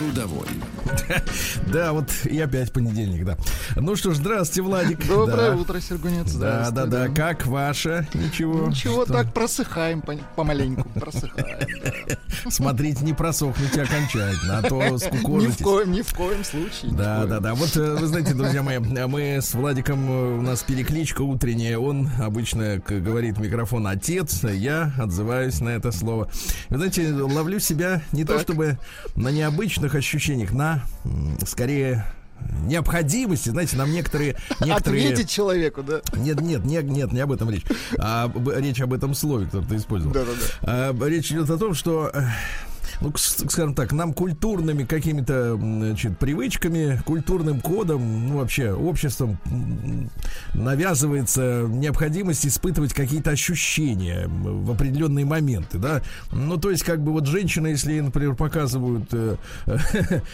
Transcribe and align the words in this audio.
Трудовой. 0.00 0.46
Да, 1.72 1.92
вот 1.92 2.10
и 2.24 2.38
опять 2.40 2.72
понедельник, 2.72 3.24
да. 3.24 3.36
Ну 3.76 3.96
что 3.96 4.12
ж, 4.12 4.16
здравствуйте, 4.16 4.62
Владик. 4.62 5.06
Доброе 5.06 5.50
Да. 5.50 5.56
утро, 5.56 5.80
Сергунец. 5.80 6.32
Да, 6.34 6.70
да, 6.70 6.86
да. 6.86 7.08
Как 7.08 7.46
ваша? 7.46 8.06
Ничего. 8.14 8.68
Ничего, 8.68 9.04
Что? 9.04 9.12
так 9.14 9.32
просыхаем 9.34 10.00
по- 10.02 10.16
помаленьку, 10.36 10.88
просыхаем. 10.98 11.58
Смотрите, 12.48 13.04
не 13.04 13.14
просохните 13.14 13.82
окончательно, 13.82 14.58
а 14.58 14.62
то 14.62 14.82
Ни 14.86 14.94
в 14.96 14.98
скукожитесь. 14.98 15.64
коем, 15.64 15.92
ни 15.92 16.02
в 16.02 16.14
коем 16.14 16.44
случае. 16.44 16.92
Да, 16.92 17.18
коем. 17.18 17.28
да, 17.30 17.40
да. 17.40 17.54
Вот 17.54 17.76
э, 17.76 17.94
вы 17.96 18.06
знаете, 18.06 18.34
друзья 18.34 18.62
мои, 18.62 18.78
мы 18.78 19.36
с 19.42 19.54
Владиком, 19.54 20.08
э, 20.08 20.38
у 20.38 20.42
нас 20.42 20.62
перекличка 20.62 21.22
утренняя. 21.22 21.78
Он 21.78 22.08
обычно 22.20 22.80
говорит 22.88 23.38
микрофон 23.38 23.86
отец, 23.86 24.44
а 24.44 24.50
я 24.52 24.92
отзываюсь 24.98 25.60
на 25.60 25.70
это 25.70 25.90
слово. 25.92 26.28
Вы 26.68 26.76
знаете, 26.76 27.12
ловлю 27.12 27.58
себя 27.58 28.02
не 28.12 28.24
то 28.24 28.38
чтобы 28.38 28.78
на 29.16 29.30
необычных 29.30 29.85
ощущениях, 29.94 30.52
на 30.52 30.82
скорее 31.46 32.04
необходимости, 32.64 33.48
знаете, 33.48 33.76
нам 33.76 33.92
некоторые, 33.92 34.36
некоторые... 34.60 35.08
Ответить 35.08 35.30
человеку, 35.30 35.82
да? 35.82 36.00
Нет, 36.16 36.40
нет, 36.40 36.64
нет, 36.64 36.84
нет, 36.84 37.12
не 37.12 37.20
об 37.20 37.32
этом 37.32 37.50
речь. 37.50 37.64
А 37.98 38.30
речь 38.56 38.80
об 38.80 38.92
этом 38.92 39.14
слове, 39.14 39.46
которое 39.46 39.66
ты 39.66 39.76
использовал. 39.76 40.12
Да-да-да. 40.12 40.36
А, 40.62 41.08
речь 41.08 41.30
идет 41.32 41.50
о 41.50 41.58
том, 41.58 41.74
что 41.74 42.10
э, 42.12 42.24
ну, 43.00 43.12
скажем 43.16 43.74
так, 43.74 43.92
нам 43.92 44.12
культурными 44.12 44.84
какими-то 44.84 45.56
значит, 45.56 46.18
привычками, 46.18 47.00
культурным 47.04 47.60
кодом, 47.60 48.28
ну, 48.28 48.38
вообще, 48.38 48.72
обществом 48.72 49.38
навязывается 50.54 51.66
необходимость 51.68 52.46
испытывать 52.46 52.94
какие-то 52.94 53.30
ощущения 53.30 54.26
в 54.28 54.70
определенные 54.70 55.24
моменты, 55.24 55.78
да. 55.78 56.02
Ну, 56.32 56.56
то 56.56 56.70
есть, 56.70 56.82
как 56.82 57.02
бы 57.02 57.12
вот 57.12 57.26
женщины, 57.26 57.68
если, 57.68 58.00
например, 58.00 58.34
показывают... 58.34 59.08
э, 59.12 59.36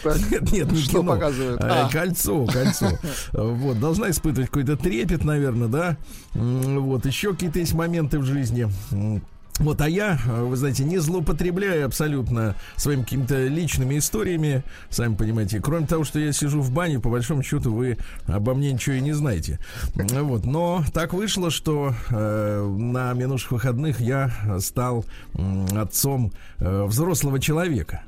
Так. 0.03 0.17
Нет, 0.31 0.51
нет, 0.51 0.71
не 0.71 0.81
Что 0.81 0.99
кино, 1.01 1.13
показывают? 1.13 1.61
а, 1.61 1.85
А. 1.85 1.89
Кольцо, 1.89 2.45
кольцо. 2.45 2.87
Вот, 3.33 3.79
должна 3.79 4.09
испытывать 4.09 4.49
какой-то 4.49 4.77
трепет, 4.77 5.23
наверное, 5.23 5.67
да. 5.67 5.97
Вот, 6.33 7.05
еще 7.05 7.33
какие-то 7.33 7.59
есть 7.59 7.73
моменты 7.73 8.19
в 8.19 8.23
жизни. 8.25 8.67
Вот, 9.59 9.81
а 9.81 9.87
я, 9.87 10.19
э, 10.25 10.43
вы 10.43 10.55
знаете, 10.55 10.83
не 10.83 10.97
злоупотребляю 10.97 11.85
абсолютно 11.85 12.55
своими 12.75 13.03
какими-то 13.03 13.45
личными 13.47 13.97
историями, 13.99 14.63
сами 14.89 15.15
понимаете. 15.15 15.59
Кроме 15.61 15.85
того, 15.85 16.03
что 16.03 16.19
я 16.19 16.31
сижу 16.33 16.61
в 16.61 16.71
бане, 16.71 16.99
по 16.99 17.09
большому 17.09 17.43
счету 17.43 17.73
вы 17.73 17.97
обо 18.25 18.55
мне 18.55 18.71
ничего 18.73 18.95
и 18.95 19.01
не 19.01 19.13
знаете. 19.13 19.59
Вот, 19.95 20.45
но 20.45 20.83
так 20.93 21.13
вышло, 21.13 21.51
что 21.51 21.93
э, 22.09 22.75
на 22.77 23.13
минувших 23.13 23.51
выходных 23.51 23.99
я 23.99 24.31
стал 24.59 25.05
м, 25.35 25.67
отцом 25.77 26.31
э, 26.57 26.83
взрослого 26.85 27.39
человека. 27.39 28.01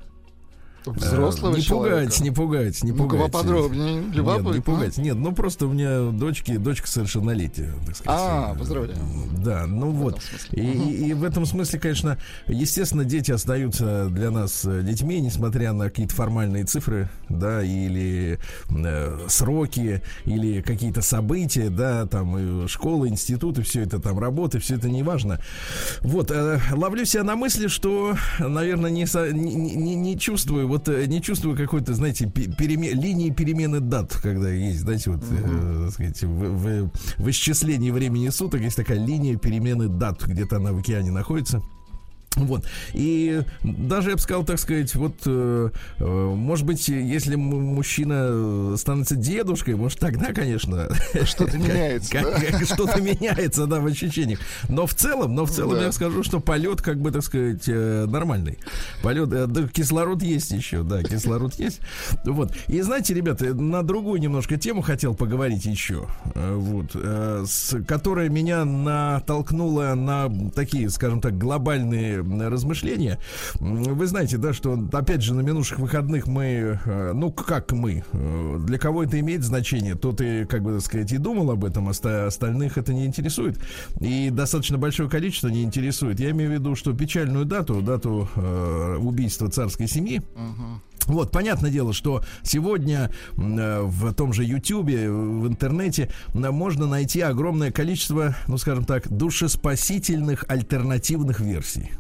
Взрослого 0.92 1.56
не 1.56 1.62
человека. 1.62 1.98
пугать, 2.02 2.20
не 2.22 2.32
пугать, 2.32 2.84
не 2.84 2.92
Ну-ка 2.92 3.16
пугать. 3.16 3.32
поподробнее. 3.32 3.96
Нет, 3.96 4.16
Любопытно. 4.16 4.54
не 4.54 4.60
пугать. 4.62 4.98
Нет, 4.98 5.16
ну 5.16 5.34
просто 5.34 5.68
у 5.68 5.74
меня 5.74 6.12
дочки, 6.12 6.58
дочка 6.58 6.88
совершеннолетия, 6.88 7.74
так 7.86 7.96
сказать. 7.96 8.22
А, 8.22 8.54
Э, 8.54 8.58
поздравляю. 8.60 9.00
Да, 9.44 9.66
ну 9.68 9.92
В 9.92 9.96
вот. 9.96 10.22
И, 10.52 10.60
и- 10.62 11.08
и 11.10 11.14
в 11.14 11.24
этом 11.24 11.46
смысле, 11.46 11.80
конечно, 11.80 12.18
естественно, 12.48 13.04
дети 13.06 13.32
остаются 13.32 14.08
для 14.10 14.32
нас 14.32 14.64
э, 14.66 14.82
детьми, 14.84 15.20
несмотря 15.20 15.74
на 15.74 15.86
какие-то 15.86 16.14
формальные 16.16 16.66
цифры, 16.66 17.10
да, 17.30 17.64
или 17.64 18.40
э, 18.70 19.20
сроки, 19.28 20.02
или 20.26 20.62
какие-то 20.62 21.02
события, 21.02 21.70
да, 21.70 22.06
там 22.06 22.38
и 22.38 22.68
школы, 22.68 23.08
институты, 23.10 23.62
все 23.64 23.82
это 23.82 24.00
там 24.00 24.20
работы, 24.20 24.60
все 24.60 24.76
это 24.76 24.90
не 24.90 25.04
важно. 25.04 25.40
Вот, 26.02 26.32
э, 26.32 26.60
ловлю 26.72 27.06
себя 27.06 27.24
на 27.24 27.36
мысли, 27.36 27.68
что, 27.68 28.16
наверное, 28.40 28.92
не, 28.92 29.06
не- 29.34 29.96
не 29.96 30.18
чувствую, 30.20 30.68
вот 30.76 30.88
э, 30.90 31.06
не 31.08 31.22
чувствую 31.22 31.56
какой-то, 31.58 31.94
знаете, 31.94 32.26
пе- 32.30 32.44
переме- 32.46 32.94
линии 32.94 33.30
перемены 33.30 33.80
дат, 33.80 34.14
когда 34.22 34.50
есть, 34.50 34.82
знаете, 34.82 35.12
вот, 35.12 35.22
э, 35.30 35.82
так 35.86 35.94
сказать, 35.94 36.24
в, 36.24 36.28
в- 36.28 36.92
в 37.18 37.30
исчислении 37.30 37.92
времени 37.92 38.30
суток 38.30 38.62
есть 38.62 38.76
такая 38.76 39.00
линия 39.04 39.38
перемены 39.38 39.88
дат, 39.88 40.24
где-то 40.26 40.58
она 40.58 40.72
в 40.74 40.78
океане 40.80 41.12
находится. 41.12 41.62
Вот. 42.36 42.66
И 42.94 43.42
даже, 43.64 44.10
я 44.10 44.16
бы 44.16 44.22
сказал, 44.22 44.44
так 44.44 44.60
сказать, 44.60 44.94
вот, 44.96 45.16
э, 45.26 45.70
э, 46.00 46.06
может 46.06 46.66
быть, 46.66 46.88
если 46.88 47.36
мужчина 47.36 48.76
становится 48.78 49.16
дедушкой, 49.16 49.76
может, 49.76 50.00
тогда, 50.00 50.34
конечно, 50.34 50.88
Что-то 51.24 51.58
меняется, 51.58 52.14
да? 52.14 52.66
что-то 52.66 53.02
меняется, 53.02 53.68
да, 53.68 53.80
в 53.80 53.86
ощущениях. 53.86 54.40
Но 54.70 54.86
в 54.86 54.94
целом, 54.94 55.36
но 55.36 55.46
в 55.46 55.52
целом 55.52 55.76
Да. 55.76 55.86
я 55.86 55.92
скажу, 55.92 56.24
что 56.24 56.40
полет, 56.40 56.82
как 56.82 57.00
бы, 57.00 57.12
так 57.12 57.24
сказать, 57.24 57.64
э, 57.68 58.06
нормальный. 58.08 58.60
Полет, 59.02 59.32
э, 59.32 59.48
да, 59.48 59.68
кислород 59.68 60.22
есть 60.22 60.52
еще, 60.52 60.84
да, 60.84 61.04
кислород 61.04 61.56
есть. 61.56 61.80
Вот. 62.26 62.56
И 62.68 62.82
знаете, 62.82 63.14
ребята, 63.14 63.54
на 63.54 63.84
другую 63.84 64.20
немножко 64.20 64.58
тему 64.58 64.82
хотел 64.82 65.16
поговорить 65.16 65.66
еще, 65.66 66.08
вот, 66.36 66.92
с, 66.94 67.76
которая 67.88 68.30
меня 68.30 68.66
натолкнула 68.66 69.94
на 69.96 70.30
такие, 70.52 70.90
скажем 70.90 71.22
так, 71.22 71.38
глобальные 71.38 72.25
размышления. 72.50 73.20
М, 73.60 73.84
Вы 73.84 74.08
знаете, 74.08 74.38
да, 74.38 74.54
что, 74.54 74.78
опять 74.94 75.22
же, 75.22 75.34
на 75.34 75.42
минувших 75.42 75.80
выходных 75.80 76.28
мы, 76.28 76.80
э, 76.86 77.12
ну, 77.14 77.32
как 77.32 77.72
мы, 77.72 78.04
э, 78.12 78.58
для 78.66 78.78
кого 78.78 79.04
это 79.04 79.20
имеет 79.20 79.44
значение, 79.44 79.96
тот 79.96 80.22
и, 80.22 80.46
как 80.46 80.64
бы, 80.64 80.74
так 80.74 80.82
сказать, 80.82 81.12
и 81.12 81.18
думал 81.18 81.52
об 81.52 81.64
этом, 81.66 81.88
оста- 81.88 82.28
остальных 82.28 82.78
это 82.78 82.94
не 82.94 83.06
интересует. 83.06 83.60
И 84.00 84.30
достаточно 84.32 84.78
большое 84.78 85.10
количество 85.10 85.48
не 85.48 85.64
интересует. 85.64 86.20
Я 86.20 86.32
имею 86.32 86.50
в 86.52 86.54
виду, 86.54 86.76
что 86.76 86.94
печальную 86.94 87.46
дату, 87.46 87.82
дату 87.82 88.28
э, 88.36 88.98
убийства 89.00 89.50
царской 89.50 89.88
семьи, 89.88 90.22
вот, 91.08 91.32
понятное 91.32 91.70
дело, 91.70 91.94
что 91.94 92.24
сегодня 92.42 93.12
э, 93.38 93.82
в 93.84 94.14
том 94.14 94.34
же 94.34 94.44
Ютьюбе, 94.44 95.12
в 95.12 95.48
интернете 95.48 96.10
можно 96.34 96.88
найти 96.88 97.22
огромное 97.22 97.72
количество, 97.72 98.36
ну, 98.48 98.58
скажем 98.58 98.86
так, 98.86 99.08
душеспасительных 99.10 100.46
альтернативных 100.48 101.40
версий. 101.40 101.92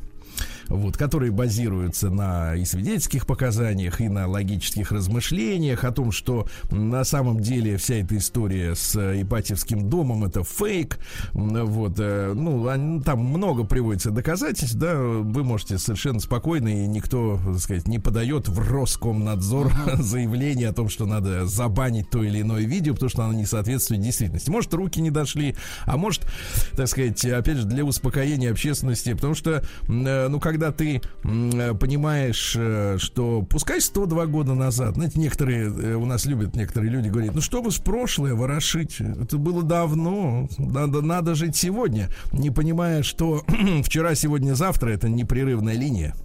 Вот, 0.68 0.98
которые 0.98 1.32
базируются 1.32 2.10
на 2.10 2.56
и 2.56 2.66
свидетельских 2.66 3.26
показаниях, 3.28 4.02
и 4.02 4.10
на 4.10 4.28
логических 4.28 4.92
размышлениях 4.92 5.84
о 5.84 5.92
том, 5.92 6.12
что 6.12 6.48
на 6.72 7.04
самом 7.04 7.40
деле 7.40 7.78
вся 7.78 7.96
эта 7.96 8.18
история 8.18 8.76
с 8.76 8.96
э, 8.96 9.22
Ипатьевским 9.22 9.90
домом 9.90 10.24
это 10.26 10.44
фейк. 10.44 11.00
Вот, 11.34 12.00
э, 12.00 12.34
ну, 12.36 12.68
они- 12.68 13.02
там 13.02 13.20
много 13.20 13.64
приводится 13.64 14.12
доказательств, 14.12 14.76
да, 14.76 14.96
вы 14.98 15.44
можете 15.44 15.78
совершенно 15.78 16.20
спокойно, 16.20 16.68
и 16.70 16.88
никто, 16.88 17.40
так 17.46 17.60
сказать, 17.60 17.88
не 17.88 18.00
подает 18.00 18.48
в 18.48 18.60
Роскомнадзор 18.60 19.72
заявление 20.00 20.70
о 20.70 20.74
том, 20.74 20.90
что 20.90 21.06
надо 21.06 21.46
забанить 21.46 22.10
то 22.10 22.24
или 22.24 22.42
иное 22.42 22.64
видео, 22.64 22.94
потому 22.94 23.10
что 23.10 23.24
оно 23.24 23.34
не 23.34 23.46
соответствует 23.46 24.02
действительности. 24.02 24.50
Может, 24.50 24.74
руки 24.74 25.02
не 25.02 25.12
дошли, 25.12 25.56
а 25.86 25.98
может, 25.98 26.26
так 26.76 26.88
сказать, 26.88 27.24
опять 27.26 27.58
же, 27.58 27.66
для 27.66 27.84
успокоения 27.84 28.52
общественности, 28.52 29.14
потому 29.14 29.36
что, 29.36 29.64
э, 29.88 30.28
ну, 30.28 30.40
когда 30.40 30.55
ты 30.72 31.02
м, 31.24 31.50
э, 31.52 31.74
понимаешь, 31.74 32.56
э, 32.58 32.98
что 33.00 33.42
пускай 33.42 33.82
102 33.82 34.26
года 34.28 34.54
назад, 34.54 34.96
знаете, 34.96 35.20
некоторые 35.20 35.66
э, 35.68 35.96
у 35.96 36.06
нас 36.06 36.26
любят, 36.26 36.56
некоторые 36.56 36.92
люди 36.92 37.10
говорят, 37.10 37.36
ну 37.36 37.42
что 37.42 37.62
вы 37.62 37.72
с 37.72 37.78
прошлое 37.78 38.34
ворошить, 38.34 39.00
это 39.00 39.38
было 39.38 39.64
давно, 39.64 40.48
надо, 40.58 41.02
надо 41.02 41.36
жить 41.36 41.56
сегодня, 41.56 42.10
не 42.32 42.52
понимая, 42.52 43.04
что 43.04 43.44
вчера, 43.84 44.16
сегодня, 44.16 44.54
завтра 44.56 44.90
это 44.92 45.10
непрерывная 45.10 45.76
линия. 45.76 46.16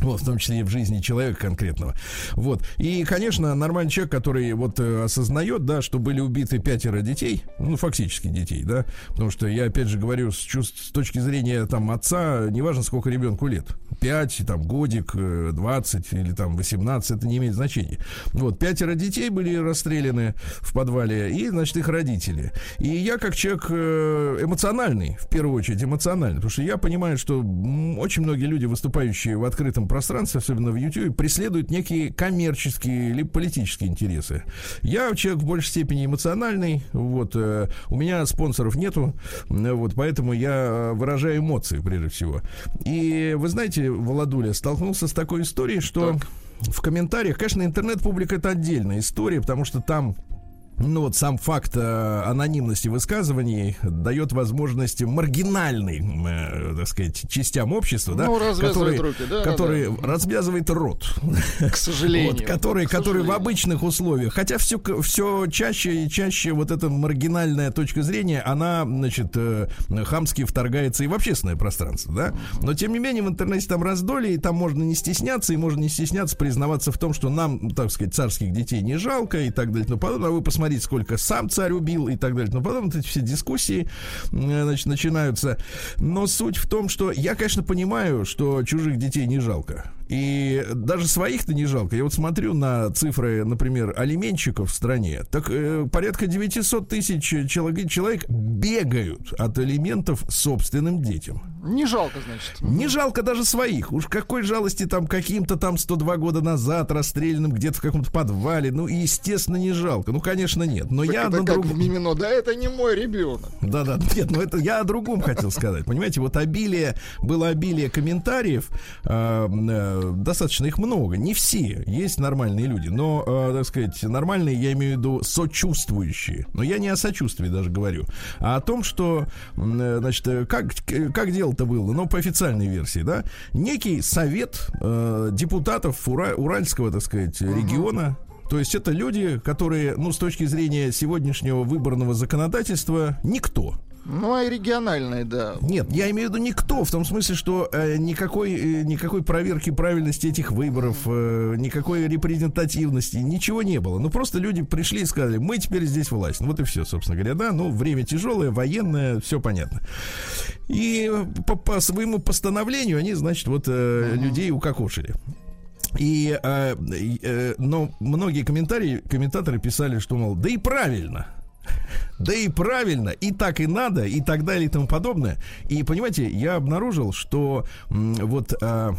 Вот, 0.00 0.20
в 0.20 0.24
том 0.24 0.38
числе 0.38 0.60
и 0.60 0.62
в 0.62 0.68
жизни 0.68 1.00
человека 1.00 1.40
конкретного. 1.40 1.94
Вот. 2.32 2.62
И, 2.76 3.04
конечно, 3.04 3.54
нормальный 3.54 3.90
человек, 3.90 4.12
который 4.12 4.52
вот 4.52 4.78
э, 4.78 5.04
осознает, 5.04 5.64
да, 5.64 5.82
что 5.82 5.98
были 5.98 6.20
убиты 6.20 6.58
пятеро 6.58 7.00
детей, 7.00 7.42
ну, 7.58 7.76
фактически 7.76 8.28
детей, 8.28 8.62
да, 8.62 8.84
потому 9.08 9.30
что 9.30 9.46
я, 9.48 9.64
опять 9.64 9.88
же, 9.88 9.98
говорю, 9.98 10.30
с, 10.30 10.38
чувств, 10.38 10.84
с 10.84 10.90
точки 10.90 11.18
зрения 11.18 11.66
там 11.66 11.90
отца, 11.90 12.46
неважно, 12.50 12.82
сколько 12.82 13.10
ребенку 13.10 13.46
лет. 13.46 13.66
5, 14.00 14.42
там, 14.46 14.62
годик, 14.62 15.14
20 15.14 16.12
или 16.12 16.32
там 16.32 16.56
18, 16.56 17.10
это 17.10 17.26
не 17.26 17.38
имеет 17.38 17.54
значения. 17.54 17.98
Вот, 18.32 18.58
пятеро 18.58 18.94
детей 18.94 19.30
были 19.30 19.56
расстреляны 19.56 20.34
в 20.60 20.72
подвале, 20.72 21.30
и, 21.30 21.48
значит, 21.48 21.76
их 21.76 21.88
родители. 21.88 22.52
И 22.78 22.88
я, 22.88 23.18
как 23.18 23.34
человек 23.34 23.70
эмоциональный, 23.70 25.16
в 25.20 25.28
первую 25.28 25.54
очередь 25.54 25.82
эмоциональный, 25.82 26.36
потому 26.36 26.50
что 26.50 26.62
я 26.62 26.76
понимаю, 26.76 27.18
что 27.18 27.38
очень 27.38 28.22
многие 28.22 28.46
люди, 28.46 28.66
выступающие 28.66 29.36
в 29.36 29.44
открытом 29.44 29.88
пространстве, 29.88 30.38
особенно 30.38 30.70
в 30.70 30.76
YouTube, 30.76 31.16
преследуют 31.16 31.70
некие 31.70 32.12
коммерческие 32.12 33.10
или 33.10 33.22
политические 33.22 33.90
интересы. 33.90 34.42
Я 34.82 35.14
человек 35.14 35.42
в 35.42 35.46
большей 35.46 35.68
степени 35.70 36.06
эмоциональный, 36.06 36.82
вот, 36.92 37.32
э, 37.34 37.68
у 37.88 37.96
меня 37.96 38.24
спонсоров 38.26 38.76
нету, 38.76 39.14
вот, 39.48 39.94
поэтому 39.94 40.32
я 40.32 40.92
выражаю 40.94 41.38
эмоции, 41.38 41.78
прежде 41.78 42.08
всего. 42.08 42.40
И 42.84 43.34
вы 43.36 43.48
знаете, 43.48 43.87
Володуля, 43.88 44.52
столкнулся 44.52 45.08
с 45.08 45.12
такой 45.12 45.42
историей, 45.42 45.80
что... 45.80 46.12
Так. 46.12 46.28
в 46.74 46.80
комментариях, 46.80 47.38
конечно, 47.38 47.62
интернет-публика 47.62 48.36
это 48.36 48.50
отдельная 48.50 48.98
история, 48.98 49.40
потому 49.40 49.64
что 49.64 49.80
там 49.80 50.16
ну 50.80 51.02
вот 51.02 51.16
сам 51.16 51.38
факт 51.38 51.72
э, 51.76 52.22
анонимности 52.24 52.88
высказываний 52.88 53.76
дает 53.82 54.32
возможность 54.32 55.02
маргинальной, 55.02 56.00
э, 56.00 56.74
так 56.76 56.88
сказать, 56.88 57.28
частям 57.28 57.72
общества, 57.72 58.12
ну, 58.12 58.38
да, 58.38 58.54
которые, 58.54 59.00
руки, 59.00 59.22
да, 59.28 59.42
которые 59.42 59.90
да, 59.90 59.96
да. 59.96 60.06
развязывает 60.06 60.70
рот, 60.70 61.14
к 61.58 61.76
сожалению, 61.76 62.32
вот, 62.32 62.42
которые, 62.42 62.86
к 62.86 62.90
которые 62.90 63.24
в 63.24 63.32
обычных 63.32 63.82
условиях, 63.82 64.34
хотя 64.34 64.58
все 64.58 64.80
все 65.02 65.46
чаще 65.46 66.04
и 66.04 66.08
чаще 66.08 66.52
вот 66.52 66.70
эта 66.70 66.88
маргинальная 66.88 67.70
точка 67.70 68.02
зрения, 68.02 68.40
она, 68.40 68.84
значит, 68.84 69.32
э, 69.34 69.68
хамски 70.04 70.44
вторгается 70.44 71.04
и 71.04 71.06
в 71.08 71.14
общественное 71.14 71.56
пространство, 71.56 72.14
да, 72.14 72.34
но 72.62 72.74
тем 72.74 72.92
не 72.92 72.98
менее 72.98 73.22
в 73.22 73.28
интернете 73.28 73.66
там 73.66 73.82
раздолье, 73.82 74.34
и 74.34 74.38
там 74.38 74.54
можно 74.54 74.82
не 74.82 74.94
стесняться, 74.94 75.52
и 75.52 75.56
можно 75.56 75.80
не 75.80 75.88
стесняться 75.88 76.36
признаваться 76.36 76.92
в 76.92 76.98
том, 76.98 77.12
что 77.12 77.30
нам, 77.30 77.70
так 77.70 77.90
сказать, 77.90 78.14
царских 78.14 78.52
детей 78.52 78.80
не 78.80 78.96
жалко 78.96 79.40
и 79.40 79.50
так 79.50 79.72
далее, 79.72 79.86
но 79.88 79.96
потом 79.96 80.24
а 80.24 80.30
вы 80.30 80.40
посмотрите 80.40 80.67
смотреть, 80.68 80.82
сколько 80.82 81.16
сам 81.16 81.48
царь 81.48 81.72
убил 81.72 82.08
и 82.08 82.16
так 82.16 82.34
далее. 82.34 82.52
Но 82.52 82.62
потом 82.62 82.86
вот 82.86 82.94
эти 82.94 83.06
все 83.06 83.20
дискуссии 83.20 83.88
значит, 84.30 84.86
начинаются. 84.86 85.58
Но 85.96 86.26
суть 86.26 86.56
в 86.56 86.68
том, 86.68 86.88
что 86.88 87.10
я, 87.10 87.34
конечно, 87.34 87.62
понимаю, 87.62 88.24
что 88.24 88.62
чужих 88.62 88.96
детей 88.96 89.26
не 89.26 89.38
жалко. 89.38 89.90
И 90.08 90.64
даже 90.74 91.06
своих-то 91.06 91.52
не 91.52 91.66
жалко. 91.66 91.94
Я 91.94 92.04
вот 92.04 92.14
смотрю 92.14 92.54
на 92.54 92.90
цифры, 92.90 93.44
например, 93.44 93.92
алименщиков 93.96 94.70
в 94.70 94.74
стране. 94.74 95.22
Так 95.30 95.50
э, 95.50 95.86
порядка 95.92 96.26
900 96.26 96.88
тысяч 96.88 97.22
человек, 97.50 97.90
человек 97.90 98.24
бегают 98.28 99.32
от 99.34 99.58
алиментов 99.58 100.24
собственным 100.28 101.02
детям. 101.02 101.42
Не 101.62 101.86
жалко, 101.86 102.18
значит. 102.24 102.60
Не 102.60 102.88
жалко 102.88 103.22
даже 103.22 103.44
своих. 103.44 103.92
Уж 103.92 104.06
какой 104.06 104.42
жалости 104.42 104.86
там 104.86 105.06
каким-то 105.06 105.56
там 105.56 105.76
102 105.76 106.16
года 106.16 106.40
назад 106.40 106.90
расстрелянным 106.90 107.52
где-то 107.52 107.78
в 107.78 107.80
каком-то 107.82 108.10
подвале. 108.10 108.72
Ну, 108.72 108.86
естественно, 108.86 109.56
не 109.56 109.72
жалко. 109.72 110.12
Ну, 110.12 110.20
конечно, 110.20 110.62
нет. 110.62 110.90
Но 110.90 111.04
так 111.04 111.14
я 111.14 111.20
это 111.22 111.30
на 111.30 111.44
как 111.44 111.60
другом... 111.60 111.78
Мимино, 111.78 112.14
да, 112.14 112.30
это 112.30 112.54
не 112.54 112.68
мой 112.68 112.96
ребенок. 112.96 113.50
Да-да, 113.60 113.98
нет, 114.16 114.30
но 114.30 114.40
это 114.40 114.56
я 114.56 114.80
о 114.80 114.84
другом 114.84 115.20
хотел 115.20 115.50
сказать. 115.50 115.84
Понимаете, 115.84 116.20
вот 116.20 116.36
обилие, 116.36 116.96
было 117.20 117.48
обилие 117.48 117.90
комментариев, 117.90 118.70
э, 119.04 119.48
э, 119.48 119.97
достаточно 120.14 120.66
их 120.66 120.78
много. 120.78 121.16
Не 121.16 121.34
все, 121.34 121.82
есть 121.86 122.18
нормальные 122.18 122.66
люди, 122.66 122.88
но, 122.88 123.24
э, 123.26 123.52
так 123.54 123.64
сказать, 123.66 124.02
нормальные, 124.02 124.56
я 124.56 124.72
имею 124.72 124.96
в 124.96 124.98
виду 124.98 125.20
сочувствующие. 125.22 126.46
Но 126.54 126.62
я 126.62 126.78
не 126.78 126.88
о 126.88 126.96
сочувствии 126.96 127.48
даже 127.48 127.70
говорю, 127.70 128.04
а 128.38 128.56
о 128.56 128.60
том, 128.60 128.82
что, 128.82 129.26
э, 129.56 129.98
значит, 130.00 130.26
как, 130.48 130.74
как 131.14 131.32
дело-то 131.32 131.66
было, 131.66 131.92
ну, 131.92 132.06
по 132.06 132.18
официальной 132.18 132.68
версии, 132.68 133.00
да, 133.00 133.24
некий 133.52 134.00
совет 134.02 134.68
э, 134.80 135.30
депутатов 135.32 136.06
Ура, 136.08 136.34
Уральского, 136.34 136.90
так 136.90 137.02
сказать, 137.02 137.40
региона, 137.40 138.16
то 138.48 138.58
есть 138.58 138.74
это 138.74 138.92
люди, 138.92 139.38
которые, 139.44 139.94
ну, 139.96 140.10
с 140.10 140.16
точки 140.16 140.44
зрения 140.46 140.90
сегодняшнего 140.90 141.64
выборного 141.64 142.14
законодательства, 142.14 143.18
никто. 143.22 143.74
Ну, 144.08 144.32
а 144.32 144.42
и 144.42 144.48
региональные, 144.48 145.26
да. 145.26 145.56
Нет, 145.60 145.92
я 145.92 146.10
имею 146.10 146.30
в 146.30 146.32
виду 146.32 146.42
никто, 146.42 146.82
в 146.82 146.90
том 146.90 147.04
смысле, 147.04 147.34
что 147.34 147.68
э, 147.70 147.98
никакой, 147.98 148.52
э, 148.54 148.82
никакой 148.82 149.22
проверки 149.22 149.68
правильности 149.68 150.28
этих 150.28 150.50
выборов, 150.50 150.96
э, 151.04 151.56
никакой 151.58 152.08
репрезентативности, 152.08 153.18
ничего 153.18 153.62
не 153.62 153.80
было. 153.80 153.98
Ну, 153.98 154.08
просто 154.08 154.38
люди 154.38 154.62
пришли 154.62 155.02
и 155.02 155.04
сказали, 155.04 155.36
мы 155.36 155.58
теперь 155.58 155.84
здесь 155.84 156.10
власть. 156.10 156.40
Ну, 156.40 156.46
вот 156.46 156.58
и 156.58 156.64
все, 156.64 156.86
собственно 156.86 157.18
говоря, 157.18 157.34
да. 157.34 157.52
Ну, 157.52 157.70
время 157.70 158.02
тяжелое, 158.02 158.50
военное, 158.50 159.20
все 159.20 159.40
понятно. 159.40 159.82
И 160.68 161.12
по, 161.46 161.56
по 161.56 161.80
своему 161.80 162.18
постановлению 162.18 162.98
они, 162.98 163.12
значит, 163.12 163.46
вот 163.46 163.68
э, 163.68 163.70
uh-huh. 163.70 164.16
людей 164.16 164.50
укокошили. 164.50 165.14
И, 165.98 166.38
э, 166.42 166.76
э, 167.22 167.54
но 167.58 167.90
многие 168.00 168.42
комментарии, 168.42 169.02
комментаторы 169.08 169.58
писали, 169.58 169.98
что, 169.98 170.16
мол, 170.16 170.34
да 170.34 170.48
и 170.48 170.56
правильно, 170.56 171.26
да 172.18 172.34
и 172.34 172.48
правильно, 172.48 173.10
и 173.10 173.32
так 173.32 173.60
и 173.60 173.66
надо, 173.66 174.04
и 174.04 174.20
так 174.20 174.44
далее, 174.44 174.66
и 174.66 174.68
тому 174.68 174.86
подобное. 174.86 175.38
И 175.68 175.82
понимаете, 175.82 176.28
я 176.28 176.56
обнаружил, 176.56 177.12
что 177.12 177.64
вот 177.88 178.54
а, 178.60 178.94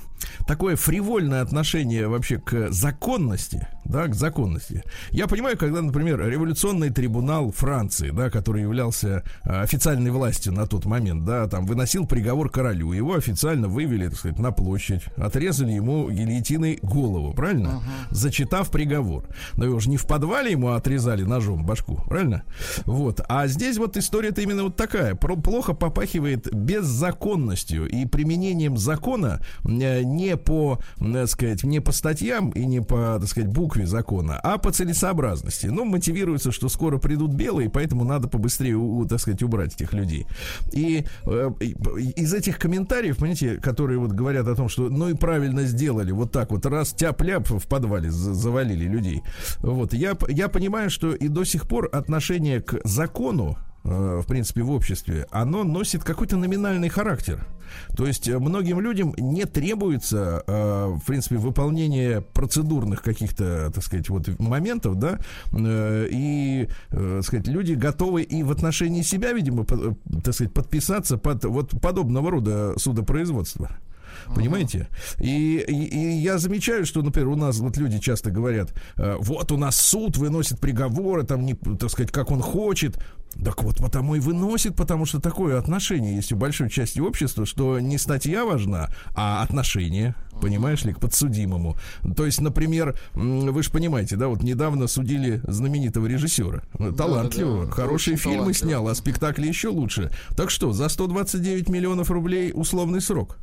такое 0.48 0.76
фривольное 0.76 1.42
отношение 1.42 2.08
вообще 2.08 2.40
к 2.40 2.72
законности, 2.72 3.68
да, 3.86 4.08
к 4.08 4.16
законности. 4.16 4.84
Я 5.12 5.28
понимаю, 5.28 5.58
когда, 5.58 5.82
например, 5.82 6.26
революционный 6.28 6.92
трибунал 6.92 7.52
Франции, 7.52 8.12
да, 8.12 8.30
который 8.30 8.62
являлся 8.62 9.24
а, 9.44 9.62
официальной 9.62 10.12
властью 10.12 10.54
на 10.54 10.66
тот 10.66 10.86
момент, 10.86 11.26
да, 11.26 11.48
там 11.48 11.66
выносил 11.66 12.08
приговор 12.08 12.50
королю, 12.50 12.94
его 12.94 13.16
официально 13.16 13.68
вывели, 13.68 14.08
так 14.08 14.18
сказать, 14.18 14.40
на 14.40 14.52
площадь, 14.52 15.04
отрезали 15.18 15.72
ему 15.72 16.10
гильотиной 16.10 16.80
голову, 16.82 17.34
правильно? 17.34 17.68
Uh-huh. 17.68 18.08
Зачитав 18.12 18.72
приговор. 18.72 19.26
Но 19.56 19.66
его 19.66 19.80
же 19.80 19.90
не 19.90 19.98
в 19.98 20.06
подвале 20.06 20.52
ему 20.52 20.70
отрезали 20.70 21.24
ножом 21.24 21.66
башку, 21.66 21.96
правильно? 22.08 22.44
Вот. 22.86 23.22
А 23.28 23.48
здесь 23.48 23.78
вот 23.78 23.98
история-то 23.98 24.42
именно 24.42 24.64
вот 24.64 24.76
такая. 24.76 25.16
Плохо 25.16 25.74
попахивает 25.74 26.54
беззаконностью 26.54 27.88
и 27.88 28.06
применением 28.06 28.78
закона 28.78 29.42
э, 29.64 30.04
не 30.04 30.38
по, 30.38 30.80
так 31.00 31.28
сказать, 31.28 31.64
не 31.64 31.80
по 31.80 31.92
статьям 31.92 32.50
и 32.52 32.66
не 32.66 32.82
по, 32.82 33.18
так 33.20 33.28
сказать, 33.28 33.50
букве 33.50 33.86
закона, 33.86 34.40
а 34.42 34.58
по 34.58 34.72
целесообразности. 34.72 35.68
Ну, 35.68 35.86
мотивируется, 35.86 36.52
что 36.52 36.70
скоро 36.70 36.98
придут 36.98 37.34
белые, 37.34 37.70
поэтому 37.70 38.04
надо 38.04 38.28
побыстрее, 38.28 38.78
так 39.08 39.20
сказать, 39.20 39.44
убрать 39.44 39.76
этих 39.76 39.94
людей. 39.94 40.28
И 40.72 41.06
э, 41.26 41.52
из 42.16 42.34
этих 42.34 42.60
комментариев, 42.60 43.18
понимаете, 43.18 43.56
которые 43.56 44.00
вот 44.00 44.12
говорят 44.12 44.48
о 44.48 44.56
том, 44.56 44.70
что 44.70 44.90
ну 44.90 45.10
и 45.10 45.14
правильно 45.14 45.64
сделали, 45.64 46.12
вот 46.12 46.32
так 46.32 46.52
вот 46.52 46.66
раз 46.66 46.94
тяп-ляп 46.94 47.50
в 47.50 47.68
подвале 47.68 48.12
завалили 48.12 48.86
людей. 48.86 49.24
Вот, 49.60 49.94
я, 49.94 50.18
я 50.28 50.48
понимаю, 50.48 50.90
что 50.90 51.14
и 51.14 51.28
до 51.28 51.44
сих 51.44 51.68
пор 51.68 51.90
отношение 52.50 52.62
к 52.62 52.80
закону 52.84 53.58
э, 53.84 54.22
в 54.24 54.28
принципе, 54.28 54.62
в 54.62 54.72
обществе, 54.72 55.28
оно 55.32 55.64
носит 55.64 56.04
какой-то 56.04 56.38
номинальный 56.38 56.90
характер. 56.90 57.46
То 57.96 58.06
есть 58.06 58.28
э, 58.28 58.38
многим 58.40 58.80
людям 58.80 59.14
не 59.18 59.46
требуется, 59.46 60.44
э, 60.46 60.88
в 60.88 61.06
принципе, 61.06 61.38
выполнение 61.38 62.22
процедурных 62.22 63.02
каких-то, 63.02 63.72
так 63.74 63.84
сказать, 63.84 64.10
вот 64.10 64.40
моментов, 64.40 64.96
да, 64.96 65.20
и, 65.54 66.68
так 66.90 67.24
сказать, 67.24 67.48
люди 67.48 67.74
готовы 67.74 68.24
и 68.24 68.44
в 68.44 68.52
отношении 68.52 69.02
себя, 69.04 69.34
видимо, 69.34 69.66
так 69.66 70.34
сказать, 70.34 70.54
подписаться 70.54 71.18
под 71.18 71.46
вот 71.46 71.82
подобного 71.82 72.32
рода 72.32 72.74
судопроизводства. 72.78 73.70
Понимаете? 74.36 74.88
И, 75.20 75.58
и, 75.68 75.84
и 75.86 76.20
я 76.20 76.38
замечаю, 76.38 76.86
что, 76.86 77.02
например, 77.02 77.30
у 77.30 77.36
нас 77.36 77.58
вот 77.60 77.78
люди 77.78 78.00
часто 78.00 78.32
говорят, 78.32 78.74
э, 78.98 79.16
вот 79.20 79.52
у 79.52 79.58
нас 79.58 79.76
суд 79.80 80.18
выносит 80.18 80.60
приговоры, 80.60 81.24
там, 81.24 81.46
не, 81.46 81.56
так 81.56 81.90
сказать, 81.90 82.12
как 82.12 82.32
он 82.32 82.42
хочет. 82.42 83.00
Так 83.44 83.64
вот, 83.64 83.78
потому 83.78 84.16
и 84.16 84.20
выносит, 84.20 84.76
потому 84.76 85.06
что 85.06 85.22
такое 85.22 85.60
отношение 85.60 86.16
есть 86.16 86.32
у 86.32 86.36
большой 86.36 86.70
части 86.70 87.00
общества, 87.00 87.46
что 87.46 87.80
не 87.80 87.98
статья 87.98 88.44
важна, 88.44 88.90
а 89.16 89.44
отношение, 89.44 90.16
понимаешь 90.42 90.84
ли, 90.84 90.94
к 90.94 91.00
подсудимому. 91.00 91.78
То 92.18 92.26
есть, 92.26 92.42
например, 92.42 92.98
вы 93.14 93.62
же 93.62 93.70
понимаете, 93.70 94.16
да, 94.16 94.28
вот 94.28 94.42
недавно 94.42 94.88
судили 94.88 95.42
знаменитого 95.48 96.08
режиссера, 96.08 96.64
талантливого, 96.98 97.66
да, 97.66 97.70
да, 97.70 97.72
хорошие 97.72 98.18
фильмы 98.18 98.54
снял, 98.54 98.88
а 98.88 98.96
спектакли 98.96 99.48
еще 99.48 99.70
лучше. 99.70 100.12
Так 100.36 100.50
что, 100.50 100.74
за 100.74 100.90
129 100.90 101.70
миллионов 101.70 102.10
рублей 102.10 102.52
условный 102.54 103.00
срок. 103.00 103.38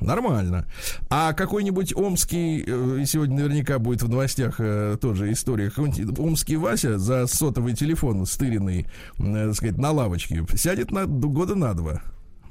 Нормально. 0.00 0.66
А 1.10 1.32
какой-нибудь 1.32 1.94
омский, 1.96 2.64
э, 2.66 3.04
сегодня 3.06 3.36
наверняка 3.36 3.78
будет 3.78 4.02
в 4.02 4.08
новостях 4.08 4.56
э, 4.58 4.96
тоже 5.00 5.32
история, 5.32 5.70
какой-нибудь 5.70 6.18
омский 6.18 6.56
Вася 6.56 6.98
за 6.98 7.26
сотовый 7.26 7.74
телефон 7.74 8.24
стыренный, 8.26 8.86
э, 9.18 9.46
так 9.46 9.54
сказать, 9.54 9.78
на 9.78 9.90
лавочке, 9.90 10.44
сядет 10.54 10.90
на 10.90 11.06
года 11.06 11.54
на 11.54 11.74
два. 11.74 12.02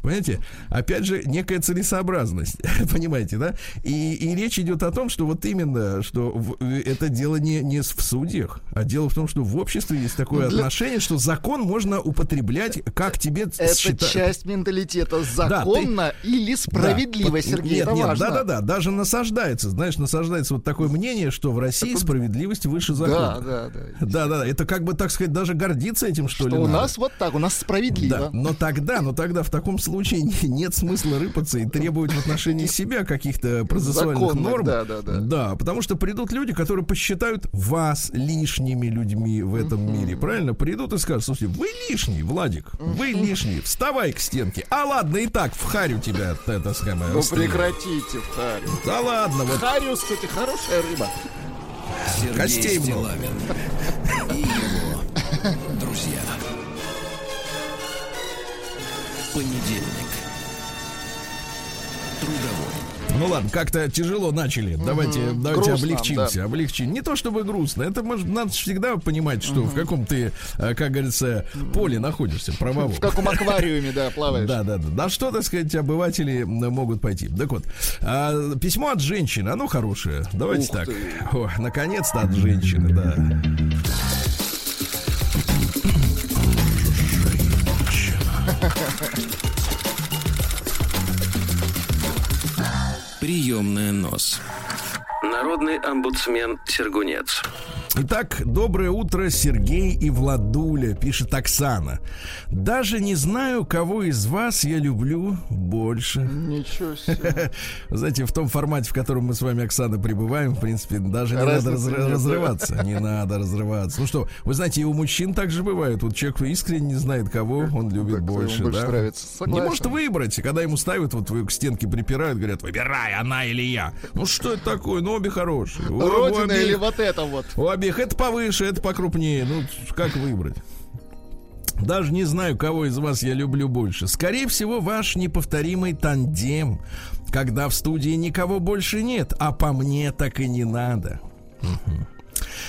Понимаете? 0.07 0.39
Опять 0.69 1.05
же, 1.05 1.21
некая 1.25 1.59
целесообразность. 1.59 2.55
Понимаете, 2.91 3.37
да? 3.37 3.55
И, 3.83 4.13
и 4.13 4.35
речь 4.35 4.57
идет 4.57 4.81
о 4.83 4.91
том, 4.91 5.09
что 5.09 5.25
вот 5.25 5.43
именно, 5.45 6.01
что 6.01 6.31
в- 6.31 6.55
это 6.63 7.09
дело 7.09 7.35
не, 7.35 7.59
не 7.61 7.81
в 7.81 8.01
судьях, 8.01 8.61
а 8.71 8.83
дело 8.85 9.09
в 9.09 9.13
том, 9.13 9.27
что 9.27 9.43
в 9.43 9.57
обществе 9.57 9.99
есть 9.99 10.15
такое 10.15 10.45
Ну, 10.45 10.49
для- 10.49 10.57
отношение, 10.59 11.01
что 11.01 11.17
закон 11.17 11.61
можно 11.61 11.99
употреблять, 11.99 12.81
как 12.93 13.19
тебе 13.19 13.43
Это 13.43 13.65
счита- 13.75 14.07
часть 14.09 14.45
менталитета. 14.45 15.17
Да, 15.17 15.23
ты- 15.23 15.25
Законно 15.49 16.13
или 16.23 16.55
справедливо, 16.55 17.31
Да, 17.31 17.41
Сергей, 17.41 17.71
нет, 17.79 17.81
это 17.87 17.91
нет, 17.93 18.05
важно. 18.07 18.25
да, 18.29 18.31
да, 18.31 18.43
да, 18.43 18.61
даже 18.61 18.91
насаждается, 18.91 19.69
знаешь, 19.69 19.97
насаждается 19.97 20.53
вот 20.53 20.63
такое 20.63 20.87
мнение, 20.87 21.31
что 21.31 21.51
в 21.51 21.59
России 21.59 21.91
Это- 21.91 21.99
справедливость 22.01 22.65
выше 22.65 22.93
Да, 22.93 22.97
закона. 22.97 23.41
да, 23.45 23.69
да. 23.69 24.05
Да, 24.07 24.27
да, 24.27 24.47
это 24.47 24.65
как 24.65 24.83
бы, 24.85 24.93
так 24.93 25.11
сказать, 25.11 25.33
даже 25.33 25.53
гордиться 25.53 26.07
этим, 26.07 26.29
что, 26.29 26.43
Что 26.47 26.49
ли, 26.49 26.57
у 26.57 26.67
надо. 26.67 26.81
нас 26.81 26.97
вот 26.97 27.11
так, 27.19 27.35
у 27.35 27.39
нас 27.39 27.53
Да, 27.53 27.59
справедливо. 27.61 28.29
но 28.31 28.53
тогда, 28.53 29.01
но 29.01 29.11
тогда 29.13 29.43
в 29.43 29.49
таком 29.49 29.77
случае 29.79 29.96
не- 30.01 30.33
нет 30.47 30.75
смысла 30.75 31.19
рыпаться 31.19 31.59
и 31.59 31.65
требовать 31.65 32.11
в 32.13 32.19
отношении 32.19 32.65
себя 32.65 33.03
каких-то 33.03 33.65
процессуальных 33.65 34.17
Законных, 34.19 34.43
норм. 34.43 34.65
да, 34.65 34.83
да, 34.85 35.01
да. 35.01 35.19
Да, 35.19 35.55
потому 35.55 35.81
что 35.81 35.95
придут 35.95 36.31
люди, 36.31 36.53
которые 36.53 36.85
посчитают 36.85 37.47
вас 37.53 38.09
лишними 38.13 38.87
людьми 38.87 39.41
в 39.41 39.55
этом 39.55 39.91
мире, 39.91 40.15
правильно? 40.17 40.53
Придут 40.53 40.93
и 40.93 40.97
скажут, 40.97 41.25
слушайте, 41.25 41.53
вы 41.57 41.67
лишний, 41.89 42.23
Владик, 42.23 42.65
вы 42.79 43.07
лишний, 43.07 43.61
вставай 43.61 44.11
к 44.13 44.19
стенке. 44.19 44.65
А 44.69 44.85
ладно, 44.85 45.17
и 45.17 45.27
так, 45.27 45.53
в 45.53 45.63
харю 45.63 45.99
тебя, 45.99 46.35
это 46.45 46.73
самое. 46.73 47.11
Ну 47.13 47.21
прекратите, 47.21 48.19
Харю. 48.35 48.69
Да 48.85 49.01
ладно, 49.01 49.43
вот 49.43 49.57
Хариус, 49.59 50.01
кстати, 50.01 50.25
хорошая 50.25 50.81
рыба. 50.81 51.07
Сергей 52.19 52.35
Костей. 52.37 52.79
Стилавин 52.79 53.31
и 54.33 54.39
его 54.39 55.01
друзья. 55.79 56.21
Понедельник. 59.37 60.09
Трудовой. 62.19 63.19
Ну 63.19 63.27
ладно, 63.27 63.51
как-то 63.51 63.87
тяжело 63.87 64.31
начали. 64.31 64.75
Давайте, 64.83 65.19
давайте 65.31 65.69
Грустно, 65.69 65.73
облегчимся, 65.75 66.43
облегчим. 66.43 66.91
Не 66.91 67.03
то 67.03 67.15
чтобы 67.15 67.43
грустно, 67.43 67.83
это 67.83 68.01
может, 68.01 68.27
надо 68.27 68.49
всегда 68.49 68.97
понимать, 68.97 69.43
что 69.43 69.61
в 69.61 69.75
каком 69.75 70.07
ты, 70.07 70.31
э, 70.57 70.73
как 70.73 70.89
говорится, 70.89 71.45
поле 71.71 71.99
находишься, 71.99 72.51
правовом. 72.53 72.93
В 72.93 72.99
каком 72.99 73.29
аквариуме, 73.29 73.91
да, 73.91 74.09
плаваешь. 74.09 74.47
Да, 74.47 74.63
да, 74.63 74.77
да. 74.77 74.89
На 74.89 75.07
что, 75.07 75.29
так 75.29 75.43
сказать, 75.43 75.75
обыватели 75.75 76.41
могут 76.41 76.99
пойти. 76.99 77.27
Так 77.27 77.51
вот, 77.51 77.63
а, 78.01 78.55
письмо 78.55 78.89
от 78.89 79.01
женщины, 79.01 79.49
оно 79.49 79.67
хорошее. 79.67 80.23
Давайте 80.33 80.73
так. 80.73 80.89
наконец-то 81.59 82.21
от 82.21 82.33
женщины, 82.33 82.89
да. 82.91 83.15
Приемная 93.19 93.91
нос. 93.91 94.39
Народный 95.23 95.79
омбудсмен 95.79 96.59
Сергунец. 96.65 97.41
Итак, 97.99 98.43
доброе 98.45 98.91
утро, 98.91 99.27
Сергей 99.31 99.91
и 99.91 100.11
Владуля, 100.11 100.93
пишет 100.93 101.33
Оксана. 101.33 101.99
Даже 102.47 102.99
не 102.99 103.15
знаю, 103.15 103.65
кого 103.65 104.03
из 104.03 104.27
вас 104.27 104.63
я 104.63 104.77
люблю 104.77 105.35
больше. 105.49 106.19
Ничего 106.21 106.93
себе. 106.95 107.51
Знаете, 107.89 108.25
в 108.25 108.31
том 108.31 108.49
формате, 108.49 108.91
в 108.91 108.93
котором 108.93 109.25
мы 109.25 109.33
с 109.33 109.41
вами, 109.41 109.63
Оксана, 109.63 109.97
пребываем, 109.97 110.53
в 110.53 110.59
принципе, 110.59 110.99
даже 110.99 111.35
не 111.35 111.43
надо 111.43 111.71
да. 111.71 111.71
разрываться. 111.71 112.83
Не 112.83 112.99
надо 112.99 113.39
разрываться. 113.39 113.99
Ну 113.99 114.05
что, 114.05 114.27
вы 114.43 114.53
знаете, 114.53 114.81
и 114.81 114.83
у 114.83 114.93
мужчин 114.93 115.33
также 115.33 115.63
бывает. 115.63 116.03
Вот 116.03 116.15
человек 116.15 116.41
искренне 116.41 116.89
не 116.89 116.95
знает, 116.95 117.29
кого 117.31 117.67
он 117.73 117.89
любит 117.89 118.17
Так, 118.17 118.25
больше. 118.25 118.61
больше 118.61 118.79
да? 118.79 118.87
нравится. 118.87 119.27
Не 119.47 119.59
может 119.59 119.87
выбрать, 119.87 120.35
когда 120.35 120.61
ему 120.61 120.77
ставят, 120.77 121.15
вот 121.15 121.31
к 121.31 121.51
стенке 121.51 121.87
припирают, 121.87 122.37
говорят, 122.37 122.61
выбирай, 122.61 123.15
она 123.15 123.43
или 123.43 123.63
я. 123.63 123.91
Ну 124.13 124.27
что 124.27 124.53
это 124.53 124.63
такое? 124.65 125.01
Ну 125.01 125.13
обе 125.13 125.31
хорошие. 125.31 125.87
Родина 125.87 126.51
или 126.51 126.75
вот 126.75 126.99
это 126.99 127.23
вот. 127.23 127.45
у 127.55 127.67
обеих 127.87 127.99
это 127.99 128.15
повыше, 128.15 128.65
это 128.65 128.81
покрупнее. 128.81 129.45
Ну, 129.45 129.63
как 129.95 130.15
выбрать? 130.15 130.57
Даже 131.81 132.11
не 132.11 132.23
знаю, 132.23 132.57
кого 132.57 132.85
из 132.85 132.97
вас 132.97 133.21
я 133.23 133.33
люблю 133.33 133.69
больше. 133.69 134.07
Скорее 134.07 134.47
всего, 134.47 134.79
ваш 134.79 135.15
неповторимый 135.15 135.93
тандем, 135.93 136.81
когда 137.31 137.69
в 137.69 137.73
студии 137.73 138.11
никого 138.11 138.59
больше 138.59 139.03
нет, 139.03 139.33
а 139.39 139.51
по 139.51 139.73
мне 139.73 140.11
так 140.11 140.39
и 140.39 140.47
не 140.47 140.63
надо. 140.63 141.21
Мгм. 141.61 142.07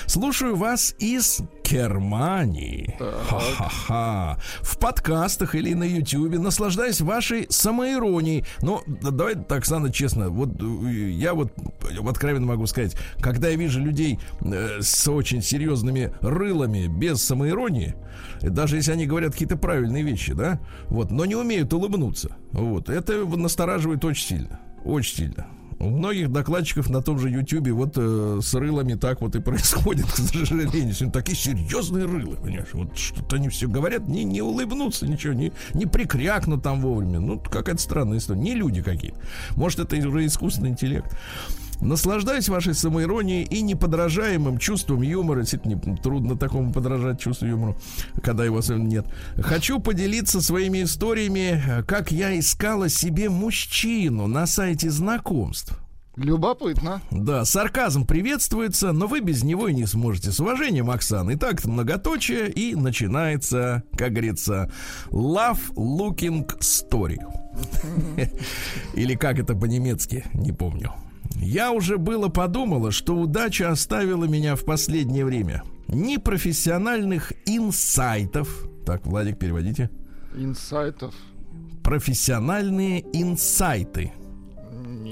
Слушаю 0.06 0.56
вас 0.56 0.94
из 0.98 1.40
Германии. 1.70 2.96
Ха-ха-ха. 2.98 4.38
В 4.62 4.78
подкастах 4.78 5.54
или 5.54 5.74
на 5.74 5.84
Ютьюбе 5.84 6.38
наслаждаюсь 6.38 7.00
вашей 7.00 7.46
самоиронией. 7.50 8.44
Но 8.62 8.82
да, 8.86 9.10
давай, 9.10 9.34
так, 9.34 9.58
Оксана, 9.58 9.92
честно, 9.92 10.30
вот 10.30 10.50
э, 10.60 11.10
я 11.10 11.34
вот 11.34 11.52
э, 11.82 12.08
откровенно 12.08 12.46
могу 12.46 12.66
сказать, 12.66 12.96
когда 13.20 13.48
я 13.48 13.56
вижу 13.56 13.80
людей 13.80 14.18
э, 14.40 14.80
с 14.80 15.08
очень 15.08 15.42
серьезными 15.42 16.12
рылами 16.20 16.86
без 16.86 17.22
самоиронии, 17.22 17.96
даже 18.40 18.76
если 18.76 18.92
они 18.92 19.06
говорят 19.06 19.32
какие-то 19.32 19.56
правильные 19.56 20.02
вещи, 20.02 20.32
да, 20.32 20.60
вот, 20.86 21.10
но 21.10 21.26
не 21.26 21.34
умеют 21.34 21.72
улыбнуться, 21.72 22.36
вот, 22.52 22.88
это 22.88 23.26
настораживает 23.26 24.04
очень 24.04 24.26
сильно, 24.26 24.60
очень 24.84 25.16
сильно. 25.16 25.57
У 25.80 25.90
многих 25.90 26.32
докладчиков 26.32 26.90
на 26.90 27.02
том 27.02 27.20
же 27.20 27.30
Ютьюбе 27.30 27.72
вот 27.72 27.92
э, 27.96 28.40
с 28.42 28.54
рылами 28.54 28.94
так 28.94 29.20
вот 29.20 29.36
и 29.36 29.40
происходит, 29.40 30.06
к 30.12 30.16
сожалению. 30.16 31.10
Такие 31.12 31.36
серьезные 31.36 32.04
рылы, 32.04 32.36
понимаешь? 32.36 32.68
Вот 32.72 32.96
что-то 32.96 33.36
они 33.36 33.48
все 33.48 33.68
говорят, 33.68 34.08
не, 34.08 34.24
не 34.24 34.42
улыбнутся, 34.42 35.06
ничего, 35.06 35.34
не, 35.34 35.52
не 35.74 35.86
прикрякнут 35.86 36.62
там 36.62 36.80
вовремя. 36.80 37.20
Ну, 37.20 37.38
какая-то 37.38 37.80
странная 37.80 38.18
история. 38.18 38.40
Не 38.40 38.54
люди 38.54 38.82
какие-то. 38.82 39.18
Может, 39.54 39.78
это 39.78 39.96
уже 40.08 40.26
искусственный 40.26 40.70
интеллект. 40.70 41.16
Наслаждаюсь 41.80 42.48
вашей 42.48 42.74
самоиронией 42.74 43.44
и 43.44 43.62
неподражаемым 43.62 44.58
чувством 44.58 45.02
юмора. 45.02 45.40
Действительно, 45.40 45.80
не- 45.84 45.96
трудно 45.96 46.36
такому 46.36 46.72
подражать 46.72 47.20
чувству 47.20 47.46
юмора, 47.46 47.76
когда 48.22 48.44
его 48.44 48.58
особенно 48.58 48.88
нет. 48.88 49.06
Хочу 49.36 49.78
поделиться 49.80 50.40
своими 50.40 50.82
историями, 50.82 51.82
как 51.86 52.10
я 52.10 52.38
искала 52.38 52.88
себе 52.88 53.28
мужчину 53.28 54.26
на 54.26 54.46
сайте 54.46 54.90
знакомств. 54.90 55.78
Любопытно. 56.16 57.00
Да, 57.12 57.44
сарказм 57.44 58.04
приветствуется, 58.04 58.90
но 58.90 59.06
вы 59.06 59.20
без 59.20 59.44
него 59.44 59.68
и 59.68 59.72
не 59.74 59.86
сможете. 59.86 60.32
С 60.32 60.40
уважением, 60.40 60.90
Оксана. 60.90 61.34
Итак, 61.34 61.64
многоточие, 61.64 62.50
и 62.50 62.74
начинается, 62.74 63.84
как 63.96 64.10
говорится, 64.10 64.68
love 65.10 65.60
looking 65.76 66.44
story. 66.58 67.18
Или 68.94 69.14
как 69.14 69.38
это 69.38 69.54
по-немецки, 69.54 70.24
не 70.34 70.50
помню. 70.50 70.92
Я 71.36 71.72
уже 71.72 71.98
было 71.98 72.28
подумала, 72.28 72.90
что 72.90 73.14
удача 73.14 73.70
оставила 73.70 74.24
меня 74.24 74.56
в 74.56 74.64
последнее 74.64 75.24
время. 75.24 75.62
Ни 75.88 76.16
профессиональных 76.16 77.32
инсайтов. 77.46 78.68
Так, 78.84 79.06
Владик, 79.06 79.38
переводите. 79.38 79.90
Инсайтов. 80.34 81.14
Профессиональные 81.82 83.04
инсайты. 83.12 84.12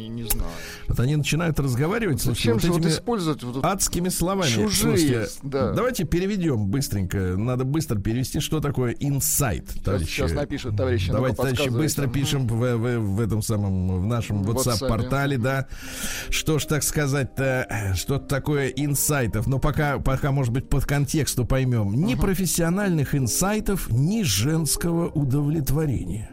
Не, 0.09 0.23
не 0.23 0.29
знаю. 0.29 0.51
Вот 0.89 1.01
они 1.01 1.17
начинают 1.17 1.59
разговаривать, 1.59 2.21
слушайте, 2.23 2.53
вот 2.53 2.63
же 2.63 2.73
вот 2.73 2.81
этими 2.81 2.91
использовать 2.91 3.43
вот 3.43 3.65
адскими 3.65 4.09
словами. 4.09 4.49
Чужие, 4.51 4.97
Слушайте, 4.97 5.29
да. 5.43 5.73
Давайте 5.73 6.05
переведем 6.05 6.67
быстренько. 6.69 7.19
Надо 7.37 7.65
быстро 7.65 7.99
перевести, 7.99 8.41
что 8.41 8.61
такое 8.61 8.93
инсайт, 9.01 9.67
товарищи. 9.85 10.09
сейчас 10.11 10.33
напишут, 10.33 10.77
товарищи, 10.77 11.11
Давайте, 11.11 11.37
товарищи, 11.37 11.69
быстро 11.69 12.07
пишем 12.07 12.47
в, 12.47 12.55
в- 12.77 12.99
в 12.99 13.21
этом 13.21 13.43
самом, 13.43 14.01
в 14.03 14.07
нашем 14.07 14.43
WhatsApp-портале, 14.43 15.39
да. 15.39 15.67
Что 16.31 16.59
ж 16.59 16.65
так 16.67 16.83
сказать-то, 16.83 17.93
что 17.97 18.19
такое 18.19 18.69
инсайтов? 18.69 19.47
Но 19.47 19.59
пока, 19.59 19.99
пока, 19.99 20.31
может 20.33 20.53
быть, 20.53 20.69
под 20.69 20.85
контексту 20.87 21.45
поймем. 21.45 21.93
Ни 21.95 22.15
профессиональных 22.15 23.15
инсайтов, 23.15 23.91
ни 23.91 24.23
женского 24.23 25.09
удовлетворения. 25.09 26.31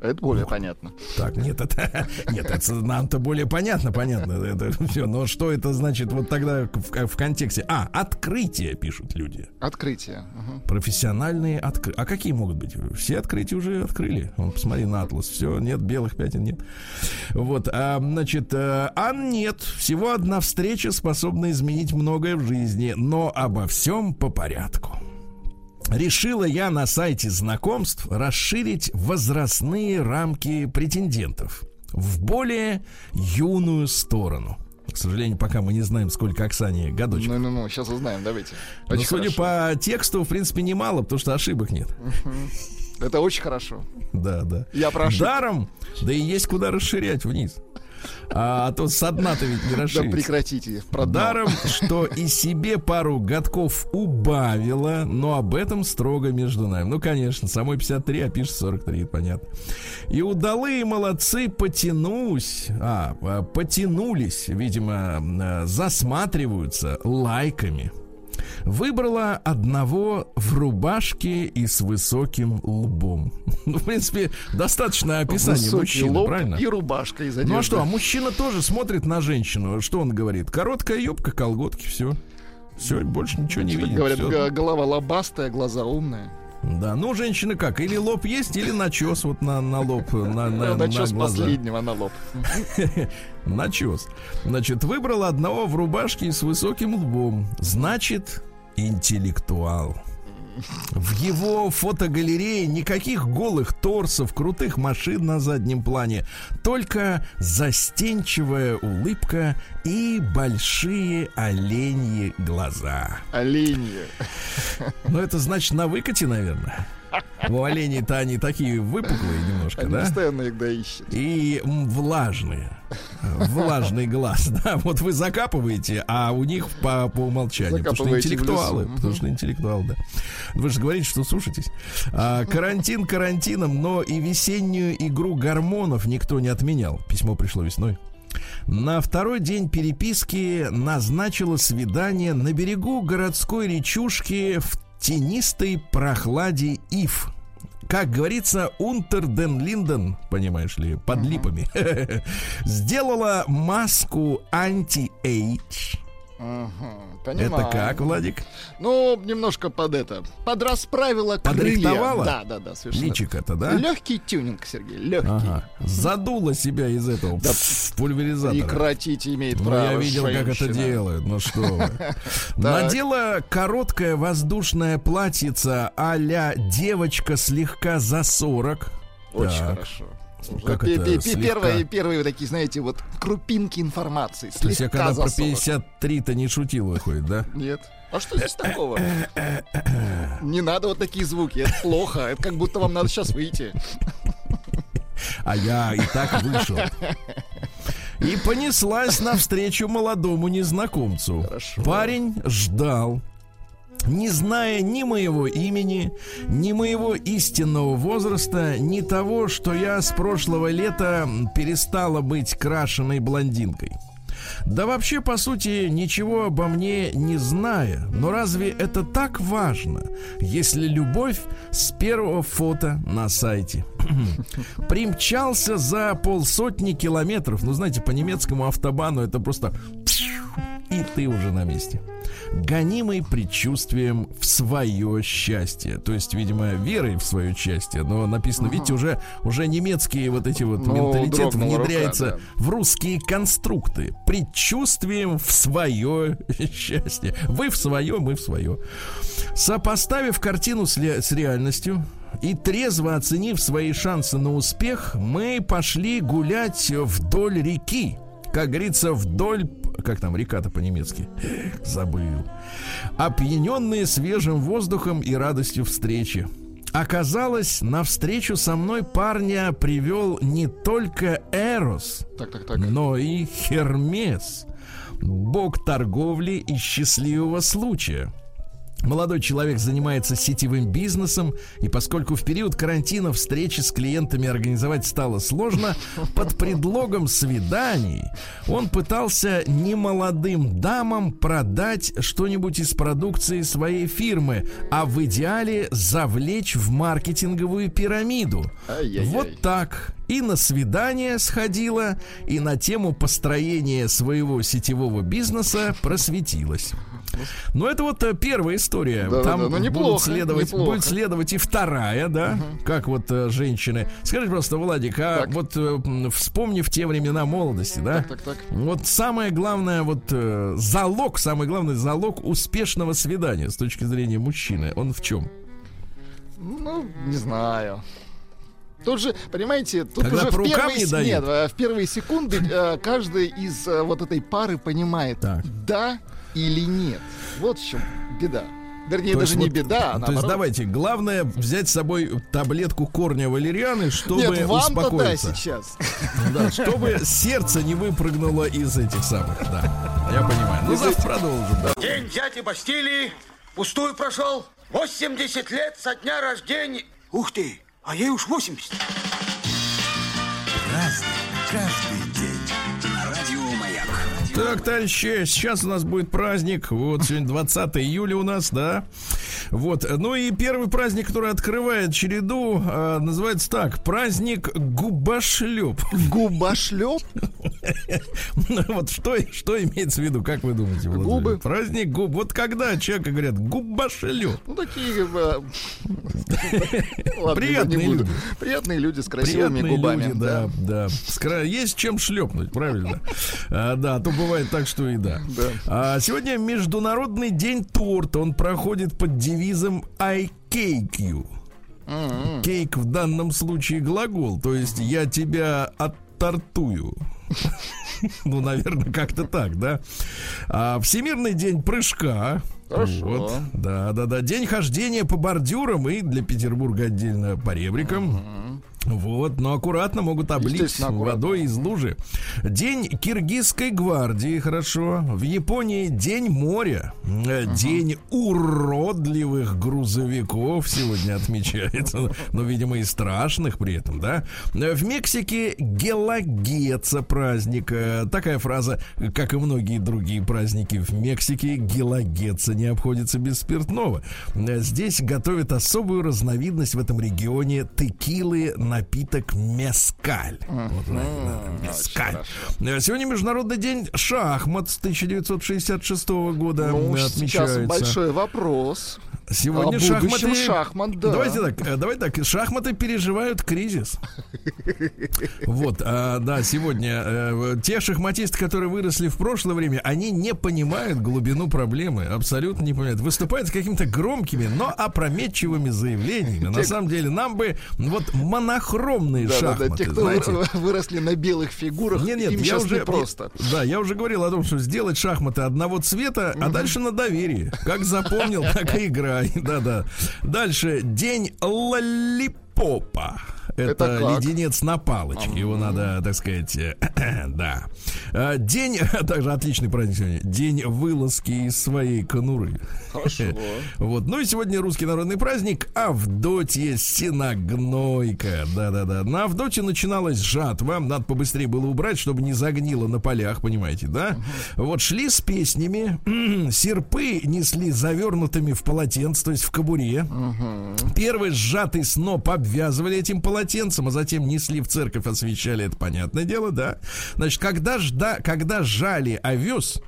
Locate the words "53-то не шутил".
186.02-186.86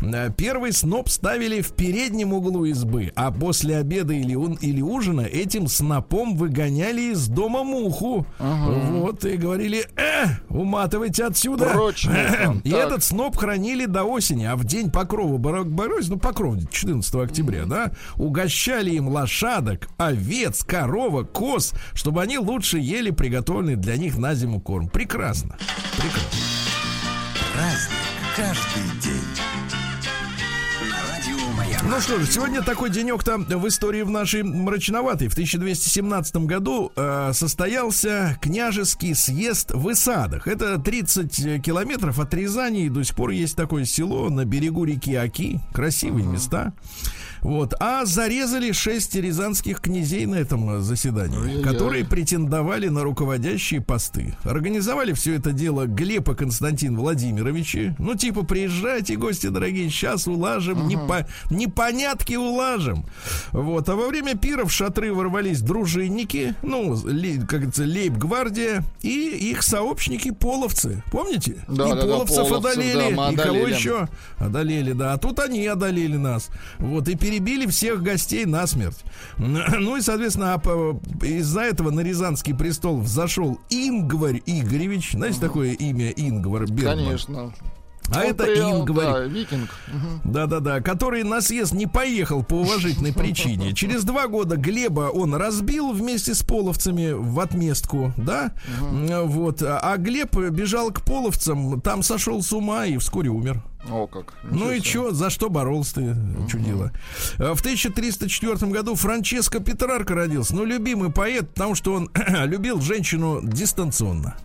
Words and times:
э, 0.00 0.30
первый 0.36 0.72
сноп 0.72 1.08
ставили 1.08 1.60
в 1.60 1.72
переднем 1.72 2.32
углу 2.32 2.64
избы, 2.66 3.12
а 3.16 3.30
после 3.30 3.76
обеда 3.78 4.12
или, 4.12 4.34
ун- 4.34 4.58
или 4.60 4.80
ужина 4.82 5.22
этим 5.22 5.66
снопом 5.68 6.36
выгоняли 6.36 7.12
из 7.12 7.28
дома 7.28 7.64
муху. 7.64 8.26
Вот, 8.38 9.24
и 9.24 9.36
говорили, 9.36 9.86
э, 9.96 10.26
уматывайте 10.48 11.24
отсюда. 11.24 11.68
Муха. 11.74 12.60
И 12.64 12.70
Так. 12.70 12.86
этот 12.86 13.04
сноп 13.04 13.36
хранили 13.36 13.86
до 13.86 14.04
осени, 14.04 14.44
а 14.44 14.56
в 14.56 14.64
день 14.64 14.90
Покрова 14.90 15.38
Барак 15.38 15.70
Борис, 15.70 16.08
ну, 16.08 16.18
Покров, 16.18 16.56
14 16.70 17.14
октября, 17.14 17.64
да, 17.64 17.92
угощали 18.16 18.90
им 18.90 19.08
лошадок, 19.08 19.88
овец, 19.96 20.62
корова, 20.64 21.22
коз, 21.24 21.72
чтобы 21.94 22.20
они 22.22 22.38
лучше 22.38 22.78
ели 22.78 22.99
приготовленный 23.08 23.76
для 23.76 23.96
них 23.96 24.18
на 24.18 24.34
зиму 24.34 24.60
корм. 24.60 24.88
Прекрасно. 24.88 25.56
Прекрасно. 25.96 26.30
Праздник 27.54 28.10
каждый 28.36 29.00
день. 29.02 29.50
Ну 31.82 32.00
что 32.00 32.20
ж, 32.20 32.28
сегодня 32.28 32.62
такой 32.62 32.90
денек-то 32.90 33.38
в 33.38 33.66
истории 33.66 34.02
в 34.02 34.10
нашей 34.10 34.42
мрачноватой. 34.42 35.28
В 35.28 35.32
1217 35.32 36.36
году 36.36 36.92
э, 36.94 37.32
состоялся 37.32 38.38
княжеский 38.40 39.14
съезд 39.14 39.72
в 39.72 39.90
Исадах. 39.90 40.46
Это 40.46 40.78
30 40.78 41.62
километров 41.62 42.20
от 42.20 42.32
Рязани, 42.34 42.84
и 42.84 42.88
до 42.90 43.02
сих 43.02 43.16
пор 43.16 43.30
есть 43.30 43.56
такое 43.56 43.86
село 43.86 44.28
на 44.28 44.44
берегу 44.44 44.84
реки 44.84 45.14
Аки. 45.14 45.58
Красивые 45.72 46.26
места. 46.26 46.74
Вот. 47.42 47.74
А 47.80 48.04
зарезали 48.04 48.72
шесть 48.72 49.14
рязанских 49.14 49.80
князей 49.80 50.26
на 50.26 50.36
этом 50.36 50.76
э, 50.76 50.80
заседании, 50.80 51.38
Ой-ой-ой. 51.38 51.62
которые 51.62 52.04
претендовали 52.04 52.88
на 52.88 53.02
руководящие 53.02 53.80
посты. 53.80 54.34
Организовали 54.44 55.12
все 55.12 55.34
это 55.34 55.52
дело 55.52 55.86
Глеб 55.86 56.28
и 56.28 56.34
Константин 56.34 56.96
Владимировичи. 56.96 57.94
Ну, 57.98 58.14
типа, 58.14 58.44
приезжайте, 58.44 59.16
гости 59.16 59.46
дорогие, 59.48 59.88
сейчас 59.90 60.26
улажим, 60.26 60.86
непо- 60.88 61.26
непонятки 61.50 62.34
улажим. 62.34 63.04
Вот. 63.52 63.88
А 63.88 63.96
во 63.96 64.08
время 64.08 64.36
пира 64.36 64.64
в 64.64 64.72
шатры 64.72 65.12
ворвались 65.12 65.60
дружинники, 65.62 66.54
ну, 66.62 66.94
ле- 67.06 67.38
как 67.40 67.48
говорится, 67.60 67.84
лейб-гвардия 67.84 68.82
и 69.02 69.50
их 69.50 69.62
сообщники 69.62 70.30
половцы. 70.30 71.02
Помните? 71.10 71.56
Да, 71.68 71.86
и 71.86 71.90
да, 71.90 71.94
да, 71.96 72.02
половцев 72.02 72.48
половцев, 72.48 72.58
одолели, 72.72 73.14
да, 73.16 73.30
и 73.30 73.36
кого 73.36 73.48
одолели. 73.60 73.74
еще? 73.74 74.08
Одолели, 74.38 74.92
да. 74.92 75.12
А 75.14 75.18
тут 75.18 75.38
они 75.40 75.66
одолели 75.66 76.16
нас. 76.16 76.48
Вот, 76.78 77.08
и 77.08 77.14
перебили 77.30 77.66
всех 77.66 78.02
гостей 78.02 78.44
насмерть. 78.44 79.04
Ну 79.38 79.96
и, 79.96 80.00
соответственно, 80.00 80.54
а 80.54 80.98
из-за 81.24 81.60
этого 81.62 81.90
на 81.90 82.00
Рязанский 82.00 82.54
престол 82.54 83.00
взошел 83.00 83.58
Ингварь 83.70 84.42
Игоревич. 84.46 85.12
Знаете 85.12 85.40
такое 85.40 85.72
имя 85.72 86.10
Ингвар 86.10 86.66
Бергман? 86.66 86.98
Конечно. 86.98 87.54
А 88.12 88.22
это 88.24 88.44
при- 88.44 88.58
Ин 88.58 88.78
да, 88.80 88.84
говорит. 88.84 89.32
викинг. 89.32 89.70
Да-да-да, 90.24 90.80
который 90.80 91.22
на 91.22 91.40
съезд 91.40 91.72
не 91.72 91.86
поехал 91.86 92.42
по 92.42 92.54
уважительной 92.54 93.12
причине. 93.12 93.72
Через 93.74 94.04
два 94.04 94.26
года 94.26 94.56
Глеба 94.56 95.10
он 95.12 95.34
разбил 95.34 95.92
вместе 95.92 96.34
с 96.34 96.42
половцами 96.42 97.12
в 97.12 97.38
отместку, 97.38 98.12
да? 98.16 98.52
Вот. 98.80 99.62
А 99.62 99.96
Глеб 99.96 100.36
бежал 100.36 100.90
к 100.90 101.02
половцам, 101.02 101.80
там 101.80 102.02
сошел 102.02 102.42
с 102.42 102.52
ума 102.52 102.86
и 102.86 102.96
вскоре 102.96 103.30
умер. 103.30 103.62
О, 103.88 104.06
как. 104.06 104.34
Ну 104.42 104.70
и 104.70 104.80
что, 104.80 105.12
за 105.12 105.30
что 105.30 105.48
боролся 105.48 105.94
ты, 105.94 106.16
чудило? 106.50 106.92
А 107.38 107.54
В 107.54 107.60
1304 107.60 108.70
году 108.70 108.94
Франческо 108.94 109.60
Петрарко 109.60 110.14
родился. 110.14 110.54
Ну, 110.54 110.64
любимый 110.64 111.10
поэт, 111.10 111.48
потому 111.54 111.74
что 111.74 111.94
он 111.94 112.10
любил 112.44 112.80
женщину 112.82 113.40
дистанционно. 113.42 114.36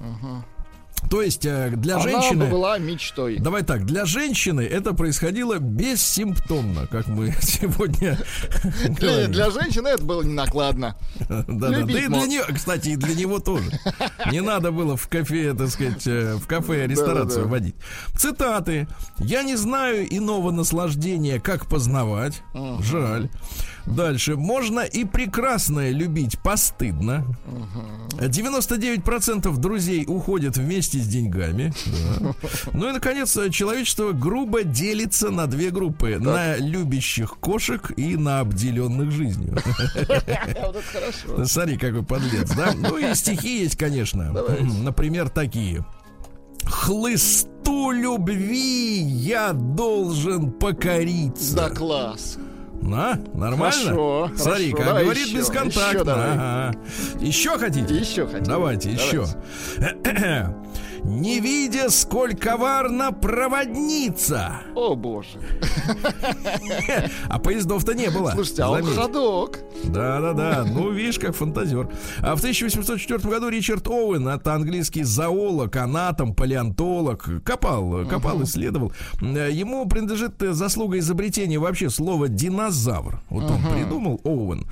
То 1.09 1.21
есть 1.21 1.45
э, 1.45 1.71
для 1.75 1.95
Она 1.95 2.03
женщины... 2.03 2.45
бы 2.45 2.51
была 2.51 2.77
мечтой. 2.77 3.37
Давай 3.37 3.63
так, 3.63 3.85
для 3.85 4.05
женщины 4.05 4.61
это 4.61 4.93
происходило 4.93 5.59
бессимптомно, 5.59 6.87
как 6.87 7.07
мы 7.07 7.33
сегодня 7.41 8.17
Для, 8.89 9.27
для 9.27 9.51
женщины 9.51 9.89
это 9.89 10.03
было 10.03 10.23
накладно. 10.23 10.97
Да, 11.29 11.43
да, 11.47 11.69
да 11.69 11.79
и 11.79 12.07
для 12.07 12.25
нее, 12.25 12.43
кстати, 12.53 12.89
и 12.89 12.95
для 12.95 13.15
него 13.15 13.39
тоже. 13.39 13.69
Не 14.31 14.41
надо 14.41 14.71
было 14.71 14.97
в 14.97 15.07
кафе, 15.07 15.53
так 15.53 15.69
сказать, 15.69 16.07
э, 16.07 16.35
в 16.35 16.47
кафе 16.47 16.87
ресторацию 16.87 17.45
Да-да-да. 17.45 17.49
водить. 17.49 17.75
Цитаты. 18.17 18.87
Я 19.19 19.43
не 19.43 19.55
знаю 19.55 20.05
иного 20.09 20.51
наслаждения, 20.51 21.39
как 21.39 21.67
познавать. 21.67 22.41
Жаль. 22.81 23.29
Дальше. 23.85 24.35
Можно 24.35 24.81
и 24.81 25.05
прекрасное 25.05 25.91
любить 25.91 26.39
постыдно. 26.39 27.25
99% 28.17 29.57
друзей 29.57 30.05
уходят 30.07 30.57
вместе 30.57 30.99
с 30.99 31.07
деньгами. 31.07 31.73
Да. 32.19 32.33
Ну 32.73 32.89
и, 32.89 32.91
наконец, 32.93 33.37
человечество 33.51 34.11
грубо 34.11 34.63
делится 34.63 35.29
на 35.29 35.47
две 35.47 35.69
группы. 35.69 36.17
На 36.19 36.57
любящих 36.57 37.37
кошек 37.39 37.91
и 37.97 38.15
на 38.17 38.39
обделенных 38.39 39.11
жизнью. 39.11 39.57
Смотри, 41.45 41.77
какой 41.77 42.03
подлец, 42.03 42.49
да? 42.55 42.73
Ну 42.75 42.97
и 42.97 43.13
стихи 43.13 43.61
есть, 43.63 43.77
конечно. 43.77 44.31
Например, 44.81 45.29
такие. 45.29 45.85
Хлысту 46.65 47.91
любви 47.91 48.99
я 49.01 49.53
должен 49.53 50.51
покориться. 50.51 51.55
Да, 51.55 51.69
класс. 51.69 52.37
На, 52.81 53.19
нормально? 53.33 53.83
Хорошо, 53.83 54.31
Смотри, 54.37 54.71
хорошо. 54.71 54.77
как 54.77 54.85
Давай 54.87 55.03
говорит 55.03 55.25
еще, 55.27 55.37
бесконтактно. 55.37 55.89
еще 55.89 56.03
давай. 56.03 56.29
Ага. 56.33 56.73
Еще 57.19 57.57
хотите? 57.57 57.93
Еще 57.95 58.27
хотим. 58.27 58.43
Давайте, 58.43 58.91
еще. 58.91 59.25
Не 61.07 61.39
видя, 61.39 61.89
сколь 61.91 62.33
коварна 62.35 63.11
проводница. 63.11 64.61
О, 64.75 64.95
боже. 64.95 65.39
А 67.29 67.39
поездов-то 67.39 67.93
не 67.93 68.09
было. 68.09 68.31
Слушайте, 68.31 68.63
а 68.63 68.69
он 68.71 68.83
ходок. 68.83 69.59
Да, 69.85 70.19
да, 70.19 70.33
да. 70.33 70.65
Ну, 70.67 70.91
видишь, 70.91 71.19
как 71.19 71.35
фантазер. 71.35 71.89
А 72.19 72.35
в 72.35 72.39
1804 72.39 73.19
году 73.29 73.49
Ричард 73.49 73.87
Оуэн, 73.87 74.27
это 74.27 74.53
английский 74.53 75.03
зоолог, 75.03 75.75
анатом, 75.75 76.33
палеонтолог, 76.33 77.43
копал, 77.43 78.05
копал, 78.07 78.43
исследовал. 78.43 78.91
Ему 79.21 79.85
принадлежит 79.87 80.41
э, 80.41 80.53
заслуга 80.53 80.97
изобретения 80.99 81.59
вообще 81.59 81.89
слова 81.89 82.27
динозавр. 82.27 83.21
Вот 83.29 83.43
он 83.43 83.61
придумал 83.73 84.21
Оуэн. 84.23 84.65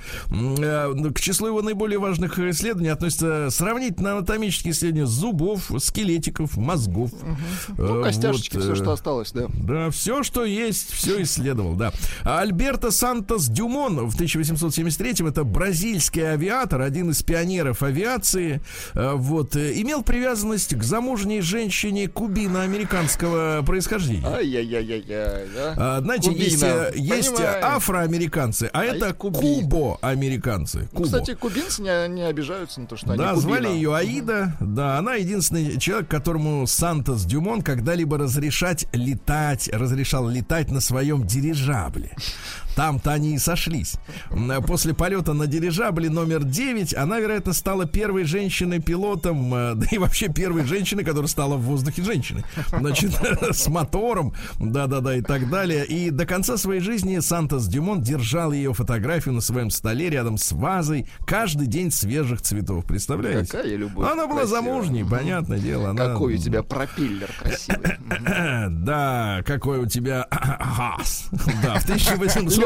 Э, 0.58 0.92
К 1.14 1.20
числу 1.20 1.48
его 1.48 1.62
наиболее 1.62 1.98
важных 1.98 2.38
исследований 2.38 2.88
относятся 2.90 3.48
сравнительно 3.50 4.12
анатомические 4.12 4.72
исследования 4.72 5.06
зубов, 5.06 5.70
скелетиков, 6.24 6.56
мозгов. 6.56 7.10
Ну, 7.76 8.00
Э, 8.00 8.04
костяшечки, 8.04 8.56
вот, 8.56 8.64
все, 8.64 8.72
э, 8.72 8.76
что 8.76 8.92
осталось, 8.92 9.32
да. 9.32 9.46
да, 9.54 9.90
все, 9.90 10.22
что 10.22 10.44
есть, 10.44 10.92
все 10.92 11.22
исследовал, 11.22 11.74
да. 11.74 11.92
А 12.22 12.40
Альберто 12.40 12.90
Сантос 12.90 13.46
Дюмон 13.48 14.08
в 14.08 14.16
1873-м, 14.20 15.26
это 15.26 15.44
бразильский 15.44 16.22
авиатор, 16.22 16.80
один 16.82 17.10
из 17.10 17.22
пионеров 17.22 17.82
авиации, 17.82 18.60
э, 18.94 19.12
вот, 19.14 19.56
имел 19.56 20.02
привязанность 20.02 20.74
к 20.74 20.82
замужней 20.82 21.40
женщине 21.40 22.08
кубино-американского 22.08 23.62
происхождения. 23.66 24.26
Ай-яй-яй-яй-яй, 24.26 25.48
да. 25.54 25.74
А, 25.76 26.00
знаете, 26.00 26.30
Кубина. 26.30 26.44
есть, 26.94 26.96
есть 26.96 27.40
афроамериканцы, 27.40 28.70
а, 28.72 28.84
это 28.84 29.06
есть 29.06 29.18
куби. 29.18 29.38
кубо-американцы. 29.38 30.88
Ну, 30.92 30.98
Кубо. 30.98 31.04
Кстати, 31.04 31.34
кубинцы 31.34 31.82
не, 31.82 32.08
не 32.08 32.22
обижаются 32.22 32.80
на 32.80 32.86
то, 32.86 32.96
что 32.96 33.14
Да, 33.14 33.30
они 33.32 33.40
звали 33.40 33.64
кубина. 33.64 33.74
ее 33.74 33.96
Аида. 33.96 34.56
Да, 34.60 34.98
она 34.98 35.14
единственный 35.14 35.78
человек, 35.78 36.08
которому 36.14 36.64
Сантос 36.68 37.24
Дюмон 37.24 37.60
когда-либо 37.60 38.18
разрешать 38.18 38.86
летать, 38.92 39.68
разрешал 39.72 40.28
летать 40.28 40.70
на 40.70 40.78
своем 40.78 41.26
дирижабле. 41.26 42.12
Там-то 42.74 43.12
они 43.12 43.34
и 43.34 43.38
сошлись. 43.38 43.94
М, 44.30 44.62
После 44.64 44.94
полета 44.94 45.32
на 45.32 45.46
дирижабле 45.46 46.10
номер 46.10 46.42
9 46.44 46.94
она, 46.94 47.18
вероятно, 47.20 47.52
стала 47.52 47.86
первой 47.86 48.24
женщиной-пилотом, 48.24 49.54
э, 49.54 49.74
да 49.76 49.86
и 49.90 49.98
вообще 49.98 50.28
первой 50.28 50.64
женщиной, 50.64 51.04
которая 51.04 51.28
стала 51.28 51.56
в 51.56 51.62
воздухе 51.62 52.02
женщиной. 52.02 52.44
Значит, 52.68 53.12
с 53.52 53.68
мотором, 53.68 54.34
да-да-да, 54.58 55.16
и 55.16 55.20
так 55.22 55.48
далее. 55.50 55.84
И 55.86 56.10
до 56.10 56.26
конца 56.26 56.56
своей 56.56 56.80
жизни 56.80 57.18
Сантос 57.20 57.66
Дюмон 57.66 58.00
держал 58.02 58.52
ее 58.52 58.74
фотографию 58.74 59.34
на 59.34 59.40
своем 59.40 59.70
столе 59.70 60.10
рядом 60.10 60.38
с 60.38 60.52
вазой 60.52 61.06
каждый 61.26 61.66
день 61.66 61.90
свежих 61.90 62.42
цветов. 62.42 62.84
Представляете? 62.86 63.50
Какая 63.50 63.76
любовь 63.76 64.10
Она 64.10 64.26
была 64.26 64.40
красивая. 64.40 64.62
замужней, 64.62 65.04
понятное 65.04 65.58
дело. 65.58 65.90
Она... 65.90 66.08
Какой 66.08 66.34
у 66.34 66.38
тебя 66.38 66.62
пропиллер 66.62 67.30
красивый. 67.38 67.96
Да, 68.84 69.42
какой 69.46 69.78
у 69.78 69.86
тебя 69.86 70.26
газ. 70.30 71.28
Да, 71.62 71.78
в 71.78 71.86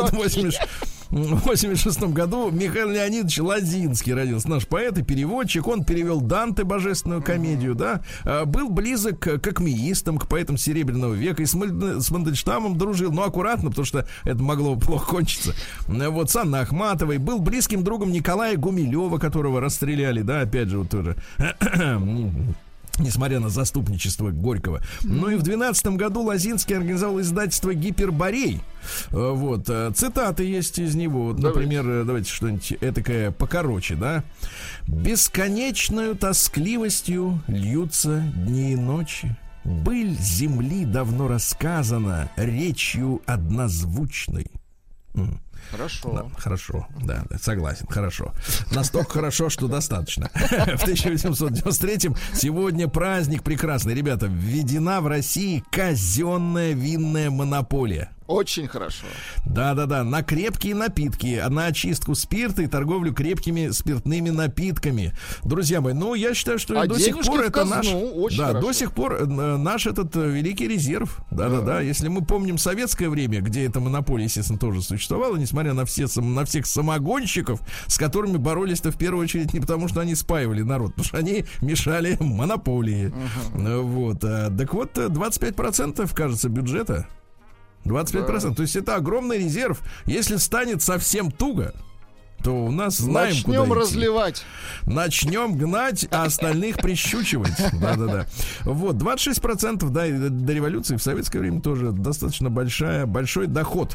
1886 0.07 2.01
году 2.13 2.51
Михаил 2.51 2.91
Леонидович 2.91 3.39
Ладинский 3.41 4.13
родился. 4.15 4.49
Наш 4.51 4.67
поэт 4.67 4.99
и 4.99 5.03
переводчик. 5.03 5.67
Он 5.67 5.85
перевел 5.85 6.21
Данте, 6.21 6.65
божественную 6.65 7.23
комедию, 7.23 7.75
да. 7.75 8.03
А, 8.25 8.45
Был 8.45 8.69
близок 8.69 9.19
к 9.21 9.47
акмеистам, 9.47 10.19
к 10.19 10.29
поэтам 10.29 10.57
Серебряного 10.59 11.15
века. 11.15 11.43
И 11.43 11.47
с 11.47 11.55
Мандельштамом 11.55 12.77
дружил. 12.77 13.13
Но 13.13 13.25
аккуратно, 13.25 13.71
потому 13.71 13.87
что 13.87 14.07
это 14.25 14.43
могло 14.43 14.77
плохо 14.77 15.11
кончиться. 15.11 15.55
Вот 15.87 16.31
с 16.31 16.37
Анной 16.37 16.61
Ахматовой. 16.61 17.19
Был 17.19 17.39
близким 17.41 17.85
другом 17.85 18.13
Николая 18.13 18.57
Гумилева, 18.57 19.19
которого 19.19 19.61
расстреляли, 19.61 20.23
да, 20.23 20.41
опять 20.43 20.69
же, 20.69 20.79
вот 20.79 20.91
тоже 20.91 21.17
несмотря 22.99 23.41
на 23.41 23.49
заступничество 23.49 24.31
Горького. 24.31 24.81
Ну 25.03 25.31
и 25.31 25.37
в 25.37 25.43
12 25.43 25.87
году 25.89 26.23
Лозинский 26.23 26.77
организовал 26.77 27.21
издательство 27.21 27.75
«Гиперборей». 27.75 28.61
Э, 29.11 29.33
Вот, 29.35 29.69
э, 29.69 29.93
цитаты 29.95 30.45
есть 30.45 30.79
из 30.79 30.95
него. 30.95 31.27
Вот, 31.27 31.37
Давайте. 31.37 31.61
например, 31.61 31.89
э, 31.89 32.05
давайте 32.05 32.31
что-нибудь 32.31 32.73
этакое 32.81 33.31
покороче, 33.31 33.95
да? 33.95 34.25
«Бесконечную 34.87 36.17
тоскливостью 36.17 37.43
льются 37.47 38.23
дни 38.37 38.73
и 38.73 38.77
ночи. 38.77 39.37
Быль 39.65 40.17
земли 40.19 40.85
давно 40.85 41.29
рассказана 41.29 42.31
речью 42.37 43.21
однозвучной». 43.27 44.47
М. 45.73 45.73
Да, 45.73 45.77
Хорошо. 45.77 46.37
хорошо, 46.39 46.87
да, 47.03 47.25
согласен, 47.41 47.87
хорошо. 47.89 48.33
Настолько 48.73 49.13
хорошо, 49.15 49.49
что 49.51 49.69
достаточно. 49.69 50.31
В 50.35 50.83
1893 50.83 52.11
сегодня 52.35 52.89
праздник 52.89 53.43
прекрасный. 53.43 53.95
Ребята, 53.95 54.27
введена 54.27 55.01
в 55.01 55.07
России 55.07 55.63
казенная 55.71 56.73
винная 56.73 57.31
монополия. 57.31 58.11
Очень 58.29 58.69
хорошо. 58.69 59.07
Да-да-да, 59.47 60.05
на 60.05 60.23
крепкие 60.23 60.75
напитки, 60.75 61.43
на 61.49 61.65
очистку 61.67 62.15
спирта 62.15 62.61
и 62.61 62.67
торговлю 62.67 63.15
крепкими 63.15 63.71
спиртными 63.71 64.29
напитками. 64.29 65.15
Друзья 65.45 65.81
мои, 65.81 65.95
ну, 65.95 66.13
я 66.15 66.35
считаю, 66.35 66.59
что 66.59 66.79
А 66.79 66.87
до 66.87 66.99
сих 67.01 67.19
пор 67.23 67.41
это 67.41 67.51
казну, 67.51 67.75
наш... 67.77 67.87
очень 67.87 68.39
да, 68.39 68.49
хорошо. 68.49 68.67
до 68.67 68.73
сих 68.75 68.93
пор 68.93 69.15
э, 69.15 69.25
наш 69.25 69.87
этот 69.87 70.15
э, 70.15 70.29
великий 70.29 70.69
резерв. 70.69 71.21
Да-да-да, 71.31 71.81
если 71.81 72.09
мы 72.09 72.23
помним 72.23 72.59
советское 72.59 73.09
время, 73.09 73.41
где 73.41 73.65
эта 73.65 73.81
монополия, 73.81 74.25
естественно, 74.25 74.59
тоже 74.59 74.83
существовала, 74.83 75.37
несмотря 75.37 75.73
на, 75.73 75.87
все, 75.87 76.07
на 76.21 76.45
всех 76.45 76.67
самогонщиков, 76.67 77.61
с 77.87 77.97
которыми 77.97 78.37
боролись-то 78.37 78.93
в 78.93 78.99
первую 78.99 79.25
очередь 79.25 79.55
не 79.55 79.61
потому, 79.61 79.89
что 79.89 80.01
они 80.01 80.15
спаивали 80.15 80.61
народ, 80.61 80.91
потому 80.91 81.07
что 81.09 81.17
они 81.17 81.47
мешали 81.63 82.19
монополии. 82.21 83.11
Э, 83.55 83.79
Вот. 83.79 84.21
Так 84.21 84.75
вот, 84.75 84.99
э, 84.99 85.07
25% 85.09 86.15
кажется 86.15 86.51
бюджета 86.51 87.07
25%. 87.89 88.55
То 88.55 88.63
есть 88.63 88.77
это 88.77 88.97
огромный 88.97 89.39
резерв. 89.39 89.81
Если 90.07 90.37
станет 90.37 90.83
совсем 90.83 91.31
туго, 91.31 91.75
то 92.43 92.53
у 92.53 92.71
нас 92.71 92.99
знаем, 92.99 93.31
Начнем 93.31 93.45
куда 93.45 93.65
идти. 93.65 93.75
разливать. 93.75 94.45
Начнем 94.87 95.57
гнать, 95.57 96.07
а 96.11 96.25
остальных 96.25 96.77
прищучивать. 96.77 97.53
Да-да-да. 97.81 98.27
Вот, 98.65 98.97
26%, 98.97 99.89
да, 99.91 100.07
и 100.07 100.13
до 100.13 100.53
революции 100.53 100.97
в 100.97 101.03
советское 101.03 101.41
время 101.41 101.61
тоже 101.61 101.93
достаточно 101.93 102.51
большая, 102.51 103.07
большой 103.07 103.47
доход. 103.47 103.95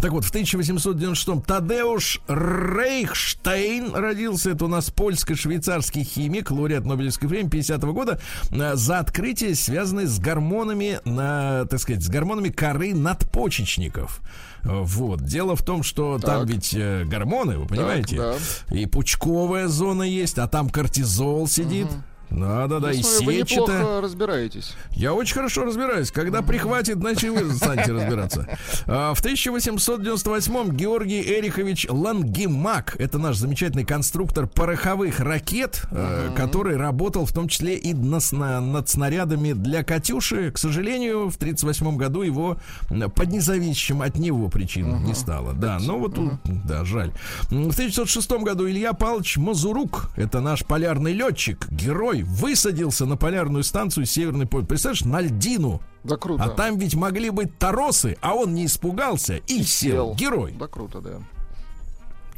Так 0.00 0.12
вот, 0.12 0.24
в 0.24 0.34
1896-м 0.34 1.42
Тадеуш 1.42 2.20
Рейхштейн 2.28 3.94
родился. 3.94 4.50
Это 4.50 4.64
у 4.64 4.68
нас 4.68 4.90
польско-швейцарский 4.90 6.04
химик, 6.04 6.50
лауреат 6.50 6.84
Нобелевской 6.84 7.28
премии 7.28 7.50
50 7.50 7.80
года 7.84 8.20
э, 8.50 8.74
за 8.76 8.98
открытие, 8.98 9.54
связанное 9.54 10.06
с 10.06 10.18
гормонами, 10.18 11.00
на, 11.04 11.66
так 11.66 11.80
сказать, 11.80 12.02
с 12.02 12.08
гормонами 12.08 12.48
коры 12.48 12.94
надпочечников. 12.94 14.20
Вот. 14.64 15.22
Дело 15.22 15.56
в 15.56 15.62
том, 15.62 15.82
что 15.82 16.18
там 16.18 16.40
Так. 16.46 16.48
ведь 16.50 16.74
э, 16.74 17.04
гормоны, 17.04 17.58
вы 17.58 17.66
понимаете? 17.66 18.16
да. 18.16 18.34
И 18.70 18.86
пучковая 18.86 19.68
зона 19.68 20.02
есть, 20.02 20.38
а 20.38 20.46
там 20.48 20.68
кортизол 20.68 21.46
сидит. 21.46 21.88
Да, 22.30 22.66
да, 22.66 22.78
да, 22.78 22.92
и 22.92 22.98
Я 22.98 23.02
смотрю, 23.02 23.66
вы 23.66 24.00
разбираетесь. 24.00 24.74
Я 24.92 25.14
очень 25.14 25.34
хорошо 25.34 25.64
разбираюсь. 25.64 26.10
Когда 26.10 26.42
прихватит, 26.42 26.98
значит, 26.98 27.30
вы 27.30 27.52
станете 27.54 27.92
разбираться. 27.92 28.46
А, 28.86 29.14
В 29.14 29.24
1898-м 29.24 30.76
Георгий 30.76 31.22
Эрихович 31.22 31.86
Лангемак, 31.88 32.96
это 32.98 33.18
наш 33.18 33.36
замечательный 33.36 33.84
конструктор 33.84 34.46
пороховых 34.46 35.20
ракет, 35.20 35.82
э, 35.90 36.30
который 36.36 36.76
работал 36.76 37.24
в 37.26 37.32
том 37.32 37.48
числе 37.48 37.76
и 37.76 37.94
над 37.94 38.88
снарядами 38.88 39.52
для 39.52 39.82
«Катюши». 39.82 40.50
К 40.50 40.58
сожалению, 40.58 41.30
в 41.30 41.36
1938 41.36 41.96
году 41.96 42.22
его 42.22 42.58
под 42.88 43.28
независимым 43.28 44.02
от 44.02 44.18
него 44.18 44.48
причин 44.48 45.04
не 45.04 45.14
стало. 45.14 45.54
Да, 45.54 45.78
но 45.80 45.98
вот, 45.98 46.14
тут, 46.14 46.32
да, 46.44 46.84
жаль. 46.84 47.12
В 47.50 47.52
1906 47.52 48.30
году 48.42 48.68
Илья 48.68 48.92
Павлович 48.92 49.36
Мазурук, 49.38 50.10
это 50.16 50.40
наш 50.40 50.64
полярный 50.64 51.12
летчик, 51.12 51.66
герой, 51.70 52.17
высадился 52.22 53.06
на 53.06 53.16
полярную 53.16 53.64
станцию 53.64 54.06
Северный 54.06 54.46
полюс. 54.46 54.68
Представляешь, 54.68 55.04
на 55.04 55.20
льдину. 55.20 55.80
Да 56.04 56.16
круто. 56.16 56.44
А 56.44 56.48
там 56.48 56.78
ведь 56.78 56.94
могли 56.94 57.30
быть 57.30 57.58
торосы, 57.58 58.16
а 58.20 58.34
он 58.34 58.54
не 58.54 58.66
испугался 58.66 59.36
и, 59.46 59.62
сел. 59.62 60.14
Герой. 60.14 60.54
Да 60.58 60.66
круто, 60.66 61.00
да. 61.00 61.20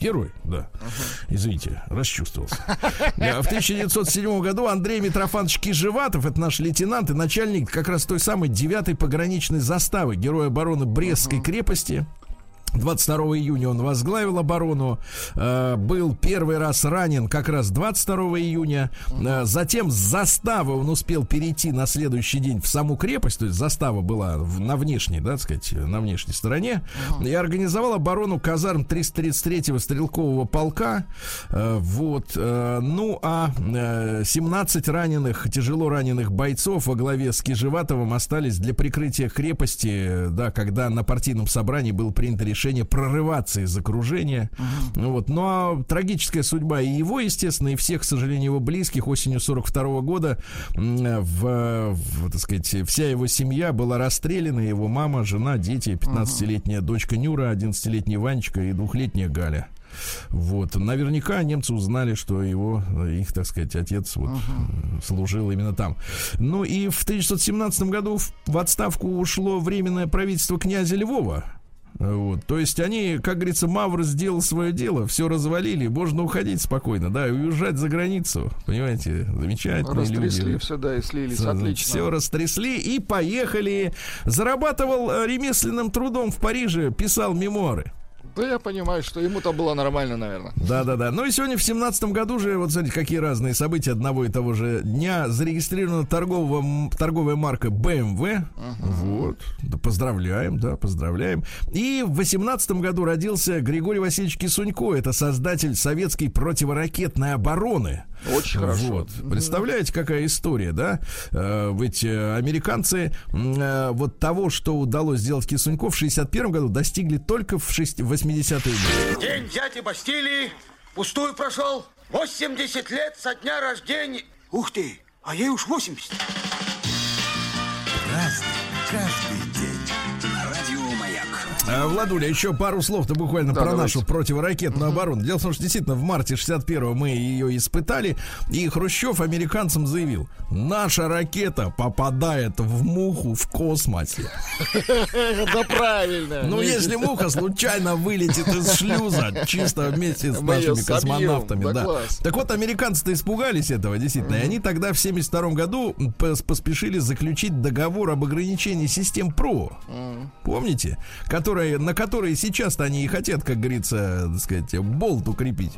Герой, 0.01 0.31
да. 0.45 0.71
Извините, 1.29 1.83
расчувствовался. 1.89 2.57
А 2.67 3.43
В 3.43 3.47
1907 3.47 4.41
году 4.41 4.67
Андрей 4.67 5.01
Митрофанович 5.01 5.59
Кижеватов, 5.59 6.25
это 6.25 6.41
наш 6.41 6.59
лейтенант 6.59 7.11
и 7.11 7.13
начальник 7.13 7.71
как 7.71 7.87
раз 7.87 8.07
той 8.07 8.19
самой 8.19 8.49
9-й 8.49 8.97
пограничной 8.97 9.61
заставы, 9.61 10.17
герой 10.17 10.47
обороны 10.47 10.87
Брестской 10.87 11.43
крепости. 11.43 12.07
22 12.75 13.39
июня 13.39 13.69
он 13.69 13.79
возглавил 13.83 14.39
оборону, 14.39 14.99
э, 15.37 15.77
был 15.77 16.15
первый 16.15 16.59
раз 16.59 16.85
ранен 16.85 17.29
как 17.29 17.49
раз 17.49 17.71
22 17.71 18.39
июня, 18.41 18.91
Э, 19.13 19.45
затем 19.45 19.91
с 19.91 19.95
заставы 19.95 20.75
он 20.77 20.89
успел 20.89 21.25
перейти 21.25 21.73
на 21.73 21.87
следующий 21.87 22.39
день 22.39 22.61
в 22.61 22.67
саму 22.67 22.97
крепость, 22.97 23.39
то 23.41 23.45
есть 23.47 23.57
застава 23.57 24.01
была 24.03 24.39
в- 24.39 24.61
на 24.61 24.77
внешней, 24.77 25.21
да, 25.21 25.33
так 25.33 25.41
сказать, 25.43 25.73
на 25.73 26.01
внешней 26.01 26.33
стороне, 26.35 26.83
и 27.25 27.33
организовал 27.35 27.95
оборону 27.95 28.39
казарм 28.41 28.83
333-го 28.85 29.79
стрелкового 29.79 30.45
полка, 30.45 31.05
Э, 31.51 31.79
вот, 31.81 32.33
э, 32.37 32.79
ну 32.83 33.19
а 33.23 33.51
э, 33.59 34.23
17 34.25 34.89
раненых, 34.89 35.49
тяжело 35.51 35.89
раненых 35.89 36.33
бойцов 36.33 36.87
во 36.87 36.95
главе 36.95 37.33
с 37.33 37.43
Кижеватовым 37.43 38.13
остались 38.15 38.59
для 38.59 38.75
прикрытия 38.75 39.29
крепости, 39.29 39.89
э, 40.09 40.29
да, 40.31 40.51
когда 40.51 40.89
на 40.91 41.03
партийном 41.05 41.47
собрании 41.47 41.93
было 41.93 42.11
принято 42.11 42.45
решение 42.45 42.60
прорываться 42.85 43.63
из 43.63 43.77
окружения. 43.77 44.51
Ну 44.95 45.13
Вот. 45.13 45.29
Ну 45.29 45.43
а 45.45 45.83
трагическая 45.85 46.43
судьба 46.43 46.81
и 46.81 46.89
его, 46.89 47.21
естественно, 47.21 47.69
и 47.69 47.77
всех, 47.77 48.03
к 48.03 48.05
сожалению, 48.05 48.45
его 48.45 48.61
близких 48.61 49.09
осенью 49.09 49.41
42 49.41 50.01
года 50.01 50.39
м, 50.75 50.97
в, 51.23 51.93
в, 51.93 52.31
так 52.31 52.41
сказать, 52.41 52.89
вся 52.89 53.11
его 53.11 53.27
семья 53.27 53.73
была 53.73 53.99
расстреляна, 53.99 54.61
его 54.61 54.89
мама, 54.89 55.25
жена, 55.25 55.59
дети, 55.59 55.91
15-летняя 55.91 56.81
дочка 56.81 57.17
Нюра, 57.17 57.53
11-летний 57.53 58.17
Ванечка 58.17 58.63
и 58.63 58.73
двухлетняя 58.73 59.29
Галя. 59.29 59.69
Вот. 60.29 60.77
Наверняка 60.77 61.43
немцы 61.43 61.73
узнали, 61.75 62.15
что 62.15 62.43
его, 62.43 62.83
э, 62.89 63.19
их, 63.21 63.33
так 63.33 63.47
сказать, 63.47 63.75
отец 63.77 64.17
вот, 64.17 64.31
э, 64.31 65.01
служил 65.05 65.51
именно 65.51 65.75
там. 65.75 65.97
Ну 66.39 66.65
и 66.65 66.89
в 66.89 67.03
1917 67.03 67.83
году 67.85 68.19
в 68.47 68.59
отставку 68.59 69.09
ушло 69.19 69.59
временное 69.61 70.07
правительство 70.07 70.59
князя 70.59 70.97
Львова. 70.97 71.45
Вот. 71.99 72.45
То 72.47 72.59
есть 72.59 72.81
они, 72.81 73.19
как 73.23 73.37
говорится, 73.37 73.69
Мавр 73.69 74.03
сделал 74.03 74.41
свое 74.41 74.73
дело, 74.73 75.07
все 75.07 75.29
развалили, 75.29 75.87
можно 75.87 76.23
уходить 76.23 76.63
спокойно, 76.63 77.13
да, 77.13 77.29
и 77.29 77.31
уезжать 77.31 77.77
за 77.77 77.89
границу. 77.89 78.51
Понимаете, 78.67 79.25
замечательные 79.25 79.95
Растрясли 79.95 80.45
люди. 80.45 80.59
все, 80.59 80.77
да, 80.77 80.97
и 80.97 81.03
слились. 81.03 81.39
Все 81.39 81.51
Отлично. 81.51 82.11
растрясли 82.11 82.79
и 82.79 83.01
поехали. 83.01 83.93
Зарабатывал 84.25 85.11
э, 85.11 85.27
ремесленным 85.27 85.91
трудом 85.91 86.31
в 86.31 86.37
Париже, 86.37 86.91
писал 86.91 87.35
мемуары. 87.35 87.93
Да 88.37 88.47
я 88.47 88.59
понимаю, 88.59 89.03
что 89.03 89.21
ему-то 89.21 89.53
было 89.53 89.75
нормально, 89.75 90.17
наверное. 90.17 90.53
Да, 90.57 90.85
да, 90.85 90.97
да. 90.97 91.11
Ну 91.11 91.25
и 91.25 91.31
сегодня 91.31 91.57
в 91.57 91.63
семнадцатом 91.63 92.13
году 92.13 92.39
же, 92.39 92.57
вот 92.57 92.73
смотрите, 92.73 92.95
какие 92.95 93.19
разные 93.19 93.55
события 93.55 93.93
одного 93.93 94.25
и 94.25 94.29
того 94.29 94.53
же 94.55 94.83
дня. 94.83 95.29
Зарегистрирована 95.29 96.07
торговая, 96.07 96.91
торговая 96.91 97.37
марка 97.37 97.69
BMW. 97.69 98.45
Вот. 98.79 99.39
Да, 99.63 99.79
поздравляем, 99.79 100.59
да, 100.59 100.77
поздравляем. 100.77 101.45
И 101.73 102.05
в 102.07 102.15
восемнадцатом 102.15 102.81
году 102.81 103.05
родился 103.05 103.61
Григорий 103.61 104.01
Васильевич 104.01 104.39
Кисунько. 104.39 104.95
Это 104.95 105.13
создатель 105.13 105.75
советской 105.75 106.29
противоракетной 106.29 107.35
обороны. 107.35 108.05
Очень 108.33 108.61
хорошо. 108.61 108.83
Вот. 108.87 109.09
Представляете, 109.31 109.93
какая 109.93 110.27
история, 110.27 110.73
да? 110.73 111.01
Э, 111.33 111.73
Ведь 111.75 112.05
э, 112.05 112.37
американцы 112.37 113.13
э, 113.33 113.91
вот 113.93 114.19
того, 114.19 114.51
что 114.51 114.77
удалось 114.79 115.21
сделать 115.21 115.47
Кисунько 115.47 115.91
в 115.91 115.97
61 115.97 116.51
году, 116.51 116.69
достигли 116.69 117.17
только 117.19 117.59
в, 117.59 117.71
шесть- 117.71 118.01
в 118.01 118.13
80-е 118.13 118.59
годы. 119.15 119.27
День 119.27 119.49
дяди 119.49 119.81
Бастилии 119.81 120.51
пустую 120.95 121.35
прошел. 121.35 121.87
80 122.11 122.91
лет 122.91 123.17
со 123.19 123.35
дня 123.37 123.61
рождения. 123.61 124.23
Ух 124.51 124.71
ты, 124.73 125.01
а 125.23 125.35
ей 125.35 125.49
уж 125.49 125.67
80. 125.67 126.11
Разный, 128.13 128.47
каждый 128.91 129.30
А, 131.73 131.87
Владуля, 131.87 132.29
еще 132.29 132.53
пару 132.53 132.83
слов-то 132.83 133.15
буквально 133.15 133.53
Да, 133.53 133.61
про 133.61 133.71
давайте. 133.71 133.99
нашу 133.99 134.07
противоракетную 134.07 134.91
оборону. 134.91 135.23
Дело 135.23 135.39
в 135.39 135.43
том, 135.43 135.53
что 135.53 135.63
действительно 135.63 135.95
в 135.95 136.03
марте 136.03 136.35
61-го 136.35 136.95
мы 136.95 137.11
ее 137.11 137.57
испытали, 137.57 138.17
и 138.51 138.69
Хрущев 138.69 139.21
американцам 139.21 139.87
заявил, 139.87 140.29
наша 140.51 141.07
ракета 141.09 141.73
попадает 141.77 142.59
в 142.59 142.83
муху 142.83 143.35
в 143.35 143.47
космосе. 143.49 144.23
Да 145.53 145.63
правильно. 145.65 146.43
Ну, 146.45 146.61
если 146.61 146.97
муха 146.97 147.29
случайно 147.31 147.97
вылетит 147.97 148.49
из 148.49 148.73
шлюза, 148.75 149.33
чисто 149.47 149.91
вместе 149.91 150.33
с 150.33 150.41
нашими 150.41 150.83
космонавтами, 150.83 151.73
Да. 151.73 151.87
Так 152.23 152.35
вот, 152.35 152.51
американцы-то 152.51 153.13
испугались 153.13 153.71
этого, 153.71 153.99
действительно. 153.99 154.37
И 154.37 154.41
они 154.41 154.59
тогда 154.59 154.93
в 154.93 154.99
72 154.99 155.51
году 155.51 155.95
пос- 156.19 156.45
поспешили 156.45 156.99
заключить 156.99 157.61
договор 157.63 158.11
об 158.11 158.25
ограничении 158.25 158.87
систем 158.87 159.31
ПРО. 159.31 159.79
Помните? 160.43 160.99
Которые, 161.61 161.79
на 161.79 161.93
которые 161.93 162.37
сейчас-то 162.37 162.85
они 162.85 163.05
и 163.05 163.07
хотят, 163.07 163.45
как 163.45 163.61
говорится, 163.61 164.31
так 164.33 164.41
сказать, 164.41 164.79
болт 164.79 165.29
укрепить. 165.29 165.73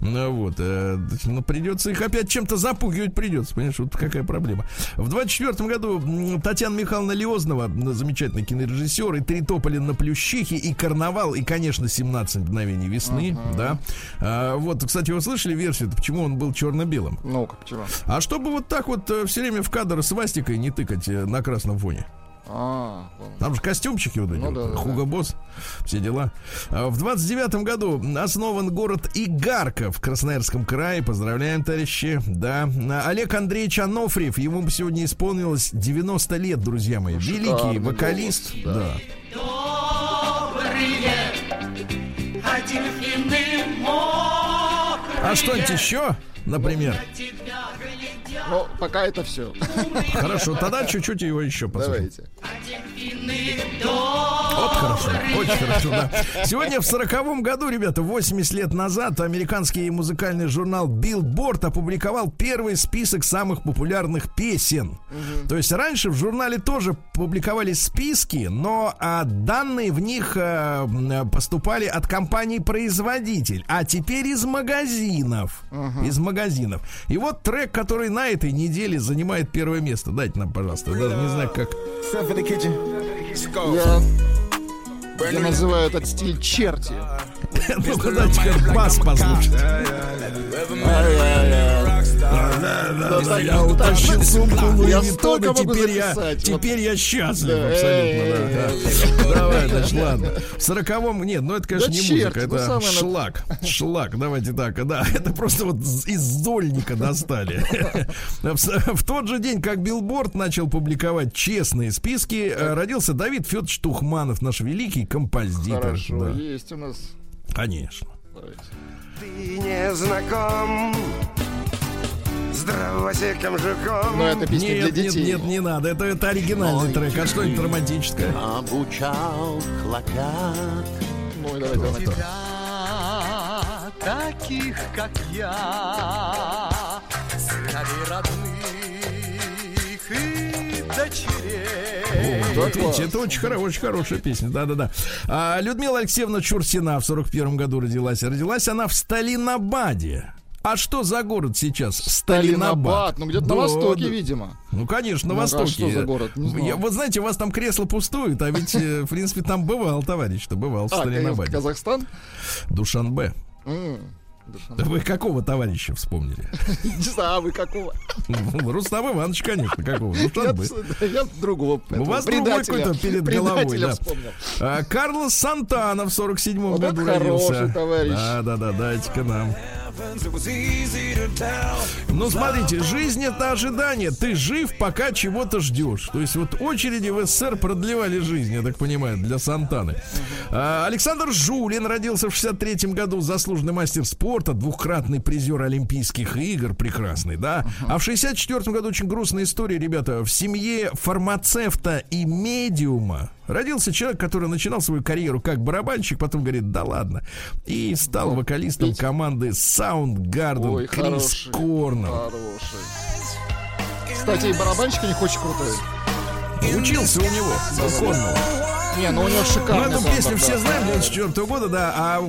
Ну 0.00 0.30
вот. 0.32 0.56
э, 0.58 0.98
ну, 1.24 1.40
придется 1.40 1.90
их 1.90 2.02
опять 2.02 2.28
чем-то 2.28 2.58
запугивать 2.58 3.14
придется. 3.14 3.54
Понимаешь, 3.54 3.78
вот 3.78 3.96
какая 3.96 4.22
проблема. 4.22 4.66
В 4.96 5.08
24 5.08 5.66
году 5.66 6.38
Татьяна 6.42 6.76
Михайловна 6.76 7.12
Леознова, 7.12 7.70
замечательный 7.94 8.44
кинорежиссер, 8.44 9.14
и 9.14 9.20
«Три 9.22 9.40
тополя 9.40 9.80
на 9.80 9.94
Плющихе», 9.94 10.56
и 10.56 10.74
«Карнавал», 10.74 11.34
и, 11.34 11.42
конечно, 11.42 11.86
«17 11.86 12.40
мгновений 12.40 12.88
весны», 12.88 13.34
да. 13.56 13.78
А, 14.20 14.56
вот, 14.56 14.84
кстати, 14.84 15.10
вы 15.10 15.22
слышали 15.22 15.54
версию, 15.54 15.90
почему 15.90 16.22
он 16.22 16.36
был 16.36 16.52
черно-белым? 16.52 17.18
Ну-ка, 17.24 17.56
почему? 17.56 17.84
А 18.04 18.20
чтобы 18.20 18.50
вот 18.50 18.68
так 18.68 18.88
вот 18.88 19.10
все 19.26 19.40
время 19.40 19.62
в 19.62 19.70
кадр 19.70 20.02
свастикой 20.02 20.58
не 20.58 20.70
тыкать 20.70 21.08
э, 21.08 21.24
на 21.24 21.42
красном 21.42 21.78
фоне. 21.78 22.04
А. 22.46 23.08
Там 23.38 23.54
же 23.54 23.60
костюмчики 23.60 24.18
вот 24.18 24.30
эти, 24.30 24.38
Ну 24.38 24.46
вот, 24.46 24.54
да, 24.54 24.68
да, 24.68 24.76
Хуго 24.76 25.04
Босс, 25.04 25.34
все 25.86 25.98
дела. 25.98 26.30
А 26.70 26.88
В 26.88 26.98
29 26.98 27.54
году 27.64 28.02
основан 28.18 28.70
город 28.74 29.10
Игарка 29.14 29.90
в 29.90 30.00
Красноярском 30.00 30.64
крае. 30.64 31.02
Поздравляем, 31.02 31.64
товарищи. 31.64 32.20
Да. 32.26 32.68
А 32.90 33.08
Олег 33.08 33.32
Андреевич 33.34 33.78
Анофриев, 33.78 34.38
ему 34.38 34.62
бы 34.62 34.70
сегодня 34.70 35.04
исполнилось 35.04 35.70
90 35.72 36.36
лет, 36.36 36.60
друзья 36.60 37.00
мои. 37.00 37.14
Великий 37.16 37.44
шикарный 37.50 37.78
вокалист. 37.78 38.54
голос, 38.62 38.76
да. 38.76 38.94
А 45.22 45.34
что-нибудь 45.34 45.70
еще, 45.70 46.16
например? 46.44 47.00
Ну, 48.50 48.66
пока 48.78 49.06
это 49.06 49.22
все. 49.24 49.52
Хорошо, 50.12 50.56
тогда 50.56 50.84
чуть-чуть 50.84 51.22
его 51.22 51.40
еще 51.40 51.68
послушаем. 51.68 52.10
Давайте. 52.10 52.30
Вот 54.54 54.70
хорошо, 54.70 55.10
очень 55.36 55.56
хорошо, 55.66 55.90
да. 55.90 56.10
Сегодня 56.44 56.80
в 56.80 56.86
сороковом 56.86 57.42
году, 57.42 57.68
ребята, 57.68 58.02
80 58.02 58.52
лет 58.52 58.72
назад 58.72 59.20
американский 59.20 59.90
музыкальный 59.90 60.46
журнал 60.46 60.88
Billboard 60.88 61.66
опубликовал 61.66 62.30
первый 62.30 62.76
список 62.76 63.24
самых 63.24 63.62
популярных 63.62 64.34
песен. 64.34 64.98
То 65.48 65.56
есть 65.56 65.72
раньше 65.72 66.10
в 66.10 66.14
журнале 66.14 66.58
тоже 66.58 66.94
публиковались 67.14 67.82
списки, 67.82 68.48
но 68.50 68.94
а, 68.98 69.24
данные 69.24 69.92
в 69.92 70.00
них 70.00 70.36
а, 70.36 70.86
поступали 71.32 71.86
от 71.86 72.06
компаний-производитель, 72.06 73.64
а 73.68 73.84
теперь 73.84 74.26
из 74.26 74.44
магазинов. 74.44 75.62
Из 76.04 76.18
магазинов. 76.18 76.82
И 77.08 77.18
вот 77.18 77.42
трек, 77.42 77.72
который 77.72 78.08
на 78.08 78.23
этой 78.28 78.52
неделе 78.52 78.98
занимает 79.00 79.50
первое 79.50 79.80
место. 79.80 80.10
Дайте 80.10 80.38
нам, 80.38 80.52
пожалуйста. 80.52 80.90
Я 80.92 80.96
даже 80.96 81.16
не 81.16 81.28
знаю, 81.28 81.50
как. 81.54 81.70
Я 85.32 85.40
называю 85.40 85.88
этот 85.88 86.06
стиль 86.06 86.40
черти. 86.40 86.94
Ну-ка, 87.86 88.10
дайте-ка 88.12 88.72
бас 88.72 88.98
послушать. 88.98 89.52
Я 93.42 93.62
утащил 93.64 94.22
сумку 94.22 94.66
Луи 94.76 94.90
Я 94.90 95.02
столько 95.02 95.52
могу 95.52 95.74
теперь 95.74 95.90
я, 95.90 96.14
записать. 96.14 96.44
теперь 96.44 96.80
я 96.80 96.96
счастлив 96.96 97.54
абсолютно. 97.54 98.24
да, 98.30 98.70
да. 99.28 99.34
Давай, 99.34 99.68
значит, 99.68 100.00
ладно. 100.00 100.28
В 100.56 100.62
сороковом, 100.62 101.24
нет, 101.24 101.42
ну 101.42 101.54
это, 101.54 101.68
конечно, 101.68 101.90
не 101.90 102.00
музыка, 102.00 102.46
ну 102.46 102.54
это 102.54 102.80
шлак. 102.80 103.44
Шлак, 103.62 104.18
давайте 104.18 104.52
так, 104.52 104.86
да, 104.86 105.04
это 105.14 105.32
просто 105.32 105.64
вот 105.66 105.76
из 106.06 106.20
зольника 106.20 106.96
достали. 106.96 107.62
В 108.42 109.04
тот 109.04 109.28
же 109.28 109.38
день, 109.38 109.60
как 109.60 109.80
Билборд 109.80 110.34
начал 110.34 110.68
публиковать 110.68 111.34
честные 111.34 111.92
списки, 111.92 112.52
э, 112.54 112.74
родился 112.74 113.12
Давид 113.12 113.46
Федорович 113.46 113.78
Тухманов, 113.80 114.42
наш 114.42 114.60
великий 114.60 115.06
композитор. 115.06 115.82
Хорошо, 115.82 116.28
есть 116.30 116.72
у 116.72 116.76
нас. 116.76 116.96
Конечно. 117.54 118.08
Ты 119.20 119.26
не 119.58 119.94
знаком 119.94 120.94
с 122.52 122.62
дровосеком 122.64 123.56
жуком. 123.58 124.16
Ну, 124.18 124.24
это 124.24 124.46
песня 124.46 124.68
Нет, 124.68 124.92
для 124.94 125.02
нет, 125.04 125.12
детей. 125.12 125.24
нет, 125.24 125.44
не 125.44 125.60
надо. 125.60 125.88
Это, 125.90 126.04
это 126.04 126.30
оригинальный 126.30 126.92
трек. 126.92 127.16
А 127.16 127.26
что-нибудь 127.26 127.60
романтическое? 127.64 128.32
обучал 128.36 129.60
хлопят. 129.82 130.86
Ну, 131.42 131.58
давайте, 131.60 131.78
давайте. 131.78 132.06
Тебя, 132.06 133.92
таких 134.00 134.76
как 134.94 135.10
я, 135.32 136.70
сыновей 137.38 138.04
родных 138.08 139.03
дочерей. 140.96 142.42
Вот 142.54 142.76
видите, 142.76 143.04
это 143.04 143.18
очень 143.18 143.40
хорошая, 143.40 143.64
очень 143.64 143.80
хорошая 143.80 144.18
песня. 144.20 144.48
Да-да-да. 144.50 144.90
А, 145.28 145.60
Людмила 145.60 145.98
Алексеевна 145.98 146.40
Чурсина 146.40 147.00
в 147.00 147.04
41 147.04 147.56
году 147.56 147.80
родилась. 147.80 148.22
Родилась 148.22 148.68
она 148.68 148.86
в 148.86 148.94
Сталинабаде. 148.94 150.32
А 150.62 150.76
что 150.78 151.02
за 151.02 151.22
город 151.22 151.56
сейчас? 151.58 151.96
Сталинабад. 151.96 153.14
Сталинабад. 153.14 153.18
Ну, 153.18 153.26
где-то 153.26 153.44
Да, 153.44 153.54
на 153.54 153.60
востоке, 153.62 154.04
да. 154.04 154.08
видимо. 154.08 154.56
Ну, 154.72 154.86
конечно, 154.86 155.28
на 155.28 155.34
Ну, 155.34 155.40
а 155.40 155.42
востоке. 155.42 155.70
что 155.72 155.90
за 155.90 156.02
город? 156.04 156.30
Не 156.36 156.48
знал. 156.48 156.66
Я- 156.66 156.76
вот 156.76 156.92
знаете, 156.94 157.20
у 157.20 157.22
вас 157.24 157.36
там 157.36 157.50
кресло 157.52 157.84
пустует, 157.84 158.40
а 158.40 158.50
ведь, 158.50 158.74
э, 158.74 159.02
в 159.02 159.08
принципе, 159.08 159.42
там 159.42 159.64
бывал, 159.64 160.02
товарищ-то, 160.02 160.56
бывал 160.56 160.88
в 160.88 160.92
А, 160.94 160.96
Сталинабаде. 160.96 161.52
Казахстан? 161.52 162.06
Душанбе. 162.70 163.34
Душан. 164.46 164.76
Вы 164.76 165.00
какого 165.00 165.42
товарища 165.42 165.94
вспомнили? 165.94 166.48
Не 166.84 167.02
знаю, 167.02 167.36
а 167.36 167.40
вы 167.40 167.50
какого? 167.52 167.94
Ну, 168.28 168.72
Рустам 168.72 169.12
Иванович, 169.12 169.42
конечно, 169.42 169.82
какого? 169.82 170.14
Я, 170.14 170.28
Душанбе. 170.28 170.66
я 171.12 171.24
другого 171.40 171.80
У 171.90 172.04
вас 172.04 172.24
другой 172.24 172.62
какой-то 172.64 172.94
перед 172.98 173.24
головой, 173.24 173.78
да. 173.78 173.94
А, 174.60 174.82
Карлос 174.84 175.34
Сантана 175.34 176.04
в 176.04 176.08
47-м 176.08 176.72
Вот 176.72 176.80
году 176.80 177.04
родился. 177.06 177.68
товарищ. 177.72 178.12
Да, 178.12 178.42
да, 178.42 178.56
да, 178.56 178.72
дайте-ка 178.72 179.24
нам. 179.24 179.54
Ну, 182.08 182.28
смотрите, 182.28 182.80
жизнь 182.80 183.24
это 183.24 183.52
ожидание. 183.52 184.10
Ты 184.10 184.34
жив, 184.34 184.76
пока 184.78 185.12
чего-то 185.12 185.60
ждешь. 185.60 186.08
То 186.12 186.20
есть 186.20 186.34
вот 186.34 186.60
очереди 186.60 187.10
в 187.10 187.24
СССР 187.24 187.56
продлевали 187.56 188.18
жизнь, 188.18 188.54
я 188.54 188.62
так 188.62 188.76
понимаю, 188.76 189.18
для 189.18 189.38
Сантаны. 189.38 189.96
А, 190.50 190.86
Александр 190.86 191.32
Жулин 191.32 191.86
родился 191.86 192.28
в 192.28 192.34
63-м 192.34 192.92
году, 192.92 193.20
заслуженный 193.20 193.72
мастер 193.72 194.04
спорта, 194.04 194.52
двухкратный 194.52 195.20
призер 195.20 195.62
Олимпийских 195.62 196.36
игр, 196.36 196.74
прекрасный, 196.74 197.36
да. 197.36 197.64
А 197.88 197.98
в 197.98 198.08
64-м 198.08 198.72
году 198.72 198.88
очень 198.88 199.06
грустная 199.06 199.44
история, 199.44 199.78
ребята. 199.78 200.24
В 200.24 200.28
семье 200.28 200.90
фармацевта 200.94 201.98
и 202.10 202.24
медиума 202.24 203.30
родился 203.46 203.92
человек, 203.92 204.18
который 204.18 204.48
начинал 204.48 204.80
свою 204.80 205.02
карьеру 205.02 205.40
как 205.40 205.60
барабанщик, 205.60 206.18
потом 206.18 206.42
говорит, 206.42 206.70
да 206.70 206.84
ладно, 206.84 207.22
и 207.66 207.94
стал 207.94 208.34
вокалистом 208.34 208.94
команды 208.94 209.52
Ой, 210.70 210.86
Крис. 210.86 211.48
Хороший. 212.10 212.84
Кстати, 214.12 214.46
и 214.46 214.52
барабанщик 214.52 215.02
у 215.04 215.06
них 215.06 215.20
очень 215.20 215.40
крутой. 215.40 215.72
Учился 216.78 217.20
у 217.20 217.24
него, 217.24 217.52
у 217.72 218.04
Корнелла. 218.04 218.38
Не, 218.98 219.10
ну 219.10 219.24
у 219.24 219.28
него 219.28 219.40
Ну, 219.40 219.44
шикарный 219.44 219.94
эту 219.96 220.04
песню 220.04 220.22
саундтрек, 220.22 220.38
все 220.40 220.52
да. 220.52 220.58
знаем, 220.58 220.86
94 220.86 221.46
года, 221.46 221.68
да. 221.68 221.92
А 221.96 222.28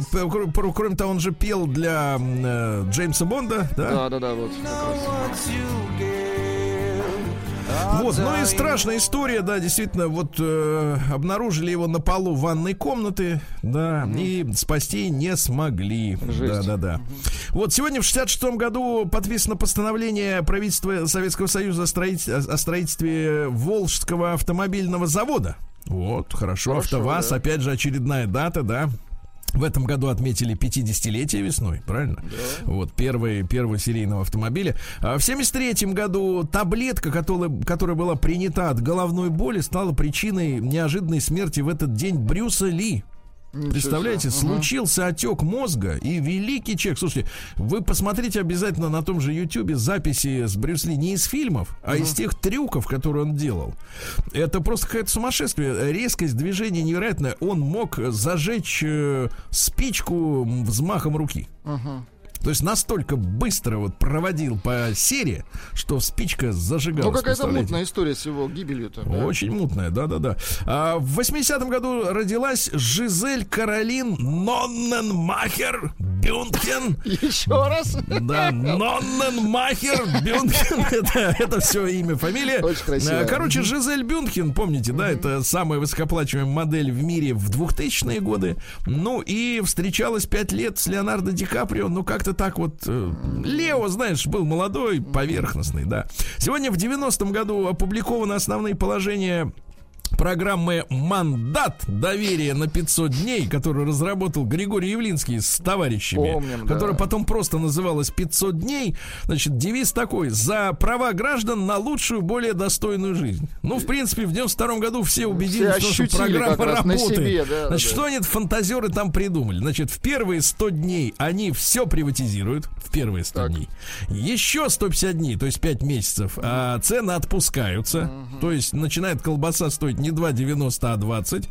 кроме 0.73 0.95
того, 0.95 1.11
он 1.11 1.19
же 1.19 1.31
пел 1.31 1.67
для 1.67 2.17
э, 2.19 2.85
Джеймса 2.89 3.25
Бонда, 3.25 3.69
да? 3.77 3.91
Да, 3.91 4.09
да, 4.09 4.19
да, 4.19 4.33
вот. 4.33 4.51
как 4.51 5.29
раз. 5.29 6.24
Вот, 8.01 8.17
ну 8.17 8.41
и 8.41 8.45
страшная 8.45 8.97
история, 8.97 9.41
да, 9.41 9.59
действительно, 9.59 10.07
вот 10.07 10.35
э, 10.39 10.97
обнаружили 11.13 11.71
его 11.71 11.87
на 11.87 11.99
полу 11.99 12.35
ванной 12.35 12.73
комнаты, 12.73 13.41
да, 13.63 14.07
и 14.15 14.45
спасти 14.53 15.09
не 15.09 15.35
смогли. 15.35 16.17
Жесть. 16.29 16.67
Да, 16.67 16.77
да, 16.77 16.77
да. 16.77 17.01
Вот 17.51 17.73
сегодня 17.73 18.01
в 18.01 18.05
66 18.05 18.43
году 18.55 19.07
подписано 19.11 19.55
постановление 19.55 20.43
правительства 20.43 21.05
Советского 21.05 21.47
Союза 21.47 21.83
о, 21.83 21.87
строить- 21.87 22.27
о 22.29 22.57
строительстве 22.57 23.47
Волжского 23.47 24.33
автомобильного 24.33 25.07
завода. 25.07 25.55
Вот, 25.87 26.33
хорошо, 26.33 26.71
Хорошо, 26.71 26.97
АвтоВАЗ, 26.97 27.29
да. 27.29 27.35
опять 27.35 27.61
же, 27.61 27.71
очередная 27.71 28.25
дата, 28.27 28.63
да. 28.63 28.89
В 29.55 29.63
этом 29.63 29.85
году 29.85 30.09
отметили 30.09 30.55
50-летие 30.55 31.41
весной, 31.41 31.81
правильно? 31.85 32.21
Вот, 32.63 32.91
первый, 32.93 33.43
первого 33.47 33.79
серийного 33.79 34.21
автомобиля. 34.21 34.75
А 34.99 35.17
в 35.17 35.23
73 35.23 35.93
году 35.93 36.43
таблетка, 36.43 37.11
которая, 37.11 37.49
которая 37.63 37.95
была 37.95 38.15
принята 38.15 38.69
от 38.69 38.81
головной 38.81 39.29
боли, 39.29 39.61
стала 39.61 39.93
причиной 39.93 40.59
неожиданной 40.59 41.21
смерти 41.21 41.61
в 41.61 41.69
этот 41.69 41.93
день 41.93 42.15
Брюса 42.15 42.67
Ли. 42.67 43.03
Представляете, 43.69 44.29
случился 44.31 45.07
отек 45.07 45.41
мозга, 45.41 45.95
и 45.95 46.19
великий 46.19 46.77
человек. 46.77 46.99
Слушайте, 46.99 47.29
вы 47.55 47.81
посмотрите 47.81 48.39
обязательно 48.41 48.89
на 48.89 49.01
том 49.01 49.21
же 49.21 49.31
Ютубе 49.33 49.75
записи 49.75 50.45
с 50.45 50.55
Брюс 50.57 50.85
Ли 50.85 50.97
не 50.97 51.13
из 51.13 51.23
фильмов, 51.23 51.77
а 51.83 51.95
из 51.95 52.13
тех 52.13 52.35
трюков, 52.35 52.85
которые 52.85 53.23
он 53.23 53.35
делал. 53.35 53.73
Это 54.33 54.59
просто 54.59 54.87
какое-то 54.87 55.09
сумасшествие. 55.09 55.91
Резкость 55.93 56.35
движения 56.35 56.83
невероятная. 56.83 57.35
Он 57.39 57.59
мог 57.59 57.97
зажечь 57.97 58.83
э, 58.83 59.29
спичку 59.51 60.43
взмахом 60.43 61.15
руки. 61.15 61.47
То 62.45 62.51
есть 62.51 62.61
настолько 62.61 63.15
быстро 63.15 63.77
вот 63.79 63.97
проводил 63.97 64.59
по 64.59 64.89
серии, 64.93 65.43
что 65.73 65.99
спичка 65.99 66.51
зажигалась. 66.51 67.07
Ну, 67.07 67.11
какая-то 67.11 67.47
мутная 67.47 67.81
история 67.81 68.13
с 68.13 68.23
его 68.27 68.47
гибелью-то. 68.47 69.01
да? 69.01 69.25
Очень 69.25 69.49
мутная, 69.49 69.89
да-да-да. 69.89 70.37
А, 70.67 70.99
в 70.99 71.19
80-м 71.19 71.69
году 71.69 72.03
родилась 72.13 72.69
Жизель 72.71 73.45
Каролин 73.45 74.15
Нонненмахер 74.19 75.95
Бюнтген. 75.97 76.97
Еще 77.03 77.49
раз. 77.49 77.97
Да, 78.21 78.51
Нонненмахер 78.51 80.05
Бюнтген. 80.23 80.85
Это, 80.91 81.35
это 81.39 81.59
все 81.61 81.87
имя, 81.87 82.15
фамилия. 82.15 82.59
Очень 82.59 82.85
красиво. 82.85 83.21
А, 83.21 83.25
Короче, 83.25 83.63
Жизель 83.63 84.03
Бюнтген, 84.03 84.53
помните, 84.53 84.93
да, 84.93 85.09
это 85.09 85.41
самая 85.41 85.79
высокооплачиваемая 85.79 86.53
модель 86.53 86.91
в 86.91 87.03
мире 87.03 87.33
в 87.33 87.49
2000-е 87.49 88.19
годы. 88.19 88.57
Ну 88.85 89.21
и 89.21 89.61
встречалась 89.65 90.27
5 90.27 90.51
лет 90.51 90.77
с 90.77 90.85
Леонардо 90.85 91.31
Ди 91.31 91.45
Каприо. 91.45 91.89
Ну, 91.89 92.03
как-то 92.03 92.34
так 92.35 92.57
вот. 92.57 92.83
э, 92.87 93.11
Лео, 93.43 93.87
знаешь, 93.87 94.25
был 94.27 94.45
молодой, 94.45 95.01
поверхностный, 95.01 95.85
да. 95.85 96.07
Сегодня 96.37 96.71
в 96.71 96.75
90-м 96.75 97.31
году 97.31 97.67
опубликованы 97.67 98.33
основные 98.33 98.75
положения 98.75 99.51
программы 100.09 100.85
«Мандат. 100.89 101.83
Доверие 101.87 102.53
на 102.53 102.67
500 102.67 103.11
дней», 103.11 103.47
которую 103.47 103.87
разработал 103.87 104.45
Григорий 104.45 104.89
Явлинский 104.91 105.39
с 105.39 105.57
товарищами, 105.57 106.31
Помним, 106.33 106.65
да. 106.65 106.73
которая 106.73 106.95
потом 106.95 107.25
просто 107.25 107.57
называлась 107.57 108.09
«500 108.11 108.51
дней». 108.53 108.95
Значит, 109.25 109.57
девиз 109.57 109.91
такой 109.91 110.29
«За 110.29 110.73
права 110.73 111.13
граждан 111.13 111.65
на 111.65 111.77
лучшую, 111.77 112.21
более 112.21 112.53
достойную 112.53 113.15
жизнь». 113.15 113.47
Ну, 113.61 113.79
в 113.79 113.85
принципе, 113.85 114.25
в 114.25 114.31
92 114.31 114.79
году 114.79 115.03
все 115.03 115.27
убедились, 115.27 115.75
Все 115.83 116.05
что 116.05 116.17
программа 116.17 116.65
работает. 116.65 117.15
себе, 117.15 117.45
да, 117.45 117.67
Значит, 117.67 117.87
да. 117.89 117.93
что 117.93 118.03
они 118.05 118.19
фантазеры 118.19 118.89
там 118.89 119.11
придумали? 119.11 119.59
Значит, 119.59 119.89
в 119.91 119.99
первые 119.99 120.41
100 120.41 120.69
дней 120.69 121.13
они 121.17 121.51
все 121.51 121.85
приватизируют. 121.85 122.65
В 122.83 122.91
первые 122.91 123.23
100 123.25 123.39
Так. 123.39 123.53
дней. 123.53 123.69
Еще 124.09 124.69
150 124.69 125.17
дней, 125.17 125.35
то 125.37 125.45
есть 125.45 125.59
5 125.59 125.81
месяцев, 125.81 126.33
а 126.37 126.79
цены 126.79 127.11
отпускаются. 127.11 128.09
То 128.41 128.51
есть 128.51 128.73
начинает 128.73 129.21
колбаса 129.21 129.69
стоить 129.69 129.94
не 129.97 130.09
2,90, 130.09 130.93
а 130.93 130.97
20 130.97 131.49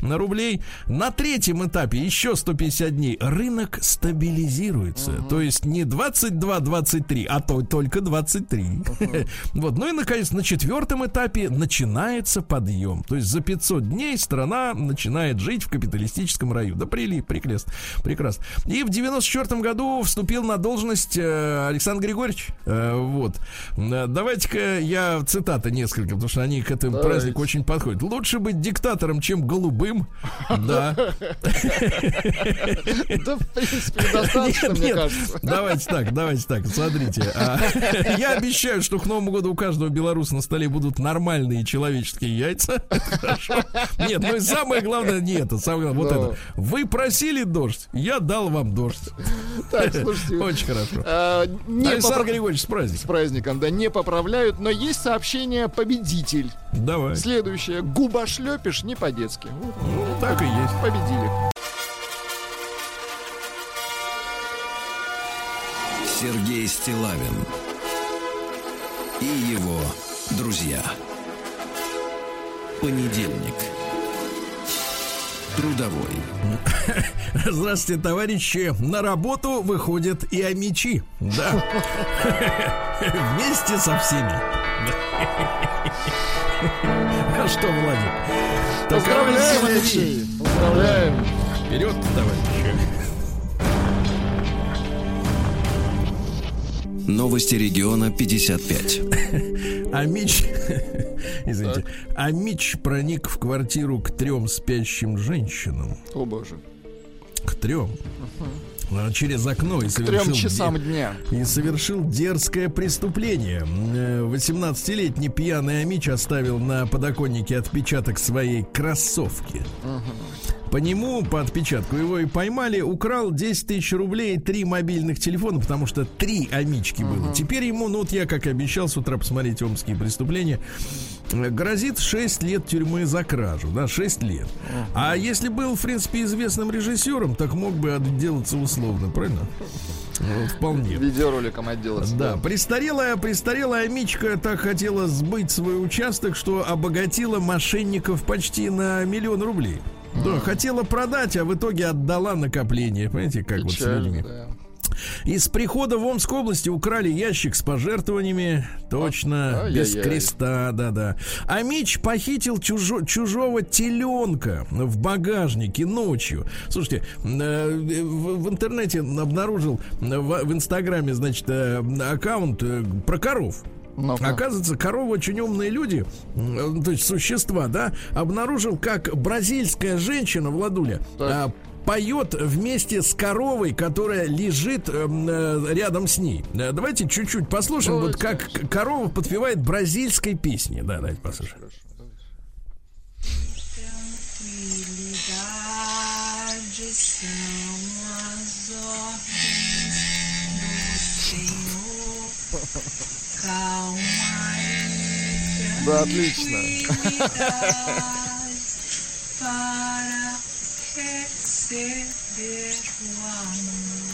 на 0.00 0.18
рублей. 0.18 0.62
На 0.86 1.10
третьем 1.10 1.66
этапе 1.66 1.98
еще 1.98 2.36
150 2.36 2.96
дней 2.96 3.18
рынок 3.20 3.78
стабилизируется. 3.82 5.12
То 5.28 5.40
есть 5.40 5.64
не 5.64 5.82
22-23, 5.82 7.26
а 7.28 7.40
то 7.40 7.62
только 7.62 8.00
23. 8.00 8.66
Вот. 9.54 9.78
Ну 9.78 9.88
и, 9.88 9.92
наконец, 9.92 10.32
на 10.32 10.42
четвертом 10.42 11.04
этапе 11.06 11.48
начинается 11.48 12.42
подъем. 12.42 13.02
То 13.04 13.16
есть 13.16 13.28
за 13.28 13.40
500 13.40 13.88
дней 13.88 14.18
страна 14.18 14.74
начинает 14.74 15.40
жить 15.40 15.64
в 15.64 15.70
капиталистическом 15.70 16.52
раю. 16.52 16.74
Да 16.74 16.86
прили, 16.86 17.20
прекрасно. 17.20 17.72
прекрасно. 18.02 18.44
И 18.66 18.82
в 18.82 18.90
94 18.90 19.60
году 19.60 20.02
вступил 20.02 20.42
на 20.42 20.56
должность 20.56 21.16
э, 21.16 21.66
Александр 21.68 22.02
Григорьевич. 22.06 22.48
Э, 22.66 22.94
вот. 22.94 23.40
Э, 23.76 24.06
Давайте-ка 24.06 24.78
я 24.78 25.22
цитаты 25.26 25.70
несколько, 25.70 26.10
потому 26.10 26.28
что 26.28 26.42
они 26.42 26.62
к 26.62 26.70
этому 26.70 26.92
Давайте. 26.92 27.10
празднику 27.10 27.42
очень 27.42 27.64
подходят. 27.64 27.85
Лучше 27.94 28.38
быть 28.38 28.60
диктатором, 28.60 29.20
чем 29.20 29.46
голубым. 29.46 30.06
Да. 30.48 30.94
Да, 33.24 33.36
в 33.36 33.46
принципе, 33.54 34.12
достаточно, 34.12 34.70
мне 34.70 34.94
кажется. 34.94 35.38
Давайте 35.42 35.84
так, 35.86 36.12
давайте 36.12 36.44
так, 36.46 36.66
смотрите. 36.66 37.22
А, 37.34 37.58
Я 38.18 38.32
обещаю, 38.36 38.82
что 38.82 38.98
к 38.98 39.06
Новому 39.06 39.30
году 39.30 39.52
у 39.52 39.54
каждого 39.54 39.88
белоруса 39.88 40.34
на 40.34 40.42
столе 40.42 40.68
будут 40.68 40.98
нормальные 40.98 41.64
человеческие 41.64 42.36
яйца. 42.38 42.82
Хорошо. 43.20 43.62
Нет, 43.98 44.20
ну 44.20 44.36
и 44.36 44.40
самое 44.40 44.82
главное 44.82 45.20
не 45.20 45.34
это. 45.34 45.58
Самое 45.58 45.92
главное, 45.92 46.02
вот 46.04 46.08
Да. 46.10 46.32
это. 46.32 46.36
Вы 46.56 46.86
просили 46.86 47.44
дождь, 47.44 47.88
я 47.92 48.20
дал 48.20 48.48
вам 48.48 48.74
дождь. 48.74 49.10
Так, 49.70 49.94
слушайте. 49.94 50.36
Очень 50.36 50.66
хорошо. 50.66 51.02
а, 51.04 51.44
Александр 51.68 52.24
Григорьевич, 52.24 52.60
с 52.60 52.64
С 52.64 52.66
праздником. 52.66 53.06
праздником, 53.08 53.60
да, 53.60 53.70
не 53.70 53.90
поправляют, 53.90 54.58
но 54.58 54.70
есть 54.70 55.02
сообщение 55.02 55.68
«Победитель». 55.68 56.50
Давай. 56.76 57.16
Следующее. 57.16 57.82
Губошлепишь 57.82 58.84
не 58.84 58.94
по-детски. 58.94 59.48
Ну, 59.48 60.06
так 60.20 60.40
и 60.42 60.44
есть. 60.44 60.80
победили. 60.82 61.30
Сергей 66.20 66.66
Стилавин 66.66 67.44
и 69.20 69.26
его 69.26 69.80
друзья. 70.30 70.82
Понедельник. 72.80 73.54
Трудовой. 75.56 76.16
Здравствуйте, 77.46 78.02
товарищи. 78.02 78.74
На 78.78 79.02
работу 79.02 79.62
выходят 79.62 80.24
и 80.32 80.42
амичи. 80.42 81.02
Да. 81.20 81.64
Вместе 83.34 83.78
со 83.78 83.98
всеми. 83.98 84.40
А 87.38 87.48
что, 87.48 87.66
Владик? 87.68 88.90
Поздравляем, 88.90 89.66
Алексей. 89.66 90.24
Поздравляем. 90.38 91.24
Вперед, 91.66 91.94
товарищи. 92.14 92.46
Новости 97.06 97.54
региона 97.54 98.10
55. 98.10 99.00
А 99.92 100.04
Мич, 100.04 100.42
извините, 101.46 101.84
а 102.14 102.30
Мич 102.30 102.76
проник 102.82 103.28
в 103.28 103.38
квартиру 103.38 104.00
к 104.00 104.10
трем 104.10 104.48
спящим 104.48 105.16
женщинам. 105.16 105.96
О 106.12 106.26
боже. 106.26 106.58
К 107.44 107.54
трем. 107.54 107.88
А, 108.40 108.44
Через 109.12 109.46
окно 109.46 109.82
и 109.82 109.88
совершил... 109.88 110.24
Трем 110.24 110.34
часам 110.34 110.78
дня. 110.78 111.16
И 111.30 111.44
совершил 111.44 112.08
дерзкое 112.08 112.68
преступление. 112.68 113.66
Э, 113.94 114.20
18-летний 114.22 115.28
пьяный 115.28 115.82
Амич 115.82 116.08
оставил 116.08 116.58
на 116.58 116.86
подоконнике 116.86 117.58
отпечаток 117.58 118.18
своей 118.18 118.62
кроссовки. 118.62 119.62
По 120.76 120.78
нему, 120.78 121.22
по 121.22 121.40
отпечатку, 121.40 121.96
его 121.96 122.18
и 122.18 122.26
поймали, 122.26 122.82
украл 122.82 123.30
10 123.30 123.66
тысяч 123.66 123.94
рублей 123.94 124.38
три 124.38 124.66
мобильных 124.66 125.18
телефона, 125.18 125.58
потому 125.58 125.86
что 125.86 126.04
три 126.04 126.50
амички 126.52 127.02
было. 127.02 127.32
Теперь 127.32 127.64
ему, 127.64 127.88
ну 127.88 128.00
вот 128.00 128.12
я, 128.12 128.26
как 128.26 128.46
и 128.46 128.50
обещал, 128.50 128.86
с 128.86 128.98
утра 128.98 129.16
посмотреть 129.16 129.62
омские 129.62 129.96
преступления, 129.96 130.60
грозит 131.32 131.98
6 131.98 132.42
лет 132.42 132.66
тюрьмы 132.66 133.06
за 133.06 133.24
кражу, 133.24 133.68
да, 133.68 133.88
6 133.88 134.22
лет. 134.24 134.48
А 134.94 135.16
если 135.16 135.48
был, 135.48 135.76
в 135.76 135.80
принципе, 135.80 136.24
известным 136.24 136.70
режиссером, 136.70 137.36
так 137.36 137.54
мог 137.54 137.72
бы 137.72 137.94
отделаться 137.94 138.58
условно, 138.58 139.08
правильно? 139.08 139.46
Вот, 140.20 140.50
вполне. 140.50 140.96
Видеороликом 140.96 141.70
отделаться. 141.70 142.14
Да, 142.16 142.36
престарелая, 142.36 143.16
престарелая 143.16 143.88
Мичка 143.88 144.36
так 144.36 144.60
хотела 144.60 145.06
сбыть 145.06 145.50
свой 145.50 145.82
участок, 145.82 146.36
что 146.36 146.68
обогатила 146.68 147.38
мошенников 147.38 148.24
почти 148.24 148.68
на 148.68 149.04
миллион 149.04 149.42
рублей. 149.42 149.80
Да, 150.24 150.40
хотела 150.40 150.82
продать, 150.82 151.36
а 151.36 151.44
в 151.44 151.54
итоге 151.54 151.86
отдала 151.86 152.34
накопление. 152.34 153.08
Понимаете, 153.08 153.44
как 153.44 153.62
вот 153.62 153.72
с 153.72 153.76
Печально, 153.76 154.04
людьми. 154.04 154.22
да. 154.22 154.46
Из 155.26 155.48
прихода 155.48 155.98
в 155.98 156.06
Омской 156.06 156.38
области 156.38 156.70
украли 156.70 157.10
ящик 157.10 157.54
с 157.54 157.60
пожертвованиями. 157.62 158.66
Точно, 158.88 159.64
А- 159.64 159.68
без 159.70 159.88
ай-яй-яй. 159.94 160.02
креста, 160.04 160.72
да-да. 160.72 161.16
А 161.46 161.62
Мич 161.62 162.00
похитил 162.00 162.56
чужо- 162.58 163.04
чужого 163.04 163.60
теленка 163.62 164.66
в 164.70 164.96
багажнике 164.98 165.84
ночью. 165.84 166.46
Слушайте, 166.68 167.02
э, 167.24 167.68
в, 167.76 168.48
интернете 168.48 169.00
обнаружил 169.00 169.80
в, 170.00 170.44
в 170.44 170.52
Инстаграме, 170.52 171.12
значит, 171.14 171.44
э, 171.50 171.82
аккаунт 172.10 172.62
э, 172.62 172.82
про 173.06 173.18
коров. 173.18 173.64
Ну-ка. 173.96 174.28
Оказывается, 174.28 174.76
коровы 174.76 175.12
очень 175.12 175.40
умные 175.40 175.70
люди, 175.70 176.04
то 176.34 176.90
есть 176.90 177.04
существа, 177.06 177.66
да, 177.68 177.92
обнаружил, 178.14 178.76
как 178.76 179.14
бразильская 179.16 179.96
женщина, 179.98 180.50
Владуля, 180.50 181.00
Так. 181.18 181.30
а, 181.30 181.52
поет 181.86 182.34
вместе 182.34 183.00
с 183.00 183.14
коровой, 183.14 183.72
которая 183.72 184.26
лежит 184.26 184.88
эм, 184.88 185.28
э, 185.28 185.72
рядом 185.72 186.08
с 186.08 186.18
ней. 186.18 186.44
Э, 186.54 186.72
Давайте 186.72 187.08
чуть-чуть 187.08 187.48
послушаем, 187.48 188.00
вот 188.00 188.16
как 188.16 188.50
к- 188.52 188.68
корова 188.68 189.08
подпевает 189.08 189.60
бразильской 189.62 190.34
песни. 190.34 190.80
Да, 190.82 190.96
давайте 190.96 191.20
послушаем. 191.20 191.62
Tranquilidade 195.56 196.92
são 196.92 197.56
as 203.45 203.45
ordens 203.45 203.97
do 203.97 203.97
Senhor. 203.97 203.97
Calma 203.97 204.57
e 204.57 205.85
Да, 205.85 206.01
отлично. 206.01 206.57
tranquilidade 206.87 208.61
para 209.39 210.39
receber 210.95 212.75
o 213.01 213.05
amor. 213.25 214.04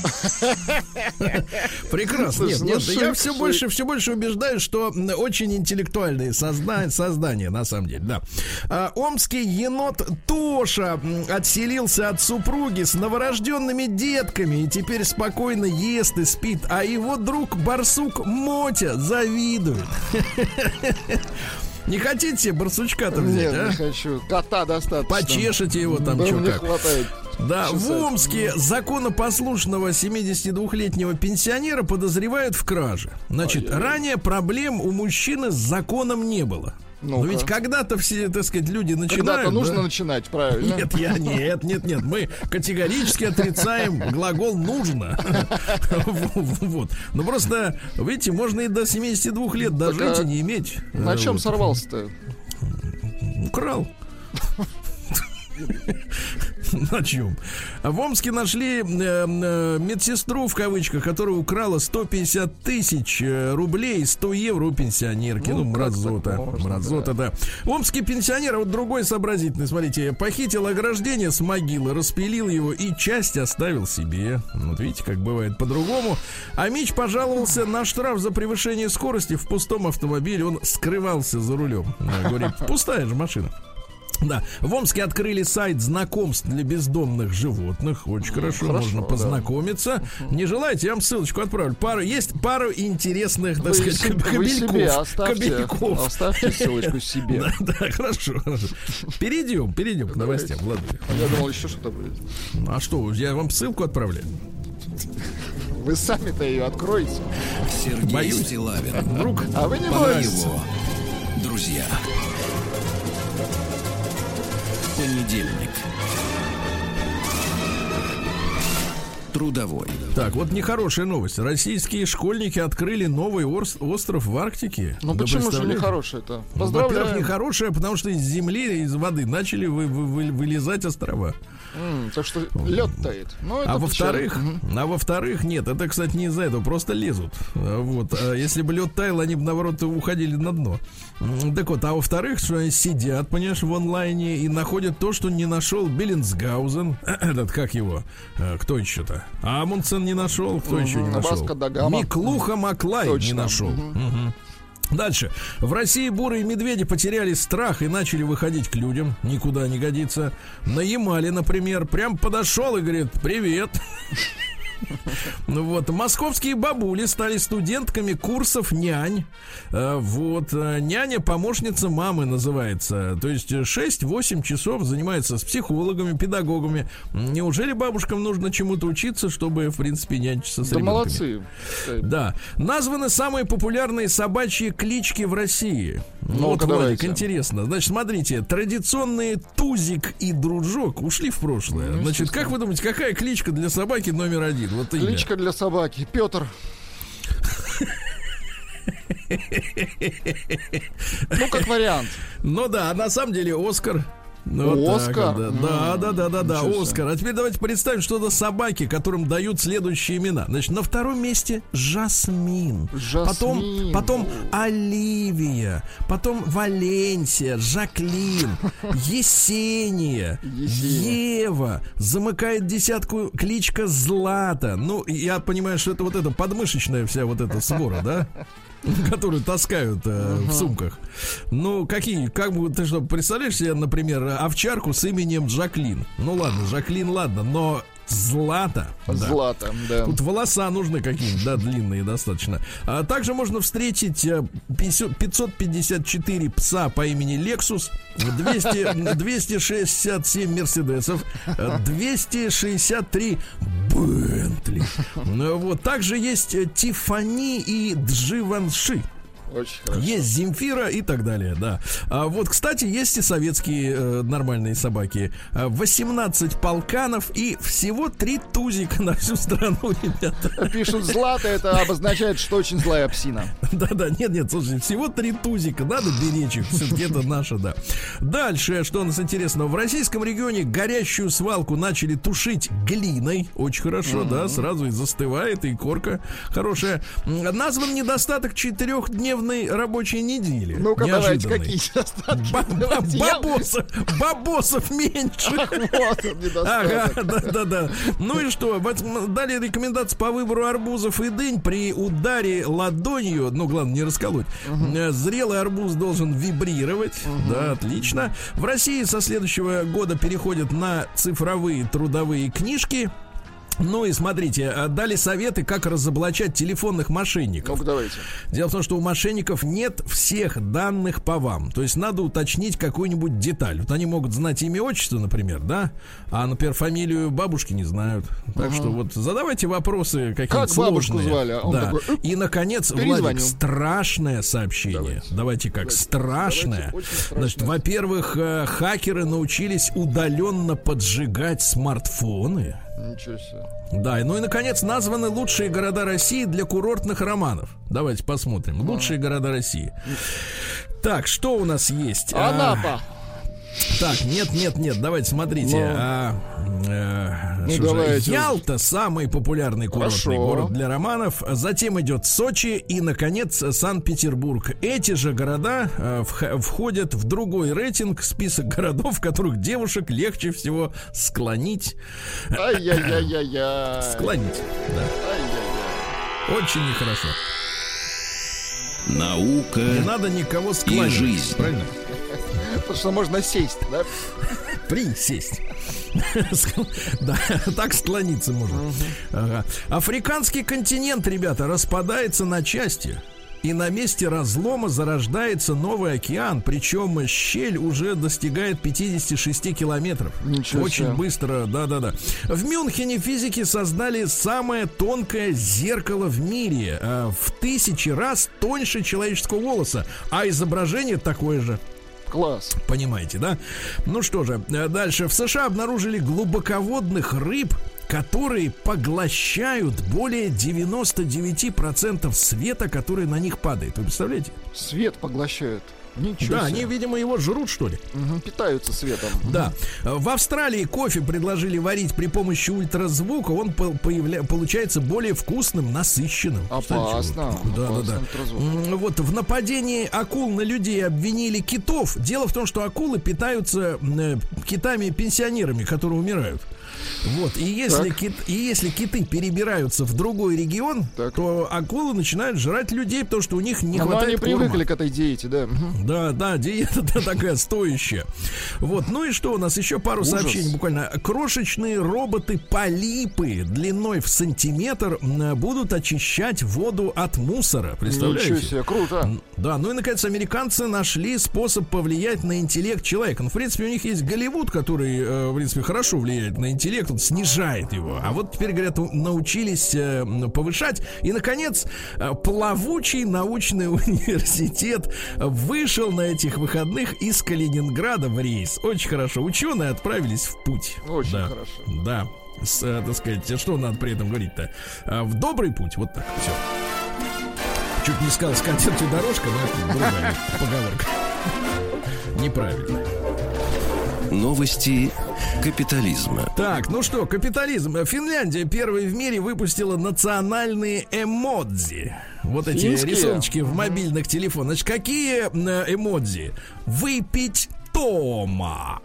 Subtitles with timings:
[1.90, 2.44] Прекрасно.
[2.46, 7.64] Нет, ну нет, я все больше, все больше убеждаюсь, что очень интеллектуальные созда- создания, на
[7.64, 8.22] самом деле, да.
[8.68, 16.24] А, омский енот Тоша отселился от супруги с новорожденными детками и теперь спокойно ест и
[16.24, 19.84] спит, а его друг барсук Мотя завидует.
[21.86, 23.68] Не хотите себе барсучка-то взять, Нет, а?
[23.70, 24.20] не хочу.
[24.28, 25.08] Кота достаточно.
[25.16, 26.60] Почешете его там, Да, чё мне как.
[26.60, 27.06] хватает.
[27.48, 27.90] Да, в.
[27.90, 33.10] Омске законопослушного 72-летнего пенсионера подозревают в краже.
[33.28, 36.74] Значит, ранее проблем у мужчины с законом не было.
[37.02, 37.28] Но Ну-ка.
[37.30, 39.26] ведь когда-то все, так сказать, люди начинают...
[39.26, 39.82] Когда-то нужно да?
[39.84, 40.74] начинать, правильно?
[40.74, 42.02] Нет, я нет, нет, нет.
[42.02, 45.18] Мы категорически отрицаем глагол нужно.
[46.34, 46.90] Вот.
[47.14, 50.76] Ну просто, видите, можно и до 72 лет дожить а и не иметь.
[50.92, 52.10] На Э, чем сорвался-то?
[53.46, 53.86] Украл.
[56.90, 57.36] На чем?
[57.82, 64.32] В Омске нашли э, э, медсестру, в кавычках, которая украла 150 тысяч э, рублей, 100
[64.34, 65.50] евро у пенсионерки.
[65.50, 66.36] Ну, Ну, мразота.
[66.36, 67.32] Мразота, да.
[67.64, 73.36] Омский пенсионер, а вот другой сообразительный, смотрите, похитил ограждение с могилы, распилил его и часть
[73.36, 74.40] оставил себе.
[74.54, 76.16] Вот видите, как бывает по-другому.
[76.56, 80.44] А Мич пожаловался на штраф за превышение скорости в пустом автомобиле.
[80.44, 81.94] Он скрывался за рулем.
[82.28, 83.50] Говорит, пустая же машина.
[84.22, 88.06] Да, в Омске открыли сайт знакомств для бездомных животных.
[88.06, 89.06] Очень хорошо, хорошо, можно да.
[89.06, 90.02] познакомиться.
[90.30, 91.74] Не желаете, я вам ссылочку отправлю.
[91.74, 96.06] Пару, есть пару интересных, так Вы, сказать, себе- вы себе оставьте, кобельков.
[96.06, 97.42] оставьте ссылочку себе.
[97.60, 98.66] Да, да, хорошо, хорошо.
[99.18, 101.00] Перейдем, перейдем к новостям, Владимир.
[101.20, 102.12] Я думал, еще что-то будет.
[102.68, 104.24] А что, я вам ссылку отправляю?
[105.84, 107.12] Вы сами-то ее откроете.
[107.82, 108.46] Сергей Боюсь.
[108.46, 110.42] Стилавин Вдруг А вы не боитесь.
[110.42, 110.60] его
[111.42, 111.86] друзья.
[115.00, 115.70] Понедельник.
[119.32, 119.88] Трудовой.
[120.14, 121.38] Так, вот нехорошая новость.
[121.38, 124.98] Российские школьники открыли новый остров в Арктике.
[125.00, 125.78] Ну Вы почему же представляете?
[125.80, 126.32] нехорошее-то?
[126.54, 127.18] Ну, Во-первых, Поздравляю.
[127.20, 131.34] нехорошая, потому что из земли, из воды начали вы- вы- вы- вылезать острова.
[131.74, 133.28] М, Так что лед тает.
[133.42, 134.36] Ну, А во-вторых.
[134.36, 134.78] Мгм.
[134.78, 137.32] а во-вторых, нет, это, кстати, не из-за этого, просто лезут.
[137.54, 138.12] А Вот.
[138.20, 140.78] А если бы лед таял, они бы, наоборот, уходили на дно.
[141.54, 145.46] Так вот, а во-вторых, что они сидят, понимаешь, в онлайне и находят то, что не
[145.46, 146.96] нашел Беллинсгаузен.
[147.02, 148.02] Этот, как его?
[148.38, 149.24] Э, Кто еще-то?
[149.42, 151.44] Амундсен не нашел, кто еще не нашел?
[151.44, 151.98] Гама.
[151.98, 153.70] Миклуха Маклай не нашел.
[153.70, 154.32] Мгм.
[154.90, 155.30] Дальше.
[155.60, 159.14] В России бурые медведи потеряли страх и начали выходить к людям.
[159.22, 160.32] Никуда не годится.
[160.66, 163.70] На Ямале, например, прям подошел и говорит, привет.
[165.46, 169.24] Ну вот, московские бабули стали студентками курсов нянь.
[169.72, 173.18] Э, Вот, э, няня-помощница мамы называется.
[173.20, 176.88] То есть э, 6-8 часов занимается с психологами, педагогами.
[177.12, 181.42] Неужели бабушкам нужно чему-то учиться, чтобы, в принципе, нянчиться с Да молодцы.
[182.02, 182.34] Да.
[182.56, 186.02] Названы самые популярные собачьи клички в России.
[186.22, 187.64] Ну-ка, вот, Владик, интересно.
[187.64, 191.90] Значит, смотрите, традиционные Тузик и Дружок ушли в прошлое.
[191.90, 194.69] Ну, Значит, как вы думаете, какая кличка для собаки номер один?
[194.70, 195.06] Вот имя.
[195.06, 196.06] Кличка для собаки.
[196.10, 196.46] Петр.
[201.30, 202.08] Ну, как вариант.
[202.42, 204.04] Ну да, на самом деле Оскар.
[204.44, 205.34] Ну, вот так Оскар?
[205.34, 205.96] вот, да.
[205.96, 206.82] да, да, да, да, да, себе.
[206.82, 207.08] Оскар.
[207.08, 210.44] А теперь давайте представим, что это собаки, которым дают следующие имена.
[210.48, 212.88] Значит, на втором месте Жасмин.
[212.92, 213.26] Жасмин.
[213.26, 215.84] Потом, потом Оливия.
[216.08, 218.50] Потом Валенсия, Жаклин,
[219.06, 221.40] Есения, Есения.
[221.42, 221.82] Ева.
[221.96, 224.76] Замыкает десятку кличка Злата.
[224.76, 228.26] Ну, я понимаю, что это вот эта подмышечная вся вот эта свора, да?
[229.10, 230.98] Которую таскают э, в сумках.
[231.50, 236.06] Ну, какие, как бы, ты что, представляешь себе, например, овчарку с именем Жаклин?
[236.18, 238.88] Ну ладно, Жаклин, ладно, но Злата.
[239.06, 239.14] да.
[239.14, 240.04] Злата, да.
[240.04, 242.60] Тут волоса нужны какие-нибудь, да, длинные достаточно.
[242.86, 244.42] А также можно встретить э,
[244.76, 253.38] 50 554 пса по имени Lexus, 200, 267 Мерседесов, э, 263
[253.90, 254.82] Бентли.
[255.26, 255.82] Ну, Вот.
[255.82, 259.02] Также есть э, Тифани и Дживанши.
[259.52, 260.00] Очень хорошо.
[260.00, 261.80] Есть Земфира и так далее, да.
[262.08, 265.32] А вот, кстати, есть и советские э, нормальные собаки.
[265.52, 270.70] А, 18 полканов и всего 3 тузика на всю страну, ребята.
[270.72, 273.44] Пишут Злата, это обозначает, что очень злая псина.
[273.72, 277.74] Да-да, нет-нет, слушай, всего 3 тузика, надо беречь их, все-таки это наше, да.
[278.20, 279.68] Дальше, что у нас интересного.
[279.68, 283.48] В российском регионе горящую свалку начали тушить глиной.
[283.54, 286.20] Очень хорошо, да, сразу и застывает, и корка
[286.50, 287.02] хорошая.
[287.26, 288.54] Назван недостаток
[289.40, 290.74] четырехдневной рабочей недели.
[290.76, 292.04] Ну-ка, давайте, какие я-
[293.40, 293.86] Бабосов,
[294.18, 295.56] бабосов меньше.
[296.66, 297.90] Ага, да, да, да.
[298.18, 298.78] Ну и что?
[299.28, 303.50] Дали рекомендации по выбору арбузов и дынь при ударе ладонью.
[303.52, 304.46] Ну, главное, не расколоть.
[304.94, 307.14] Э, Зрелый арбуз должен вибрировать.
[307.48, 308.34] Да, отлично.
[308.54, 313.10] В России со следующего года переходят на цифровые трудовые книжки.
[313.80, 317.70] Ну и смотрите, э, дали советы, как разоблачать телефонных мошенников.
[317.78, 318.14] Ну-ка, давайте.
[318.52, 321.70] Дело в том, что у мошенников нет всех данных по вам.
[321.72, 323.80] То есть надо уточнить какую-нибудь деталь.
[323.80, 325.92] Вот они могут знать имя, отчество, например, да?
[326.30, 328.26] А, например, фамилию бабушки не знают.
[328.54, 331.32] Так что вот задавайте вопросы какие-то Как бабушку сложные.
[331.32, 331.52] звали?
[331.52, 331.84] А он да.
[331.86, 333.20] такой, «Уп, И, наконец, перезвоню».
[333.22, 335.22] Владик, страшное сообщение.
[335.30, 336.88] Давайте, как страшное.
[336.88, 337.38] давайте, страшное.
[337.38, 342.76] Значит, во-первых, э, хакеры научились удаленно поджигать смартфоны.
[343.00, 343.62] Ничего себе.
[343.92, 347.70] Да, ну и наконец названы лучшие города России для курортных романов.
[347.88, 348.80] Давайте посмотрим.
[348.88, 349.92] Лучшие города России.
[351.02, 352.32] Так, что у нас есть?
[352.34, 353.00] А, Анапа.
[354.00, 355.76] Так, нет, нет, нет, давайте смотрите.
[355.76, 355.82] Ну.
[355.96, 356.34] А,
[356.86, 358.32] э, Ну, давайте.
[358.32, 360.46] Ялта самый популярный курортный Хорошо.
[360.46, 361.42] город для романов.
[361.50, 364.72] Затем идет Сочи и, наконец, Санкт-Петербург.
[364.80, 370.50] Эти же города э, вх- входят в другой рейтинг, список городов, в которых девушек легче
[370.50, 371.94] всего склонить.
[372.50, 374.02] Ай-яй-яй-яй-яй.
[374.14, 375.02] Склонить, да.
[375.30, 376.58] Ай-яй-яй.
[376.58, 377.28] Очень нехорошо.
[379.06, 381.12] Наука Не надо никого склонить.
[381.12, 381.54] жизнь.
[381.56, 381.84] Правильно?
[382.74, 384.02] Потому что можно сесть, да?
[384.88, 385.60] Присесть.
[387.20, 387.38] Да,
[387.76, 388.92] так склониться можно.
[389.32, 389.64] Ага.
[389.88, 393.20] Африканский континент, ребята, распадается на части.
[393.62, 400.32] И на месте разлома зарождается новый океан, причем щель уже достигает 56 километров.
[400.44, 401.14] Ничего Очень себе.
[401.14, 402.14] быстро, да-да-да.
[402.44, 406.98] В Мюнхене физики создали самое тонкое зеркало в мире.
[407.02, 411.78] э, В тысячи раз тоньше человеческого волоса, а изображение такое же.
[412.30, 412.72] Класс.
[412.86, 413.58] Понимаете, да?
[414.06, 415.26] Ну что же, э, дальше.
[415.28, 417.74] В США обнаружили глубоководных рыб,
[418.08, 423.98] которые поглощают более 99% света, который на них падает.
[423.98, 424.52] Вы представляете?
[424.72, 425.82] Свет поглощают.
[426.16, 426.78] Ничего да, себе.
[426.82, 427.98] они, видимо, его жрут, что ли.
[428.14, 429.30] Мгм, питаются светом.
[429.52, 429.72] Да.
[430.04, 433.52] В Австралии кофе предложили варить при помощи ультразвука.
[433.52, 436.66] Он по- появля- получается более вкусным, насыщенным.
[436.70, 437.50] Опасно.
[437.50, 437.74] вот.
[437.74, 438.20] Да, да, опасно,
[438.90, 438.96] да.
[438.96, 442.16] Вот в нападении акул на людей обвинили китов.
[442.18, 444.36] Дело в том, что акулы питаются э,
[444.66, 446.60] китами-пенсионерами, которые умирают.
[447.38, 448.16] Вот, и если, Так.
[448.18, 451.34] кит, и если киты перебираются в другой регион, Так.
[451.34, 454.58] то акулы начинают жрать людей, потому что у них не Ну, хватает они корма.
[454.64, 455.68] привыкли к этой диете, да.
[456.04, 458.24] Да, да, диета такая стоящая.
[458.78, 460.32] Вот, ну и что у нас еще пару Ужас.
[460.40, 461.10] сообщений буквально.
[461.22, 465.18] Крошечные роботы-полипы длиной в сантиметр
[465.56, 467.96] будут очищать воду от мусора.
[467.98, 468.50] Представляете?
[468.54, 469.30] Ничего себе, круто.
[469.56, 473.42] Да, ну и наконец американцы нашли способ повлиять на интеллект человека.
[473.42, 476.89] Ну, в принципе, у них есть Голливуд, который, э, в принципе, хорошо влияет на интеллект,
[477.10, 478.18] он снижает его.
[478.22, 481.02] А вот теперь, говорят, научились э, повышать.
[481.22, 481.86] И, наконец,
[482.16, 488.78] э, плавучий научный университет вышел на этих выходных из Калининграда в рейс.
[488.82, 489.42] Очень хорошо.
[489.42, 490.96] Ученые отправились в путь.
[491.08, 491.46] Очень Да.
[491.48, 491.70] хорошо.
[492.04, 492.26] Да.
[492.62, 494.70] С, э, так сказать, что надо при этом говорить-то?
[495.06, 495.96] А, В добрый путь.
[495.96, 496.26] Вот так.
[496.42, 496.50] Все.
[498.06, 501.06] Чуть не сказал скатертью дорожка, но это другая поговорка.
[502.40, 503.00] Неправильно.
[504.30, 505.10] Новости
[505.62, 506.46] капитализма.
[506.56, 508.04] Так, ну что, капитализм.
[508.04, 512.14] Финляндия первой в мире выпустила национальные эмодзи.
[512.44, 513.16] Вот эти Финские?
[513.16, 514.68] рисуночки в мобильных телефонах.
[514.68, 516.52] Значит, какие э, эмодзи?
[516.86, 519.00] Выпить Тома.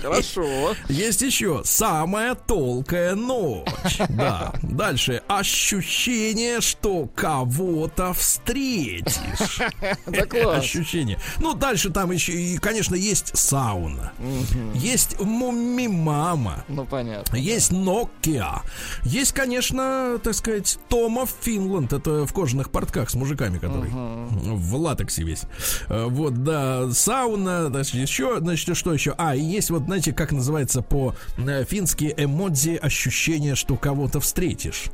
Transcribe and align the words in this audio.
Хорошо. 0.00 0.74
Есть 0.88 1.22
еще 1.22 1.62
самая 1.64 2.34
толкая 2.34 3.14
ночь. 3.14 3.98
Да. 4.08 4.52
Дальше. 4.62 5.22
Ощущение, 5.28 6.60
что 6.60 7.06
кого-то 7.14 8.12
встретишь. 8.12 9.60
Да. 10.06 10.56
Ощущение. 10.56 11.18
Ну, 11.38 11.54
дальше 11.54 11.90
там 11.90 12.10
еще, 12.12 12.32
и, 12.32 12.56
конечно, 12.58 12.94
есть 12.94 13.36
сауна. 13.36 14.12
Есть 14.74 15.18
муми-мама. 15.20 16.64
Ну, 16.68 16.84
понятно. 16.84 17.36
Есть 17.36 17.72
Nokia. 17.72 18.60
Есть, 19.04 19.32
конечно, 19.32 20.18
так 20.22 20.34
сказать, 20.34 20.78
Томов 20.88 21.34
Финланд. 21.42 21.92
Это 21.92 22.26
в 22.26 22.32
кожаных 22.32 22.70
портках 22.70 23.10
с 23.10 23.14
мужиками, 23.14 23.58
который 23.58 23.90
в 23.90 24.76
латексе 24.76 25.22
весь. 25.22 25.42
Э, 25.88 26.06
Вот, 26.08 26.42
да, 26.44 26.90
сауна, 26.92 27.68
значит, 27.68 27.94
еще, 27.94 28.38
значит, 28.40 28.76
что 28.76 28.91
еще? 28.94 29.14
А, 29.18 29.34
и 29.34 29.40
есть 29.40 29.70
вот, 29.70 29.84
знаете, 29.84 30.12
как 30.12 30.32
называется 30.32 30.82
по-фински 30.82 32.14
эмодзи 32.16 32.78
ощущение, 32.82 33.54
что 33.54 33.76
кого-то 33.76 34.20
встретишь. 34.20 34.90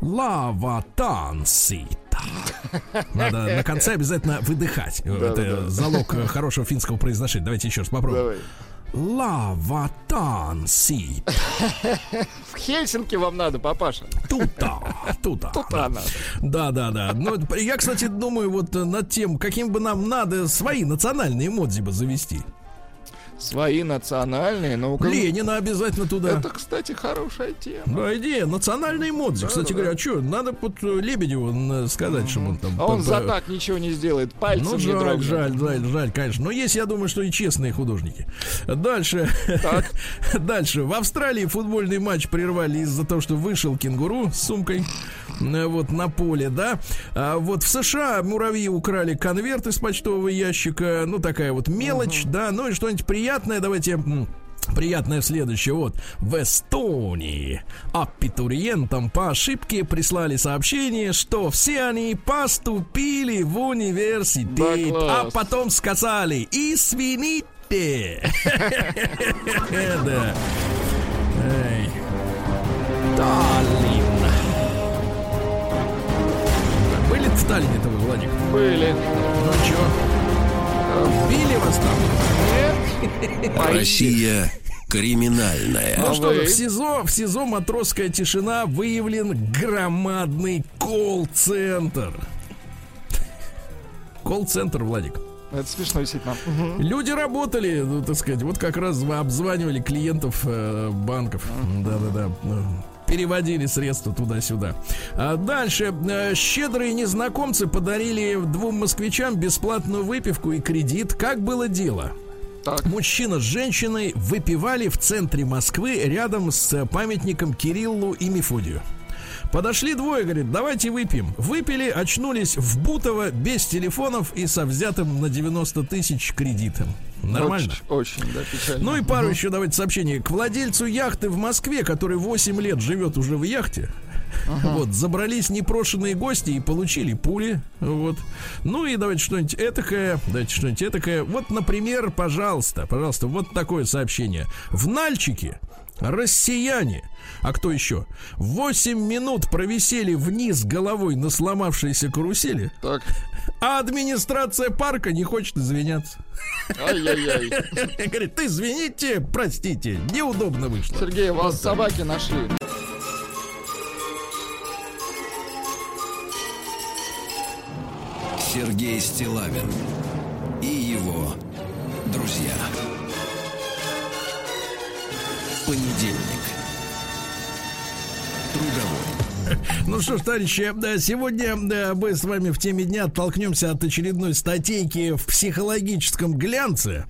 Лава 0.00 0.84
тансита. 0.96 2.20
Надо 3.14 3.56
на 3.56 3.62
конце 3.62 3.94
обязательно 3.94 4.38
выдыхать. 4.40 5.00
Это 5.00 5.68
залог 5.68 6.14
э, 6.14 6.26
хорошего 6.26 6.64
финского 6.64 6.96
произношения. 6.96 7.44
Давайте 7.44 7.68
еще 7.68 7.82
раз 7.82 7.90
попробуем. 7.90 8.38
Лава 8.92 9.90
тансита. 10.08 11.32
В 12.52 12.56
Хельсинки 12.56 13.14
вам 13.14 13.36
надо, 13.36 13.58
папаша. 13.58 14.04
Тута, 14.28 14.80
тута. 15.22 15.50
Тута 15.52 15.68
да. 15.70 15.88
надо. 15.88 16.06
Да, 16.40 16.70
да, 16.72 16.90
да. 16.90 17.12
Но 17.14 17.36
я, 17.56 17.76
кстати, 17.76 18.06
думаю 18.06 18.50
вот 18.50 18.74
э, 18.74 18.84
над 18.84 19.10
тем, 19.10 19.38
каким 19.38 19.70
бы 19.70 19.80
нам 19.80 20.08
надо 20.08 20.48
свои 20.48 20.84
национальные 20.84 21.48
эмодзи 21.48 21.82
бы 21.82 21.92
завести. 21.92 22.40
Свои 23.40 23.82
национальные, 23.82 24.76
но 24.76 24.94
у 24.94 24.98
кого- 24.98 25.10
Ленина 25.10 25.56
обязательно 25.56 26.06
туда. 26.06 26.38
Это, 26.38 26.50
кстати, 26.50 26.92
хорошая 26.92 27.52
тема. 27.52 27.82
Да, 27.86 28.16
идея, 28.16 28.46
национальные 28.46 29.10
эмодзи. 29.10 29.46
Кстати 29.46 29.72
говоря, 29.72 29.90
а 29.90 29.98
что, 29.98 30.20
надо 30.20 30.54
вот 30.60 30.74
э, 30.82 31.00
Лебедеву 31.00 31.48
н- 31.50 31.88
сказать, 31.88 32.28
чтобы 32.28 32.50
он 32.50 32.56
там... 32.58 32.72
А 32.78 32.86
он 32.86 32.98
по- 32.98 33.02
за 33.04 33.20
по- 33.20 33.26
так 33.26 33.48
ничего 33.48 33.78
не 33.78 33.90
сделает. 33.92 34.32
Пальцем 34.34 34.66
Ну, 34.72 34.76
не 34.76 34.82
жаль, 34.84 34.98
дрогнет. 34.98 35.22
жаль, 35.24 35.58
жаль, 35.58 35.84
жаль, 35.86 36.12
конечно. 36.12 36.44
Но 36.44 36.50
есть, 36.50 36.74
я 36.74 36.86
думаю, 36.86 37.08
что 37.08 37.22
и 37.22 37.30
честные 37.30 37.72
художники. 37.72 38.26
Дальше. 38.66 39.28
Дальше. 40.38 40.82
В 40.82 40.92
Австралии 40.92 41.46
футбольный 41.46 41.98
матч 41.98 42.28
прервали 42.28 42.80
из-за 42.80 43.04
того, 43.06 43.20
что 43.20 43.36
вышел 43.36 43.76
кенгуру 43.76 44.30
с 44.32 44.40
сумкой. 44.42 44.84
Э, 45.40 45.66
Вот 45.66 45.90
на 45.90 46.08
поле, 46.08 46.50
да. 46.50 46.80
А 47.14 47.38
вот 47.38 47.62
в 47.62 47.68
США 47.68 48.22
муравьи 48.22 48.68
украли 48.68 49.14
конверт 49.14 49.66
из 49.66 49.78
почтового 49.78 50.28
ящика. 50.28 51.04
Ну, 51.06 51.18
такая 51.18 51.52
вот 51.52 51.68
мелочь, 51.68 52.24
да. 52.26 52.50
Ну 52.50 52.68
и 52.68 52.72
что-нибудь 52.72 53.06
приятное. 53.06 53.60
Давайте 53.60 53.98
Приятное 54.74 55.20
следующее. 55.20 55.74
Вот 55.74 55.96
в 56.18 56.40
Эстонии 56.40 57.62
абитуриентам 57.92 59.10
по 59.10 59.30
ошибке 59.30 59.84
прислали 59.84 60.36
сообщение, 60.36 61.12
что 61.12 61.50
все 61.50 61.84
они 61.84 62.14
поступили 62.14 63.42
в 63.42 63.58
университет, 63.58 64.92
Да, 64.92 65.22
а 65.22 65.30
потом 65.30 65.70
сказали 65.70 66.46
«Извините». 66.50 67.46
Да. 70.04 70.34
Эй. 71.44 71.88
Таллине-то 77.50 77.88
вы, 77.88 77.96
Владик? 78.06 78.30
Были. 78.52 78.94
Ну 79.44 79.52
чё? 79.66 79.76
Били 81.28 81.56
вас 81.56 81.80
там? 83.56 83.74
Россия 83.74 84.52
криминальная. 84.88 85.96
Ну 85.98 86.10
А 86.10 86.14
что 86.14 86.32
же, 86.32 86.42
вы? 86.42 86.46
в 86.46 86.48
СИЗО, 86.48 87.02
в 87.02 87.10
СИЗО 87.10 87.46
«Матросская 87.46 88.08
тишина» 88.08 88.66
выявлен 88.66 89.52
громадный 89.52 90.64
колл-центр. 90.78 92.12
Колл-центр, 94.22 94.84
Владик. 94.84 95.14
Это 95.50 95.66
смешно, 95.68 96.02
действительно. 96.02 96.36
Мгм. 96.46 96.80
Люди 96.80 97.10
работали, 97.10 97.80
ну, 97.80 98.00
так 98.04 98.14
сказать, 98.14 98.44
вот 98.44 98.58
как 98.58 98.76
раз 98.76 99.02
обзванивали 99.02 99.80
клиентов 99.80 100.42
э, 100.44 100.90
банков. 100.92 101.42
Да-да-да. 101.84 102.30
Переводили 103.10 103.66
средства 103.66 104.14
туда-сюда. 104.14 104.76
А 105.14 105.36
дальше. 105.36 105.92
э, 106.08 106.34
щедрые 106.36 106.94
незнакомцы 106.94 107.66
подарили 107.66 108.40
двум 108.40 108.76
москвичам 108.76 109.34
бесплатную 109.34 110.04
выпивку 110.04 110.52
и 110.52 110.60
кредит. 110.60 111.14
Как 111.14 111.42
было 111.42 111.66
дело? 111.68 112.12
Так. 112.64 112.86
Мужчина 112.86 113.40
с 113.40 113.42
женщиной 113.42 114.12
выпивали 114.14 114.86
в 114.86 114.96
центре 114.96 115.44
Москвы 115.44 116.00
рядом 116.04 116.52
с 116.52 116.72
э, 116.72 116.86
памятником 116.86 117.52
Кириллу 117.52 118.12
и 118.12 118.28
Мефодию. 118.28 118.80
Подошли 119.50 119.94
двое, 119.94 120.22
говорит, 120.22 120.52
давайте 120.52 120.90
выпьем. 120.90 121.34
Выпили, 121.36 121.88
очнулись 121.88 122.56
в 122.56 122.78
Бутово 122.80 123.32
без 123.32 123.66
телефонов 123.66 124.32
и 124.36 124.46
со 124.46 124.64
взятым 124.64 125.20
на 125.20 125.28
90 125.28 125.82
тысяч 125.82 126.32
кредитом. 126.34 126.86
Нормально? 127.22 127.72
Очень, 127.88 128.22
очень, 128.22 128.32
да, 128.32 128.40
печально. 128.50 128.84
Ну 128.84 128.96
и 128.96 129.02
пару 129.02 129.28
еще 129.28 129.50
давайте 129.50 129.74
сообщений. 129.74 130.20
К 130.20 130.30
владельцу 130.30 130.86
яхты 130.86 131.28
в 131.28 131.36
Москве, 131.36 131.84
который 131.84 132.16
8 132.16 132.60
лет 132.60 132.80
живет 132.80 133.18
уже 133.18 133.36
в 133.36 133.42
яхте, 133.42 133.90
вот, 134.46 134.88
забрались 134.90 135.50
непрошенные 135.50 136.14
гости 136.14 136.50
и 136.50 136.60
получили 136.60 137.14
пули. 137.14 137.60
Вот. 137.80 138.16
Ну 138.64 138.86
и 138.86 138.96
давайте 138.96 139.22
что-нибудь 139.22 139.54
этакое. 139.54 140.20
Давайте 140.28 140.54
что-нибудь 140.54 140.82
этакое. 140.82 141.24
Вот, 141.24 141.50
например, 141.50 142.10
пожалуйста, 142.10 142.86
пожалуйста, 142.86 143.26
вот 143.26 143.52
такое 143.52 143.84
сообщение. 143.84 144.46
В 144.70 144.88
Нальчике 144.88 145.58
россияне, 146.00 147.08
а 147.42 147.52
кто 147.52 147.70
еще? 147.70 148.06
8 148.36 148.98
минут 148.98 149.50
провисели 149.50 150.14
вниз 150.14 150.64
головой 150.64 151.16
на 151.16 151.30
сломавшейся 151.30 152.10
карусели, 152.10 152.70
Так, 152.82 153.02
а 153.60 153.78
администрация 153.78 154.70
парка 154.70 155.12
не 155.12 155.24
хочет 155.24 155.56
извиняться. 155.56 156.18
ай-яй-яй. 156.80 157.48
Говорит, 158.08 158.34
ты 158.34 158.46
извините, 158.46 159.20
простите, 159.20 159.98
неудобно 160.12 160.68
вышло. 160.68 160.98
Сергей, 160.98 161.30
вас 161.30 161.60
собаки 161.60 162.02
нашли. 162.02 162.48
Сергей 168.38 169.00
Стилавин 169.00 169.70
и 170.62 170.66
его 170.66 171.34
друзья. 172.12 172.54
Понедельник. 175.70 176.16
Трудовой. 178.52 179.56
Ну 179.86 180.00
что 180.00 180.18
ж, 180.18 180.22
товарищи, 180.22 180.72
сегодня 180.98 181.54
да, 181.56 181.94
мы 181.94 182.16
с 182.16 182.24
вами 182.24 182.50
в 182.50 182.58
теме 182.58 182.82
дня 182.82 183.04
оттолкнемся 183.04 183.70
от 183.70 183.84
очередной 183.84 184.34
статейки 184.34 185.14
в 185.14 185.26
психологическом 185.26 186.34
глянце, 186.34 187.06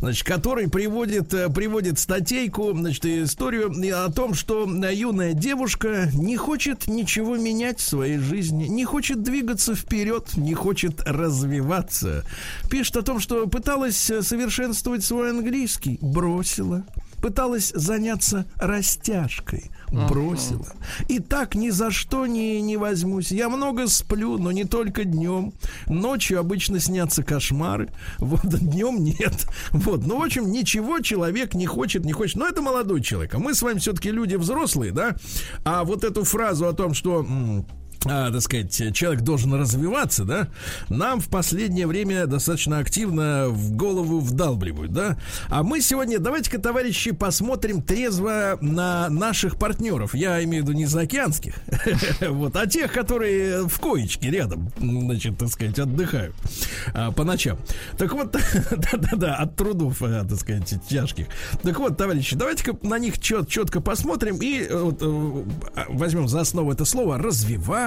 значит, 0.00 0.26
который 0.26 0.68
приводит, 0.68 1.32
э, 1.32 1.48
приводит 1.48 1.98
статейку, 1.98 2.74
значит, 2.74 3.06
историю 3.06 3.72
о 4.04 4.12
том, 4.12 4.34
что 4.34 4.66
юная 4.66 5.32
девушка 5.32 6.10
не 6.12 6.36
хочет 6.36 6.88
ничего 6.88 7.38
менять 7.38 7.80
в 7.80 7.88
своей 7.88 8.18
жизни, 8.18 8.64
не 8.64 8.84
хочет 8.84 9.22
двигаться 9.22 9.74
вперед, 9.74 10.36
не 10.36 10.52
хочет 10.52 11.00
развиваться. 11.06 12.26
Пишет 12.70 12.98
о 12.98 13.02
том, 13.02 13.18
что 13.18 13.46
пыталась 13.46 14.10
э, 14.10 14.20
совершенствовать 14.20 15.06
свой 15.06 15.30
английский, 15.30 15.98
бросила. 16.02 16.84
Пыталась 17.20 17.72
заняться 17.74 18.46
растяжкой, 18.56 19.70
бросила. 19.90 20.72
И 21.08 21.18
так 21.18 21.54
ни 21.54 21.70
за 21.70 21.90
что 21.90 22.26
не, 22.26 22.60
не 22.60 22.76
возьмусь. 22.76 23.30
Я 23.30 23.48
много 23.48 23.86
сплю, 23.88 24.38
но 24.38 24.52
не 24.52 24.64
только 24.64 25.04
днем. 25.04 25.52
Ночью 25.86 26.38
обычно 26.38 26.80
снятся 26.80 27.22
кошмары. 27.22 27.88
Вот 28.18 28.42
днем 28.44 29.02
нет. 29.02 29.46
Вот. 29.70 30.06
Ну, 30.06 30.18
в 30.18 30.22
общем, 30.22 30.50
ничего 30.50 31.00
человек 31.00 31.54
не 31.54 31.66
хочет, 31.66 32.04
не 32.04 32.12
хочет. 32.12 32.36
Но 32.36 32.46
это 32.46 32.62
молодой 32.62 33.02
человек. 33.02 33.34
А 33.34 33.38
мы 33.38 33.54
с 33.54 33.62
вами 33.62 33.78
все-таки 33.78 34.10
люди 34.10 34.36
взрослые, 34.36 34.92
да? 34.92 35.16
А 35.64 35.84
вот 35.84 36.04
эту 36.04 36.24
фразу 36.24 36.66
о 36.66 36.72
том, 36.72 36.94
что 36.94 37.26
а, 38.04 38.30
так 38.30 38.40
сказать, 38.42 38.94
человек 38.94 39.22
должен 39.22 39.54
развиваться, 39.54 40.24
да, 40.24 40.48
нам 40.88 41.20
в 41.20 41.28
последнее 41.28 41.86
время 41.86 42.26
достаточно 42.26 42.78
активно 42.78 43.48
в 43.48 43.72
голову 43.72 44.20
вдалбливают, 44.20 44.92
да. 44.92 45.18
А 45.48 45.62
мы 45.62 45.80
сегодня, 45.80 46.18
давайте-ка, 46.18 46.58
товарищи, 46.58 47.10
посмотрим 47.10 47.82
трезво 47.82 48.58
на 48.60 49.08
наших 49.08 49.58
партнеров. 49.58 50.14
Я 50.14 50.42
имею 50.44 50.64
в 50.64 50.68
виду 50.68 50.78
не 50.78 50.86
заокеанских, 50.86 51.54
вот, 52.20 52.54
а 52.56 52.66
тех, 52.66 52.92
которые 52.92 53.66
в 53.66 53.80
коечке 53.80 54.30
рядом, 54.30 54.70
значит, 54.78 55.36
так 55.38 55.48
сказать, 55.48 55.78
отдыхают 55.78 56.34
а, 56.94 57.10
по 57.10 57.24
ночам. 57.24 57.58
Так 57.96 58.12
вот, 58.12 58.32
да-да-да, 58.70 59.34
от 59.36 59.56
трудов, 59.56 60.02
а, 60.02 60.24
так 60.24 60.38
сказать, 60.38 60.74
тяжких. 60.88 61.26
Так 61.62 61.78
вот, 61.78 61.96
товарищи, 61.96 62.36
давайте-ка 62.36 62.76
на 62.82 62.98
них 62.98 63.18
чет, 63.18 63.48
четко 63.48 63.80
посмотрим 63.80 64.36
и 64.40 64.66
э, 64.68 64.92
э, 65.00 65.44
возьмем 65.88 66.28
за 66.28 66.40
основу 66.40 66.72
это 66.72 66.84
слово 66.84 67.18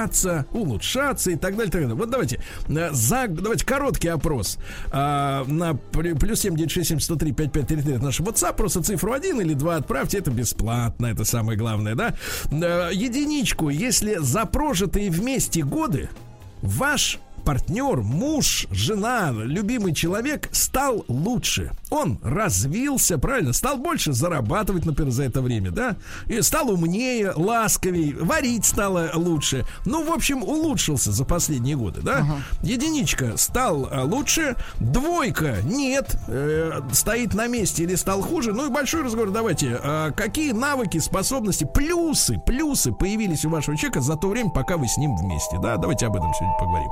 развиваться, 0.05 0.45
улучшаться 0.53 1.31
и 1.31 1.35
так 1.35 1.55
далее. 1.55 1.71
так 1.71 1.81
далее. 1.81 1.95
Вот 1.95 2.09
давайте, 2.09 2.39
э, 2.69 2.89
за, 2.91 3.27
давайте 3.27 3.65
короткий 3.65 4.09
опрос 4.09 4.57
а, 4.91 5.43
на 5.45 5.71
плю- 5.73 6.17
плюс 6.17 6.41
7 6.41 6.55
967 6.55 6.99
103 6.99 7.31
5533 7.31 7.95
это 7.95 8.03
наш 8.03 8.19
WhatsApp, 8.19 8.55
просто 8.55 8.81
цифру 8.83 9.13
1 9.13 9.41
или 9.41 9.53
2 9.53 9.75
отправьте, 9.75 10.17
это 10.17 10.31
бесплатно, 10.31 11.07
это 11.07 11.23
самое 11.25 11.57
главное, 11.57 11.95
да. 11.95 12.15
Э, 12.51 12.89
Единичку, 12.93 13.69
если 13.69 14.17
за 14.19 14.45
прожитые 14.45 15.09
вместе 15.09 15.63
годы 15.63 16.09
ваш 16.61 17.19
партнер, 17.41 18.01
муж, 18.01 18.67
жена, 18.71 19.31
любимый 19.31 19.93
человек 19.93 20.49
стал 20.51 21.05
лучше. 21.07 21.71
Он 21.89 22.19
развился, 22.23 23.17
правильно, 23.17 23.53
стал 23.53 23.77
больше 23.77 24.13
зарабатывать, 24.13 24.85
например, 24.85 25.11
за 25.11 25.23
это 25.23 25.41
время, 25.41 25.71
да? 25.71 25.97
И 26.27 26.41
стал 26.41 26.69
умнее, 26.69 27.33
ласковее, 27.35 28.15
варить 28.15 28.65
стало 28.65 29.11
лучше. 29.13 29.65
Ну, 29.85 30.05
в 30.05 30.11
общем, 30.11 30.43
улучшился 30.43 31.11
за 31.11 31.25
последние 31.25 31.75
годы, 31.75 32.01
да? 32.01 32.25
Единичка 32.61 33.37
стал 33.37 33.87
а, 33.91 34.03
лучше, 34.03 34.55
двойка 34.79 35.57
нет, 35.63 36.15
э, 36.27 36.81
стоит 36.93 37.33
на 37.33 37.47
месте 37.47 37.83
или 37.83 37.95
стал 37.95 38.21
хуже. 38.21 38.53
Ну 38.53 38.67
и 38.67 38.69
большой 38.69 39.03
разговор, 39.03 39.31
давайте. 39.31 39.79
а, 39.83 40.11
какие 40.11 40.51
навыки, 40.51 40.97
способности, 40.99 41.67
плюсы, 41.73 42.39
плюсы 42.45 42.91
появились 42.91 43.45
у 43.45 43.49
вашего 43.49 43.75
человека 43.77 44.01
за 44.01 44.15
то 44.15 44.29
время, 44.29 44.49
пока 44.49 44.77
вы 44.77 44.87
с 44.87 44.97
ним 44.97 45.15
вместе, 45.17 45.57
да? 45.61 45.77
Давайте 45.77 46.05
об 46.05 46.15
этом 46.15 46.33
сегодня 46.33 46.55
поговорим. 46.59 46.91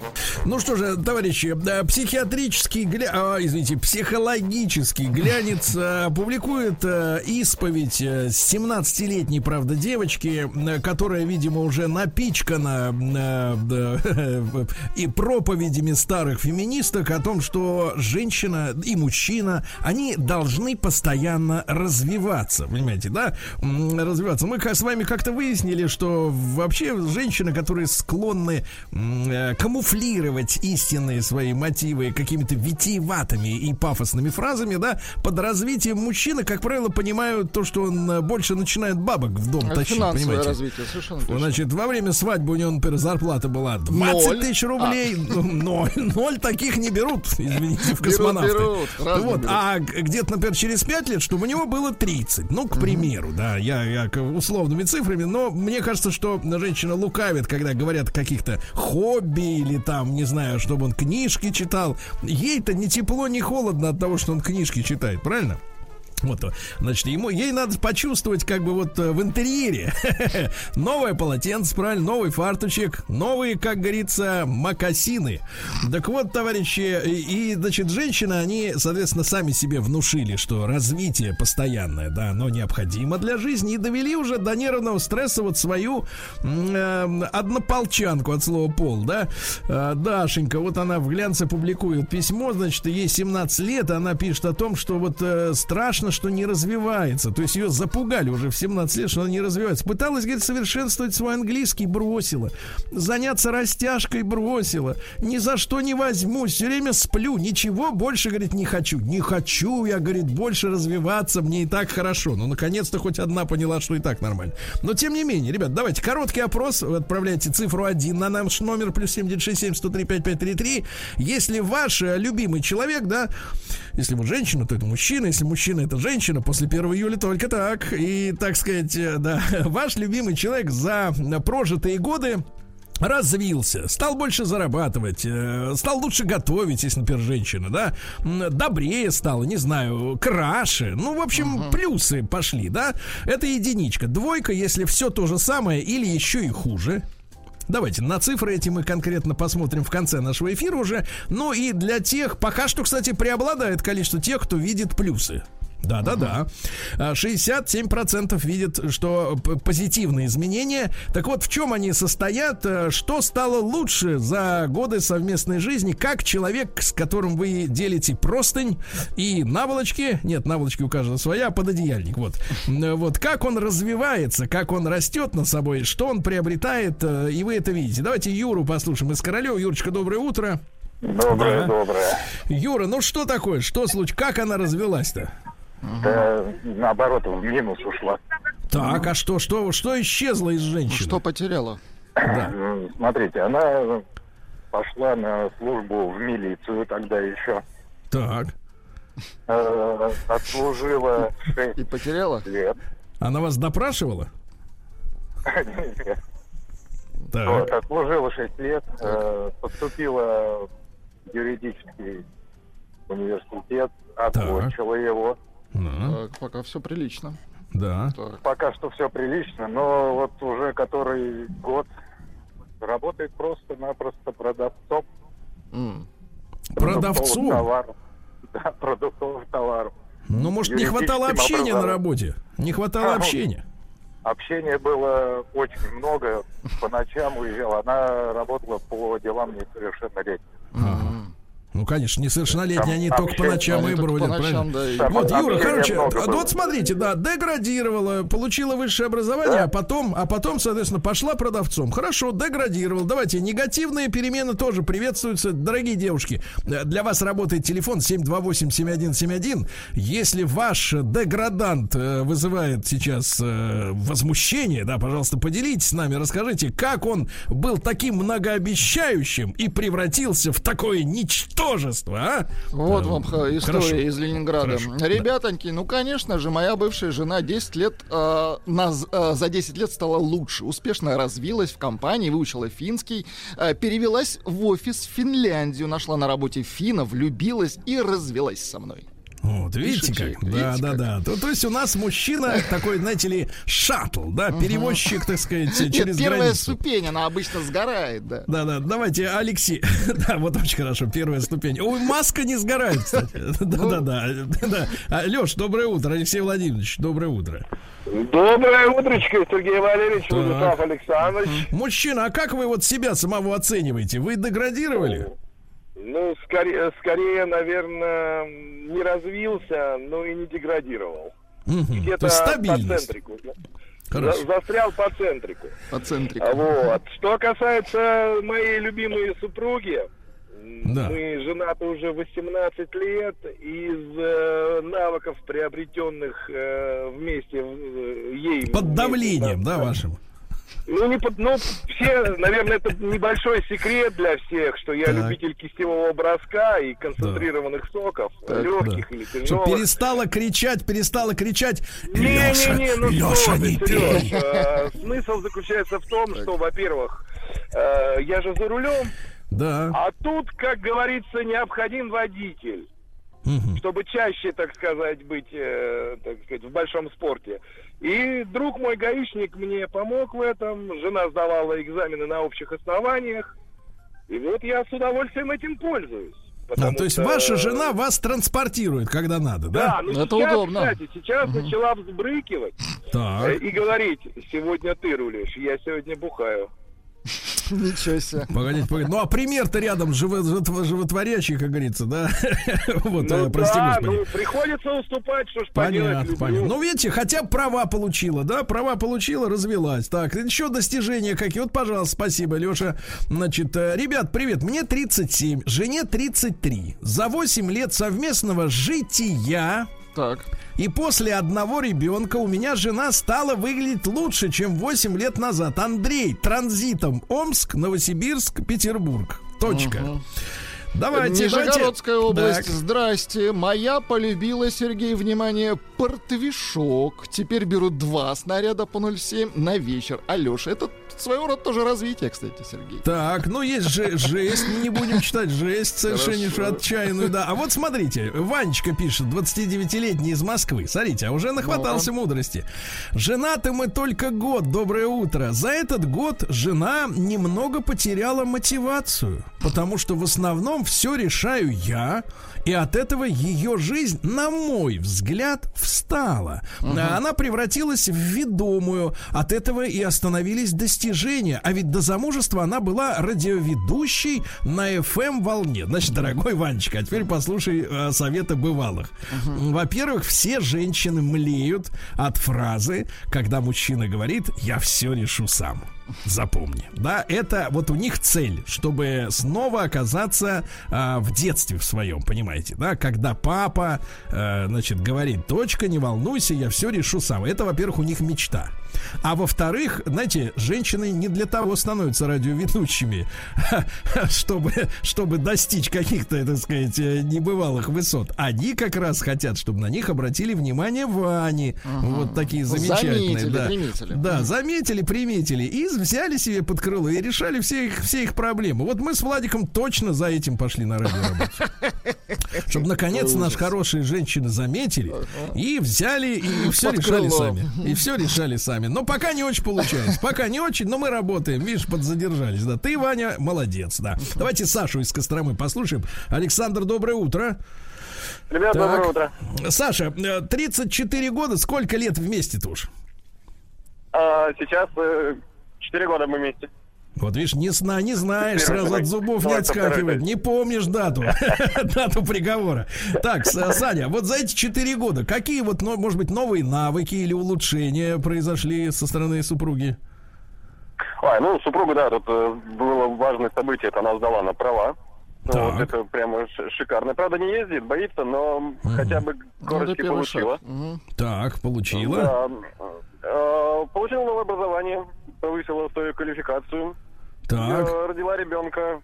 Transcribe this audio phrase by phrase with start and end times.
[0.45, 3.11] Ну что же, товарищи, да, психиатрический гля...
[3.13, 10.49] а, извините, психологический глянец а, публикует а, исповедь а, 17-летней, правда, девочки,
[10.81, 12.91] которая, видимо, уже напичкана
[14.95, 23.09] и проповедями старых феминисток о том, что женщина и мужчина, они должны постоянно развиваться, понимаете,
[23.09, 23.35] да?
[23.61, 24.47] Развиваться.
[24.47, 29.55] Мы с вами как-то выяснили, что вообще женщины, которые склонны м,
[30.01, 36.89] камуфлировать истинные свои мотивы какими-то витиеватыми и пафосными фразами, да, под развитием мужчины, как правило,
[36.89, 40.49] понимают то, что он э, больше начинает бабок в дом Это тащить, финансовое понимаете?
[40.49, 41.39] развитие, совершенно точно.
[41.39, 44.39] Значит, во время свадьбы у него, например, зарплата была 20 Ноль.
[44.39, 45.15] тысяч рублей.
[45.15, 45.91] Ну, Ноль.
[45.95, 48.53] Ноль таких не берут, извините, в Берут, космонавты.
[48.57, 49.51] берут, разные вот, берут.
[49.51, 52.49] а где-то, например, через 5 лет, чтобы у него было 30.
[52.49, 57.73] Ну, к примеру, да, я, я условными цифрами, но мне кажется, что женщина лукавит, когда
[57.73, 61.97] говорят о каких-то хобби или там, не знаю, чтобы он книжки читал.
[62.23, 65.57] Ей-то ни тепло, ни холодно от того, что он книжки читает, правильно?
[66.23, 69.93] Вот, значит, ему, ей надо почувствовать, как бы вот э, в интерьере
[70.75, 75.41] новое полотенце, правильно, новый фартучек, новые, как говорится, макасины.
[75.91, 82.31] Так вот, товарищи, и, значит, женщины, они, соответственно, сами себе внушили, что развитие постоянное, да,
[82.31, 86.05] оно необходимо для жизни, и довели уже до нервного стресса вот свою
[86.43, 89.27] м, э, однополчанку от слова пол, да,
[89.67, 94.53] Э, Дашенька, вот она в глянце публикует письмо, значит, ей 17 лет, она пишет о
[94.53, 97.31] том, что вот э, страшно, что не развивается.
[97.31, 99.83] То есть ее запугали уже в 17 лет, что она не развивается.
[99.83, 102.51] Пыталась, говорит, совершенствовать свой английский, бросила.
[102.91, 104.95] Заняться растяжкой бросила.
[105.19, 107.37] Ни за что не возьмусь, все время сплю.
[107.37, 108.99] Ничего больше, говорит, не хочу.
[108.99, 112.35] Не хочу я, говорит, больше развиваться, мне и так хорошо.
[112.35, 114.53] Ну, наконец-то хоть одна поняла, что и так нормально.
[114.83, 116.81] Но, тем не менее, ребят, давайте короткий опрос.
[116.81, 120.85] Вы отправляйте цифру 1 на наш номер плюс 7967 103 5533.
[121.17, 123.29] Если ваш э, любимый человек, да,
[123.93, 127.93] если вот женщина, то это мужчина, если мужчина, это женщина, после 1 июля только так.
[127.93, 131.13] И, так сказать, э, да, ваш любимый человек за
[131.45, 132.43] прожитые годы
[133.01, 137.93] развился, стал больше зарабатывать, э, стал лучше готовить, если, например, женщина, да,
[138.23, 142.93] добрее стала, не знаю, краше, ну, в общем, плюсы пошли, да,
[143.25, 144.07] это единичка.
[144.07, 147.03] Двойка, если все то же самое или еще и хуже.
[147.67, 151.05] Давайте на цифры эти мы конкретно посмотрим в конце нашего эфира уже.
[151.29, 155.43] Ну и для тех, пока что, кстати, преобладает количество тех, кто видит плюсы.
[155.83, 156.47] Да, да, да.
[156.97, 160.91] А, 67% видят, что позитивные изменения.
[161.13, 162.65] Так вот, в чем они состоят?
[162.65, 165.93] Э, Что стало лучше за годы совместной жизни?
[165.93, 168.77] Как человек, с которым вы делите простынь
[169.15, 172.35] и наволочки, нет, наволочки у каждого своя, а пододеяльник, вот.
[172.67, 177.43] М, Вот, как он развивается, как он растет над собой, что он приобретает, э, и
[177.43, 178.01] вы это видите.
[178.01, 179.57] Давайте Юру послушаем из Королева.
[179.57, 180.61] Юрочка, доброе утро.
[181.01, 182.17] Доброе, доброе.
[182.49, 183.61] Юра, ну что такое?
[183.61, 184.13] Что случилось?
[184.15, 185.31] Как она развелась-то?
[186.03, 188.17] Да, наоборот, в минус ушла.
[188.69, 190.97] Так, а что, что, что исчезло из женщины?
[191.07, 191.79] Что потеряла?
[192.15, 192.51] Да.
[192.53, 194.01] М, Смотрите, она
[194.69, 197.63] пошла на службу в милицию тогда еще.
[198.09, 198.47] Так.
[199.47, 202.41] Э, Отслужила 6 И потеряла?
[202.45, 202.77] лет.
[203.19, 204.29] Она вас допрашивала?
[207.31, 207.47] Так.
[207.47, 210.67] Вот, отслужила 6 лет, э, поступила
[211.25, 212.25] в юридический
[213.07, 215.37] университет, окончила его.
[215.73, 217.33] Так, пока все прилично.
[217.73, 218.09] да.
[218.15, 218.39] Так.
[218.41, 221.87] Пока что все прилично, но вот уже который год
[222.79, 225.05] работает просто-напросто продавцом.
[225.71, 226.05] Продуктовых
[226.75, 227.49] Продавцом?
[227.49, 227.95] товаров.
[228.53, 229.93] Да, продуктовых товаров.
[230.27, 232.35] Ну, может, не хватало общения на работе?
[232.57, 233.15] Не хватало Ага.
[233.17, 233.65] общения?
[234.23, 236.43] Общения было очень много.
[236.81, 237.79] По ночам уезжала.
[237.85, 240.41] Она работала по делам несовершеннолетних.
[240.73, 241.20] М.
[241.73, 244.73] Ну, конечно, несовершеннолетние, они Там только по ночам и Они бродят, по ночам, правильно?
[244.73, 246.35] да, и- Там Вот, Юра, короче, много а было.
[246.35, 249.63] вот смотрите, да, деградировала, получила высшее образование, Да.
[249.63, 251.91] а потом, а потом, соответственно, пошла продавцом.
[251.91, 253.05] Хорошо, деградировал.
[253.05, 255.51] Давайте, негативные перемены тоже приветствуются.
[255.53, 259.67] Дорогие девушки, для вас работает телефон 728-7171.
[259.93, 267.05] Если ваш деградант э, вызывает сейчас э, возмущение, да, пожалуйста, поделитесь с нами, расскажите, как
[267.05, 271.03] он был таким многообещающим и превратился в такое
[271.61, 272.47] ничтожество, а?
[272.71, 273.95] Вот Э, вам ха, история хорошо.
[273.95, 274.77] из Ленинграда.
[274.77, 274.95] Хорошо.
[275.05, 278.13] Ребятоньки, ну, конечно же, моя бывшая жена 10 лет, э,
[278.67, 280.65] наз- э, за 10 лет стала лучше.
[280.65, 283.25] Успешно развилась в компании, выучила финский,
[283.57, 289.07] э, перевелась в офис в Финляндию, нашла на работе финна, влюбилась и развелась со мной.
[289.41, 290.51] Вот, видите Пишите, как?
[290.51, 290.97] Да, видите да, как?
[290.97, 291.21] да.
[291.25, 295.93] То, то есть у нас мужчина такой, знаете ли, шаттл, да, перевозчик, так сказать, Нет,
[295.93, 296.61] через первая границу.
[296.61, 298.43] ступень, она обычно сгорает, да.
[298.47, 299.81] Да, да, давайте, Алексей.
[300.27, 301.79] да, вот очень хорошо, первая ступень.
[301.81, 303.31] Ой, маска не сгорает, кстати.
[303.61, 304.67] Да, да, да.
[304.67, 304.87] да.
[305.09, 307.65] А, Леш, доброе утро, Алексей Владимирович, доброе утро.
[308.05, 310.37] Доброе утречко, Сергей Валерьевич, Так.
[310.37, 311.67] Владислав Александрович.
[311.71, 314.19] Мужчина, а как вы вот себя самого оцениваете?
[314.19, 315.27] Вы деградировали?
[316.03, 321.33] Ну, скорее, скорее, наверное, не развился, но и не деградировал.
[321.65, 323.37] Мгм, Где-то по центрику.
[324.09, 324.37] Хорошо.
[324.41, 325.67] За- застрял по центрику.
[325.89, 326.45] По центрику.
[326.53, 327.01] Вот.
[327.17, 330.01] Что касается моей любимой супруги,
[330.85, 331.07] Да.
[331.09, 333.35] мы женаты уже 18 лет.
[333.61, 338.67] Из э, навыков, приобретенных э, вместе э, ей...
[338.71, 340.17] Под вместе, давлением, да, вашим?
[340.93, 345.15] Ну, не под, ну, все, наверное, это небольшой секрет для всех, что я Так.
[345.15, 349.15] любитель кистевого броска и концентрированных соков, Так, легких Да.
[349.15, 349.65] или Что тяжелых.
[349.65, 351.81] перестала кричать, перестала кричать.
[352.13, 354.33] Не-не-не, ну Леша, что ты, не Серёж, пей.
[354.33, 357.23] э, Смысл заключается в том, что, во-первых,
[357.73, 359.07] э, я же за рулем,
[359.49, 359.91] Да.
[359.93, 362.87] а тут, как говорится, необходим водитель.
[363.43, 363.75] Мгм.
[363.77, 367.59] чтобы чаще, так сказать, быть, э, так сказать, в большом спорте.
[368.01, 370.91] И друг мой гаишник мне помог в этом.
[371.01, 373.55] Жена сдавала экзамены на общих основаниях.
[374.27, 376.33] И вот я с удовольствием этим пользуюсь.
[376.77, 380.01] А, то есть что- ваша жена вас транспортирует, когда надо, Да, да?
[380.03, 380.79] ну Это сейчас, удобно.
[380.93, 382.73] кстати, сейчас начала взбрыкивать
[383.07, 383.61] э, Так.
[383.61, 384.21] и говорить,
[384.53, 386.69] сегодня ты рулишь, я сегодня бухаю.
[387.71, 388.45] Ничего себе.
[388.53, 389.11] Погодите, погодите.
[389.11, 392.29] Ну, а пример-то рядом живо- живо- животворящий, как говорится, да?
[393.03, 394.17] Вот, Ну э, прости да, господи.
[394.17, 396.37] ну приходится уступать, что ж поделать, Понятно, люблю.
[396.37, 396.67] понятно.
[396.67, 398.63] Ну, видите, хотя права получила, да?
[398.63, 400.07] Права получила, развелась.
[400.09, 401.61] Так, еще достижения какие.
[401.61, 402.97] Вот, пожалуйста, спасибо, Леша.
[403.27, 404.63] Значит, э, ребят, привет.
[404.63, 406.97] Мне 37, жене 33.
[407.01, 410.39] За 8 лет совместного жития Так.
[410.77, 415.79] и после одного ребенка у меня жена стала выглядеть лучше, чем 8 лет назад.
[415.79, 419.39] Андрей, транзитом Омск, Новосибирск, Петербург.
[419.59, 420.19] Точка.
[420.93, 422.41] Давайте, Нижегородская давайте.
[422.41, 422.65] область.
[422.65, 422.67] Так.
[422.67, 423.51] Здрасте.
[423.53, 427.27] Моя полюбила, Сергей, внимание, портвишок.
[427.29, 430.19] Теперь беру два снаряда по 0,7 на вечер.
[430.27, 430.89] Алеша, это
[431.21, 432.99] своего рода тоже развитие, кстати, Сергей.
[432.99, 436.75] Так, ну есть же жесть, не будем читать жесть совершеннейшую Хорошо.
[436.75, 437.45] отчаянную, да.
[437.47, 440.87] А вот смотрите, Ванечка пишет, 29-летний из Москвы.
[440.87, 442.65] Смотрите, а уже нахватался мудрости.
[443.13, 445.51] Женаты мы только год, доброе утро.
[445.51, 452.23] За этот год жена немного потеряла мотивацию, потому что в основном все решаю я,
[452.65, 456.61] и от этого ее жизнь, на мой взгляд, встала.
[456.81, 459.15] А Она превратилась в ведомую.
[459.31, 461.10] От этого и остановились достижения.
[461.63, 465.85] А ведь до замужества она была радиоведущей на FM волне.
[465.85, 469.11] Значит, дорогой Ванечка, а теперь послушай э, советы бывалых.
[469.45, 475.83] Во-первых, все женщины млеют от фразы, когда мужчина говорит: "Я все решу сам".
[476.25, 482.21] Запомни, да, это вот у них цель, чтобы снова оказаться а, в детстве в своем,
[482.21, 483.99] понимаете, да, когда папа,
[484.29, 487.45] э, значит, говорит, дочка, не волнуйся, я все решу сам.
[487.45, 488.69] Это, во-первых, у них мечта.
[489.23, 493.27] А во-вторых, знаете, женщины не для того становятся радиоведущими,
[494.29, 498.31] чтобы, чтобы достичь каких-то, так сказать, э, небывалых высот.
[498.37, 501.75] Они как раз хотят, чтобы на них обратили внимание Вани.
[501.83, 503.39] Вот такие замечательные.
[503.39, 503.65] Заметили, да.
[503.65, 504.13] приметили.
[504.13, 508.85] Да, заметили, приметили и взяли себе под крыло и решали все их, все их проблемы.
[508.85, 512.67] Вот мы с Владиком точно за этим пошли на радио работать.
[512.67, 515.13] Чтобы наконец наши хорошие женщины заметили
[515.55, 517.37] и взяли и все Под решали крыло.
[517.37, 517.69] сами.
[517.87, 518.87] И все решали сами.
[518.87, 520.19] Но пока не очень получается.
[520.21, 521.61] Пока не очень, но мы работаем.
[521.63, 522.63] Видишь, подзадержались.
[522.63, 524.17] Да, ты, Ваня, молодец, да.
[524.35, 526.03] Давайте Сашу из Костромы послушаем.
[526.27, 527.57] Александр, доброе утро.
[528.49, 528.81] Ребят, Так.
[528.81, 529.31] доброе утро.
[529.69, 532.89] Саша, э, 34 года, сколько лет вместе-то уж?
[534.13, 534.89] А, сейчас
[535.81, 536.69] 4 года мы вместе.
[537.17, 541.23] Вот видишь, не, сна, не знаешь, сразу от зубов не отскакивает, не помнишь дату,
[541.93, 542.87] дату приговора.
[543.21, 548.17] Так, Саня, вот за эти четыре года какие вот, может быть, новые навыки или улучшения
[548.17, 549.97] произошли со стороны супруги?
[551.21, 554.95] Ой, ну, супруга, да, тут э, было важное событие, это она сдала на права.
[555.43, 555.73] Ну, Так.
[555.73, 557.13] Вот это прямо шикарно.
[557.13, 560.07] Правда, не ездит, боится, но хотя бы Ну, шаг.
[560.07, 560.59] получила.
[561.17, 562.17] Так, получила.
[562.17, 562.47] Да.
[563.23, 565.03] Э, Получила новое образование,
[565.41, 566.95] повысила свою квалификацию,
[567.47, 569.01] Так, э, родила ребенка.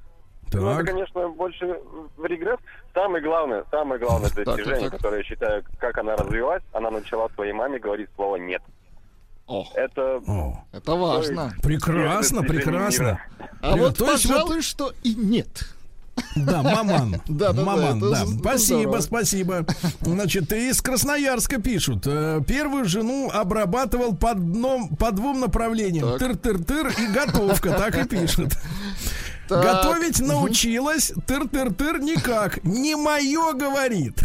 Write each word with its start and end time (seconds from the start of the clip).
Ну, 0.54 0.70
это, 0.70 0.78
так. 0.78 0.86
конечно, 0.86 1.28
больше 1.30 1.78
в 2.16 2.26
регресс. 2.26 2.58
Самое 2.94 3.22
главное, 3.22 3.66
самое 3.70 4.00
главное 4.00 4.30
так, 4.36 4.46
достижение, 4.46 4.90
так. 4.90 4.98
которое 5.00 5.18
я 5.18 5.24
считаю, 5.24 5.64
как 5.80 5.98
она 5.98 6.16
развилась, 6.16 6.64
она 6.72 6.90
начала 6.90 7.28
своей 7.36 7.52
маме 7.52 7.80
говорить 7.80 8.10
слово 8.16 8.38
«нет». 8.38 8.62
О, 9.48 9.66
Это 9.76 10.22
О, 10.28 10.64
это 10.74 10.96
важно. 10.96 11.54
прекрасно, 11.64 12.44
прекрасно. 12.44 13.04
мира. 13.04 13.22
А 13.62 13.76
вот, 13.78 13.98
То 13.98 14.12
есть 14.12 14.26
вот- 14.26 14.34
пожалуй, 14.36 14.62
что 14.62 14.92
и 15.04 15.16
нет. 15.16 15.48
Да, 16.36 16.64
маман. 16.64 17.22
Да, 17.28 17.52
да, 17.52 17.54
да, 17.54 17.64
маман, 17.64 17.98
это 17.98 18.10
да. 18.12 18.26
з- 18.26 18.38
Спасибо, 18.40 18.80
здорово. 18.82 19.02
спасибо. 19.02 19.66
Значит, 20.02 20.52
из 20.54 20.82
Красноярска 20.82 21.60
пишут. 21.62 22.04
э, 22.06 22.42
Первую 22.48 22.86
жену 22.86 23.30
обрабатывал 23.34 24.16
по, 24.16 24.34
дном, 24.34 24.96
по 24.98 25.12
двум 25.12 25.40
направлениям. 25.40 26.18
Тыр-тыр-тыр 26.18 26.94
и 27.00 27.08
готовка. 27.08 27.72
Так 27.72 27.98
и 27.98 28.08
пишут. 28.08 28.54
Так. 29.48 29.64
Готовить 29.64 30.20
научилась, 30.20 31.12
тыр-тыр-тыр 31.26 32.00
никак. 32.00 32.64
Не 32.64 32.96
мое, 32.96 33.54
говорит. 33.54 34.20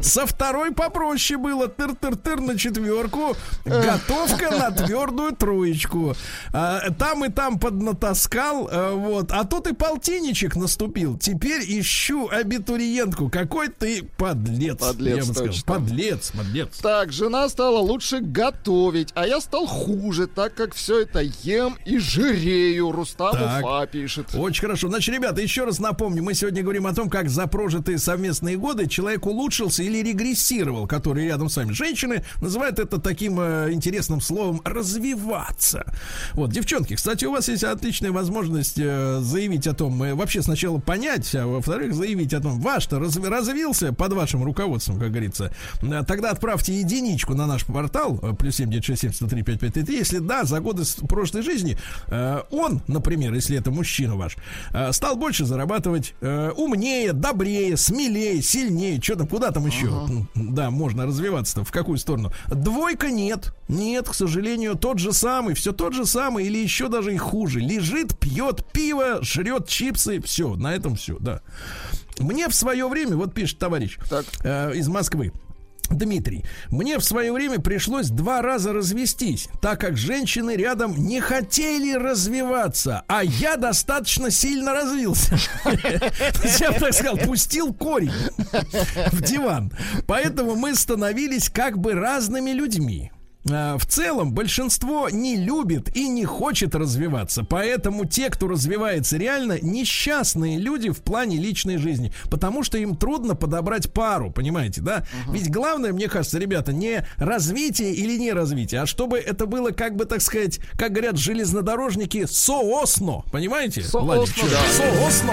Со 0.00 0.26
второй 0.26 0.72
попроще 0.72 1.38
было. 1.38 1.66
Тыр-тыр-тыр 1.68 2.40
на 2.40 2.58
четверку. 2.58 3.36
Готовка 3.64 4.50
на 4.50 4.70
твердую 4.70 5.32
троечку. 5.32 6.14
А, 6.52 6.90
Там 6.98 7.24
и 7.24 7.30
там 7.30 7.58
поднатаскал. 7.58 8.68
а, 8.70 8.94
Вот. 8.94 9.32
А 9.32 9.44
тут 9.44 9.66
и 9.66 9.72
полтинничек 9.74 10.56
наступил. 10.56 11.16
Теперь 11.18 11.62
ищу 11.66 12.28
абитуриентку. 12.28 13.30
Какой 13.30 13.68
ты 13.68 14.02
подлец. 14.18 14.78
Подлец, 14.78 15.16
я 15.16 15.24
бы 15.24 15.32
сказал. 15.34 15.46
точно. 15.46 15.74
Подлец, 15.74 16.30
подлец. 16.32 16.76
Так, 16.78 17.12
жена 17.12 17.48
стала 17.48 17.78
лучше 17.78 18.20
готовить, 18.20 19.10
а 19.14 19.26
я 19.26 19.40
стал 19.40 19.66
хуже, 19.66 20.26
так 20.26 20.54
как 20.54 20.74
все 20.74 21.00
это 21.02 21.20
ем 21.42 21.76
и 21.84 21.98
жирею. 21.98 22.92
Рустам 22.92 23.32
Так. 23.32 23.62
Пишет. 24.02 24.34
Очень 24.34 24.62
хорошо. 24.62 24.88
Значит, 24.88 25.14
ребята, 25.14 25.40
еще 25.40 25.64
раз 25.64 25.78
напомню, 25.78 26.24
мы 26.24 26.34
сегодня 26.34 26.62
говорим 26.62 26.88
о 26.88 26.92
том, 26.94 27.08
как 27.08 27.30
за 27.30 27.46
прожитые 27.46 27.98
совместные 27.98 28.56
годы 28.56 28.88
человек 28.88 29.24
улучшился 29.26 29.84
или 29.84 29.98
регрессировал, 30.02 30.88
который 30.88 31.26
рядом 31.26 31.48
с 31.48 31.56
вами. 31.56 31.70
Женщины 31.70 32.24
называют 32.40 32.80
это 32.80 32.98
таким 32.98 33.38
э, 33.38 33.68
интересным 33.70 34.20
словом 34.20 34.60
развиваться. 34.64 35.84
Вот, 36.32 36.50
девчонки, 36.50 36.96
кстати, 36.96 37.24
у 37.26 37.30
вас 37.30 37.48
есть 37.48 37.62
отличная 37.62 38.10
возможность 38.10 38.76
э, 38.76 39.20
заявить 39.20 39.68
о 39.68 39.72
том, 39.74 40.02
э, 40.02 40.14
вообще 40.14 40.42
сначала 40.42 40.78
понять, 40.78 41.32
а 41.36 41.46
во-вторых, 41.46 41.94
заявить 41.94 42.34
о 42.34 42.40
том, 42.40 42.60
ваш-то 42.60 42.96
разви- 42.96 43.28
развился 43.28 43.92
под 43.92 44.14
вашим 44.14 44.42
руководством, 44.42 44.98
как 44.98 45.10
говорится. 45.10 45.52
Э, 45.80 46.02
Тогда 46.04 46.30
отправьте 46.32 46.74
единичку 46.76 47.34
на 47.34 47.46
наш 47.46 47.64
портал, 47.66 48.18
э, 48.20 48.32
плюс 48.36 48.56
7967 48.56 49.12
103 49.12 49.42
5533. 49.44 49.96
Если 49.96 50.18
да, 50.18 50.42
за 50.42 50.58
годы 50.58 50.82
прошлой 51.08 51.42
жизни 51.42 51.78
э, 52.08 52.40
он, 52.50 52.82
например, 52.88 53.32
если 53.32 53.56
это 53.56 53.70
мужчина, 53.70 53.91
мужчина 53.92 54.16
ваш, 54.16 54.36
э, 54.72 54.90
стал 54.92 55.16
больше 55.16 55.44
зарабатывать, 55.44 56.14
э, 56.22 56.50
умнее, 56.56 57.12
добрее, 57.12 57.76
смелее, 57.76 58.40
сильнее, 58.40 59.00
что 59.02 59.16
там, 59.16 59.28
куда 59.28 59.50
там 59.50 59.66
еще, 59.66 59.86
м, 59.86 60.28
да, 60.34 60.70
можно 60.70 61.04
развиваться-то, 61.04 61.62
в 61.64 61.70
какую 61.70 61.98
сторону. 61.98 62.32
Двойка 62.48 63.10
нет, 63.10 63.54
нет, 63.68 64.08
к 64.08 64.14
сожалению, 64.14 64.76
тот 64.76 64.98
же 64.98 65.12
самый, 65.12 65.54
все 65.54 65.72
тот 65.72 65.92
же 65.92 66.06
самый, 66.06 66.46
или 66.46 66.56
еще 66.56 66.88
даже 66.88 67.14
и 67.14 67.18
хуже. 67.18 67.60
Лежит, 67.60 68.18
пьет 68.18 68.64
пиво, 68.72 69.22
жрет 69.22 69.68
чипсы, 69.68 70.22
все, 70.22 70.56
на 70.56 70.74
этом 70.74 70.96
все, 70.96 71.18
да. 71.20 71.42
Мне 72.18 72.48
в 72.48 72.54
свое 72.54 72.88
время, 72.88 73.16
вот 73.16 73.34
пишет 73.34 73.58
товарищ 73.58 73.98
э, 74.42 74.72
из 74.74 74.88
Москвы, 74.88 75.32
Дмитрий, 75.90 76.44
мне 76.70 76.98
в 76.98 77.04
свое 77.04 77.32
время 77.32 77.60
пришлось 77.60 78.08
два 78.08 78.42
раза 78.42 78.72
развестись, 78.72 79.48
так 79.60 79.80
как 79.80 79.96
женщины 79.96 80.56
рядом 80.56 80.96
не 80.96 81.20
хотели 81.20 81.92
развиваться, 81.92 83.04
а 83.08 83.22
я 83.22 83.56
достаточно 83.56 84.30
сильно 84.30 84.72
развился. 84.72 85.36
Я 86.60 86.72
так 86.72 86.94
сказал, 86.94 87.16
пустил 87.18 87.74
корень 87.74 88.12
в 89.12 89.22
диван. 89.22 89.72
Поэтому 90.06 90.56
мы 90.56 90.74
становились 90.74 91.48
как 91.48 91.78
бы 91.78 91.92
разными 91.92 92.50
людьми. 92.50 93.12
А, 93.50 93.76
В 93.76 93.86
целом 93.86 94.32
большинство 94.32 95.08
не 95.10 95.36
любит 95.36 95.96
и 95.96 96.08
не 96.08 96.24
хочет 96.24 96.74
развиваться, 96.74 97.44
поэтому 97.44 98.04
те, 98.04 98.30
кто 98.30 98.48
развивается 98.48 99.16
реально, 99.16 99.58
несчастные 99.60 100.58
люди 100.58 100.90
в 100.90 101.00
плане 101.00 101.38
личной 101.38 101.78
жизни, 101.78 102.12
потому 102.30 102.62
что 102.62 102.78
им 102.78 102.96
трудно 102.96 103.34
подобрать 103.34 103.92
пару, 103.92 104.30
понимаете, 104.30 104.80
да? 104.80 105.04
Ведь 105.28 105.50
главное, 105.50 105.92
мне 105.92 106.08
кажется, 106.08 106.38
ребята, 106.38 106.72
не 106.72 107.06
развитие 107.16 107.92
или 107.92 108.16
не 108.16 108.32
развитие, 108.32 108.82
а 108.82 108.86
чтобы 108.86 109.18
это 109.18 109.46
было, 109.46 109.70
как 109.70 109.96
бы, 109.96 110.04
так 110.04 110.20
сказать, 110.22 110.60
как 110.78 110.92
говорят 110.92 111.16
железнодорожники, 111.16 112.26
соосно, 112.26 113.22
понимаете? 113.32 113.82
Соосно, 113.82 114.14
Владик, 114.14 114.36
да. 114.50 114.60
Соосно. 114.70 115.32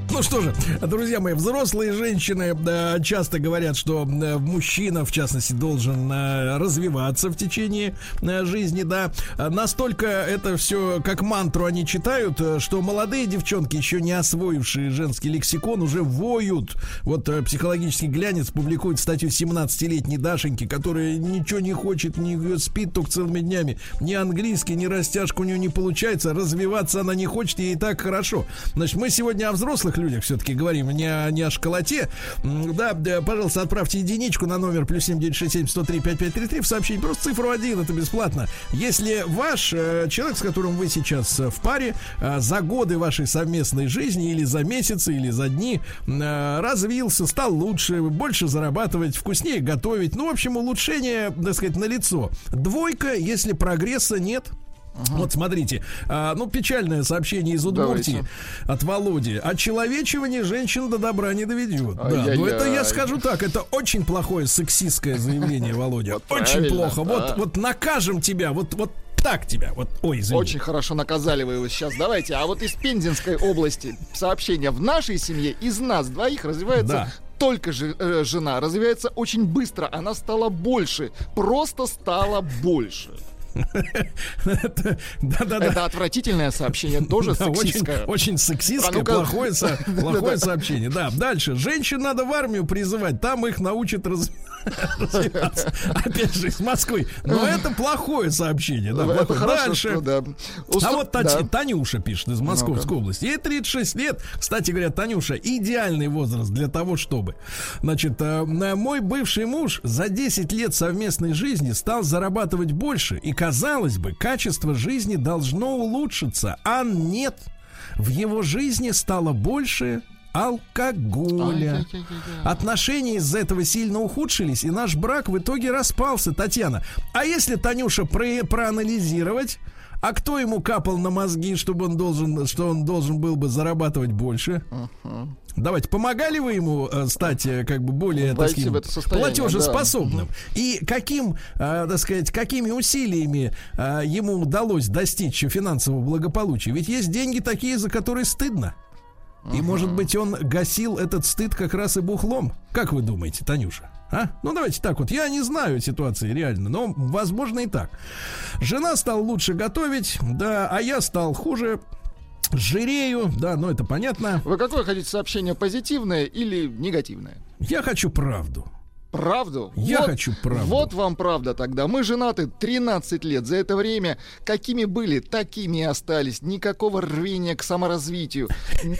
Ну 0.13 0.21
что 0.23 0.41
же, 0.41 0.53
друзья 0.81 1.21
мои, 1.21 1.33
взрослые 1.33 1.93
женщины 1.93 2.53
часто 3.01 3.39
говорят, 3.39 3.77
что 3.77 4.03
э, 4.03 4.37
мужчина, 4.37 5.05
в 5.05 5.11
частности, 5.11 5.53
должен 5.53 6.11
э, 6.11 6.57
развиваться 6.57 7.29
в 7.29 7.37
течение 7.37 7.95
э, 8.21 8.43
жизни, 8.43 8.83
да. 8.83 9.13
Настолько 9.37 10.07
это 10.07 10.57
все 10.57 11.01
как 11.01 11.21
мантру 11.21 11.63
они 11.63 11.85
читают, 11.85 12.41
что 12.59 12.81
молодые 12.81 13.25
девчонки, 13.25 13.77
еще 13.77 14.01
не 14.01 14.11
освоившие 14.11 14.89
женский 14.89 15.29
лексикон, 15.29 15.81
уже 15.81 16.03
воют. 16.03 16.75
Вот 17.03 17.29
психологический 17.45 18.07
глянец 18.07 18.51
публикует 18.51 18.99
статью 18.99 19.29
17-летней 19.29 20.17
Дашеньки, 20.17 20.67
которая 20.67 21.15
ничего 21.15 21.61
не 21.61 21.73
хочет, 21.73 22.17
не 22.17 22.57
спит 22.57 22.93
только 22.93 23.11
целыми 23.11 23.39
днями. 23.39 23.79
Ни 24.01 24.13
английский, 24.13 24.75
ни 24.75 24.87
растяжка 24.87 25.41
у 25.41 25.43
нее 25.45 25.57
не 25.57 25.69
получается, 25.69 26.33
развиваться 26.33 26.99
она 26.99 27.15
не 27.15 27.25
хочет, 27.25 27.59
ей 27.59 27.75
и 27.75 27.77
так 27.77 28.01
хорошо. 28.01 28.45
Значит, 28.75 28.97
мы 28.97 29.09
сегодня 29.09 29.47
о 29.47 29.53
взрослых 29.53 30.00
людях 30.01 30.23
все-таки 30.23 30.53
говорим, 30.53 30.89
не 30.91 31.05
о, 31.05 31.29
не 31.31 31.41
о 31.43 31.51
школоте. 31.51 32.09
Да, 32.43 32.93
да, 32.93 33.21
пожалуйста, 33.21 33.61
отправьте 33.61 33.99
единичку 33.99 34.45
на 34.45 34.57
номер 34.57 34.85
плюс 34.85 35.05
7967 35.05 35.67
103 35.67 35.99
5533 35.99 36.59
в 36.61 36.67
сообщении. 36.67 37.01
Просто 37.01 37.23
цифру 37.23 37.49
один, 37.49 37.79
это 37.79 37.93
бесплатно. 37.93 38.47
Если 38.73 39.23
ваш 39.27 39.73
э, 39.73 40.07
человек, 40.09 40.37
с 40.37 40.41
которым 40.41 40.75
вы 40.75 40.87
сейчас 40.87 41.39
э, 41.39 41.49
в 41.49 41.61
паре, 41.61 41.95
э, 42.19 42.39
за 42.39 42.61
годы 42.61 42.97
вашей 42.97 43.27
совместной 43.27 43.87
жизни 43.87 44.31
или 44.31 44.43
за 44.43 44.63
месяцы, 44.63 45.13
или 45.13 45.29
за 45.29 45.49
дни 45.49 45.79
э, 46.07 46.59
развился, 46.59 47.27
стал 47.27 47.53
лучше, 47.53 48.01
больше 48.01 48.47
зарабатывать, 48.47 49.15
вкуснее 49.15 49.59
готовить. 49.59 50.15
Ну, 50.15 50.27
в 50.27 50.31
общем, 50.31 50.57
улучшение, 50.57 51.31
так 51.31 51.53
сказать, 51.53 51.75
на 51.75 51.85
лицо. 51.85 52.31
Двойка, 52.51 53.13
если 53.13 53.53
прогресса 53.53 54.19
нет, 54.19 54.51
Вот 54.93 55.31
смотрите, 55.31 55.83
а, 56.09 56.35
ну 56.35 56.47
печальное 56.47 57.03
сообщение 57.03 57.55
из 57.55 57.65
Удмуртии 57.65 58.11
Давайте. 58.11 58.29
от 58.67 58.83
Володи. 58.83 59.37
Очеловечивание 59.41 60.43
женщин 60.43 60.89
до 60.89 60.97
добра 60.97 61.33
не 61.33 61.45
доведет. 61.45 61.95
Да, 61.95 62.05
Ай-яй-яй. 62.07 62.37
но 62.37 62.47
это 62.47 62.65
я 62.71 62.83
скажу 62.83 63.19
так, 63.19 63.41
это 63.41 63.61
очень 63.71 64.05
плохое 64.05 64.47
сексистское 64.47 65.17
заявление, 65.17 65.73
Володя. 65.73 66.17
Очень 66.29 66.45
правильно, 66.45 66.69
плохо. 66.89 66.95
да. 66.95 67.03
Вот, 67.03 67.37
вот 67.37 67.57
накажем 67.57 68.19
тебя, 68.21 68.51
вот, 68.51 68.73
вот 68.73 68.91
так 69.15 69.45
тебя. 69.47 69.71
Вот, 69.75 69.87
ой, 70.01 70.19
извини. 70.19 70.39
Очень 70.41 70.59
хорошо 70.59 70.93
наказали 70.95 71.43
вы 71.43 71.53
его 71.53 71.67
сейчас. 71.67 71.93
Давайте. 71.97 72.33
А 72.35 72.45
вот 72.45 72.61
из 72.61 72.73
Пензенской 72.73 73.37
области 73.37 73.95
сообщение. 74.13 74.71
В 74.71 74.81
нашей 74.81 75.17
семье 75.17 75.51
из 75.61 75.79
нас 75.79 76.09
двоих 76.09 76.43
развивается 76.43 76.87
Да. 76.93 77.13
только 77.39 77.71
же, 77.71 77.95
э, 77.99 78.23
жена. 78.25 78.59
Развивается 78.59 79.09
очень 79.09 79.45
быстро. 79.45 79.87
Она 79.91 80.15
стала 80.15 80.49
больше. 80.49 81.11
Просто 81.35 81.85
стала 81.85 82.41
больше. 82.41 83.11
Это- 84.45 84.97
отвратительное 85.85 86.51
сообщение, 86.51 87.01
тоже 87.01 87.35
Да, 87.35 87.45
сексистское. 87.45 88.05
очень 88.05 88.37
сексистское, 88.37 89.01
А 89.01 89.05
плохое, 89.05 89.53
со- 89.53 89.77
плохое 90.01 90.37
сообщение. 90.37 90.89
Да, 90.89 91.09
дальше. 91.11 91.55
Женщин 91.55 91.99
надо 92.01 92.25
в 92.25 92.33
армию 92.33 92.65
призывать, 92.65 93.21
там 93.21 93.45
их 93.47 93.59
научат 93.59 94.05
раз- 94.07 94.29
развиваться. 94.99 95.71
Опять 95.93 96.33
же, 96.35 96.47
из 96.47 96.59
Москвы. 96.59 97.07
Но 97.25 97.45
это 97.47 97.71
плохое 97.71 98.31
сообщение. 98.31 98.93
Да, 98.93 99.05
Это 99.05 99.33
хорошо, 99.33 99.65
Дальше. 99.65 99.89
что, 99.91 100.01
да. 100.01 100.17
А 100.17 100.21
Устро- 100.71 100.93
вот 100.95 101.15
Тати- 101.15 101.41
да. 101.41 101.47
Танюша 101.47 101.99
пишет 101.99 102.29
из 102.29 102.41
Московской 102.41 102.97
области. 102.97 103.25
Ей 103.25 103.37
36 103.37 103.95
лет. 103.95 104.21
Кстати 104.39 104.71
говоря, 104.71 104.89
Танюша, 104.89 105.35
идеальный 105.35 106.07
возраст 106.07 106.51
для 106.51 106.67
того, 106.67 106.95
чтобы. 106.97 107.35
Значит, 107.81 108.13
э, 108.21 108.43
мой 108.43 108.99
бывший 109.01 109.45
муж 109.45 109.81
за 109.83 110.09
10 110.09 110.51
лет 110.51 110.73
совместной 110.75 111.33
жизни 111.33 111.71
стал 111.71 112.03
зарабатывать 112.03 112.71
больше. 112.71 113.17
И, 113.17 113.33
казалось 113.41 113.97
бы, 113.97 114.13
качество 114.13 114.75
жизни 114.75 115.15
должно 115.15 115.75
улучшиться. 115.75 116.59
А 116.63 116.83
нет. 116.83 117.39
В 117.97 118.09
его 118.09 118.43
жизни 118.43 118.91
стало 118.91 119.33
больше 119.33 120.03
алкоголя. 120.31 121.83
Отношения 122.43 123.15
из-за 123.15 123.39
этого 123.39 123.65
сильно 123.65 123.97
ухудшились, 123.99 124.63
и 124.63 124.69
наш 124.69 124.95
брак 124.95 125.27
в 125.27 125.39
итоге 125.39 125.71
распался, 125.71 126.33
Татьяна. 126.33 126.83
А 127.15 127.25
если 127.25 127.55
Танюша 127.55 128.05
про- 128.05 128.43
проанализировать, 128.43 129.57
а 130.01 130.13
кто 130.13 130.39
ему 130.39 130.61
капал 130.61 130.97
на 130.97 131.09
мозги, 131.09 131.55
чтобы 131.55 131.85
он 131.85 131.95
должен, 131.95 132.47
что 132.47 132.69
он 132.69 132.85
должен 132.85 133.19
был 133.19 133.35
бы 133.35 133.47
зарабатывать 133.47 134.11
больше? 134.11 134.63
Давайте, 135.55 135.89
помогали 135.89 136.39
вы 136.39 136.53
ему 136.53 136.87
э, 136.87 137.07
стать 137.07 137.45
э, 137.45 137.65
как 137.65 137.83
бы 137.83 137.91
более 137.91 138.33
Войти 138.33 138.69
состояние, 138.85 139.35
платежеспособным? 139.35 140.29
И 140.55 140.79
каким, 140.85 141.33
э, 141.55 141.87
так 141.89 141.97
сказать, 141.97 142.31
какими 142.31 142.71
усилиями 142.71 143.53
э, 143.77 144.01
ему 144.05 144.39
удалось 144.39 144.87
достичь 144.87 145.43
финансового 145.49 146.01
благополучия? 146.01 146.71
Ведь 146.71 146.87
есть 146.87 147.11
деньги 147.11 147.39
такие, 147.39 147.77
за 147.77 147.89
которые 147.89 148.23
стыдно. 148.25 148.75
И, 149.53 149.61
может 149.61 149.91
быть, 149.91 150.15
он 150.15 150.33
гасил 150.33 150.97
этот 150.97 151.25
стыд 151.25 151.55
как 151.55 151.73
раз 151.73 151.97
и 151.97 152.01
бухлом. 152.01 152.53
Как 152.71 152.93
вы 152.93 153.01
думаете, 153.01 153.43
Танюша? 153.43 153.89
А? 154.11 154.29
Ну, 154.43 154.53
давайте 154.53 154.81
так 154.81 154.99
вот. 154.99 155.09
Я 155.09 155.29
не 155.29 155.41
знаю 155.41 155.79
ситуации 155.79 156.31
реально, 156.31 156.69
но, 156.69 156.93
возможно, 156.95 157.61
и 157.61 157.67
так. 157.67 157.89
Жена 158.59 158.95
стала 158.95 159.21
лучше 159.21 159.53
готовить, 159.53 160.19
да, 160.21 160.67
а 160.69 160.81
я 160.81 161.01
стал 161.01 161.33
хуже. 161.33 161.79
Жирею, 162.53 163.31
да, 163.39 163.55
ну 163.55 163.69
это 163.69 163.85
понятно. 163.85 164.41
Вы 164.43 164.57
какое 164.57 164.83
хотите 164.83 165.07
сообщение, 165.07 165.55
позитивное 165.55 166.25
или 166.25 166.67
негативное? 166.67 167.37
Я 167.59 167.81
хочу 167.81 168.09
правду. 168.09 168.65
Правду? 169.11 169.73
Я 169.75 169.99
Вот- 169.99 170.05
хочу 170.11 170.33
правду. 170.41 170.65
Вот 170.67 170.93
вам 170.93 171.15
правда 171.17 171.53
тогда. 171.53 171.87
Мы 171.87 172.03
женаты 172.03 172.47
13 172.47 173.23
лет. 173.25 173.45
За 173.45 173.57
это 173.57 173.75
время 173.75 174.17
какими 174.45 174.85
были, 174.85 175.19
такими 175.19 175.79
и 175.79 175.83
остались. 175.83 176.41
Никакого 176.41 177.01
рвения 177.01 177.55
к 177.55 177.63
саморазвитию. 177.63 178.47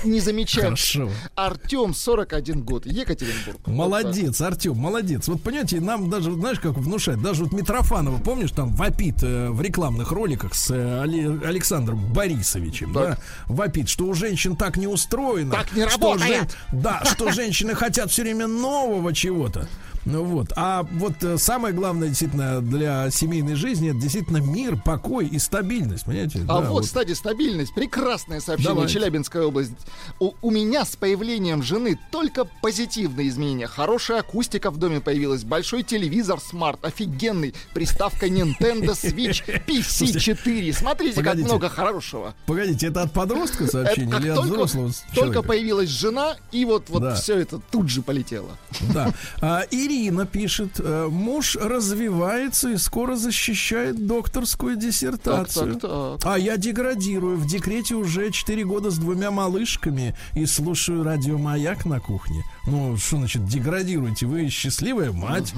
Не 0.03 0.19
замечаем. 0.19 0.65
Хорошо. 0.67 1.09
Артем, 1.35 1.93
41 1.93 2.61
год, 2.63 2.85
Екатеринбург. 2.85 3.65
Молодец, 3.67 4.41
Артем, 4.41 4.75
молодец. 4.77 5.27
Вот 5.29 5.41
понимаете, 5.41 5.79
нам 5.79 6.09
даже, 6.09 6.33
знаешь, 6.33 6.59
как 6.59 6.73
внушать, 6.73 7.21
даже 7.21 7.45
вот 7.45 7.53
Митрофанова, 7.53 8.17
помнишь, 8.17 8.51
там 8.51 8.75
вопит 8.75 9.23
э, 9.23 9.49
в 9.49 9.61
рекламных 9.61 10.11
роликах 10.11 10.53
с 10.55 10.71
э, 10.71 11.01
Александром 11.45 12.11
Борисовичем, 12.13 12.93
Так. 12.93 13.03
да, 13.03 13.17
вопит, 13.47 13.87
что 13.87 14.05
у 14.05 14.13
женщин 14.13 14.55
так 14.57 14.75
не 14.77 14.87
устроено. 14.87 15.51
Так 15.51 15.71
не 15.73 15.87
что 15.87 16.13
работает. 16.13 16.51
жен- 16.71 16.81
да, 16.81 17.01
что 17.05 17.31
женщины 17.31 17.73
хотят 17.75 18.11
все 18.11 18.23
время 18.23 18.47
нового 18.47 19.13
чего-то. 19.13 19.67
Ну 20.05 20.23
вот. 20.23 20.51
А 20.55 20.83
вот 20.93 21.23
э, 21.23 21.37
самое 21.37 21.73
главное 21.73 22.09
действительно 22.09 22.61
для 22.61 23.09
семейной 23.11 23.55
жизни 23.55 23.89
это 23.91 23.99
действительно 23.99 24.37
мир, 24.37 24.81
покой 24.81 25.27
и 25.27 25.39
стабильность. 25.39 26.05
Понимаете? 26.05 26.39
А 26.47 26.61
Да, 26.61 26.69
вот, 26.69 26.85
кстати, 26.85 27.13
стабильность. 27.13 27.73
Прекрасное 27.73 28.39
сообщение. 28.39 28.73
Давайте. 28.73 28.93
Челябинская 28.93 29.43
область. 29.43 29.71
У, 30.19 30.33
у 30.41 30.51
меня 30.51 30.85
с 30.85 30.95
появлением 30.95 31.63
жены 31.63 31.99
только 32.11 32.45
позитивные 32.45 33.29
изменения. 33.29 33.67
Хорошая 33.67 34.19
акустика 34.19 34.71
в 34.71 34.77
доме 34.77 35.01
появилась. 35.01 35.43
Большой 35.43 35.83
телевизор 35.83 36.39
смарт. 36.39 36.83
Офигенный. 36.83 37.53
Приставка 37.73 38.27
Nintendo 38.27 38.91
Switch 38.91 39.43
PC4. 39.67 40.73
Смотрите, 40.73 41.15
Погодите. 41.15 41.43
как 41.43 41.51
много 41.51 41.69
хорошего. 41.69 42.33
Погодите, 42.45 42.87
это 42.87 43.03
от 43.03 43.13
подростка 43.13 43.67
сообщение 43.67 44.19
или 44.19 44.29
от 44.29 44.45
взрослого 44.45 44.91
только 45.13 45.41
появилась 45.41 45.89
жена, 45.89 46.35
и 46.51 46.65
вот, 46.65 46.89
вот 46.89 47.17
все 47.17 47.37
это 47.37 47.59
тут 47.71 47.89
же 47.89 48.01
полетело. 48.01 48.57
Да. 48.93 49.13
А, 49.39 49.61
Ирина 49.91 50.25
пишет, 50.25 50.79
э, 50.79 51.07
муж 51.11 51.55
развивается 51.55 52.69
и 52.69 52.77
скоро 52.77 53.15
защищает 53.15 54.07
докторскую 54.07 54.75
диссертацию. 54.75 55.73
Так, 55.73 55.81
так, 55.81 56.21
так. 56.21 56.31
А 56.33 56.37
я 56.37 56.57
деградирую. 56.57 57.37
В 57.37 57.45
декрете 57.45 57.95
уже 57.95 58.31
4 58.31 58.63
года 58.63 58.89
с 58.89 58.97
двумя 58.97 59.31
малышками 59.31 60.15
и 60.33 60.45
слушаю 60.45 61.03
радио 61.03 61.37
Маяк 61.37 61.85
на 61.85 61.99
кухне. 61.99 62.43
Ну, 62.67 62.95
что 62.97 63.17
значит 63.17 63.45
деградируете? 63.45 64.27
Вы 64.27 64.47
счастливая 64.49 65.11
мать. 65.11 65.53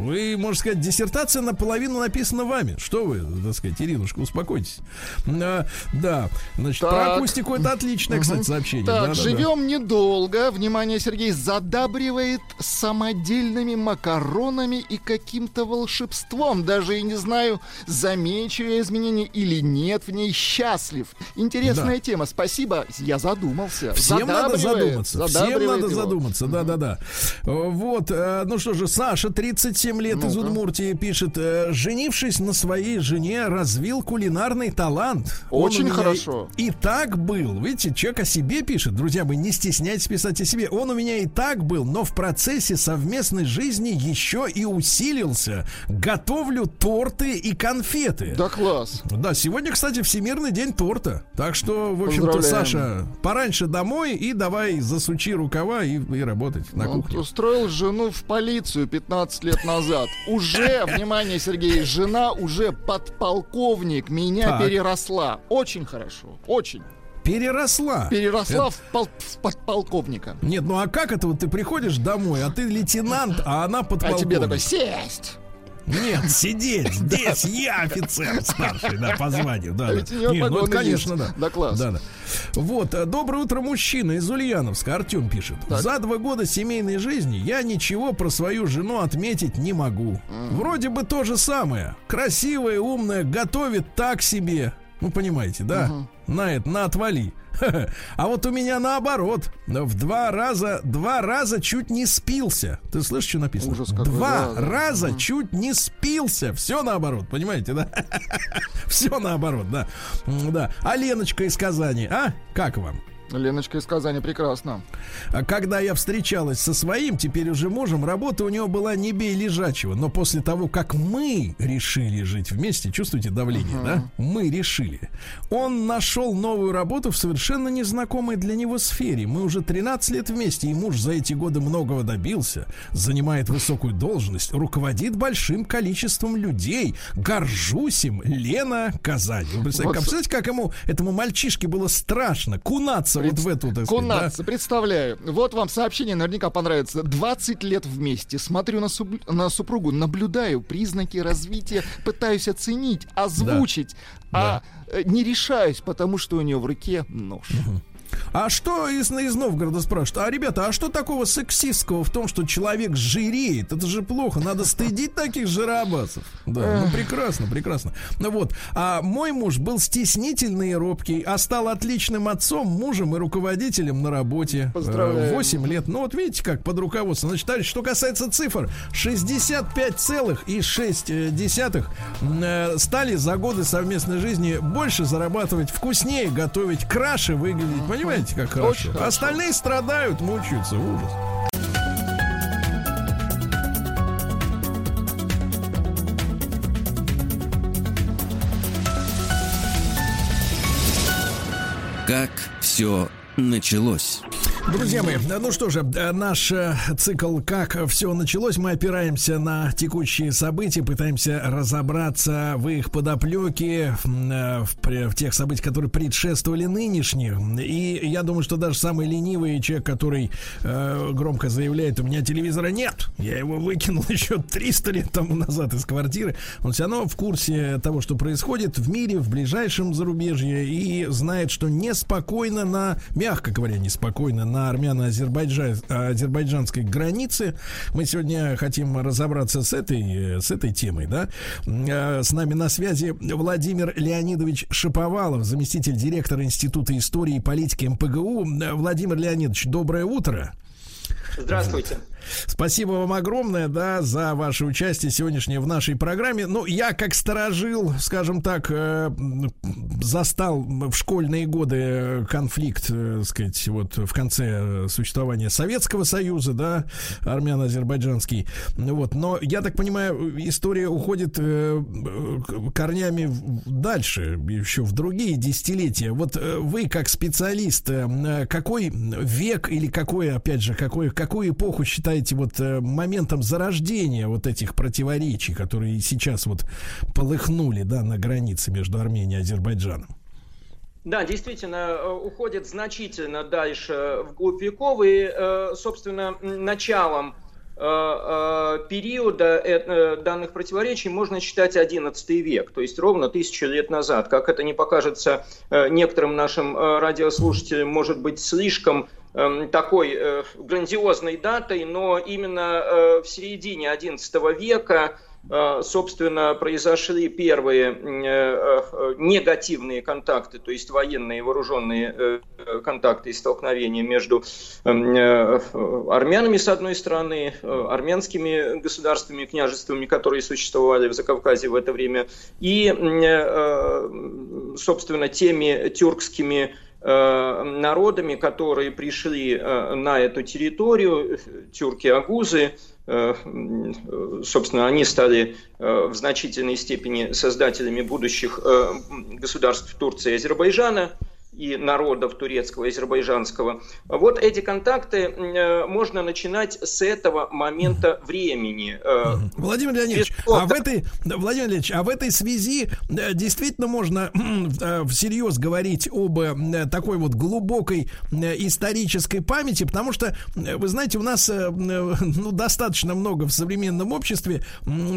Вы, 0.00 0.36
можно 0.38 0.58
сказать, 0.58 0.80
диссертация 0.80 1.42
наполовину 1.42 1.98
написана 1.98 2.44
вами. 2.44 2.76
Что 2.78 3.04
вы, 3.04 3.20
так 3.42 3.54
сказать, 3.54 3.80
Иринушка, 3.82 4.20
успокойтесь. 4.20 4.78
А, 5.26 5.66
да, 5.92 6.28
значит, 6.56 6.80
про 6.80 6.90
Так. 6.90 7.16
акустику 7.18 7.54
это 7.56 7.72
отличное, 7.72 8.20
кстати, 8.20 8.42
сообщение. 8.42 8.86
Так, 8.86 8.94
Да-да-да. 9.08 9.14
живем 9.14 9.66
недолго. 9.66 10.50
Внимание, 10.52 11.00
Сергей 11.00 11.32
задабривает 11.32 12.40
самодельными 12.60 13.74
макаронами 13.74 14.76
и 14.88 14.96
каким-то 14.96 15.64
волшебством. 15.64 16.64
Даже 16.64 16.98
и 16.98 17.02
не 17.02 17.16
знаю, 17.16 17.60
замечу 17.86 18.62
я 18.62 18.80
изменения 18.80 19.26
или 19.26 19.60
нет 19.60 20.04
в 20.06 20.10
ней. 20.12 20.32
Счастлив. 20.32 21.08
Интересная 21.34 21.96
Да. 21.96 22.00
тема. 22.00 22.26
Спасибо. 22.26 22.86
Я 22.98 23.18
задумался. 23.18 23.92
Всем 23.94 24.28
надо 24.28 24.56
задуматься. 24.56 25.26
Всем 25.26 25.50
надо 25.66 25.86
его. 25.86 25.88
задуматься. 25.88 26.27
Да, 26.46 26.62
да, 26.64 26.76
да. 26.76 26.98
Э, 27.44 27.50
Вот. 27.50 28.10
э, 28.10 28.44
Ну 28.46 28.58
что 28.58 28.74
же, 28.74 28.86
Саша, 28.88 29.30
37 29.30 30.00
лет 30.00 30.24
из. 30.24 30.36
Удмуртии, 30.36 30.92
пишет: 30.94 31.36
э, 31.36 31.68
женившись 31.72 32.38
на 32.38 32.52
своей 32.52 32.98
жене, 33.00 33.46
развил 33.46 34.02
кулинарный 34.02 34.70
талант. 34.70 35.42
Очень 35.50 35.90
хорошо. 35.90 36.48
И 36.56 36.70
так 36.70 37.18
был. 37.18 37.60
Видите, 37.60 37.92
человек 37.94 38.20
о 38.20 38.24
себе 38.24 38.62
пишет. 38.62 38.94
Друзья 38.94 39.24
мои, 39.24 39.36
не 39.36 39.52
стесняйтесь 39.52 40.06
писать 40.06 40.40
о 40.40 40.44
себе. 40.44 40.68
Он 40.68 40.90
у 40.90 40.94
меня 40.94 41.18
и 41.18 41.26
так 41.26 41.64
был, 41.64 41.84
но 41.84 42.04
в 42.04 42.14
процессе 42.14 42.76
совместной 42.76 43.44
жизни 43.44 43.88
еще 43.90 44.46
и 44.52 44.64
усилился. 44.64 45.66
Готовлю 45.88 46.66
торты 46.66 47.36
и 47.36 47.54
конфеты. 47.54 48.34
Да 48.36 48.48
класс. 48.48 49.02
Да, 49.10 49.34
сегодня, 49.34 49.72
кстати, 49.72 50.02
Всемирный 50.02 50.52
день 50.52 50.72
торта. 50.72 51.22
Так 51.36 51.54
что, 51.54 51.94
в 51.94 52.02
общем-то. 52.04 52.42
Саша, 52.42 53.06
пораньше 53.22 53.66
домой 53.66 54.14
и 54.14 54.32
давай 54.32 54.80
засучи 54.80 55.32
рукава 55.32 55.82
и, 55.84 55.96
и 55.96 56.17
работать 56.24 56.72
на 56.74 56.88
Он 56.88 57.02
кухне. 57.02 57.18
устроил 57.18 57.68
жену 57.68 58.10
в 58.10 58.22
полицию 58.24 58.86
15 58.86 59.44
лет 59.44 59.64
назад. 59.64 60.08
Уже, 60.26 60.84
внимание, 60.86 61.38
Сергей, 61.38 61.82
жена 61.82 62.32
уже 62.32 62.72
подполковник. 62.72 64.08
Меня 64.08 64.48
Так. 64.50 64.62
переросла. 64.66 65.40
Очень 65.48 65.84
хорошо. 65.84 66.38
Очень. 66.46 66.82
Переросла. 67.24 68.08
Переросла 68.10 68.68
Это- 68.68 68.70
в, 68.70 68.80
пол- 68.92 69.08
в 69.18 69.38
подполковника. 69.38 70.36
Нет, 70.40 70.62
ну 70.64 70.78
а 70.78 70.86
как 70.86 71.12
это 71.12 71.26
вот 71.26 71.40
ты 71.40 71.48
приходишь 71.48 71.98
домой, 71.98 72.42
а 72.42 72.50
ты 72.50 72.62
лейтенант, 72.62 73.40
а 73.44 73.64
она 73.64 73.80
А 73.80 73.82
подполковник? 73.82 74.24
тебе 74.24 74.38
такой 74.40 74.58
сесть. 74.58 75.38
Нет, 75.88 76.30
сидеть 76.30 76.92
здесь, 76.94 77.44
я 77.44 77.82
офицер 77.82 78.42
старший, 78.42 78.98
да, 78.98 79.16
по 79.16 79.30
званию, 79.30 79.74
да. 79.74 79.88
Да. 79.88 79.92
ведь 79.94 80.12
у 80.12 80.14
него 80.14 80.32
Не, 80.32 80.48
ну 80.48 80.66
конечно, 80.66 81.16
да. 81.16 81.34
Да, 81.36 81.50
класс. 81.50 81.78
Да, 81.78 81.92
да. 81.92 82.00
Вот, 82.54 82.94
э, 82.94 83.04
доброе 83.06 83.42
утро, 83.44 83.60
мужчина 83.60 84.12
из 84.12 84.28
Ульяновска, 84.30 84.94
Артем 84.94 85.28
пишет. 85.28 85.56
За 85.68 85.98
два 85.98 86.18
года 86.18 86.46
семейной 86.46 86.98
жизни 86.98 87.36
я 87.36 87.62
ничего 87.62 88.12
про 88.12 88.30
свою 88.30 88.66
жену 88.66 89.00
отметить 89.00 89.58
не 89.58 89.72
могу. 89.72 90.20
Вроде 90.50 90.88
бы 90.88 91.04
то 91.04 91.24
же 91.24 91.36
самое. 91.36 91.96
Красивая, 92.06 92.80
умная, 92.80 93.24
готовит 93.24 93.94
так 93.94 94.22
себе. 94.22 94.72
Ну, 95.00 95.10
понимаете, 95.10 95.64
да? 95.64 95.90
На 96.26 96.54
это, 96.54 96.68
на 96.68 96.84
отвали. 96.84 97.32
А 98.16 98.26
вот 98.26 98.46
у 98.46 98.50
меня 98.50 98.78
наоборот. 98.78 99.50
В 99.66 99.94
два 99.94 100.30
раза, 100.30 100.80
два 100.84 101.20
раза 101.20 101.60
чуть 101.60 101.90
не 101.90 102.06
спился. 102.06 102.80
Ты 102.92 103.02
слышишь, 103.02 103.30
что 103.30 103.38
написано? 103.38 103.72
Ужас 103.72 103.90
какой, 103.90 104.04
Два 104.06 104.46
да, 104.48 104.54
да. 104.54 104.60
раза 104.70 105.16
чуть 105.18 105.52
не 105.52 105.74
спился. 105.74 106.52
Все 106.52 106.82
наоборот, 106.82 107.28
понимаете, 107.28 107.74
да? 107.74 107.88
Все 108.86 109.18
наоборот, 109.18 109.70
да. 109.70 109.86
Да. 110.26 110.72
А 110.82 110.96
Леночка 110.96 111.44
из 111.44 111.56
Казани, 111.56 112.06
а? 112.06 112.34
Как 112.54 112.76
вам? 112.76 113.00
Леночка 113.30 113.78
из 113.78 113.86
Казани 113.86 114.20
прекрасно. 114.20 114.80
А 115.32 115.44
Когда 115.44 115.80
я 115.80 115.94
встречалась 115.94 116.60
со 116.60 116.72
своим, 116.74 117.16
теперь 117.16 117.50
уже 117.50 117.68
мужем, 117.68 118.04
работа 118.04 118.44
у 118.44 118.48
него 118.48 118.68
была 118.68 118.96
не 118.96 119.12
бей 119.12 119.34
лежачего. 119.34 119.94
Но 119.94 120.08
после 120.08 120.40
того, 120.40 120.68
как 120.68 120.94
мы 120.94 121.54
решили 121.58 122.22
жить 122.22 122.50
вместе, 122.50 122.90
чувствуете 122.90 123.30
давление, 123.30 123.76
да? 123.84 124.10
Мы 124.16 124.50
решили. 124.50 125.00
Он 125.50 125.86
нашел 125.86 126.34
новую 126.34 126.72
работу 126.72 127.10
в 127.10 127.16
совершенно 127.16 127.68
незнакомой 127.68 128.36
для 128.36 128.54
него 128.54 128.78
сфере. 128.78 129.26
Мы 129.26 129.42
уже 129.42 129.62
13 129.62 130.10
лет 130.10 130.30
вместе, 130.30 130.68
и 130.68 130.74
муж 130.74 130.98
за 130.98 131.12
эти 131.12 131.32
годы 131.34 131.60
многого 131.60 132.02
добился. 132.02 132.66
Занимает 132.92 133.48
высокую 133.48 133.92
должность, 133.92 134.52
руководит 134.52 135.16
большим 135.16 135.64
количеством 135.64 136.36
людей. 136.36 136.94
Горжусь 137.14 138.04
им. 138.04 138.22
Лена 138.24 138.92
Казань. 139.02 139.46
Вы 139.54 139.64
представляете, 139.64 139.86
Вот. 139.86 139.92
представляете, 139.94 140.30
как 140.30 140.46
ему, 140.46 140.72
этому 140.86 141.12
мальчишке 141.12 141.68
было 141.68 141.88
страшно 141.88 142.58
кунаться 142.58 143.17
вот 143.24 143.38
в 143.38 143.48
эту, 143.48 143.68
так 143.68 143.86
сказать, 143.86 143.88
да? 143.88 143.96
Кунаться, 143.96 144.44
представляю. 144.44 145.18
Вот 145.24 145.54
вам 145.54 145.68
сообщение 145.68 146.14
наверняка 146.14 146.50
понравится. 146.50 147.02
20 147.02 147.62
лет 147.62 147.86
вместе. 147.86 148.38
Смотрю 148.38 148.80
на, 148.80 148.86
суб- 148.86 149.30
на 149.30 149.48
супругу, 149.48 149.92
наблюдаю 149.92 150.60
признаки 150.60 151.18
развития, 151.18 151.82
пытаюсь 152.04 152.48
оценить, 152.48 153.06
озвучить, 153.14 153.94
а 154.32 154.62
э, 154.88 155.02
не 155.04 155.24
решаюсь, 155.24 155.80
потому 155.80 156.18
что 156.18 156.36
у 156.36 156.40
нее 156.40 156.58
в 156.58 156.66
руке 156.66 157.04
нож. 157.08 157.48
А 158.32 158.48
что 158.48 158.88
из, 158.88 159.10
из 159.10 159.34
Новгорода 159.34 159.80
спрашивают? 159.80 160.28
А, 160.28 160.30
ребята, 160.30 160.66
а 160.66 160.72
что 160.72 160.88
такого 160.88 161.24
сексистского 161.24 162.04
в 162.04 162.10
том, 162.10 162.28
что 162.28 162.44
человек 162.44 162.96
жиреет? 162.96 163.72
Это 163.72 163.86
же 163.86 164.02
плохо. 164.02 164.40
Надо 164.40 164.64
стыдить 164.64 165.14
таких 165.14 165.46
жиробасов. 165.46 166.24
Да, 166.46 166.84
ну 166.84 166.90
прекрасно, 166.90 167.46
прекрасно. 167.46 167.92
Ну 168.18 168.30
вот. 168.30 168.54
А 168.74 169.02
мой 169.02 169.32
муж 169.32 169.58
был 169.58 169.78
стеснительный 169.78 170.70
и 170.70 170.74
робкий, 170.74 171.22
а 171.22 171.38
стал 171.38 171.68
отличным 171.68 172.28
отцом, 172.28 172.66
мужем 172.66 173.14
и 173.16 173.18
руководителем 173.18 174.02
на 174.02 174.10
работе. 174.10 174.70
Поздравляем. 174.74 175.34
8 175.34 175.66
лет. 175.66 175.88
Ну 175.88 176.00
вот 176.00 176.14
видите, 176.14 176.42
как 176.42 176.64
под 176.64 176.78
руководством. 176.78 177.30
Значит, 177.30 177.46
товарищ, 177.46 177.68
что 177.68 177.82
касается 177.82 178.30
цифр, 178.30 178.70
65,6 178.92 181.84
э, 182.42 182.78
стали 182.78 183.16
за 183.16 183.36
годы 183.36 183.64
совместной 183.64 184.18
жизни 184.18 184.58
больше 184.60 185.04
зарабатывать, 185.04 185.70
вкуснее 185.70 186.30
готовить, 186.30 186.84
краше 186.84 187.34
выглядеть. 187.34 187.82
Понимаете, 187.88 188.07
как 188.34 188.50
хорошо? 188.50 188.70
Очень 188.70 188.92
хорошо. 188.92 189.06
Остальные 189.06 189.52
страдают, 189.52 190.20
мучаются. 190.20 190.76
Ужас. 190.76 191.12
Как 202.06 202.30
все 202.60 203.08
началось. 203.36 204.22
Друзья 204.72 205.02
мои, 205.02 205.16
ну 205.40 205.50
что 205.50 205.70
же, 205.70 205.80
э, 205.80 206.12
наш 206.12 206.52
э, 206.52 206.76
цикл 206.98 207.40
«Как 207.40 207.88
все 207.88 208.12
началось», 208.12 208.58
мы 208.58 208.72
опираемся 208.72 209.38
на 209.38 209.72
текущие 209.72 210.30
события, 210.30 210.82
пытаемся 210.82 211.40
разобраться 211.42 212.54
в 212.58 212.68
их 212.68 212.90
подоплеке, 212.90 213.96
э, 214.04 214.60
в, 214.60 214.76
в 214.82 215.14
тех 215.14 215.32
событиях, 215.32 215.64
которые 215.64 215.90
предшествовали 215.90 216.66
нынешним. 216.66 217.58
И 217.58 218.06
я 218.06 218.22
думаю, 218.22 218.42
что 218.42 218.58
даже 218.58 218.78
самый 218.78 219.06
ленивый 219.06 219.58
человек, 219.62 219.86
который 219.86 220.30
э, 220.62 221.10
громко 221.12 221.48
заявляет, 221.48 221.98
у 222.00 222.02
меня 222.02 222.20
телевизора 222.20 222.68
нет, 222.68 223.08
я 223.16 223.38
его 223.38 223.56
выкинул 223.56 224.04
еще 224.10 224.36
300 224.36 224.90
лет 224.90 225.10
тому 225.10 225.34
назад 225.34 225.72
из 225.72 225.86
квартиры, 225.86 226.36
он 226.62 226.72
все 226.72 226.82
равно 226.82 227.08
в 227.08 227.16
курсе 227.16 227.78
того, 227.78 228.02
что 228.02 228.16
происходит 228.16 228.76
в 228.76 228.90
мире, 228.90 229.18
в 229.18 229.30
ближайшем 229.30 229.94
зарубежье, 229.94 230.66
и 230.66 231.06
знает, 231.06 231.50
что 231.50 231.70
неспокойно 231.70 232.66
на, 232.66 232.98
мягко 233.14 233.50
говоря, 233.50 233.78
неспокойно 233.78 234.44
на 234.44 234.57
армяно-азербайджанской 234.66 236.82
границе. 236.82 237.54
Мы 237.94 238.04
сегодня 238.04 238.56
хотим 238.56 238.98
разобраться 238.98 239.62
с 239.62 239.72
этой, 239.72 240.42
с 240.42 240.50
этой 240.50 240.72
темой, 240.72 241.06
да. 241.06 241.28
Э, 241.66 242.22
С 242.22 242.32
нами 242.32 242.54
на 242.54 242.68
связи 242.68 243.14
Владимир 243.20 243.92
Леонидович 243.96 244.66
Шаповалов, 244.70 245.44
заместитель 245.44 245.94
директора 245.94 246.44
Института 246.44 246.96
истории 246.96 247.36
и 247.36 247.40
политики 247.40 247.86
МПГУ. 247.86 248.46
Э, 248.62 248.72
Владимир 248.72 249.16
Леонидович, 249.16 249.66
доброе 249.66 250.04
утро. 250.04 250.54
Здравствуйте. 251.36 251.98
Спасибо 252.46 252.92
вам 252.92 253.12
огромное, 253.12 253.68
да, 253.68 254.02
за 254.02 254.34
ваше 254.34 254.64
участие 254.64 255.10
сегодняшнее 255.10 255.60
в 255.60 255.66
нашей 255.66 255.96
программе. 255.96 256.46
Ну, 256.46 256.66
я 256.66 256.92
как 256.92 257.14
сторожил, 257.14 257.94
скажем 257.98 258.42
так, 258.42 258.70
э, 258.70 259.10
застал 260.02 260.60
в 260.62 260.94
школьные 260.94 261.46
годы 261.46 262.26
конфликт, 262.30 262.86
э, 262.90 263.22
сказать, 263.24 263.68
вот 263.68 263.96
в 263.96 264.12
конце 264.12 264.88
существования 264.88 265.50
Советского 265.50 266.04
Союза, 266.04 266.52
да, 266.52 266.84
армяно-азербайджанский. 267.22 268.46
Вот, 268.76 269.14
но 269.14 269.38
я 269.40 269.60
так 269.62 269.76
понимаю, 269.76 270.34
история 270.38 270.88
уходит 270.88 271.36
э, 271.38 271.82
корнями 272.74 273.30
дальше, 273.66 274.38
еще 274.48 274.82
в 274.82 274.92
другие 274.92 275.36
десятилетия. 275.36 276.12
Вот 276.12 276.36
э, 276.36 276.58
вы 276.58 276.88
как 276.88 277.08
специалист, 277.08 277.88
э, 277.88 278.46
какой 278.48 278.90
век 278.90 279.70
или 279.70 279.86
какой, 279.86 280.32
опять 280.32 280.62
же, 280.62 280.74
какой, 280.74 281.10
какую 281.10 281.50
эпоху 281.50 281.84
считаете 281.84 282.17
вот 282.32 282.60
э, 282.60 282.80
моментом 282.80 283.42
зарождения 283.42 284.28
вот 284.28 284.46
этих 284.46 284.74
противоречий, 284.74 285.54
которые 285.54 286.00
сейчас 286.00 286.46
вот 286.46 286.64
полыхнули, 287.14 287.82
да, 287.82 288.02
на 288.02 288.18
границе 288.18 288.70
между 288.70 288.98
Арменией 288.98 289.38
и 289.38 289.42
Азербайджаном? 289.42 290.08
Да, 291.04 291.24
действительно, 291.24 291.76
э, 291.76 292.10
уходит 292.10 292.66
значительно 292.66 293.42
дальше 293.44 294.24
вглубь 294.28 294.60
веков, 294.60 295.02
и, 295.04 295.30
э, 295.32 295.74
собственно, 295.74 296.36
началом 296.42 297.28
э, 297.28 297.32
э, 297.32 297.47
периода 297.78 299.60
э, 299.64 299.82
э, 299.86 300.16
данных 300.16 300.52
противоречий 300.52 301.08
можно 301.08 301.38
считать 301.38 301.76
XI 301.76 302.40
век, 302.40 302.72
то 302.72 302.80
есть 302.80 302.98
ровно 302.98 303.28
тысячу 303.28 303.66
лет 303.66 303.88
назад. 303.88 304.28
Как 304.28 304.48
это 304.48 304.64
не 304.64 304.72
покажется 304.72 305.46
э, 305.70 305.88
некоторым 305.88 306.34
нашим 306.34 306.76
э, 306.76 306.98
радиослушателям, 306.98 307.88
может 307.88 308.20
быть, 308.20 308.40
слишком 308.40 309.08
эм, 309.34 309.68
такой 309.68 310.12
э, 310.12 310.42
грандиозной 310.56 311.36
датой, 311.36 311.84
но 311.84 312.18
именно 312.18 312.82
э, 312.84 313.22
в 313.22 313.28
середине 313.28 313.88
XI 313.94 314.58
века 314.58 315.14
э, 315.14 315.27
собственно, 315.48 316.54
произошли 316.54 317.28
первые 317.28 317.92
э, 317.92 317.98
э, 318.02 319.14
негативные 319.16 320.02
контакты, 320.02 320.58
то 320.58 320.70
есть 320.70 320.90
военные 320.90 321.42
вооруженные 321.42 322.14
э, 322.18 322.40
контакты 322.84 323.30
и 323.30 323.32
столкновения 323.32 324.02
между 324.02 324.44
армянами 324.84 326.58
с 326.58 326.68
одной 326.68 326.94
стороны, 326.94 327.54
армянскими 327.62 328.78
государствами, 328.80 329.46
княжествами, 329.46 330.04
которые 330.04 330.42
существовали 330.42 331.08
в 331.08 331.14
Закавказье 331.14 331.70
в 331.70 331.74
это 331.74 331.92
время, 331.92 332.26
и, 332.60 332.88
собственно, 334.76 335.28
теми 335.28 335.88
тюркскими 335.88 336.74
народами, 337.00 338.34
которые 338.34 338.90
пришли 338.90 339.56
на 339.56 340.18
эту 340.18 340.42
территорию, 340.42 341.38
тюрки-агузы, 341.72 342.72
собственно, 344.44 344.86
они 344.86 345.04
стали 345.04 345.56
э, 345.78 346.06
в 346.08 346.14
значительной 346.14 346.76
степени 346.76 347.32
создателями 347.32 348.02
будущих 348.02 348.60
э, 348.62 348.92
государств 349.32 349.94
Турции 349.94 350.32
и 350.32 350.34
Азербайджана 350.34 351.12
и 351.58 351.76
народов 351.76 352.38
турецкого 352.38 352.84
и 352.84 352.88
азербайджанского. 352.88 353.82
Вот 354.06 354.38
эти 354.38 354.60
контакты 354.60 355.24
э, 355.24 355.86
можно 355.86 356.22
начинать 356.22 356.78
с 356.80 357.02
этого 357.02 357.48
момента 357.50 358.20
времени. 358.24 358.98
Э, 359.02 359.34
Владимир 359.56 359.94
Леонидович, 359.94 360.32
а 360.46 360.66
в 360.66 360.72
этой, 360.72 361.04
Владимир 361.24 361.66
Леонидович, 361.66 361.90
а 361.90 362.04
в 362.04 362.08
этой 362.08 362.30
связи 362.30 362.88
э, 363.08 363.34
действительно 363.34 363.88
можно 363.88 364.30
всерьез 365.08 365.58
говорить 365.58 366.08
об 366.12 366.38
такой 366.90 367.18
вот 367.18 367.34
глубокой 367.34 368.08
исторической 368.30 369.40
памяти, 369.40 369.82
потому 369.82 370.12
что, 370.12 370.36
вы 370.54 370.86
знаете, 370.86 371.18
у 371.18 371.22
нас 371.22 371.48
ну, 371.48 372.52
достаточно 372.52 373.14
много 373.14 373.44
в 373.44 373.50
современном 373.50 374.12
обществе 374.12 374.62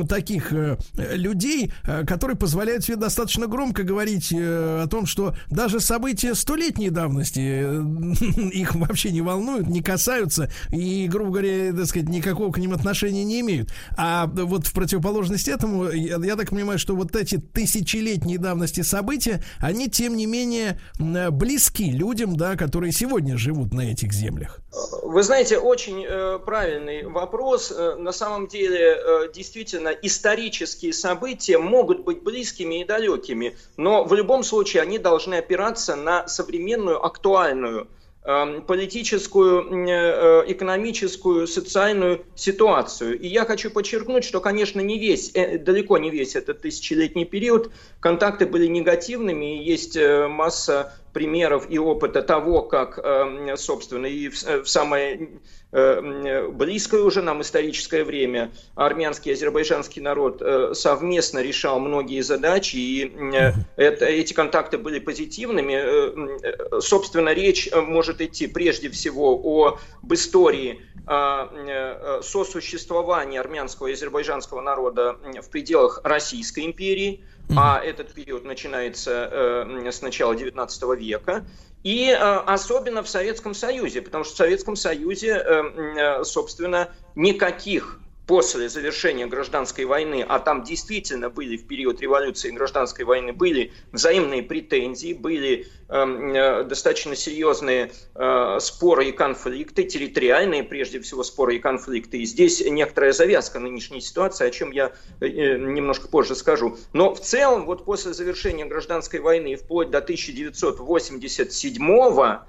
таких 0.09 0.51
людей, 0.95 1.72
которые 2.07 2.35
позволяют 2.35 2.84
себе 2.84 2.95
достаточно 2.95 3.45
громко 3.45 3.84
говорить 3.84 4.34
о 4.34 4.88
том, 4.89 5.05
что 5.05 5.35
даже 5.49 5.80
события 5.80 6.30
столетней 6.35 6.89
давности 6.89 7.39
э, 7.39 8.49
их 8.53 8.75
вообще 8.75 9.11
не 9.11 9.21
волнуют, 9.21 9.67
не 9.67 9.81
касаются 9.81 10.51
и, 10.71 11.07
грубо 11.07 11.31
говоря, 11.31 11.73
так 11.73 11.85
сказать, 11.85 12.09
никакого 12.09 12.51
к 12.51 12.57
ним 12.57 12.73
отношения 12.73 13.23
не 13.23 13.41
имеют. 13.41 13.69
А 13.97 14.27
вот 14.27 14.67
в 14.67 14.73
противоположность 14.73 15.47
этому, 15.47 15.89
я, 15.89 16.17
я 16.17 16.35
так 16.35 16.49
понимаю, 16.49 16.79
что 16.79 16.95
вот 16.95 17.15
эти 17.15 17.37
тысячелетней 17.37 18.37
давности 18.37 18.81
события, 18.81 19.43
они, 19.59 19.89
тем 19.89 20.15
не 20.15 20.25
менее, 20.25 20.79
м, 20.99 21.35
близки 21.35 21.91
людям, 21.91 22.35
да, 22.35 22.55
которые 22.55 22.91
сегодня 22.91 23.37
живут 23.37 23.73
на 23.73 23.81
этих 23.81 24.13
землях. 24.13 24.61
Вы 25.03 25.23
знаете, 25.23 25.57
очень 25.57 26.05
э, 26.07 26.39
правильный 26.39 27.05
вопрос. 27.05 27.73
Э, 27.75 27.95
на 27.95 28.13
самом 28.13 28.47
деле, 28.47 28.95
э, 28.95 29.31
действительно, 29.33 29.89
исторические 29.89 30.93
события 30.93 31.57
могут 31.57 32.05
быть 32.05 32.23
близкими 32.23 32.81
и 32.81 32.85
далекими, 32.85 33.57
но 33.75 34.05
в 34.05 34.13
любом 34.13 34.43
случае 34.43 34.83
они 34.83 34.97
должны 34.99 35.35
опираться 35.35 35.97
на 35.97 36.20
современную, 36.27 37.03
актуальную 37.06 37.88
эм, 38.23 38.61
политическую, 38.61 39.61
м, 39.61 39.88
э, 39.88 40.43
экономическую, 40.48 41.48
социальную 41.48 42.23
ситуацию. 42.35 43.19
И 43.19 43.27
я 43.27 43.45
хочу 43.45 43.72
подчеркнуть, 43.72 44.23
что, 44.23 44.39
конечно, 44.41 44.80
не 44.80 44.99
весь, 44.99 45.31
э, 45.34 45.57
далеко 45.57 45.98
не 45.98 46.11
весь 46.11 46.35
этот 46.35 46.61
тысячелетний 46.61 47.26
период 47.26 47.72
контакты 47.99 48.45
были 48.45 48.68
негативными, 48.68 49.57
и 49.57 49.64
есть 49.64 49.95
э, 49.95 50.27
масса 50.27 50.93
примеров 51.13 51.65
и 51.69 51.77
опыта 51.77 52.21
того, 52.21 52.61
как, 52.61 52.99
э, 53.03 53.55
собственно, 53.57 54.05
и 54.05 54.29
в, 54.29 54.63
в 54.63 54.65
самое 54.65 55.29
э, 55.71 56.47
близкое 56.49 57.01
уже 57.01 57.21
нам 57.21 57.41
историческое 57.41 58.03
время 58.03 58.51
армянский 58.75 59.31
и 59.31 59.33
азербайджанский 59.33 60.01
народ 60.01 60.41
э, 60.41 60.73
совместно 60.73 61.39
решал 61.39 61.79
многие 61.79 62.21
задачи, 62.21 62.75
и 62.77 63.05
э, 63.35 63.51
это, 63.77 64.05
эти 64.05 64.33
контакты 64.33 64.77
были 64.77 64.99
позитивными. 64.99 65.73
Э, 65.73 66.38
э, 66.43 66.81
Собственно, 66.81 67.33
речь 67.33 67.67
э, 67.71 67.81
может 67.81 68.21
идти 68.21 68.47
прежде 68.47 68.89
всего 68.89 69.77
об 70.03 70.13
истории 70.13 70.81
э, 71.07 71.47
э, 71.67 72.21
сосуществования 72.23 73.39
армянского 73.39 73.88
и 73.88 73.93
азербайджанского 73.93 74.61
народа 74.61 75.17
в 75.41 75.49
пределах 75.49 76.01
Российской 76.03 76.65
империи, 76.65 77.23
а 77.55 77.79
этот 77.79 78.13
период 78.13 78.43
начинается 78.43 79.29
э, 79.31 79.91
с 79.91 80.01
начала 80.01 80.33
XIX 80.33 80.95
века, 80.97 81.45
и 81.83 82.09
э, 82.09 82.15
особенно 82.15 83.01
в 83.01 83.09
Советском 83.09 83.53
Союзе, 83.53 84.01
потому 84.01 84.23
что 84.23 84.33
в 84.33 84.37
Советском 84.37 84.75
Союзе, 84.75 85.41
э, 85.43 86.23
собственно, 86.23 86.89
никаких 87.15 88.00
после 88.31 88.69
завершения 88.69 89.27
гражданской 89.27 89.83
войны, 89.83 90.25
а 90.25 90.39
там 90.39 90.63
действительно 90.63 91.29
были 91.29 91.57
в 91.57 91.67
период 91.67 91.99
революции 91.99 92.47
и 92.47 92.53
гражданской 92.53 93.03
войны, 93.03 93.33
были 93.33 93.73
взаимные 93.91 94.41
претензии, 94.41 95.11
были 95.11 95.67
э, 95.89 95.93
э, 95.93 96.63
достаточно 96.63 97.13
серьезные 97.17 97.91
э, 98.15 98.57
споры 98.61 99.09
и 99.09 99.11
конфликты, 99.11 99.83
территориальные 99.83 100.63
прежде 100.63 101.01
всего 101.01 101.23
споры 101.23 101.57
и 101.57 101.59
конфликты. 101.59 102.19
И 102.19 102.25
здесь 102.25 102.63
некоторая 102.65 103.11
завязка 103.11 103.59
нынешней 103.59 103.99
ситуации, 103.99 104.47
о 104.47 104.51
чем 104.51 104.71
я 104.71 104.93
э, 105.19 105.27
немножко 105.57 106.07
позже 106.07 106.33
скажу. 106.35 106.77
Но 106.93 107.13
в 107.13 107.19
целом, 107.19 107.65
вот 107.65 107.83
после 107.83 108.13
завершения 108.13 108.63
гражданской 108.63 109.19
войны, 109.19 109.57
вплоть 109.57 109.89
до 109.89 109.97
1987 109.97 111.85
года, 111.85 112.45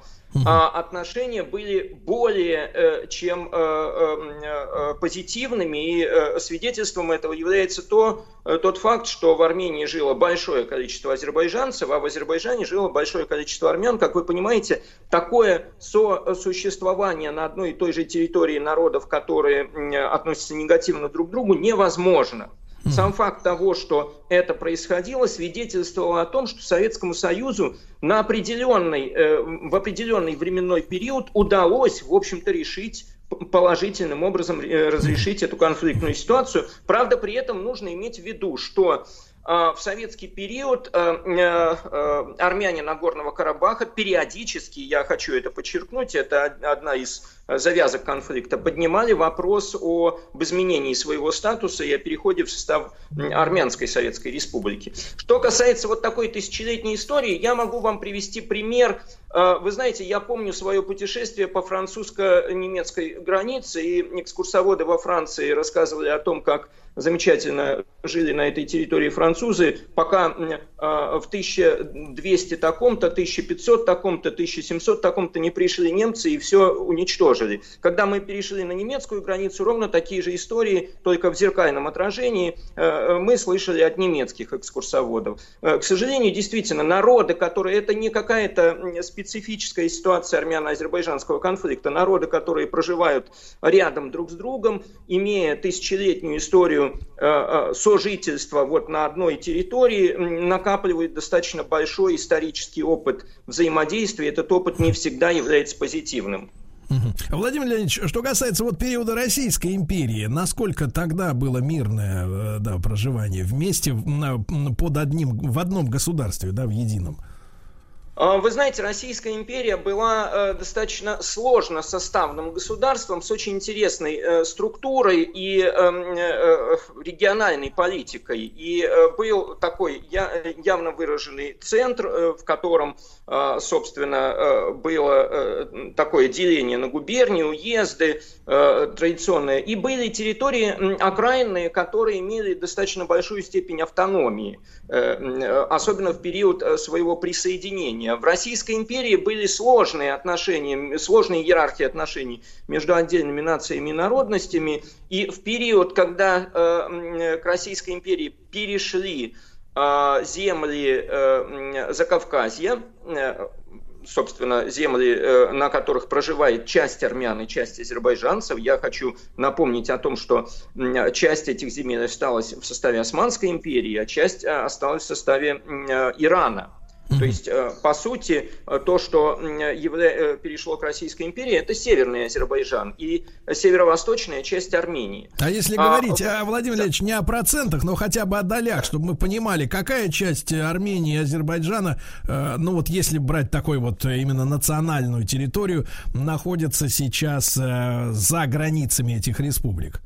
а 0.47 0.69
отношения 0.69 1.43
были 1.43 1.93
более 1.93 2.71
э, 2.73 3.07
чем 3.09 3.49
э, 3.53 3.57
э, 3.57 4.95
позитивными, 5.01 6.01
и 6.01 6.39
свидетельством 6.39 7.13
этого 7.13 7.33
является 7.33 7.87
то, 7.87 8.25
тот 8.45 8.79
факт, 8.79 9.07
что 9.07 9.35
в 9.35 9.43
Армении 9.43 9.85
жило 9.85 10.15
большое 10.15 10.65
количество 10.65 11.13
азербайджанцев, 11.13 11.91
а 11.91 11.99
в 11.99 12.05
Азербайджане 12.05 12.65
жило 12.65 12.89
большое 12.89 13.27
количество 13.27 13.71
армян. 13.71 13.99
Как 13.99 14.15
вы 14.15 14.25
понимаете, 14.25 14.83
такое 15.11 15.73
сосуществование 15.79 17.31
на 17.31 17.45
одной 17.45 17.71
и 17.71 17.75
той 17.75 17.93
же 17.93 18.05
территории 18.05 18.59
народов, 18.59 19.07
которые 19.07 19.65
относятся 20.09 20.55
негативно 20.55 21.09
друг 21.09 21.29
к 21.29 21.31
другу, 21.31 21.55
невозможно. 21.55 22.51
Сам 22.91 23.13
факт 23.13 23.43
того, 23.43 23.75
что 23.75 24.25
это 24.29 24.55
происходило, 24.55 25.27
свидетельствовал 25.27 26.17
о 26.17 26.27
том, 26.27 26.47
что 26.47 26.63
Советскому 26.63 27.15
Союзу 27.15 27.77
на 28.01 28.21
определенный, 28.21 29.09
э, 29.09 29.41
в 29.41 29.75
определенный 29.75 30.35
временной 30.35 30.83
период 30.83 31.29
удалось, 31.33 32.03
в 32.03 32.13
общем-то, 32.13 32.51
решить 32.51 33.07
положительным 33.51 34.23
образом 34.23 34.61
э, 34.61 34.89
разрешить 34.89 35.43
эту 35.43 35.57
конфликтную 35.57 36.15
ситуацию. 36.15 36.67
Правда, 36.87 37.17
при 37.17 37.35
этом 37.35 37.63
нужно 37.63 37.93
иметь 37.95 38.19
в 38.19 38.23
виду, 38.23 38.57
что 38.57 39.07
в 39.45 39.77
советский 39.79 40.29
период 40.29 40.89
армяне 40.93 42.83
Нагорного 42.83 43.33
Карабаха 43.33 43.87
периодически, 43.87 44.81
я 44.81 45.05
хочу 45.05 45.35
это 45.35 45.51
подчеркнуть, 45.51 46.15
это 46.15 46.45
одна 46.45 46.95
из 46.95 47.23
завязок 47.49 48.05
конфликта, 48.05 48.57
поднимали 48.57 49.13
вопрос 49.13 49.75
об 49.75 50.43
изменении 50.43 50.95
своего 50.95 51.33
статуса 51.33 51.85
и 51.85 51.93
о 51.93 51.99
переходе 51.99 52.45
в 52.45 52.51
состав 52.51 52.93
Армянской 53.17 53.89
Советской 53.89 54.29
Республики. 54.29 54.93
Что 55.17 55.41
касается 55.41 55.89
вот 55.89 56.03
такой 56.03 56.29
тысячелетней 56.29 56.95
истории, 56.95 57.37
я 57.37 57.55
могу 57.55 57.81
вам 57.81 57.99
привести 57.99 58.41
пример 58.41 59.03
э, 59.35 59.59
вы 59.61 59.71
знаете, 59.73 60.05
я 60.05 60.21
помню 60.21 60.53
свое 60.53 60.83
путешествие 60.83 61.49
по 61.49 61.63
французско-немецкой 61.63 63.21
границе, 63.21 63.83
и 63.83 64.21
экскурсоводы 64.21 64.85
во 64.85 64.99
Франции 64.99 65.51
рассказывали 65.51 66.09
о 66.09 66.19
том, 66.19 66.43
как 66.43 66.69
замечательно 66.97 67.85
жили 68.03 68.33
на 68.33 68.49
этой 68.49 68.65
территории 68.65 69.09
французы, 69.09 69.79
пока 69.95 70.35
в 70.83 71.27
1200 71.29 72.57
таком-то, 72.57 73.07
1500 73.07 73.87
таком-то, 73.87 74.31
1700 74.31 75.01
таком-то 75.01 75.39
не 75.39 75.53
пришли 75.53 75.93
немцы 75.93 76.31
и 76.31 76.39
все 76.39 76.75
уничтожили. 76.75 77.63
Когда 77.81 78.05
мы 78.05 78.19
перешли 78.19 78.65
на 78.65 78.73
немецкую 78.73 79.23
границу, 79.23 79.63
ровно 79.63 79.89
такие 79.89 80.23
же 80.23 80.35
истории, 80.35 80.91
только 81.05 81.31
в 81.31 81.37
зеркальном 81.37 81.87
отражении, 81.87 82.59
э, 82.75 83.17
мы 83.19 83.37
слышали 83.37 83.81
от 83.81 83.97
немецких 83.97 84.53
экскурсоводов. 84.53 85.41
Э, 85.61 85.79
к 85.79 85.85
сожалению, 85.85 86.35
действительно, 86.35 86.83
народы, 86.83 87.35
которые... 87.35 87.79
Это 87.79 87.95
не 87.95 88.11
какая-то 88.11 89.03
специфическая 89.03 89.89
ситуация 89.89 90.39
армяно-азербайджанского 90.39 91.39
конфликта. 91.39 91.91
Народы, 91.91 92.27
которые 92.27 92.67
проживают 92.67 93.31
рядом 93.63 94.11
друг 94.11 94.33
с 94.33 94.35
другом, 94.35 94.83
имея 95.07 95.55
тысячелетнюю 95.55 96.39
историю 96.39 96.99
сожительства 97.75 98.65
вот 98.65 98.89
на 98.89 99.07
одной 99.07 99.37
территории, 99.37 100.17
накапливают 100.73 101.15
достаточно 101.15 101.63
большой 101.63 102.17
исторический 102.17 102.83
опыт 102.83 103.27
взаимодействия. 103.47 104.29
Этот 104.29 104.51
опыт 104.53 104.79
не 104.79 104.93
всегда 104.93 105.31
является 105.31 105.77
позитивным. 105.77 106.51
Владимир 107.31 107.69
Леонидович, 107.69 108.01
что 108.07 108.23
касается 108.23 108.65
вот 108.65 108.79
периода 108.79 109.15
Российской 109.15 109.75
империи, 109.75 110.27
насколько 110.27 110.91
тогда 110.91 111.33
было 111.33 111.59
мирное 111.59 112.27
э, 112.27 112.59
да, 112.61 112.79
проживание 112.79 113.45
вместе 113.45 113.95
под 113.95 114.97
одним, 114.99 115.39
в 115.39 115.59
одном 115.59 115.87
государстве, 115.87 116.53
да, 116.53 116.67
в 116.67 116.71
едином? 116.71 117.19
А, 118.15 118.37
вы 118.37 118.51
знаете, 118.51 118.83
Российская 118.83 119.35
империя 119.35 119.79
была 119.79 120.31
э, 120.51 120.55
достаточно 120.55 121.23
сложно 121.23 121.81
составным 121.81 122.53
государством 122.53 123.23
с 123.23 123.31
очень 123.31 123.55
интересной 123.55 124.17
э, 124.17 124.45
структурой 124.45 125.23
и 125.23 125.63
эм, 125.63 126.15
э, 126.15 126.77
региональной 127.03 127.71
политикой. 127.71 128.41
И 128.41 128.87
был 129.17 129.55
такой 129.55 130.05
явно 130.11 130.91
выраженный 130.91 131.57
центр, 131.61 132.35
в 132.39 132.45
котором, 132.45 132.97
собственно, 133.61 134.73
было 134.73 135.69
такое 135.97 136.29
деление 136.29 136.79
на 136.79 136.89
губернии, 136.89 137.43
уезды 137.43 138.23
традиционные. 138.45 139.63
И 139.63 139.75
были 139.75 140.09
территории 140.09 140.97
окраинные, 141.01 141.71
которые 141.71 142.21
имели 142.21 142.55
достаточно 142.55 143.05
большую 143.05 143.43
степень 143.43 143.83
автономии, 143.83 144.61
особенно 144.89 146.13
в 146.13 146.21
период 146.21 146.81
своего 146.81 147.17
присоединения 147.17 148.02
отношения. 148.03 148.17
В 148.17 148.25
Российской 148.25 148.73
империи 148.73 149.17
были 149.17 149.47
сложные 149.47 150.15
отношения, 150.15 150.99
сложные 150.99 151.43
иерархии 151.43 151.85
отношений 151.85 152.43
между 152.69 152.95
отдельными 152.95 153.41
нациями 153.41 153.91
и 153.91 153.93
народностями. 153.93 154.83
И 155.11 155.27
в 155.31 155.43
период, 155.43 155.95
когда 155.95 156.51
э, 156.53 157.39
к 157.39 157.45
Российской 157.45 157.91
империи 157.91 158.29
перешли 158.29 159.35
э, 159.75 160.25
земли 160.25 161.07
э, 161.09 161.93
Закавказья, 161.93 162.83
собственно, 164.05 164.69
земли, 164.69 165.53
на 165.53 165.69
которых 165.69 166.09
проживает 166.09 166.67
часть 166.67 167.05
армян 167.05 167.41
и 167.41 167.47
часть 167.47 167.79
азербайджанцев. 167.79 168.59
Я 168.59 168.77
хочу 168.77 169.17
напомнить 169.37 169.91
о 169.91 169.99
том, 169.99 170.17
что 170.17 170.49
часть 171.13 171.49
этих 171.49 171.71
земель 171.71 172.05
осталась 172.05 172.53
в 172.53 172.65
составе 172.65 172.99
Османской 172.99 173.49
империи, 173.51 173.97
а 173.97 174.05
часть 174.05 174.45
осталась 174.45 175.05
в 175.05 175.07
составе 175.07 175.63
Ирана. 176.19 176.73
То 177.09 177.25
есть, 177.25 177.49
э, 177.49 177.73
по 177.83 177.95
сути, 177.95 178.51
э, 178.67 178.79
то, 178.85 178.99
что. 178.99 179.39
Э, 179.41 180.37
перешло 180.43 180.77
к 180.77 180.83
Российской 180.83 181.23
империи, 181.25 181.55
это 181.55 181.75
северный 181.75 182.27
Азербайджан 182.27 182.95
и 182.99 183.25
северо-восточная 183.53 184.43
часть 184.43 184.75
Армении. 184.75 185.31
А 185.39 185.51
если 185.51 185.77
а, 185.77 185.83
говорить, 185.83 186.23
а, 186.23 186.45
Владимир 186.45 186.81
Ильич, 186.81 187.01
не 187.01 187.13
о 187.13 187.23
процентах, 187.23 187.85
но 187.85 187.95
хотя 187.95 188.25
бы 188.25 188.39
о 188.39 188.43
долях, 188.43 188.85
чтобы 188.85 189.07
мы 189.07 189.15
понимали, 189.17 189.67
какая 189.67 190.09
часть 190.09 190.53
Армении 190.53 191.15
и 191.15 191.19
Азербайджана, 191.19 192.01
ну 192.27 192.75
вот 192.75 192.89
если 192.89 193.19
брать 193.19 193.51
такой 193.51 193.79
вот 193.79 194.05
именно 194.05 194.45
национальную 194.45 195.27
территорию, 195.27 195.87
находится 196.15 196.89
сейчас 196.89 197.55
за 197.55 198.47
границами 198.47 199.15
этих 199.15 199.41
республик? 199.41 200.01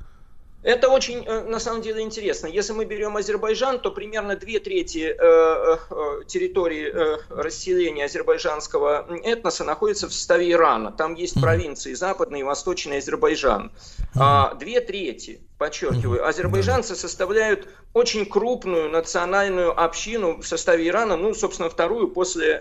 Это 0.66 0.88
очень, 0.88 1.24
э, 1.24 1.42
на 1.42 1.60
самом 1.60 1.80
деле, 1.80 2.02
интересно. 2.02 2.48
Если 2.48 2.72
мы 2.72 2.86
берем 2.86 3.16
Азербайджан, 3.16 3.78
то 3.78 3.92
примерно 3.92 4.34
две 4.34 4.58
трети 4.58 5.14
э, 5.16 5.16
э, 5.16 6.24
территории 6.26 6.92
расселения 7.30 8.06
азербайджанского 8.06 9.06
этноса 9.22 9.62
находится 9.62 10.08
в 10.08 10.12
составе 10.12 10.50
Ирана. 10.50 10.90
Там 10.90 11.14
есть 11.14 11.40
провинции 11.40 11.94
Западный 11.94 12.40
и 12.40 12.42
Восточный 12.42 12.98
Азербайджан. 12.98 13.70
А 14.18 14.54
две 14.54 14.80
трети, 14.80 15.40
подчеркиваю, 15.56 16.26
азербайджанцы 16.26 16.96
составляют 16.96 17.68
очень 17.92 18.26
крупную 18.26 18.90
национальную 18.90 19.70
общину 19.80 20.38
в 20.42 20.46
составе 20.48 20.88
Ирана, 20.88 21.16
ну, 21.16 21.32
собственно, 21.32 21.70
вторую 21.70 22.08
после 22.08 22.54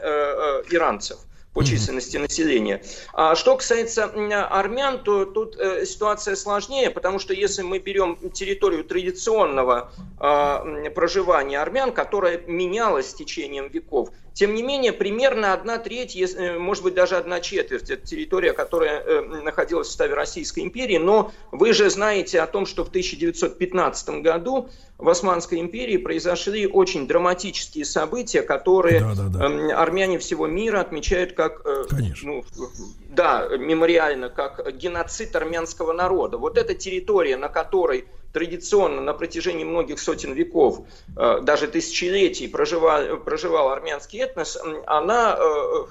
иранцев 0.70 1.18
по 1.56 1.64
численности 1.64 2.18
населения. 2.18 2.84
А 3.14 3.34
что 3.36 3.56
касается 3.56 4.12
армян, 4.50 5.02
то 5.02 5.24
тут 5.24 5.56
э, 5.58 5.86
ситуация 5.86 6.36
сложнее, 6.36 6.92
потому 6.92 7.18
что 7.18 7.34
если 7.34 7.62
мы 7.62 7.80
берем 7.80 8.18
территорию 8.32 8.84
традиционного 8.84 9.90
э, 10.20 10.90
проживания 10.90 11.60
армян, 11.60 11.94
которая 11.94 12.42
менялась 12.46 13.10
с 13.10 13.14
течением 13.14 13.70
веков, 13.70 14.10
тем 14.36 14.54
не 14.54 14.64
менее, 14.64 14.92
примерно 14.92 15.54
одна 15.54 15.78
треть, 15.78 16.14
э, 16.18 16.60
может 16.60 16.84
быть, 16.84 16.94
даже 16.94 17.16
одна 17.16 17.40
четверть, 17.40 17.90
это 17.90 18.06
территория, 18.06 18.52
которая 18.52 19.00
э, 19.00 19.22
находилась 19.22 19.88
в 19.88 19.90
составе 19.92 20.14
Российской 20.14 20.60
империи. 20.60 20.98
Но 20.98 21.32
вы 21.54 21.72
же 21.72 21.90
знаете 21.90 22.42
о 22.42 22.48
том, 22.48 22.66
что 22.66 22.84
в 22.84 22.90
1915 22.90 24.22
году 24.22 24.70
в 24.98 25.08
Османской 25.08 25.62
империи 25.62 25.96
произошли 25.96 26.68
очень 26.68 27.08
драматические 27.08 27.86
события, 27.86 28.42
которые 28.42 29.00
да, 29.00 29.16
да, 29.16 29.28
да. 29.30 29.46
Эм, 29.46 29.70
армяне 29.70 30.20
всего 30.20 30.48
мира 30.48 30.82
отмечают 30.82 31.32
как, 31.32 31.62
э, 31.66 31.86
ну, 32.24 32.44
да, 33.16 33.48
мемориально, 33.58 34.30
как 34.30 34.76
геноцид 34.76 35.36
армянского 35.36 35.94
народа. 35.94 36.38
Вот 36.38 36.58
эта 36.58 36.76
территория, 36.76 37.38
на 37.38 37.48
которой 37.50 38.06
традиционно 38.34 39.02
на 39.02 39.14
протяжении 39.14 39.64
многих 39.64 39.98
сотен 39.98 40.34
веков, 40.34 40.82
э, 41.16 41.40
даже 41.42 41.68
тысячелетий 41.68 42.50
проживал, 42.50 43.18
проживал 43.18 43.70
армянский 43.70 44.20
этнос, 44.20 44.58
она, 44.86 45.38
э, 45.40 45.86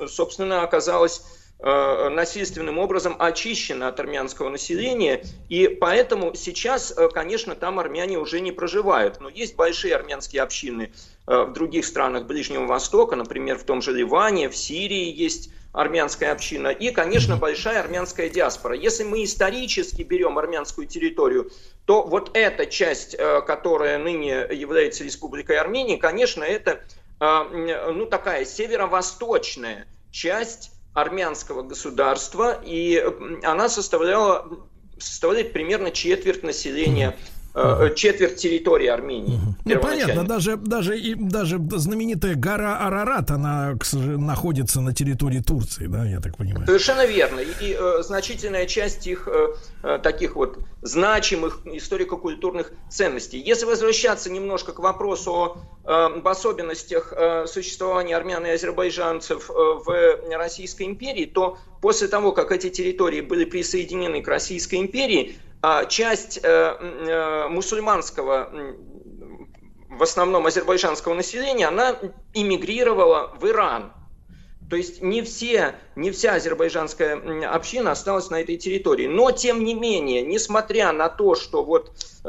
э, 0.00 0.06
собственно, 0.08 0.62
оказалась 0.62 1.22
насильственным 1.58 2.76
образом 2.76 3.16
очищена 3.18 3.88
от 3.88 3.98
армянского 3.98 4.50
населения, 4.50 5.24
и 5.48 5.68
поэтому 5.68 6.34
сейчас, 6.34 6.94
конечно, 7.14 7.54
там 7.54 7.78
армяне 7.78 8.18
уже 8.18 8.40
не 8.40 8.52
проживают, 8.52 9.22
но 9.22 9.30
есть 9.30 9.56
большие 9.56 9.96
армянские 9.96 10.42
общины 10.42 10.92
в 11.26 11.54
других 11.54 11.86
странах 11.86 12.26
Ближнего 12.26 12.66
Востока, 12.66 13.16
например, 13.16 13.56
в 13.56 13.64
том 13.64 13.80
же 13.80 13.94
Ливане, 13.94 14.50
в 14.50 14.56
Сирии 14.56 15.10
есть 15.10 15.48
армянская 15.76 16.32
община 16.32 16.68
и, 16.68 16.90
конечно, 16.90 17.36
большая 17.36 17.80
армянская 17.80 18.30
диаспора. 18.30 18.74
Если 18.74 19.04
мы 19.04 19.22
исторически 19.22 20.02
берем 20.02 20.38
армянскую 20.38 20.86
территорию, 20.86 21.50
то 21.84 22.02
вот 22.02 22.30
эта 22.32 22.64
часть, 22.64 23.14
э, 23.14 23.42
которая 23.42 23.98
ныне 23.98 24.46
является 24.50 25.04
Республикой 25.04 25.58
Армении, 25.58 25.96
конечно, 25.96 26.42
это 26.42 26.80
э, 27.20 27.92
ну, 27.92 28.06
такая 28.06 28.46
северо-восточная 28.46 29.86
часть 30.10 30.72
армянского 30.94 31.60
государства, 31.60 32.58
и 32.64 33.04
она 33.42 33.68
составляла, 33.68 34.48
составляет 34.98 35.52
примерно 35.52 35.90
четверть 35.90 36.42
населения 36.42 37.14
Э, 37.58 37.88
четверть 37.94 38.36
территории 38.36 38.86
Армении. 38.86 39.40
Ну, 39.64 39.80
понятно, 39.80 40.24
даже, 40.24 40.58
даже, 40.58 40.98
и, 40.98 41.14
даже 41.14 41.58
знаменитая 41.58 42.34
гора 42.34 42.76
Арарат, 42.76 43.30
она 43.30 43.78
находится 43.94 44.82
на 44.82 44.92
территории 44.92 45.40
Турции, 45.40 45.86
да, 45.86 46.04
я 46.04 46.20
так 46.20 46.36
понимаю. 46.36 46.66
Совершенно 46.66 47.06
верно. 47.06 47.40
И, 47.40 47.74
э, 47.74 48.02
значительная 48.02 48.66
часть 48.66 49.06
их 49.06 49.26
э, 49.26 49.54
э, 49.82 49.98
таких 50.02 50.36
вот 50.36 50.58
значимых 50.82 51.62
историко-культурных 51.64 52.72
ценностей. 52.90 53.38
Если 53.38 53.64
возвращаться 53.64 54.30
немножко 54.30 54.72
к 54.72 54.78
вопросу 54.78 55.32
о 55.32 55.56
э, 55.84 56.16
об 56.16 56.28
особенностях 56.28 57.14
э, 57.16 57.46
существования 57.46 58.16
армян 58.16 58.44
и 58.44 58.50
азербайджанцев 58.50 59.48
в 59.48 60.18
Российской 60.30 60.82
империи, 60.82 61.24
то 61.24 61.56
после 61.80 62.08
того, 62.08 62.32
как 62.32 62.52
эти 62.52 62.68
территории 62.68 63.22
были 63.22 63.46
присоединены 63.46 64.20
к 64.20 64.28
Российской 64.28 64.74
империи, 64.76 65.38
часть 65.88 66.38
э, 66.42 66.48
э, 66.48 67.48
мусульманского, 67.48 68.50
в 69.88 70.02
основном 70.02 70.46
азербайджанского 70.46 71.14
населения, 71.14 71.66
она 71.66 71.96
эмигрировала 72.34 73.34
в 73.40 73.46
Иран. 73.48 73.92
То 74.68 74.74
есть 74.74 75.00
не, 75.00 75.22
все, 75.22 75.76
не 75.94 76.10
вся 76.10 76.34
азербайджанская 76.34 77.16
община 77.52 77.92
осталась 77.92 78.30
на 78.30 78.40
этой 78.40 78.56
территории. 78.56 79.06
Но, 79.06 79.30
тем 79.30 79.62
не 79.62 79.74
менее, 79.74 80.22
несмотря 80.22 80.90
на 80.90 81.08
то, 81.08 81.36
что 81.36 81.62
вот 81.62 81.92
э, 82.24 82.28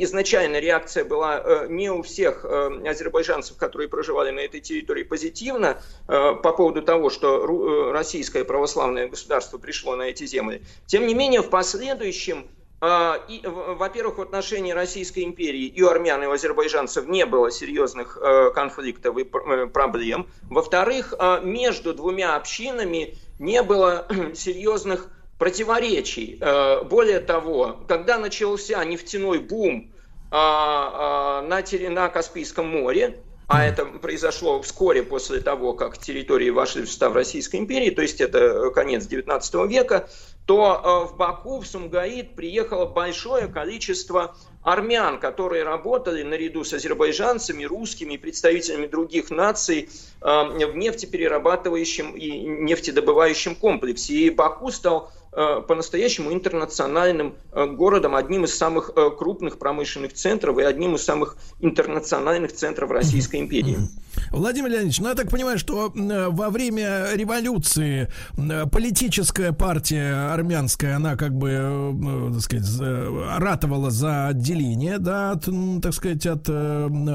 изначально 0.00 0.58
реакция 0.58 1.04
была 1.04 1.66
не 1.68 1.90
у 1.90 2.02
всех 2.02 2.44
азербайджанцев, 2.44 3.56
которые 3.56 3.88
проживали 3.88 4.32
на 4.32 4.40
этой 4.40 4.60
территории, 4.60 5.04
позитивно 5.04 5.80
по 6.06 6.52
поводу 6.52 6.82
того, 6.82 7.08
что 7.08 7.92
российское 7.92 8.44
православное 8.44 9.08
государство 9.08 9.58
пришло 9.58 9.94
на 9.94 10.02
эти 10.02 10.26
земли, 10.26 10.62
тем 10.86 11.06
не 11.06 11.14
менее, 11.14 11.40
в 11.40 11.50
последующем 11.50 12.46
а, 12.48 12.55
и, 12.82 13.40
во-первых, 13.42 14.18
в 14.18 14.22
отношении 14.22 14.72
Российской 14.72 15.24
империи 15.24 15.64
и 15.64 15.82
армян, 15.82 16.22
и 16.22 16.26
азербайджанцев 16.26 17.06
не 17.06 17.24
было 17.24 17.50
серьезных 17.50 18.18
э, 18.20 18.50
конфликтов 18.54 19.16
и 19.16 19.22
э, 19.22 19.66
проблем. 19.66 20.26
Во-вторых, 20.50 21.14
э, 21.18 21.40
между 21.42 21.94
двумя 21.94 22.36
общинами 22.36 23.16
не 23.38 23.62
было 23.62 24.06
серьезных 24.34 25.08
противоречий. 25.38 26.40
Более 26.88 27.20
того, 27.20 27.80
когда 27.88 28.16
начался 28.16 28.82
нефтяной 28.82 29.38
бум 29.38 29.92
а, 30.30 31.40
а, 31.40 31.42
на, 31.42 31.62
на 31.90 32.08
Каспийском 32.08 32.68
море, 32.68 33.18
а 33.46 33.64
это 33.64 33.84
произошло 33.84 34.60
вскоре 34.60 35.04
после 35.04 35.40
того, 35.40 35.72
как 35.72 35.98
территории 35.98 36.50
вошли 36.50 36.82
в 36.82 36.88
состав 36.88 37.14
Российской 37.14 37.56
империи, 37.56 37.90
то 37.90 38.02
есть 38.02 38.20
это 38.20 38.70
конец 38.70 39.06
XIX 39.06 39.68
века, 39.68 40.08
то 40.46 40.80
э, 41.08 41.12
в 41.12 41.16
Баку, 41.16 41.58
в 41.58 41.66
Сумгаит 41.66 42.36
приехало 42.36 42.86
большое 42.86 43.48
количество 43.48 44.36
армян, 44.62 45.18
которые 45.18 45.64
работали 45.64 46.22
наряду 46.22 46.64
с 46.64 46.72
азербайджанцами, 46.72 47.64
русскими 47.64 48.14
и 48.14 48.18
представителями 48.18 48.86
других 48.86 49.30
наций 49.30 49.90
э, 50.20 50.24
в 50.24 50.76
нефтеперерабатывающем 50.76 52.16
и 52.16 52.30
нефтедобывающем 52.38 53.56
комплексе. 53.56 54.14
И 54.14 54.30
Баку 54.30 54.70
стал 54.70 55.12
по-настоящему 55.36 56.32
интернациональным 56.32 57.34
э, 57.52 57.66
городом, 57.66 58.14
одним 58.14 58.44
из 58.44 58.56
самых 58.56 58.90
э, 58.96 59.10
крупных 59.10 59.58
промышленных 59.58 60.14
центров 60.14 60.58
и 60.58 60.62
одним 60.62 60.94
из 60.94 61.04
самых 61.04 61.36
интернациональных 61.60 62.54
центров 62.54 62.90
Российской 62.90 63.40
империи. 63.40 63.76
Владимир 64.30 64.70
Леонидович, 64.70 65.00
ну 65.00 65.08
я 65.10 65.14
так 65.14 65.30
понимаю, 65.30 65.58
что 65.58 65.92
во 65.94 66.48
время 66.48 67.08
революции 67.12 68.10
политическая 68.72 69.52
партия 69.52 70.32
армянская, 70.32 70.96
она 70.96 71.16
как 71.16 71.32
бы, 71.32 72.32
так 72.32 72.40
сказать, 72.40 72.66
ратовала 73.38 73.90
за 73.90 74.28
отделение, 74.28 74.98
да, 74.98 75.32
от, 75.32 75.48
так 75.82 75.92
сказать, 75.92 76.24
от 76.26 76.48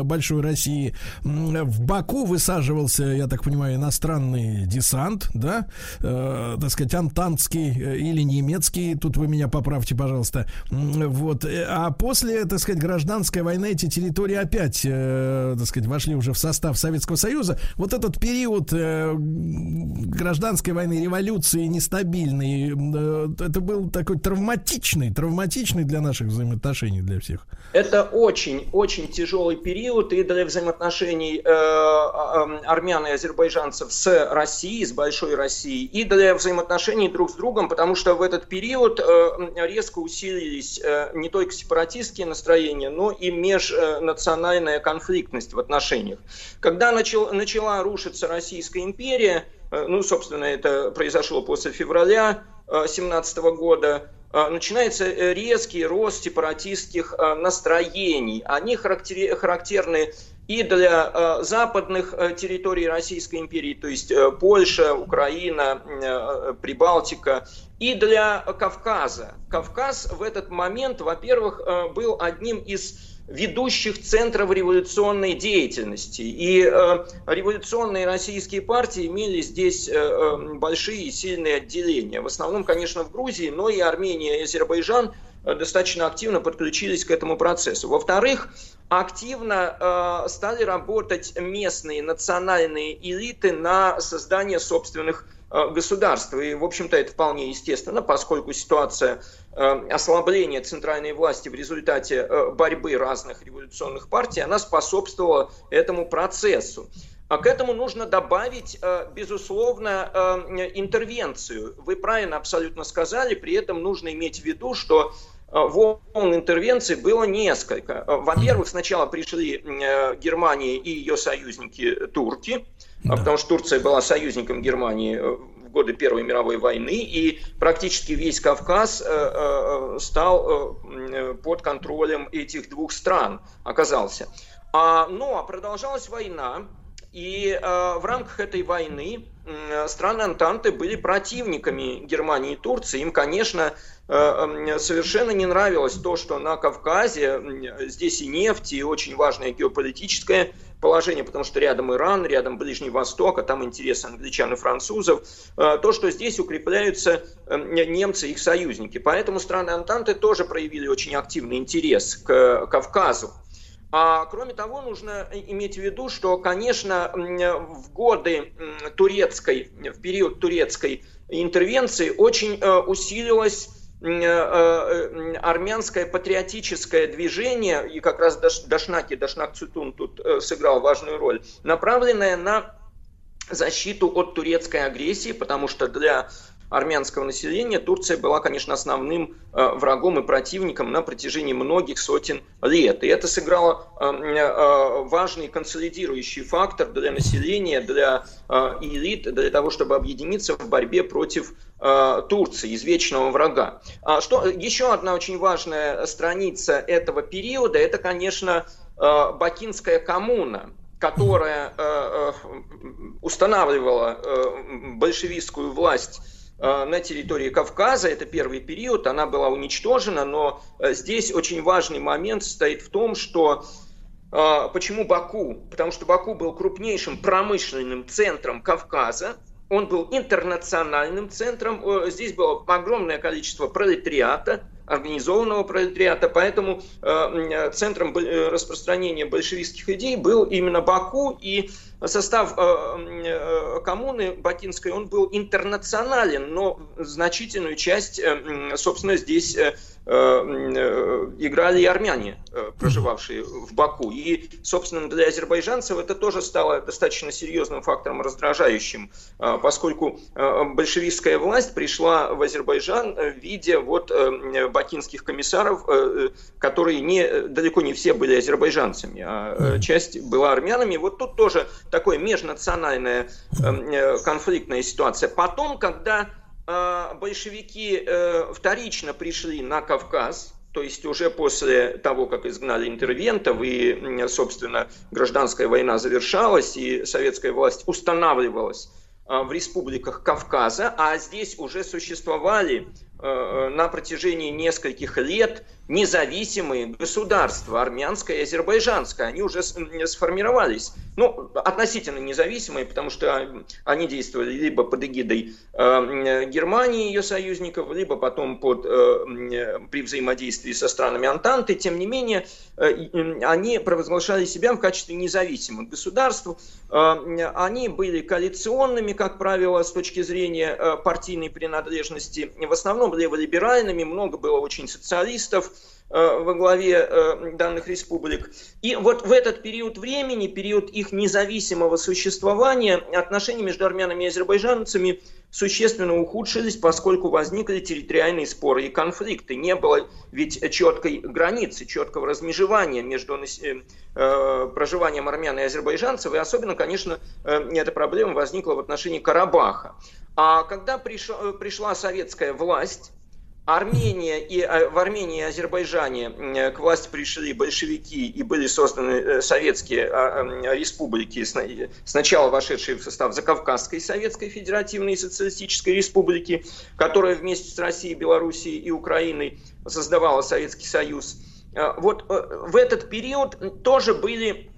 большой 0.06 0.42
России. 0.42 0.94
В 1.24 1.82
Баку 1.82 2.26
высаживался, 2.26 3.04
я 3.06 3.28
так 3.28 3.44
понимаю, 3.44 3.76
иностранный 3.76 4.68
десант, 4.68 5.30
да, 5.34 5.68
так 6.00 6.70
сказать, 6.70 6.94
антантский 6.94 8.11
или 8.12 8.22
немецкий, 8.22 8.96
тут 8.96 9.18
вы 9.18 9.28
меня 9.28 9.48
поправьте, 9.48 9.96
пожалуйста. 9.96 10.46
Вот. 10.70 11.46
А 11.46 11.92
после, 11.92 12.46
так 12.46 12.60
сказать, 12.60 12.82
гражданской 12.82 13.42
войны 13.42 13.72
эти 13.72 13.88
территории 13.88 14.36
опять, 14.36 14.82
э, 14.84 15.56
так 15.58 15.68
сказать, 15.68 15.88
вошли 15.88 16.16
уже 16.16 16.34
в 16.34 16.38
состав 16.38 16.78
Советского 16.78 17.16
Союза. 17.16 17.60
Вот 17.76 17.94
этот 17.94 18.20
период 18.20 18.74
э, 18.74 19.14
гражданской 19.16 20.74
войны, 20.74 21.02
революции, 21.02 21.66
нестабильный, 21.66 22.72
э, 22.72 23.28
это 23.40 23.62
был 23.62 23.90
такой 23.90 24.20
травматичный, 24.20 25.14
травматичный 25.14 25.84
для 25.84 26.02
наших 26.02 26.28
взаимоотношений, 26.28 27.02
для 27.02 27.20
всех. 27.20 27.46
Это 27.74 28.04
очень, 28.04 28.68
очень 28.72 29.08
тяжелый 29.08 29.56
период 29.56 30.14
и 30.14 30.24
для 30.24 30.46
взаимоотношений 30.46 31.42
э, 31.44 31.50
э, 31.50 32.66
армян 32.66 33.06
и 33.08 33.12
азербайджанцев 33.12 33.92
с 33.92 34.28
Россией, 34.32 34.86
с 34.86 34.92
большой 34.92 35.36
Россией, 35.36 35.86
и 35.86 36.04
для 36.04 36.34
взаимоотношений 36.36 37.10
друг 37.10 37.32
с 37.32 37.34
другом, 37.36 37.70
потому 37.70 37.96
что 37.96 38.01
в 38.06 38.22
этот 38.22 38.48
период 38.48 39.00
э, 39.00 39.32
резко 39.56 40.00
усилились 40.00 40.80
э, 40.84 41.12
не 41.14 41.30
только 41.30 41.54
сепаратистские 41.54 42.28
настроения, 42.28 42.90
но 42.90 43.12
и 43.12 43.32
межнациональная 43.32 44.80
конфликтность 44.80 45.54
в 45.54 45.60
отношениях. 45.60 46.20
Когда 46.60 46.92
начал, 46.92 47.32
начала 47.34 47.82
рушиться 47.84 48.28
Российская 48.28 48.84
империя, 48.84 49.46
э, 49.72 49.86
ну, 49.88 50.04
собственно, 50.04 50.46
это 50.46 50.92
произошло 50.92 51.42
после 51.42 51.72
февраля 51.72 52.44
2017 52.68 53.38
года, 53.56 54.10
начинается 54.34 55.10
резкий 55.34 55.86
рост 55.86 56.24
сепаратистских 56.24 57.14
настроений. 57.20 58.42
Они 58.46 58.78
характерны 58.78 60.14
и 60.48 60.64
для 60.64 61.44
западных 61.44 62.16
территорий 62.38 62.88
Российской 62.88 63.42
империи, 63.42 63.74
то 63.74 63.90
есть 63.90 64.14
Польша, 64.40 64.94
Украина, 64.94 66.56
Прибалтика, 66.62 67.46
и 67.82 67.96
для 67.96 68.42
Кавказа. 68.60 69.34
Кавказ 69.50 70.12
в 70.12 70.22
этот 70.22 70.52
момент, 70.52 71.02
во-первых, 71.02 71.60
э, 71.66 71.88
был 71.90 72.16
одним 72.20 72.60
из 72.60 73.18
ведущих 73.28 74.00
центров 74.00 74.52
революционной 74.52 75.34
деятельности. 75.34 76.22
И 76.22 76.62
э, 76.64 77.06
революционные 77.26 78.06
российские 78.06 78.62
партии 78.62 79.08
имели 79.08 79.42
здесь 79.42 79.90
э, 79.90 80.38
большие 80.60 81.06
и 81.06 81.12
сильные 81.12 81.56
отделения. 81.56 82.22
В 82.22 82.28
основном, 82.28 82.66
конечно, 82.66 83.04
в 83.04 83.12
Грузии, 83.12 83.50
но 83.50 83.68
и 83.68 83.80
Армения 83.80 84.42
и 84.42 84.44
Азербайджан 84.44 85.16
достаточно 85.44 86.06
активно 86.06 86.40
подключились 86.40 87.04
к 87.04 87.10
этому 87.10 87.36
процессу. 87.36 87.90
Во-вторых, 87.90 88.50
активно 88.90 90.28
стали 90.28 90.64
работать 90.64 91.34
местные 91.36 92.04
национальные 92.04 92.96
элиты 92.96 93.52
на 93.52 94.00
создание 94.02 94.60
собственных 94.60 95.26
э, 95.52 95.70
государств. 95.70 96.34
И, 96.34 96.54
в 96.54 96.64
общем-то, 96.64 96.98
это 96.98 97.12
вполне 97.12 97.50
естественно, 97.50 98.02
поскольку 98.02 98.54
ситуация 98.54 99.22
э, 99.52 99.88
ослабления 99.90 100.62
центральной 100.62 101.14
власти 101.14 101.50
в 101.50 101.54
результате 101.54 102.16
э, 102.18 102.52
борьбы 102.52 102.98
разных 102.98 103.44
революционных 103.44 104.10
партий, 104.10 104.42
она 104.42 104.60
способствовала 104.60 105.52
этому 105.70 106.08
процессу. 106.08 106.90
А 107.28 107.38
к 107.38 107.46
этому 107.46 107.74
нужно 107.74 108.06
добавить, 108.06 108.78
безусловно, 109.14 110.44
интервенцию. 110.74 111.76
Вы 111.78 111.96
правильно 111.96 112.36
абсолютно 112.36 112.84
сказали, 112.84 113.36
при 113.36 113.54
этом 113.54 113.82
нужно 113.82 114.12
иметь 114.12 114.42
в 114.42 114.44
виду, 114.44 114.74
что 114.74 115.14
волн 115.50 116.36
интервенции 116.36 116.96
было 116.96 117.24
несколько. 117.24 118.04
Во-первых, 118.06 118.68
сначала 118.68 119.06
пришли 119.06 119.64
Германия 120.22 120.76
и 120.76 120.90
ее 120.90 121.16
союзники 121.16 122.08
турки, 122.08 122.66
да. 123.04 123.16
потому 123.16 123.38
что 123.38 123.50
Турция 123.50 123.80
была 123.80 124.02
союзником 124.02 124.62
Германии 124.62 125.18
в 125.18 125.70
годы 125.70 125.94
Первой 125.94 126.24
мировой 126.24 126.58
войны, 126.58 126.96
и 126.96 127.42
практически 127.60 128.12
весь 128.14 128.40
Кавказ 128.40 129.04
стал 130.00 130.78
под 131.44 131.62
контролем 131.62 132.28
этих 132.32 132.70
двух 132.70 132.92
стран, 132.92 133.40
оказался. 133.64 134.28
А, 134.74 135.08
ну, 135.08 135.38
а 135.38 135.44
продолжалась 135.44 136.10
война, 136.10 136.68
и 137.12 137.60
э, 137.62 137.96
в 138.00 138.06
рамках 138.06 138.40
этой 138.40 138.64
войны 138.64 139.26
э, 139.46 139.88
страны 139.90 140.22
Антанты 140.22 140.72
были 140.72 140.96
противниками 140.96 142.06
Германии 142.06 142.54
и 142.54 142.56
Турции. 142.56 143.02
Им, 143.02 143.12
конечно, 143.12 143.74
э, 144.08 144.78
совершенно 144.80 145.32
не 145.32 145.46
нравилось 145.46 145.96
то, 145.96 146.16
что 146.16 146.40
на 146.40 146.56
Кавказе 146.56 147.42
здесь 147.82 148.22
и 148.22 148.28
нефть, 148.28 148.72
и 148.72 148.84
очень 148.84 149.18
важное 149.18 149.52
геополитическое 149.52 150.54
положение, 150.82 151.24
потому 151.24 151.46
что 151.46 151.60
рядом 151.60 151.94
Иран, 151.94 152.26
рядом 152.26 152.58
Ближний 152.58 152.90
Восток, 152.90 153.40
а 153.40 153.44
там 153.44 153.64
интересы 153.64 154.08
англичан 154.08 154.52
и 154.54 154.56
французов, 154.56 155.24
э, 155.56 155.78
то, 155.82 155.92
что 155.92 156.12
здесь 156.12 156.40
укрепляются 156.40 157.24
э, 157.46 157.58
немцы 157.86 158.28
и 158.28 158.32
их 158.32 158.40
союзники. 158.40 158.98
Поэтому 158.98 159.40
страны 159.40 159.70
Антанты 159.70 160.16
тоже 160.16 160.44
проявили 160.44 160.88
очень 160.88 161.16
активный 161.16 161.58
интерес 161.58 162.18
к 162.18 162.68
Кавказу. 162.68 163.32
А 163.94 164.26
кроме 164.26 164.54
того, 164.54 164.82
нужно 164.82 165.28
иметь 165.34 165.76
в 165.76 165.82
виду, 165.82 166.08
что, 166.08 166.38
конечно, 166.38 167.12
в 167.14 167.92
годы 167.92 168.54
турецкой, 168.96 169.70
в 169.78 170.02
период 170.02 170.40
турецкой 170.40 171.04
интервенции 171.28 172.10
очень 172.10 172.58
э, 172.60 172.78
усилилось 172.80 173.68
э, 173.68 173.81
армянское 174.02 176.06
патриотическое 176.06 177.08
движение, 177.08 177.88
и 177.88 178.00
как 178.00 178.20
раз 178.20 178.38
Дашнаки, 178.66 179.16
Дашнак 179.16 179.54
Цутун 179.54 179.94
тут 179.94 180.20
сыграл 180.40 180.82
важную 180.82 181.18
роль, 181.18 181.42
направленное 181.64 182.36
на 182.36 182.76
защиту 183.50 184.08
от 184.08 184.34
турецкой 184.34 184.86
агрессии, 184.86 185.34
потому 185.34 185.68
что 185.68 185.88
для 185.88 186.30
армянского 186.72 187.26
населения, 187.26 187.80
Турция 187.80 188.18
была, 188.18 188.40
конечно, 188.40 188.74
основным 188.74 189.36
э, 189.54 189.70
врагом 189.76 190.20
и 190.20 190.24
противником 190.24 190.92
на 190.92 191.02
протяжении 191.02 191.52
многих 191.54 192.00
сотен 192.00 192.42
лет. 192.62 193.04
И 193.04 193.08
это 193.08 193.28
сыграло 193.28 193.88
э, 194.00 194.06
э, 194.06 195.04
важный 195.04 195.50
консолидирующий 195.50 196.44
фактор 196.44 196.88
для 196.88 197.12
населения, 197.12 197.82
для 197.82 198.26
элит, 198.82 199.34
для 199.34 199.50
того, 199.50 199.70
чтобы 199.70 199.96
объединиться 199.96 200.56
в 200.56 200.68
борьбе 200.68 201.04
против 201.04 201.54
Турции, 202.30 202.76
извечного 202.76 203.32
врага. 203.32 203.82
А 204.04 204.22
что, 204.22 204.46
еще 204.46 204.94
одна 204.94 205.14
очень 205.14 205.38
важная 205.40 206.06
страница 206.06 206.74
этого 206.74 207.22
периода, 207.22 207.80
это, 207.80 207.98
конечно, 207.98 208.66
Бакинская 208.98 210.00
коммуна. 210.00 210.70
которая 211.00 211.74
э, 211.76 212.32
устанавливала 213.22 214.20
большевистскую 214.98 215.72
власть 215.72 216.22
на 216.62 217.00
территории 217.00 217.50
Кавказа, 217.50 218.08
это 218.08 218.26
первый 218.26 218.60
период, 218.60 219.08
она 219.08 219.26
была 219.26 219.50
уничтожена, 219.50 220.26
но 220.26 220.62
здесь 220.80 221.34
очень 221.34 221.64
важный 221.64 222.00
момент 222.00 222.44
состоит 222.44 222.82
в 222.84 222.90
том, 222.90 223.16
что 223.16 223.66
Почему 224.74 225.04
Баку? 225.04 225.56
Потому 225.70 225.92
что 225.92 226.06
Баку 226.06 226.36
был 226.36 226.54
крупнейшим 226.54 227.18
промышленным 227.18 228.08
центром 228.08 228.62
Кавказа, 228.62 229.36
он 229.72 229.88
был 229.88 230.08
интернациональным 230.12 231.30
центром, 231.30 231.84
здесь 232.10 232.34
было 232.34 232.64
огромное 232.68 233.18
количество 233.18 233.68
пролетариата, 233.68 234.64
организованного 234.86 235.64
пролетариата, 235.64 236.28
поэтому 236.28 236.82
э, 237.02 237.72
центром 237.72 238.16
э, 238.18 238.50
распространения 238.50 239.26
большевистских 239.26 239.88
идей 239.88 240.18
был 240.18 240.44
именно 240.44 240.82
Баку, 240.82 241.38
и 241.40 241.70
состав 242.08 242.54
э, 242.58 243.80
коммуны 243.84 244.34
бакинской, 244.34 244.92
он 244.92 245.08
был 245.08 245.30
интернационален, 245.32 246.54
но 246.54 246.80
значительную 246.98 247.76
часть, 247.76 248.20
собственно, 248.76 249.18
здесь 249.18 249.58
играли 250.12 251.82
и 251.82 251.86
армяне, 251.86 252.38
проживавшие 252.80 253.44
в 253.44 253.74
Баку. 253.74 254.12
И, 254.12 254.50
собственно, 254.64 255.10
для 255.10 255.28
азербайджанцев 255.28 255.98
это 255.98 256.16
тоже 256.16 256.42
стало 256.42 256.82
достаточно 256.82 257.32
серьезным 257.32 257.82
фактором 257.82 258.22
раздражающим, 258.22 259.10
поскольку 259.38 260.20
большевистская 260.36 261.38
власть 261.38 261.74
пришла 261.74 262.34
в 262.34 262.42
Азербайджан 262.42 263.16
в 263.16 263.38
виде 263.38 263.78
вот 263.78 264.12
бакинских 264.72 265.24
комиссаров, 265.24 265.86
э, 265.88 266.30
которые 266.60 267.02
не, 267.02 267.48
далеко 267.48 267.82
не 267.82 267.94
все 267.94 268.14
были 268.14 268.38
азербайджанцами, 268.38 269.24
а 269.26 269.76
э, 269.76 269.80
часть 269.80 270.22
была 270.22 270.52
армянами. 270.52 270.98
Вот 270.98 271.18
тут 271.18 271.36
тоже 271.36 271.68
такое 271.90 272.18
межнациональная 272.18 273.30
э, 273.64 274.18
конфликтная 274.20 274.82
ситуация. 274.82 275.30
Потом, 275.30 275.78
когда 275.78 276.30
большевики 276.66 278.08
вторично 278.54 279.14
пришли 279.14 279.62
на 279.62 279.82
Кавказ, 279.82 280.54
то 280.74 280.82
есть 280.82 281.06
уже 281.06 281.30
после 281.30 281.98
того, 281.98 282.28
как 282.28 282.46
изгнали 282.46 282.88
интервентов 282.88 283.62
и, 283.62 284.26
собственно, 284.28 284.88
гражданская 285.12 285.68
война 285.68 285.98
завершалась 285.98 286.78
и 286.78 287.06
советская 287.06 287.52
власть 287.52 287.84
устанавливалась 287.88 288.90
в 289.26 289.52
республиках 289.52 290.24
Кавказа, 290.24 290.94
а 290.98 291.18
здесь 291.18 291.58
уже 291.58 291.84
существовали 291.84 292.88
Э, 293.24 293.70
на 293.70 293.88
протяжении 293.88 294.50
нескольких 294.50 295.16
лет 295.20 295.64
независимые 295.88 296.88
государства, 296.88 297.82
армянское 297.82 298.38
и 298.38 298.44
азербайджанское, 298.44 299.28
они 299.28 299.42
уже 299.42 299.62
сформировались. 299.62 300.94
Ну, 301.18 301.52
относительно 301.56 302.20
независимые, 302.20 302.86
потому 302.86 303.10
что 303.10 303.66
они 303.84 304.08
действовали 304.08 304.54
либо 304.54 304.86
под 304.86 305.04
эгидой 305.04 305.54
э, 305.74 306.46
Германии 306.46 307.06
и 307.06 307.08
ее 307.08 307.22
союзников, 307.22 307.92
либо 307.92 308.16
потом 308.16 308.60
под, 308.60 308.86
э, 308.86 309.80
при 309.92 310.02
взаимодействии 310.04 310.72
со 310.72 310.88
странами 310.88 311.28
Антанты. 311.28 311.76
Тем 311.76 312.00
не 312.00 312.06
менее, 312.06 312.48
они 312.78 313.80
провозглашали 313.80 314.46
себя 314.46 314.74
в 314.74 314.80
качестве 314.80 315.16
независимых 315.16 315.90
государств. 315.90 316.48
Они 316.90 317.90
были 317.90 318.22
коалиционными, 318.22 319.14
как 319.14 319.38
правило, 319.38 319.84
с 319.84 319.92
точки 319.92 320.22
зрения 320.22 320.98
партийной 321.04 321.50
принадлежности. 321.50 322.52
В 322.58 322.72
основном 322.72 323.14
леволиберальными, 323.14 324.04
много 324.04 324.38
было 324.38 324.60
очень 324.60 324.88
социалистов 324.88 325.72
э, 325.72 325.81
во 326.12 326.54
главе 326.54 327.08
э, 327.10 327.52
данных 327.54 327.88
республик. 327.88 328.52
И 328.82 328.96
вот 328.96 329.26
в 329.26 329.32
этот 329.32 329.62
период 329.62 329.98
времени, 329.98 330.48
период 330.48 330.90
их 330.90 331.12
независимого 331.12 331.96
существования, 331.96 332.96
отношения 332.96 333.64
между 333.64 333.86
армянами 333.86 334.26
и 334.26 334.28
азербайджанцами 334.28 335.22
существенно 335.52 336.20
ухудшились, 336.20 336.76
поскольку 336.76 337.30
возникли 337.30 337.80
территориальные 337.80 338.46
споры 338.48 338.88
и 338.88 338.90
конфликты. 338.90 339.56
Не 339.56 339.76
было 339.76 340.08
ведь 340.32 340.62
четкой 340.72 341.20
границы, 341.20 341.86
четкого 341.86 342.28
размежевания 342.28 343.02
между 343.02 343.38
э, 343.38 344.68
проживанием 344.74 345.30
армян 345.30 345.60
и 345.60 345.64
азербайджанцев, 345.64 346.34
и 346.34 346.38
особенно, 346.38 346.76
конечно, 346.76 347.20
эта 347.44 347.92
проблема 347.92 348.34
возникла 348.34 348.74
в 348.74 348.80
отношении 348.80 349.20
Карабаха. 349.20 349.96
А 350.36 350.64
когда 350.64 350.96
э, 350.96 351.00
пришла 351.00 351.96
советская 351.96 352.54
власть, 352.54 353.12
Армения 353.66 354.40
и, 354.40 354.62
э, 354.62 354.90
в 354.90 354.98
Армении 354.98 355.40
и 355.40 355.44
Азербайджане 355.44 356.72
к 356.72 356.80
власти 356.80 357.10
пришли 357.10 357.54
большевики 357.54 358.28
и 358.28 358.44
были 358.44 358.68
созданы 358.68 359.12
э, 359.12 359.42
советские 359.42 360.08
а, 360.08 360.44
республики, 360.74 361.46
сначала 362.04 362.50
вошедшие 362.50 362.98
в 362.98 363.04
состав 363.04 363.34
Закавказской 363.34 364.02
Советской 364.02 364.50
Федеративной 364.50 365.16
Социалистической 365.16 365.94
Республики, 365.94 366.66
которая 366.98 367.36
вместе 367.36 367.70
с 367.70 367.78
Россией, 367.78 368.16
Белоруссией 368.16 368.80
и 368.80 368.92
Украиной 368.92 369.60
создавала 369.86 370.42
Советский 370.42 370.88
Союз. 370.88 371.38
Вот 371.98 372.26
в 372.28 372.76
этот 372.76 373.10
период 373.10 373.84
тоже 373.84 374.14
были 374.14 374.70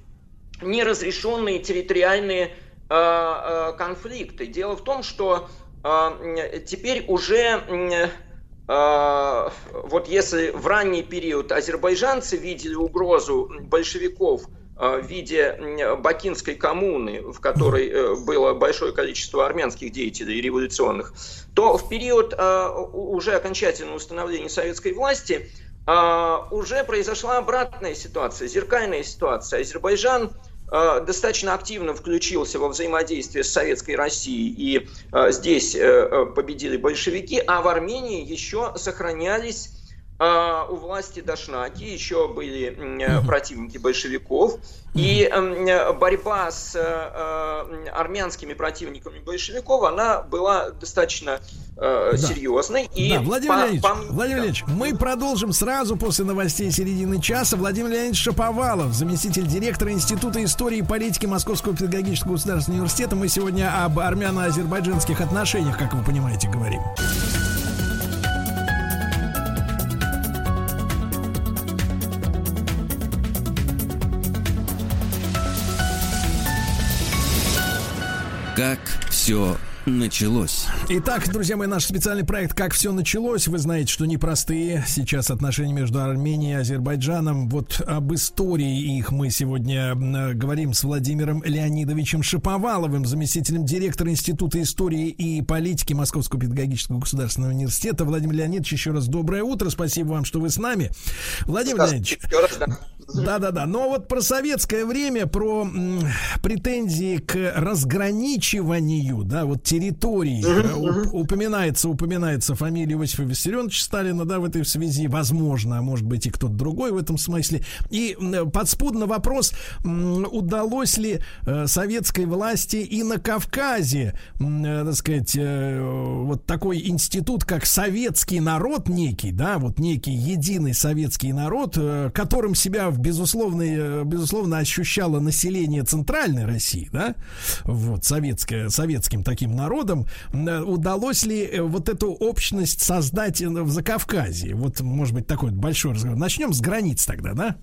неразрешенные 0.62 1.60
территориальные 1.60 2.56
Э, 2.90 3.72
э, 3.72 3.74
конфликты. 3.78 4.46
Дело 4.46 4.76
в 4.76 4.84
том, 4.84 5.02
что 5.02 5.50
э, 5.84 6.60
теперь 6.68 7.06
уже 7.08 8.12
вот 8.66 10.08
если 10.08 10.52
в 10.52 10.68
ранний 10.68 11.04
период 11.04 11.52
азербайджанцы 11.52 12.38
видели 12.38 12.76
угрозу 12.76 13.52
большевиков 13.62 14.44
в 14.76 15.02
виде 15.02 15.98
Бакинской 16.00 16.56
коммуны, 16.56 17.22
в 17.22 17.40
которой 17.42 18.24
было 18.24 18.54
большое 18.54 18.94
количество 18.94 19.46
армянских 19.46 19.92
деятелей 19.92 20.40
революционных, 20.40 21.14
то 21.54 21.78
в 21.78 21.90
период 21.90 22.34
уже 22.34 23.34
окончательного 23.36 23.98
установления 23.98 24.50
советской 24.50 24.94
власти 24.94 25.52
уже 25.86 26.86
произошла 26.86 27.40
обратная 27.40 27.96
ситуация, 27.96 28.48
зеркальная 28.48 29.04
ситуация. 29.04 29.60
Азербайджан 29.60 30.32
Э, 30.32 30.53
достаточно 30.72 31.54
активно 31.54 31.94
включился 31.94 32.60
во 32.60 32.70
взаимодействие 32.70 33.44
с 33.44 33.52
Советской 33.52 33.96
Россией, 33.96 34.50
и 34.50 34.90
э, 35.12 35.32
здесь 35.32 35.76
э, 35.76 36.26
победили 36.36 36.78
большевики, 36.78 37.42
а 37.46 37.62
в 37.62 37.68
Армении 37.68 38.26
еще 38.26 38.74
сохранялись 38.76 39.83
у 40.70 40.76
власти 40.76 41.20
Дашнаки 41.22 41.84
еще 41.84 42.28
были 42.28 43.22
противники 43.26 43.78
большевиков, 43.78 44.60
и 44.94 45.30
борьба 46.00 46.52
с 46.52 46.76
армянскими 47.92 48.54
противниками 48.54 49.20
большевиков, 49.20 49.84
она 49.84 50.22
была 50.22 50.70
достаточно 50.70 51.40
да. 51.76 52.16
серьезной. 52.18 52.90
И 52.94 53.10
да, 53.14 53.22
Владимир 53.22 53.54
по, 53.54 53.58
Леонидович, 53.58 53.82
по... 53.82 54.14
Владимир 54.14 54.44
Леонидович, 54.44 54.64
мы 54.68 54.96
продолжим 54.96 55.52
сразу 55.52 55.98
после 55.98 56.26
новостей 56.26 56.70
середины 56.72 57.20
часа. 57.20 57.58
Владимир 57.58 57.90
Леонидович 57.90 58.22
Шаповалов, 58.22 58.94
заместитель 58.94 59.48
директора 59.48 59.92
Института 59.92 60.44
истории 60.44 60.78
и 60.78 60.84
политики 60.84 61.26
Московского 61.26 61.76
педагогического 61.76 62.34
государственного 62.34 62.82
университета. 62.82 63.16
Мы 63.16 63.28
сегодня 63.28 63.84
об 63.84 64.00
армяно-азербайджанских 64.00 65.20
отношениях, 65.22 65.78
как 65.78 65.94
вы 65.94 66.04
понимаете, 66.04 66.48
говорим. 66.50 66.82
Как 78.56 78.78
все 79.10 79.58
началось. 79.86 80.68
Итак, 80.90 81.30
друзья 81.32 81.58
мои, 81.58 81.68
наш 81.68 81.86
специальный 81.86 82.24
проект 82.24 82.54
«Как 82.54 82.74
все 82.74 82.92
началось». 82.92 83.48
Вы 83.48 83.58
знаете, 83.58 83.92
что 83.92 84.06
непростые 84.06 84.84
сейчас 84.88 85.30
отношения 85.30 85.74
между 85.74 86.02
Арменией 86.02 86.54
и 86.54 86.56
Азербайджаном. 86.62 87.50
Вот 87.50 87.82
об 87.86 88.14
истории 88.14 88.98
их 88.98 89.12
мы 89.12 89.30
сегодня 89.30 89.94
говорим 90.34 90.74
с 90.74 90.84
Владимиром 90.84 91.44
Леонидовичем 91.44 92.24
Шиповаловым, 92.24 93.06
заместителем 93.06 93.66
директора 93.66 94.10
Института 94.10 94.62
истории 94.62 95.10
и 95.10 95.42
политики 95.42 95.94
Московского 95.94 96.40
педагогического 96.40 97.00
государственного 97.00 97.52
университета. 97.52 98.06
Владимир 98.06 98.36
Леонидович, 98.36 98.74
еще 98.74 98.92
раз 98.92 99.08
доброе 99.08 99.44
утро. 99.44 99.70
Спасибо 99.70 100.10
вам, 100.10 100.26
что 100.26 100.40
вы 100.40 100.50
с 100.50 100.58
нами. 100.58 100.92
Владимир 101.42 101.80
Леонидович. 101.80 102.20
Да-да-да. 103.14 103.66
Но 103.66 103.90
вот 103.90 104.08
про 104.08 104.22
советское 104.22 104.86
время, 104.86 105.28
про 105.28 105.64
м, 105.64 106.00
претензии 106.42 107.18
к 107.18 107.54
разграничиванию, 107.56 109.24
да, 109.24 109.44
вот 109.46 109.64
территорий. 109.74 110.44
Упоминается, 111.12 111.90
упоминается 111.90 112.54
фамилия 112.56 112.96
Иосифа 112.96 113.24
Виссарионовича 113.24 113.84
Сталина, 113.84 114.24
да, 114.24 114.40
в 114.40 114.46
этой 114.46 114.64
связи, 114.66 115.08
возможно, 115.08 115.80
а 115.80 115.82
может 115.82 116.06
быть 116.06 116.28
и 116.28 116.30
кто-то 116.30 116.54
другой 116.54 116.92
в 116.92 116.98
этом 116.98 117.18
смысле. 117.18 117.64
И 117.90 118.16
подспудно 118.54 119.08
вопрос, 119.08 119.54
удалось 119.84 120.98
ли 120.98 121.20
э, 121.46 121.66
советской 121.66 122.26
власти 122.26 122.76
и 122.76 123.02
на 123.02 123.20
Кавказе, 123.20 124.14
э, 124.40 124.84
так 124.86 124.94
сказать, 124.94 125.36
э, 125.36 125.82
вот 126.24 126.46
такой 126.46 126.88
институт, 126.88 127.44
как 127.44 127.66
советский 127.66 128.40
народ 128.40 128.90
некий, 128.90 129.32
да, 129.32 129.58
вот 129.58 129.80
некий 129.80 130.14
единый 130.14 130.76
советский 130.76 131.34
народ, 131.34 131.78
которым 132.14 132.54
себя 132.54 132.92
в 132.92 133.00
безусловной, 133.00 133.76
э, 133.76 134.04
безусловно 134.04 134.60
ощущало 134.60 135.20
население 135.20 135.84
центральной 135.84 136.46
России, 136.46 136.90
да, 136.92 137.16
вот 137.64 138.06
советское, 138.06 138.70
советским 138.70 139.24
таким 139.24 139.56
народом, 139.56 139.63
э, 140.34 140.60
удалось 140.62 141.24
ли 141.24 141.46
э, 141.46 141.62
вот 141.62 141.90
эту 141.90 142.12
общность 142.12 142.82
создать 142.82 143.42
э, 143.42 143.48
в 143.48 143.70
Закавказье? 143.70 144.56
Вот, 144.56 144.82
может 144.82 145.14
быть, 145.14 145.28
такой 145.28 145.52
большой 145.52 145.94
разговор. 145.94 146.18
Начнем 146.18 146.54
с 146.54 146.62
границ 146.62 147.06
тогда, 147.06 147.34
да? 147.34 147.56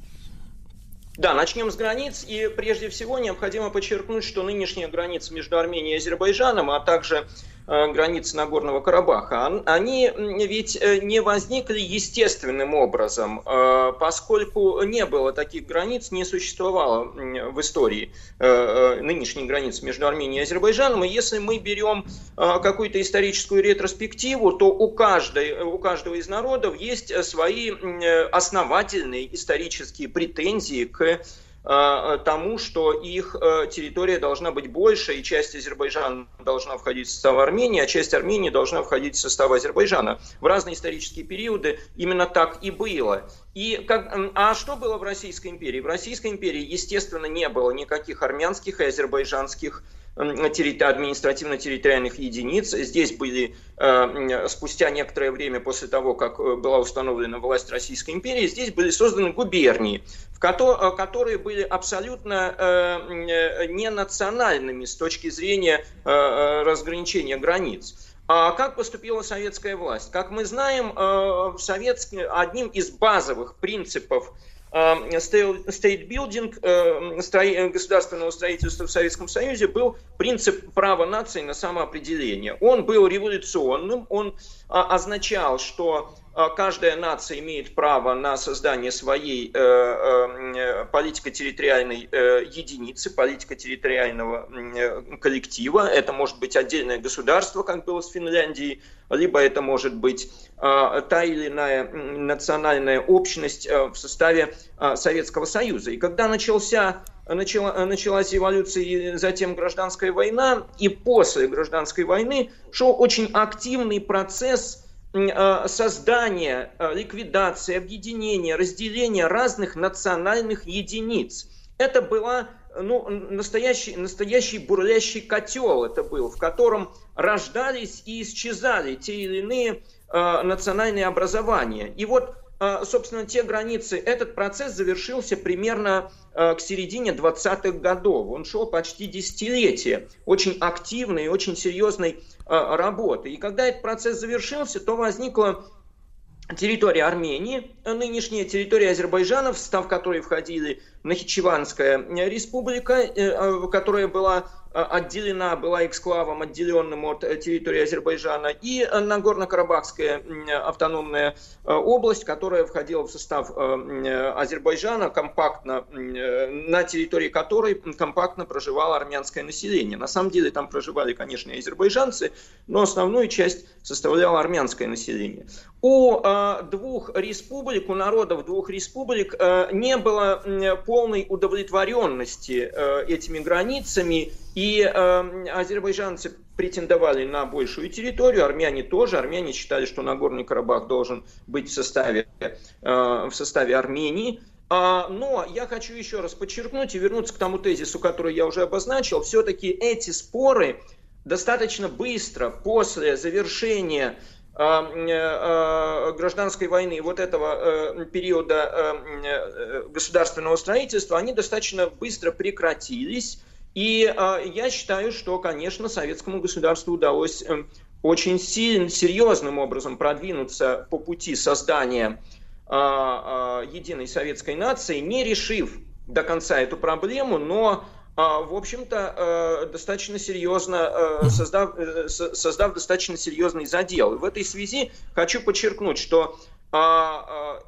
Да, 1.16 1.34
начнем 1.34 1.70
с 1.70 1.76
границ. 1.76 2.24
И 2.26 2.48
прежде 2.56 2.88
всего 2.88 3.18
необходимо 3.18 3.70
подчеркнуть, 3.70 4.24
что 4.24 4.42
нынешняя 4.42 4.88
граница 4.88 5.34
между 5.34 5.58
Арменией 5.58 5.94
и 5.94 5.96
Азербайджаном, 5.98 6.70
а 6.70 6.80
также 6.80 7.26
границы 7.70 8.36
Нагорного 8.36 8.80
Карабаха, 8.80 9.46
он- 9.46 9.62
они 9.66 10.10
ведь 10.16 10.76
э, 10.80 10.98
не 10.98 11.20
возникли 11.20 11.78
естественным 11.78 12.74
образом, 12.74 13.42
э, 13.46 13.92
поскольку 14.00 14.82
не 14.82 15.06
было 15.06 15.32
таких 15.32 15.66
границ, 15.66 16.10
не 16.10 16.24
существовало 16.24 17.04
в 17.04 17.60
истории 17.60 18.12
э, 18.40 18.46
э, 18.46 19.00
нынешней 19.02 19.44
границы 19.46 19.84
между 19.84 20.06
Арменией 20.08 20.40
и 20.40 20.42
Азербайджаном. 20.42 21.04
И 21.04 21.08
если 21.08 21.38
мы 21.38 21.58
берем 21.58 22.04
э, 22.36 22.58
какую-то 22.60 23.00
историческую 23.00 23.62
ретроспективу, 23.62 24.52
то 24.52 24.66
у, 24.66 24.90
каждой, 24.90 25.62
у 25.62 25.78
каждого 25.78 26.16
из 26.16 26.28
народов 26.28 26.74
есть 26.80 27.10
э, 27.12 27.22
свои 27.22 27.70
э, 27.70 28.24
основательные 28.32 29.32
исторические 29.34 30.08
претензии 30.08 30.84
к 30.86 31.02
э, 31.02 31.20
тому, 31.62 32.56
что 32.56 32.92
их 32.92 33.36
э, 33.38 33.66
территория 33.70 34.18
должна 34.18 34.50
быть 34.50 34.70
больше, 34.70 35.14
и 35.14 35.22
часть 35.22 35.54
Азербайджана 35.54 36.26
должна 36.42 36.78
входить 36.78 37.08
в 37.08 37.10
состав 37.10 37.36
Армении, 37.36 37.82
а 37.82 37.86
часть 37.86 38.14
Армении 38.14 38.48
должна 38.48 38.82
входить 38.82 39.14
в 39.14 39.18
состав 39.18 39.50
Азербайджана. 39.50 40.18
В 40.40 40.46
разные 40.46 40.74
исторические 40.74 41.26
периоды 41.26 41.78
именно 41.96 42.26
так 42.26 42.60
и 42.62 42.70
было. 42.70 43.30
И 43.54 43.84
как, 43.86 44.16
а 44.34 44.54
что 44.54 44.76
было 44.76 44.96
в 44.96 45.02
Российской 45.02 45.48
империи? 45.48 45.80
В 45.80 45.86
Российской 45.86 46.28
империи, 46.28 46.64
естественно, 46.64 47.26
не 47.26 47.48
было 47.48 47.72
никаких 47.72 48.22
армянских 48.22 48.80
и 48.80 48.84
азербайджанских 48.84 49.82
административно-территориальных 50.16 52.18
единиц. 52.18 52.72
Здесь 52.72 53.12
были 53.12 53.54
э, 53.76 54.48
спустя 54.48 54.90
некоторое 54.90 55.30
время 55.30 55.60
после 55.60 55.88
того, 55.88 56.14
как 56.14 56.40
э, 56.40 56.56
была 56.56 56.78
установлена 56.78 57.38
власть 57.38 57.70
Российской 57.70 58.10
империи, 58.10 58.46
здесь 58.46 58.72
были 58.72 58.90
созданы 58.90 59.32
губернии, 59.32 60.00
э, 60.00 60.02
которые 60.40 61.38
были 61.38 61.62
абсолютно 61.62 62.54
э, 62.56 63.62
э, 63.62 63.66
не 63.66 63.90
национальными 63.90 64.86
с 64.86 64.96
точки 64.96 65.28
зрения 65.28 65.84
э, 66.04 66.10
э, 66.10 66.62
разграничения 66.62 67.36
границ. 67.36 67.94
А 68.26 68.52
как 68.52 68.74
поступила 68.74 69.20
советская 69.22 69.76
власть? 69.76 70.10
Как 70.10 70.30
мы 70.30 70.46
знаем, 70.46 70.94
э, 70.96 71.52
одним 72.30 72.68
из 72.68 72.90
базовых 72.90 73.56
принципов 73.56 74.32
э, 74.72 75.20
стейтбилдинг 75.20 76.58
государственного 77.72 78.30
строительства 78.30 78.86
в 78.86 78.90
Советском 78.90 79.28
Союзе 79.28 79.66
был 79.66 79.98
принцип 80.16 80.72
права 80.72 81.04
нации 81.04 81.42
на 81.42 81.52
самоопределение. 81.52 82.54
Он 82.60 82.86
был 82.86 83.06
революционным, 83.06 84.06
он 84.08 84.34
а, 84.68 84.94
означал, 84.94 85.58
что 85.58 86.14
каждая 86.34 86.96
нация 86.96 87.40
имеет 87.40 87.74
право 87.74 88.14
на 88.14 88.36
создание 88.36 88.92
своей 88.92 89.50
э, 89.52 89.58
э, 89.58 90.84
политико-территориальной 90.86 92.08
э, 92.10 92.44
единицы, 92.50 93.10
политико-территориального 93.10 94.48
коллектива. 95.20 95.88
Это 95.88 96.12
может 96.12 96.38
быть 96.38 96.56
отдельное 96.56 96.98
государство, 96.98 97.62
как 97.62 97.84
было 97.84 98.00
с 98.00 98.10
Финляндией, 98.10 98.82
либо 99.10 99.40
это 99.40 99.60
может 99.60 99.94
быть 99.94 100.30
та 100.56 101.24
или 101.24 101.48
иная 101.48 101.90
национальная 101.90 103.00
общность 103.00 103.66
в 103.68 103.94
составе 103.94 104.54
Советского 104.94 105.46
Союза. 105.46 105.90
И 105.90 105.96
когда 105.96 106.28
начался 106.28 107.02
начала, 107.26 107.84
началась 107.86 108.34
эволюция 108.34 108.84
и 108.84 109.16
затем 109.16 109.54
гражданская 109.54 110.12
война, 110.12 110.66
и 110.78 110.88
после 110.88 111.48
гражданской 111.48 112.04
войны 112.04 112.50
шел 112.70 112.94
очень 112.96 113.30
активный 113.32 114.00
процесс 114.00 114.84
э, 115.12 115.68
создания, 115.68 116.72
э, 116.78 116.94
ликвидации, 116.94 117.76
объединения, 117.76 118.56
разделения 118.56 119.26
разных 119.26 119.76
национальных 119.76 120.66
единиц. 120.66 121.48
Это 121.78 122.02
была 122.02 122.48
ну, 122.80 123.08
настоящий, 123.08 123.96
настоящий 123.96 124.58
бурлящий 124.58 125.20
котел 125.20 125.84
это 125.84 126.04
был, 126.04 126.30
в 126.30 126.38
котором 126.38 126.92
рождались 127.16 128.02
и 128.06 128.22
исчезали 128.22 128.94
те 128.94 129.14
или 129.14 129.38
иные 129.38 129.82
э, 130.12 130.42
национальные 130.42 131.06
образования. 131.06 131.92
И 131.96 132.04
вот, 132.04 132.36
собственно, 132.84 133.24
те 133.24 133.42
границы, 133.42 133.98
этот 133.98 134.34
процесс 134.34 134.74
завершился 134.74 135.34
примерно 135.34 136.12
к 136.34 136.58
середине 136.58 137.12
20-х 137.12 137.78
годов. 137.78 138.28
Он 138.30 138.44
шел 138.44 138.66
почти 138.66 139.06
десятилетие 139.06 140.08
очень 140.26 140.58
активной 140.60 141.28
очень 141.28 141.56
серьезной 141.56 142.22
работы. 142.50 143.30
И 143.30 143.36
когда 143.36 143.66
этот 143.66 143.82
процесс 143.82 144.18
завершился, 144.18 144.80
то 144.80 144.96
возникла 144.96 145.64
территория 146.56 147.04
Армении, 147.04 147.76
нынешняя 147.84 148.44
территория 148.44 148.90
Азербайджана, 148.90 149.52
в 149.52 149.58
состав 149.58 149.88
которой 149.88 150.20
входили 150.20 150.82
Нахичеванская 151.02 151.98
республика, 152.26 152.94
э, 152.94 153.12
э, 153.16 153.68
которая 153.70 154.08
была 154.08 154.38
э, 154.38 154.42
отделена, 154.72 155.56
была 155.56 155.84
эксклавом, 155.84 156.42
отделенным 156.42 157.04
от 157.04 157.24
э, 157.24 157.36
территории 157.36 157.82
Азербайджана, 157.82 158.48
и 158.48 158.82
э, 158.82 159.00
Нагорно-Карабахская 159.00 160.22
автономная 160.64 161.34
э, 161.64 161.72
область, 161.72 162.24
которая 162.24 162.64
входила 162.64 163.02
в 163.02 163.10
состав 163.10 163.50
э, 163.50 163.52
э, 163.56 164.30
Азербайджана, 164.32 165.10
компактно, 165.10 165.84
э, 165.92 166.46
на 166.68 166.84
территории 166.84 167.28
которой 167.28 167.74
компактно 167.74 168.44
проживало 168.44 168.96
армянское 168.96 169.42
население. 169.42 169.98
На 169.98 170.06
самом 170.06 170.30
деле 170.30 170.50
там 170.50 170.68
проживали, 170.68 171.14
конечно, 171.14 171.50
и 171.50 171.58
азербайджанцы, 171.58 172.32
но 172.68 172.82
основную 172.82 173.26
часть 173.28 173.66
составляло 173.82 174.38
армянское 174.38 174.86
население. 174.86 175.46
У 175.82 176.20
э, 176.22 176.62
двух 176.70 177.10
республик, 177.14 177.88
у 177.88 177.94
народов 177.94 178.44
двух 178.44 178.68
республик 178.68 179.34
э, 179.38 179.68
не 179.72 179.96
было 179.96 180.42
полной 180.84 181.24
удовлетворенности 181.26 182.70
э, 182.70 183.04
этими 183.06 183.38
границами, 183.38 184.32
и 184.54 184.82
азербайджанцы 184.82 186.36
претендовали 186.56 187.24
на 187.24 187.46
большую 187.46 187.88
территорию, 187.88 188.44
армяне 188.44 188.82
тоже. 188.82 189.16
Армяне 189.16 189.52
считали, 189.52 189.86
что 189.86 190.02
Нагорный 190.02 190.44
Карабах 190.44 190.88
должен 190.88 191.24
быть 191.46 191.70
в 191.70 191.72
составе, 191.72 192.26
в 192.82 193.30
составе 193.30 193.76
Армении. 193.76 194.40
А, 194.68 195.08
Но 195.08 195.46
я 195.48 195.66
хочу 195.66 195.94
еще 195.94 196.20
раз 196.20 196.34
подчеркнуть 196.34 196.94
и 196.94 196.98
вернуться 196.98 197.32
к 197.32 197.38
тому 197.38 197.58
тезису, 197.58 198.00
который 198.00 198.34
я 198.34 198.44
уже 198.44 198.62
обозначил. 198.62 199.22
Все-таки 199.22 199.68
эти 199.68 200.10
споры 200.10 200.80
достаточно 201.24 201.88
быстро 201.88 202.50
после 202.50 203.16
завершения 203.16 204.16
гражданской 206.16 206.68
войны, 206.68 207.00
вот 207.00 207.18
этого 207.18 207.94
э, 207.98 208.04
периода 208.04 208.70
э, 208.70 209.24
э, 209.24 209.82
государственного 209.88 210.56
строительства, 210.56 211.16
они 211.18 211.32
достаточно 211.32 211.88
быстро 211.88 212.30
прекратились. 212.30 213.42
И 213.74 214.04
э, 214.04 214.42
я 214.52 214.68
считаю, 214.68 215.12
что, 215.12 215.38
конечно, 215.38 215.88
советскому 215.88 216.40
государству 216.40 216.92
удалось 216.92 217.42
э, 217.42 217.64
очень 218.02 218.38
сильно, 218.38 218.90
серьезным 218.90 219.58
образом 219.58 219.96
продвинуться 219.96 220.86
по 220.90 220.98
пути 220.98 221.36
создания 221.36 222.20
э, 222.66 222.72
э, 222.74 223.64
единой 223.72 224.08
советской 224.08 224.56
нации, 224.56 224.98
не 224.98 225.24
решив 225.24 225.78
до 226.06 226.22
конца 226.22 226.60
эту 226.60 226.76
проблему, 226.76 227.38
но 227.38 227.70
а, 227.72 227.99
в 228.20 228.54
общем-то, 228.56 229.14
э, 229.16 229.66
достаточно 229.72 230.18
серьезно, 230.18 231.20
э, 231.22 231.28
создав, 231.30 231.78
э, 231.78 232.08
со- 232.08 232.34
создав 232.34 232.74
достаточно 232.74 233.16
серьезный 233.16 233.66
задел. 233.66 234.14
И 234.14 234.18
в 234.18 234.24
этой 234.24 234.44
связи 234.44 234.90
хочу 235.14 235.40
подчеркнуть, 235.40 235.98
что 235.98 236.36
а, 236.72 237.24
а, 237.28 237.62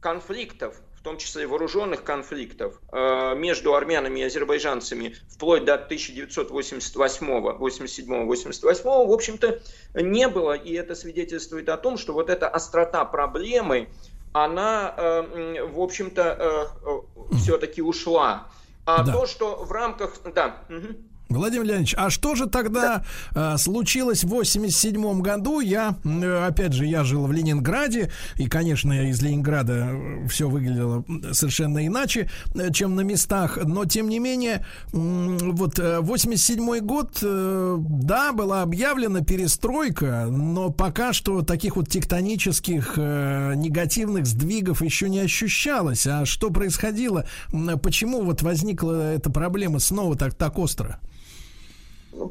конфликтов, 0.00 0.76
в 0.96 1.02
том 1.02 1.18
числе 1.18 1.46
вооруженных 1.46 2.02
конфликтов 2.02 2.80
между 2.92 3.74
армянами 3.74 4.20
и 4.20 4.22
азербайджанцами 4.22 5.16
вплоть 5.30 5.64
до 5.64 5.74
1988, 5.74 7.58
87, 7.58 8.26
88, 8.26 8.84
в 8.84 9.12
общем-то, 9.12 9.60
не 9.94 10.28
было. 10.28 10.54
И 10.54 10.72
это 10.74 10.94
свидетельствует 10.94 11.68
о 11.68 11.76
том, 11.76 11.98
что 11.98 12.14
вот 12.14 12.30
эта 12.30 12.48
острота 12.48 13.04
проблемы, 13.04 13.88
она, 14.32 14.94
в 14.96 15.80
общем-то, 15.80 16.70
все-таки 17.38 17.82
ушла. 17.82 18.48
А 18.86 19.02
Да. 19.02 19.12
то, 19.12 19.26
что 19.26 19.64
в 19.64 19.72
рамках... 19.72 20.20
Да. 20.34 20.64
мгм. 20.68 21.13
Владимир 21.34 21.64
Леонидович, 21.64 21.94
а 21.96 22.10
что 22.10 22.34
же 22.34 22.46
тогда 22.46 23.04
э, 23.34 23.56
случилось 23.58 24.24
в 24.24 24.28
87 24.28 25.20
году? 25.20 25.60
Я, 25.60 25.96
э, 26.04 26.46
опять 26.46 26.72
же, 26.72 26.86
я 26.86 27.04
жил 27.04 27.26
в 27.26 27.32
Ленинграде, 27.32 28.10
и, 28.36 28.48
конечно, 28.48 29.08
из 29.08 29.22
Ленинграда 29.22 29.90
все 30.28 30.48
выглядело 30.48 31.04
совершенно 31.32 31.86
иначе, 31.86 32.30
э, 32.54 32.72
чем 32.72 32.94
на 32.94 33.02
местах, 33.02 33.58
но, 33.62 33.84
тем 33.84 34.08
не 34.08 34.18
менее, 34.18 34.64
м, 34.92 35.38
вот 35.38 35.78
э, 35.78 36.00
87 36.00 36.80
год, 36.80 37.18
э, 37.22 37.76
да, 37.78 38.32
была 38.32 38.62
объявлена 38.62 39.20
перестройка, 39.20 40.26
но 40.30 40.70
пока 40.70 41.12
что 41.12 41.42
таких 41.42 41.76
вот 41.76 41.88
тектонических 41.88 42.94
э, 42.96 43.52
негативных 43.56 44.26
сдвигов 44.26 44.82
еще 44.82 45.08
не 45.08 45.20
ощущалось. 45.20 46.06
А 46.06 46.24
что 46.24 46.50
происходило? 46.50 47.26
Почему 47.82 48.22
вот 48.22 48.42
возникла 48.42 49.12
эта 49.14 49.30
проблема 49.30 49.78
снова 49.78 50.16
так, 50.16 50.34
так 50.34 50.58
остро? 50.58 51.00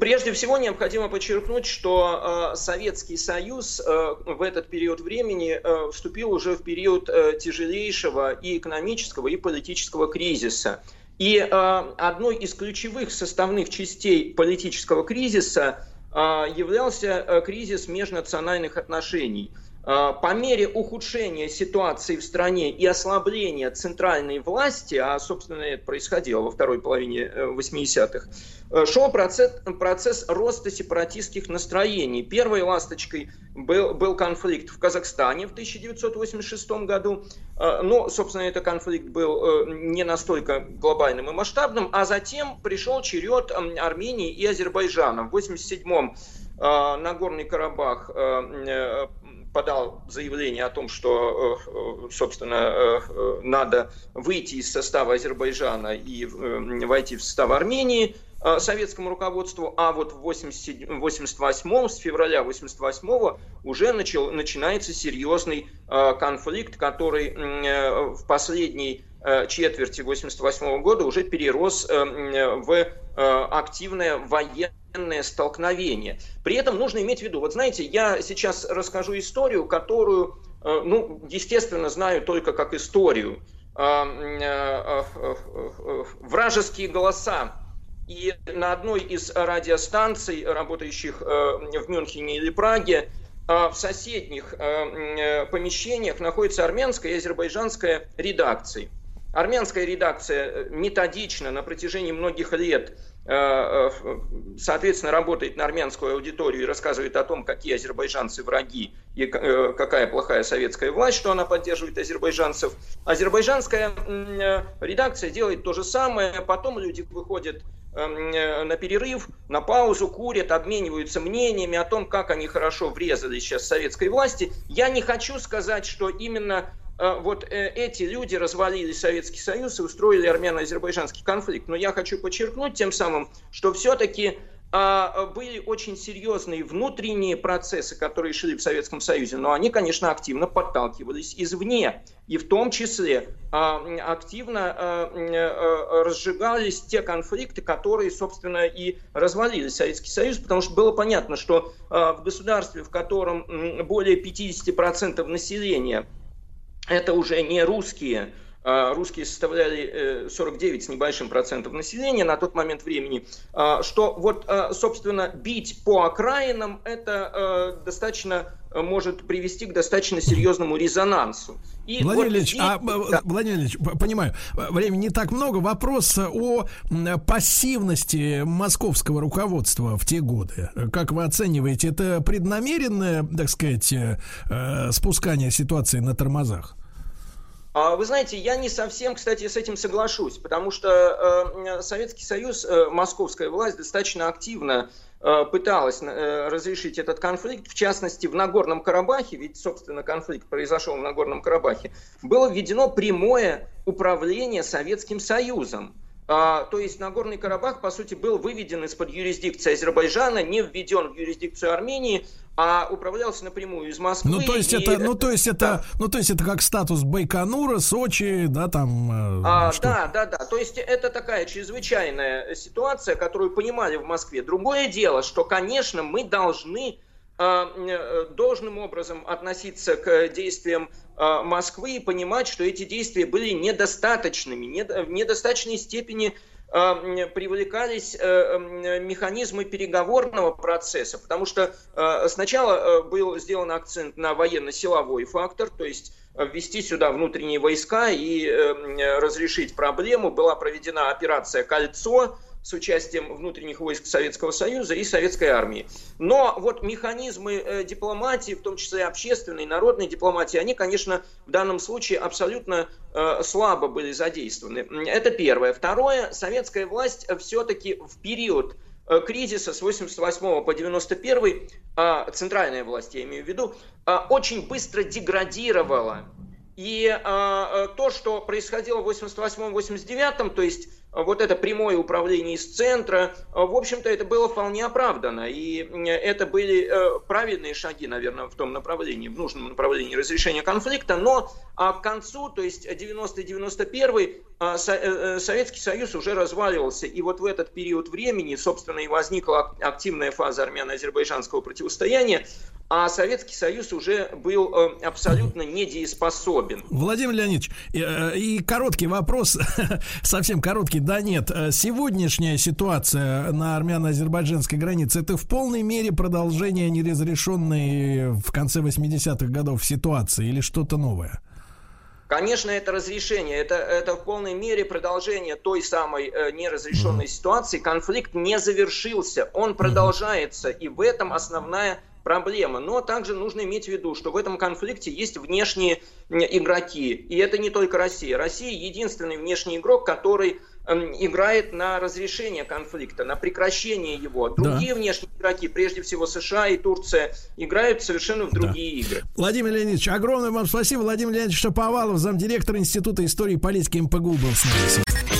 Прежде 0.00 0.32
всего 0.32 0.56
необходимо 0.56 1.08
подчеркнуть, 1.08 1.66
что 1.66 2.52
э, 2.52 2.56
Советский 2.56 3.18
Союз 3.18 3.80
э, 3.80 4.14
в 4.24 4.40
этот 4.40 4.68
период 4.68 5.00
времени 5.00 5.60
э, 5.62 5.90
вступил 5.92 6.32
уже 6.32 6.56
в 6.56 6.62
период 6.62 7.10
э, 7.10 7.38
тяжелейшего 7.38 8.32
и 8.32 8.56
экономического, 8.56 9.28
и 9.28 9.36
политического 9.36 10.10
кризиса. 10.10 10.82
И 11.18 11.36
э, 11.36 11.48
одной 11.50 12.36
из 12.36 12.54
ключевых 12.54 13.12
составных 13.12 13.68
частей 13.68 14.32
политического 14.32 15.04
кризиса 15.04 15.86
э, 16.12 16.18
являлся 16.56 17.24
э, 17.26 17.42
кризис 17.42 17.86
межнациональных 17.86 18.78
отношений. 18.78 19.50
Э, 19.86 20.12
По 20.20 20.32
мере 20.32 20.66
ухудшения 20.68 21.48
ситуации 21.48 22.16
в 22.16 22.24
стране 22.24 22.70
и 22.70 22.86
ослабления 22.86 23.70
центральной 23.70 24.38
власти, 24.38 24.94
а, 24.94 25.18
собственно, 25.18 25.62
это 25.62 25.84
происходило 25.84 26.40
во 26.40 26.50
второй 26.50 26.80
половине 26.80 27.20
э, 27.24 27.46
80-х, 27.46 28.28
э, 28.70 28.86
шел 28.86 29.10
процесс, 29.10 29.52
процесс 29.78 30.24
роста 30.28 30.70
сепаратистских 30.70 31.48
настроений. 31.48 32.22
Первой 32.22 32.62
ласточкой 32.62 33.30
был, 33.54 33.92
был 33.92 34.16
конфликт 34.16 34.70
в 34.70 34.78
Казахстане 34.78 35.46
в 35.46 35.52
1986 35.52 36.70
году. 36.86 37.24
Э, 37.58 37.82
Но, 37.82 38.08
собственно, 38.08 38.42
этот 38.42 38.64
конфликт 38.64 39.08
был 39.10 39.66
э, 39.66 39.74
не 39.74 40.04
настолько 40.04 40.60
глобальным 40.60 41.28
и 41.28 41.32
масштабным, 41.32 41.90
а 41.92 42.06
затем 42.06 42.58
пришел 42.62 43.02
черед 43.02 43.50
Армении 43.50 44.32
и 44.32 44.46
Азербайджана. 44.46 45.24
В 45.24 45.36
1987-м 45.36 46.16
э, 46.58 46.96
Нагорный 46.96 47.44
Карабах 47.44 48.10
э, 48.14 48.20
э, 48.66 49.06
подал 49.54 50.02
заявление 50.08 50.64
о 50.64 50.70
том, 50.70 50.88
что, 50.88 51.58
э, 51.66 52.12
собственно, 52.12 52.74
э, 52.74 53.40
надо 53.42 53.92
выйти 54.12 54.56
из 54.56 54.70
состава 54.70 55.14
Азербайджана 55.14 55.94
и 55.94 56.26
э, 56.26 56.86
войти 56.86 57.16
в 57.16 57.22
состав 57.22 57.50
Армении 57.52 58.16
советскому 58.58 59.08
руководству, 59.08 59.72
а 59.78 59.92
вот 59.92 60.12
в 60.12 60.18
88 60.18 61.88
с 61.88 61.96
февраля 61.96 62.42
88 62.42 63.38
уже 63.62 63.92
начал, 63.94 64.30
начинается 64.32 64.92
серьезный 64.92 65.66
конфликт, 65.88 66.76
который 66.76 67.30
в 68.12 68.26
последней 68.26 69.02
четверти 69.48 70.02
88 70.02 70.82
года 70.82 71.06
уже 71.06 71.24
перерос 71.24 71.88
в 71.88 72.86
активное 73.16 74.18
военное 74.18 74.74
столкновение. 75.22 76.18
При 76.42 76.56
этом 76.56 76.78
нужно 76.78 76.98
иметь 76.98 77.20
в 77.20 77.22
виду, 77.22 77.40
вот 77.40 77.52
знаете, 77.52 77.84
я 77.84 78.22
сейчас 78.22 78.64
расскажу 78.64 79.18
историю, 79.18 79.66
которую, 79.66 80.38
э, 80.62 80.82
ну, 80.84 81.20
естественно, 81.28 81.88
знаю 81.88 82.22
только 82.22 82.52
как 82.52 82.74
историю. 82.74 83.42
Вражеские 86.20 86.86
голоса 86.86 87.56
и 88.06 88.34
на 88.46 88.72
одной 88.72 89.00
из 89.00 89.32
радиостанций, 89.34 90.44
работающих 90.44 91.20
э, 91.22 91.24
в 91.24 91.88
Мюнхене 91.88 92.36
или 92.36 92.50
Праге, 92.50 93.08
э, 93.48 93.68
в 93.68 93.74
соседних 93.74 94.54
помещениях 95.50 96.20
находится 96.20 96.64
армянская 96.64 97.14
и 97.14 97.16
азербайджанская 97.16 98.06
редакции. 98.16 98.90
Армянская 99.32 99.84
редакция 99.84 100.68
методично 100.68 101.50
на 101.50 101.64
протяжении 101.64 102.12
многих 102.12 102.52
лет 102.52 102.96
соответственно, 103.26 105.10
работает 105.10 105.56
на 105.56 105.64
армянскую 105.64 106.14
аудиторию 106.14 106.64
и 106.64 106.66
рассказывает 106.66 107.16
о 107.16 107.24
том, 107.24 107.42
какие 107.44 107.74
азербайджанцы 107.74 108.42
враги 108.42 108.92
и 109.14 109.24
э, 109.24 109.72
какая 109.72 110.06
плохая 110.06 110.42
советская 110.42 110.92
власть, 110.92 111.18
что 111.18 111.32
она 111.32 111.46
поддерживает 111.46 111.96
азербайджанцев. 111.96 112.74
Азербайджанская 113.04 113.92
э, 114.06 114.64
редакция 114.80 115.30
делает 115.30 115.62
то 115.62 115.72
же 115.72 115.84
самое, 115.84 116.42
потом 116.42 116.78
люди 116.78 117.06
выходят 117.10 117.62
эм, 117.94 118.32
э, 118.32 118.64
на 118.64 118.76
перерыв, 118.76 119.28
на 119.48 119.60
паузу, 119.62 120.08
курят, 120.08 120.52
обмениваются 120.52 121.20
мнениями 121.20 121.78
о 121.78 121.84
том, 121.84 122.06
как 122.06 122.30
они 122.30 122.46
хорошо 122.46 122.90
врезались 122.90 123.44
сейчас 123.44 123.66
советской 123.66 124.08
власти. 124.08 124.52
Я 124.68 124.90
не 124.90 125.00
хочу 125.00 125.38
сказать, 125.38 125.86
что 125.86 126.08
именно 126.10 126.66
э, 126.66 126.83
вот 126.98 127.44
э, 127.44 127.72
эти 127.74 128.04
люди 128.04 128.36
развалили 128.36 128.92
Советский 128.92 129.40
Союз 129.40 129.78
и 129.80 129.82
устроили 129.82 130.26
армяно-азербайджанский 130.26 131.24
конфликт. 131.24 131.68
Но 131.68 131.74
я 131.76 131.92
хочу 131.92 132.18
подчеркнуть 132.18 132.74
тем 132.74 132.92
самым, 132.92 133.28
что 133.50 133.72
все-таки 133.72 134.38
а, 134.76 135.26
были 135.26 135.62
очень 135.64 135.96
серьезные 135.96 136.64
внутренние 136.64 137.36
процессы, 137.36 137.96
которые 137.96 138.32
шли 138.32 138.56
в 138.56 138.60
Советском 138.60 139.00
Союзе, 139.00 139.36
но 139.36 139.52
они, 139.52 139.70
конечно, 139.70 140.10
активно 140.10 140.48
подталкивались 140.48 141.36
извне. 141.38 142.02
И 142.26 142.38
в 142.38 142.48
том 142.48 142.72
числе 142.72 143.28
а, 143.52 143.76
активно 144.00 144.74
а, 144.76 145.12
а, 145.14 146.02
разжигались 146.02 146.80
те 146.80 147.02
конфликты, 147.02 147.62
которые, 147.62 148.10
собственно, 148.10 148.66
и 148.66 148.98
развалили 149.12 149.68
Советский 149.68 150.10
Союз, 150.10 150.38
потому 150.38 150.60
что 150.60 150.74
было 150.74 150.90
понятно, 150.90 151.36
что 151.36 151.72
а, 151.88 152.14
в 152.14 152.24
государстве, 152.24 152.82
в 152.82 152.90
котором 152.90 153.46
более 153.86 154.20
50% 154.20 155.22
населения 155.22 156.04
это 156.88 157.12
уже 157.12 157.42
не 157.42 157.62
русские, 157.62 158.32
русские 158.64 159.26
составляли 159.26 160.24
э, 160.26 160.28
49 160.30 160.84
с 160.84 160.88
небольшим 160.88 161.28
процентом 161.28 161.74
населения 161.74 162.24
на 162.24 162.36
тот 162.36 162.54
момент 162.54 162.82
времени, 162.84 163.26
а, 163.52 163.82
что 163.82 164.14
вот, 164.14 164.44
а, 164.48 164.72
собственно, 164.72 165.28
бить 165.28 165.82
по 165.84 166.04
окраинам 166.04 166.80
это 166.84 167.76
э, 167.80 167.84
достаточно 167.84 168.54
э, 168.70 168.80
может 168.80 169.26
привести 169.26 169.66
к 169.66 169.74
достаточно 169.74 170.20
серьезному 170.22 170.76
резонансу. 170.76 171.58
И 171.86 172.02
Владимир 172.02 172.28
вот 172.28 172.36
Ильич, 172.36 172.48
здесь- 172.50 172.62
а, 172.62 172.76
э, 172.76 173.20
Владимир 173.24 173.58
Ильич, 173.58 173.76
понимаю, 174.00 174.34
э, 174.56 174.66
времени 174.70 175.02
не 175.02 175.10
так 175.10 175.30
много. 175.30 175.58
Вопрос 175.58 176.18
о 176.18 176.66
пассивности 177.26 178.42
московского 178.44 179.20
руководства 179.20 179.98
в 179.98 180.06
те 180.06 180.20
годы. 180.20 180.70
Как 180.90 181.12
вы 181.12 181.24
оцениваете, 181.24 181.88
это 181.88 182.22
преднамеренное, 182.22 183.24
так 183.24 183.50
сказать, 183.50 183.92
э, 183.92 184.18
э, 184.48 184.90
спускание 184.92 185.50
ситуации 185.50 185.98
на 186.00 186.14
тормозах? 186.14 186.76
А, 187.74 187.96
Вы 187.96 188.04
знаете, 188.04 188.38
я 188.38 188.54
не 188.54 188.68
совсем, 188.68 189.16
кстати, 189.16 189.48
с 189.48 189.56
этим 189.56 189.76
соглашусь, 189.76 190.38
потому 190.38 190.70
что 190.70 191.50
э, 191.66 191.82
Советский 191.82 192.24
Союз, 192.24 192.64
э, 192.64 192.88
московская 192.88 193.50
власть 193.50 193.78
достаточно 193.78 194.28
активно 194.28 194.90
э, 195.20 195.44
пыталась 195.46 196.00
разрешить 196.00 197.00
этот 197.00 197.18
конфликт, 197.18 197.66
в 197.66 197.74
частности, 197.74 198.28
в 198.28 198.34
Нагорном 198.36 198.80
Карабахе, 198.80 199.38
ведь, 199.38 199.56
собственно, 199.56 200.04
конфликт 200.04 200.48
произошел 200.48 200.94
в 200.94 201.00
Нагорном 201.00 201.42
Карабахе, 201.42 201.90
было 202.22 202.48
введено 202.48 202.88
прямое 202.88 203.68
управление 203.86 204.62
Советским 204.62 205.18
Союзом. 205.18 205.96
А, 206.26 206.64
то 206.64 206.78
есть 206.78 207.00
Нагорный 207.00 207.36
Карабах, 207.36 207.80
по 207.82 207.90
сути, 207.90 208.14
был 208.14 208.38
выведен 208.38 208.82
из-под 208.84 209.10
юрисдикции 209.10 209.74
Азербайджана, 209.74 210.42
не 210.42 210.62
введен 210.62 211.12
в 211.12 211.16
юрисдикцию 211.16 211.72
Армении, 211.74 212.26
а 212.56 212.88
управлялся 212.90 213.44
напрямую 213.44 213.90
из 213.90 213.98
Москвы. 213.98 214.30
Ну, 214.30 214.40
то 214.40 214.56
есть 214.56 214.72
и- 214.72 214.76
это, 214.76 214.98
ну, 214.98 215.14
то 215.14 215.30
есть 215.30 215.46
это, 215.46 215.84
ну, 215.98 216.08
то 216.08 216.18
есть 216.18 216.30
это 216.30 216.42
как 216.44 216.62
статус 216.62 217.02
Байконура, 217.02 217.78
Сочи, 217.78 218.46
да, 218.48 218.68
там. 218.68 219.42
э, 219.42 219.42
А, 219.44 219.72
что- 219.72 219.82
да, 219.82 220.10
да, 220.14 220.24
да. 220.26 220.38
То 220.46 220.56
есть 220.56 220.78
это 220.78 221.10
такая 221.10 221.44
чрезвычайная 221.44 222.54
ситуация, 222.54 223.16
которую 223.16 223.50
понимали 223.50 223.96
в 223.96 224.04
Москве. 224.04 224.40
Другое 224.42 224.88
дело, 224.88 225.22
что, 225.22 225.44
конечно, 225.44 226.02
мы 226.02 226.24
должны 226.24 226.98
а, 227.36 227.66
э, 227.76 228.26
должным 228.36 228.78
образом 228.78 229.24
относиться 229.26 229.96
к 229.96 230.28
действиям 230.28 230.88
Москвы 231.16 231.96
и 231.96 232.00
понимать, 232.00 232.48
что 232.48 232.64
эти 232.64 232.84
действия 232.84 233.24
были 233.24 233.50
недостаточными, 233.50 234.66
не- 234.66 234.84
в 234.84 235.10
недостаточной 235.10 235.78
степени 235.78 236.36
а, 236.76 236.96
привлекались 237.26 238.16
э, 238.18 238.58
механизмы 238.98 239.64
переговорного 239.64 240.50
процесса, 240.50 241.20
потому 241.20 241.46
что 241.46 241.72
э, 241.94 242.28
сначала 242.28 242.72
э, 242.74 243.02
был 243.04 243.38
сделан 243.38 243.70
акцент 243.70 244.16
на 244.16 244.34
военно-силовой 244.34 245.24
фактор, 245.24 245.70
то 245.70 245.84
есть 245.84 246.14
ввести 246.36 246.82
сюда 246.82 247.12
внутренние 247.12 247.60
войска 247.60 248.10
и 248.10 248.44
э, 248.44 249.18
разрешить 249.20 249.76
проблему. 249.76 250.32
Была 250.32 250.56
проведена 250.56 251.10
операция 251.10 251.62
«Кольцо», 251.62 252.38
с 252.64 252.72
участием 252.72 253.36
внутренних 253.36 253.78
войск 253.80 254.06
Советского 254.06 254.50
Союза 254.50 254.94
и 254.94 255.04
Советской 255.04 255.48
армии. 255.48 255.86
Но 256.18 256.54
вот 256.58 256.82
механизмы 256.82 257.56
э, 257.56 257.84
дипломатии, 257.84 258.54
в 258.54 258.62
том 258.62 258.76
числе 258.76 259.04
общественной, 259.04 259.66
народной 259.66 260.06
дипломатии, 260.06 260.56
они, 260.56 260.74
конечно, 260.74 261.22
в 261.46 261.50
данном 261.50 261.78
случае 261.78 262.20
абсолютно 262.20 262.88
э, 263.12 263.42
слабо 263.42 263.88
были 263.88 264.12
задействованы. 264.12 264.78
Это 265.06 265.30
первое. 265.30 265.74
Второе, 265.74 266.32
советская 266.32 266.86
власть 266.86 267.26
все-таки 267.38 267.96
в 267.96 268.18
период 268.22 268.76
э, 269.08 269.20
кризиса 269.20 269.74
с 269.74 269.82
88 269.82 270.64
по 270.64 270.72
91 270.74 271.68
а, 271.96 272.30
центральная 272.30 272.82
власть, 272.82 273.14
я 273.14 273.24
имею 273.24 273.44
в 273.44 273.48
виду, 273.48 273.74
а, 274.06 274.26
очень 274.30 274.66
быстро 274.66 275.02
деградировала. 275.02 276.24
И 276.76 277.06
а, 277.08 277.88
то, 277.88 278.10
что 278.10 278.40
происходило 278.40 279.02
в 279.02 279.08
88-89, 279.10 280.54
то 280.54 280.62
есть 280.62 280.88
вот 281.14 281.40
это 281.40 281.54
прямое 281.54 281.96
управление 281.96 282.54
из 282.54 282.74
центра, 282.74 283.34
в 283.52 283.74
общем-то, 283.76 284.08
это 284.08 284.24
было 284.24 284.48
вполне 284.48 284.84
оправдано. 284.84 285.48
И 285.48 285.76
это 286.08 286.46
были 286.46 286.84
э, 286.84 287.20
правильные 287.20 287.74
шаги, 287.74 288.06
наверное, 288.06 288.46
в 288.46 288.54
том 288.54 288.72
направлении, 288.72 289.28
в 289.28 289.38
нужном 289.38 289.68
направлении 289.68 290.16
разрешения 290.16 290.62
конфликта. 290.62 291.16
Но 291.16 291.50
а 291.76 291.92
к 291.92 292.02
концу, 292.02 292.50
то 292.50 292.62
есть 292.62 292.86
90-91, 292.86 294.42
а, 294.60 294.76
э, 294.76 294.76
э, 294.76 295.38
Советский 295.40 295.80
Союз 295.80 296.14
уже 296.14 296.34
разваливался. 296.34 297.06
И 297.06 297.20
вот 297.22 297.40
в 297.40 297.44
этот 297.44 297.72
период 297.72 298.08
времени, 298.08 298.54
собственно, 298.56 299.00
и 299.00 299.08
возникла 299.08 299.74
активная 299.80 300.30
фаза 300.30 300.62
армяно-азербайджанского 300.62 301.60
противостояния, 301.60 302.46
а 302.88 303.08
Советский 303.08 303.54
Союз 303.54 303.92
уже 303.92 304.30
был 304.36 304.74
абсолютно 305.02 305.62
недееспособен. 305.62 306.84
Владимир 306.90 307.34
Леонидович, 307.34 307.70
и, 307.92 308.56
и 308.56 308.62
короткий 308.62 309.06
вопрос, 309.06 309.58
совсем 310.22 310.60
короткий, 310.60 311.00
да 311.00 311.20
нет. 311.20 311.50
Сегодняшняя 311.70 312.58
ситуация 312.58 313.52
на 313.52 313.76
армяно-азербайджанской 313.76 314.78
границе 314.78 315.20
это 315.20 315.36
в 315.36 315.48
полной 315.48 315.82
мере 315.82 316.12
продолжение 316.12 316.90
неразрешенной 316.90 318.32
в 318.32 318.52
конце 318.52 318.80
80-х 318.80 319.46
годов 319.46 319.84
ситуации 319.84 320.46
или 320.46 320.60
что-то 320.60 320.96
новое? 320.96 321.40
Конечно, 322.26 322.70
это 322.70 322.90
разрешение, 322.90 323.58
это, 323.58 323.74
это 323.74 324.16
в 324.16 324.24
полной 324.24 324.54
мере 324.54 324.84
продолжение 324.84 325.56
той 325.56 325.82
самой 325.82 326.28
э, 326.28 326.52
неразрешенной 326.52 327.26
mm-hmm. 327.26 327.28
ситуации. 327.28 327.78
Конфликт 327.78 328.34
не 328.34 328.58
завершился, 328.58 329.50
он 329.52 329.74
продолжается, 329.74 330.70
и 330.70 330.88
в 330.88 331.00
этом 331.00 331.32
основная 331.32 332.00
проблема. 332.24 332.80
Но 332.80 333.00
также 333.00 333.34
нужно 333.34 333.60
иметь 333.60 333.84
в 333.84 333.88
виду, 333.88 334.16
что 334.16 334.32
в 334.32 334.36
этом 334.36 334.58
конфликте 334.58 335.12
есть 335.12 335.36
внешние 335.36 336.02
игроки, 336.28 337.12
и 337.12 337.36
это 337.36 337.58
не 337.58 337.70
только 337.70 337.98
Россия. 337.98 338.36
Россия 338.36 338.72
единственный 338.72 339.36
внешний 339.36 339.76
игрок, 339.76 340.04
который 340.04 340.58
играет 340.86 341.72
на 341.72 341.98
разрешение 341.98 342.64
конфликта, 342.64 343.24
на 343.24 343.36
прекращение 343.36 344.16
его. 344.16 344.50
Другие 344.50 344.94
да. 344.94 345.00
внешние 345.00 345.30
игроки, 345.38 345.68
прежде 345.68 346.02
всего 346.02 346.26
США 346.26 346.68
и 346.68 346.76
Турция, 346.76 347.34
играют 347.56 348.02
совершенно 348.02 348.44
в 348.44 348.50
другие 348.50 349.02
да. 349.02 349.08
игры. 349.08 349.22
Владимир 349.36 349.72
Леонидович, 349.72 350.08
огромное 350.08 350.50
вам 350.50 350.66
спасибо. 350.66 351.00
Владимир 351.00 351.32
Леонидович 351.32 351.58
Шаповалов, 351.58 352.18
замдиректора 352.18 352.78
Института 352.78 353.24
истории 353.24 353.54
и 353.54 353.58
политики 353.58 353.98
МПГУ 353.98 354.32
был 354.32 354.52
с 354.52 354.64
нами. 354.64 355.33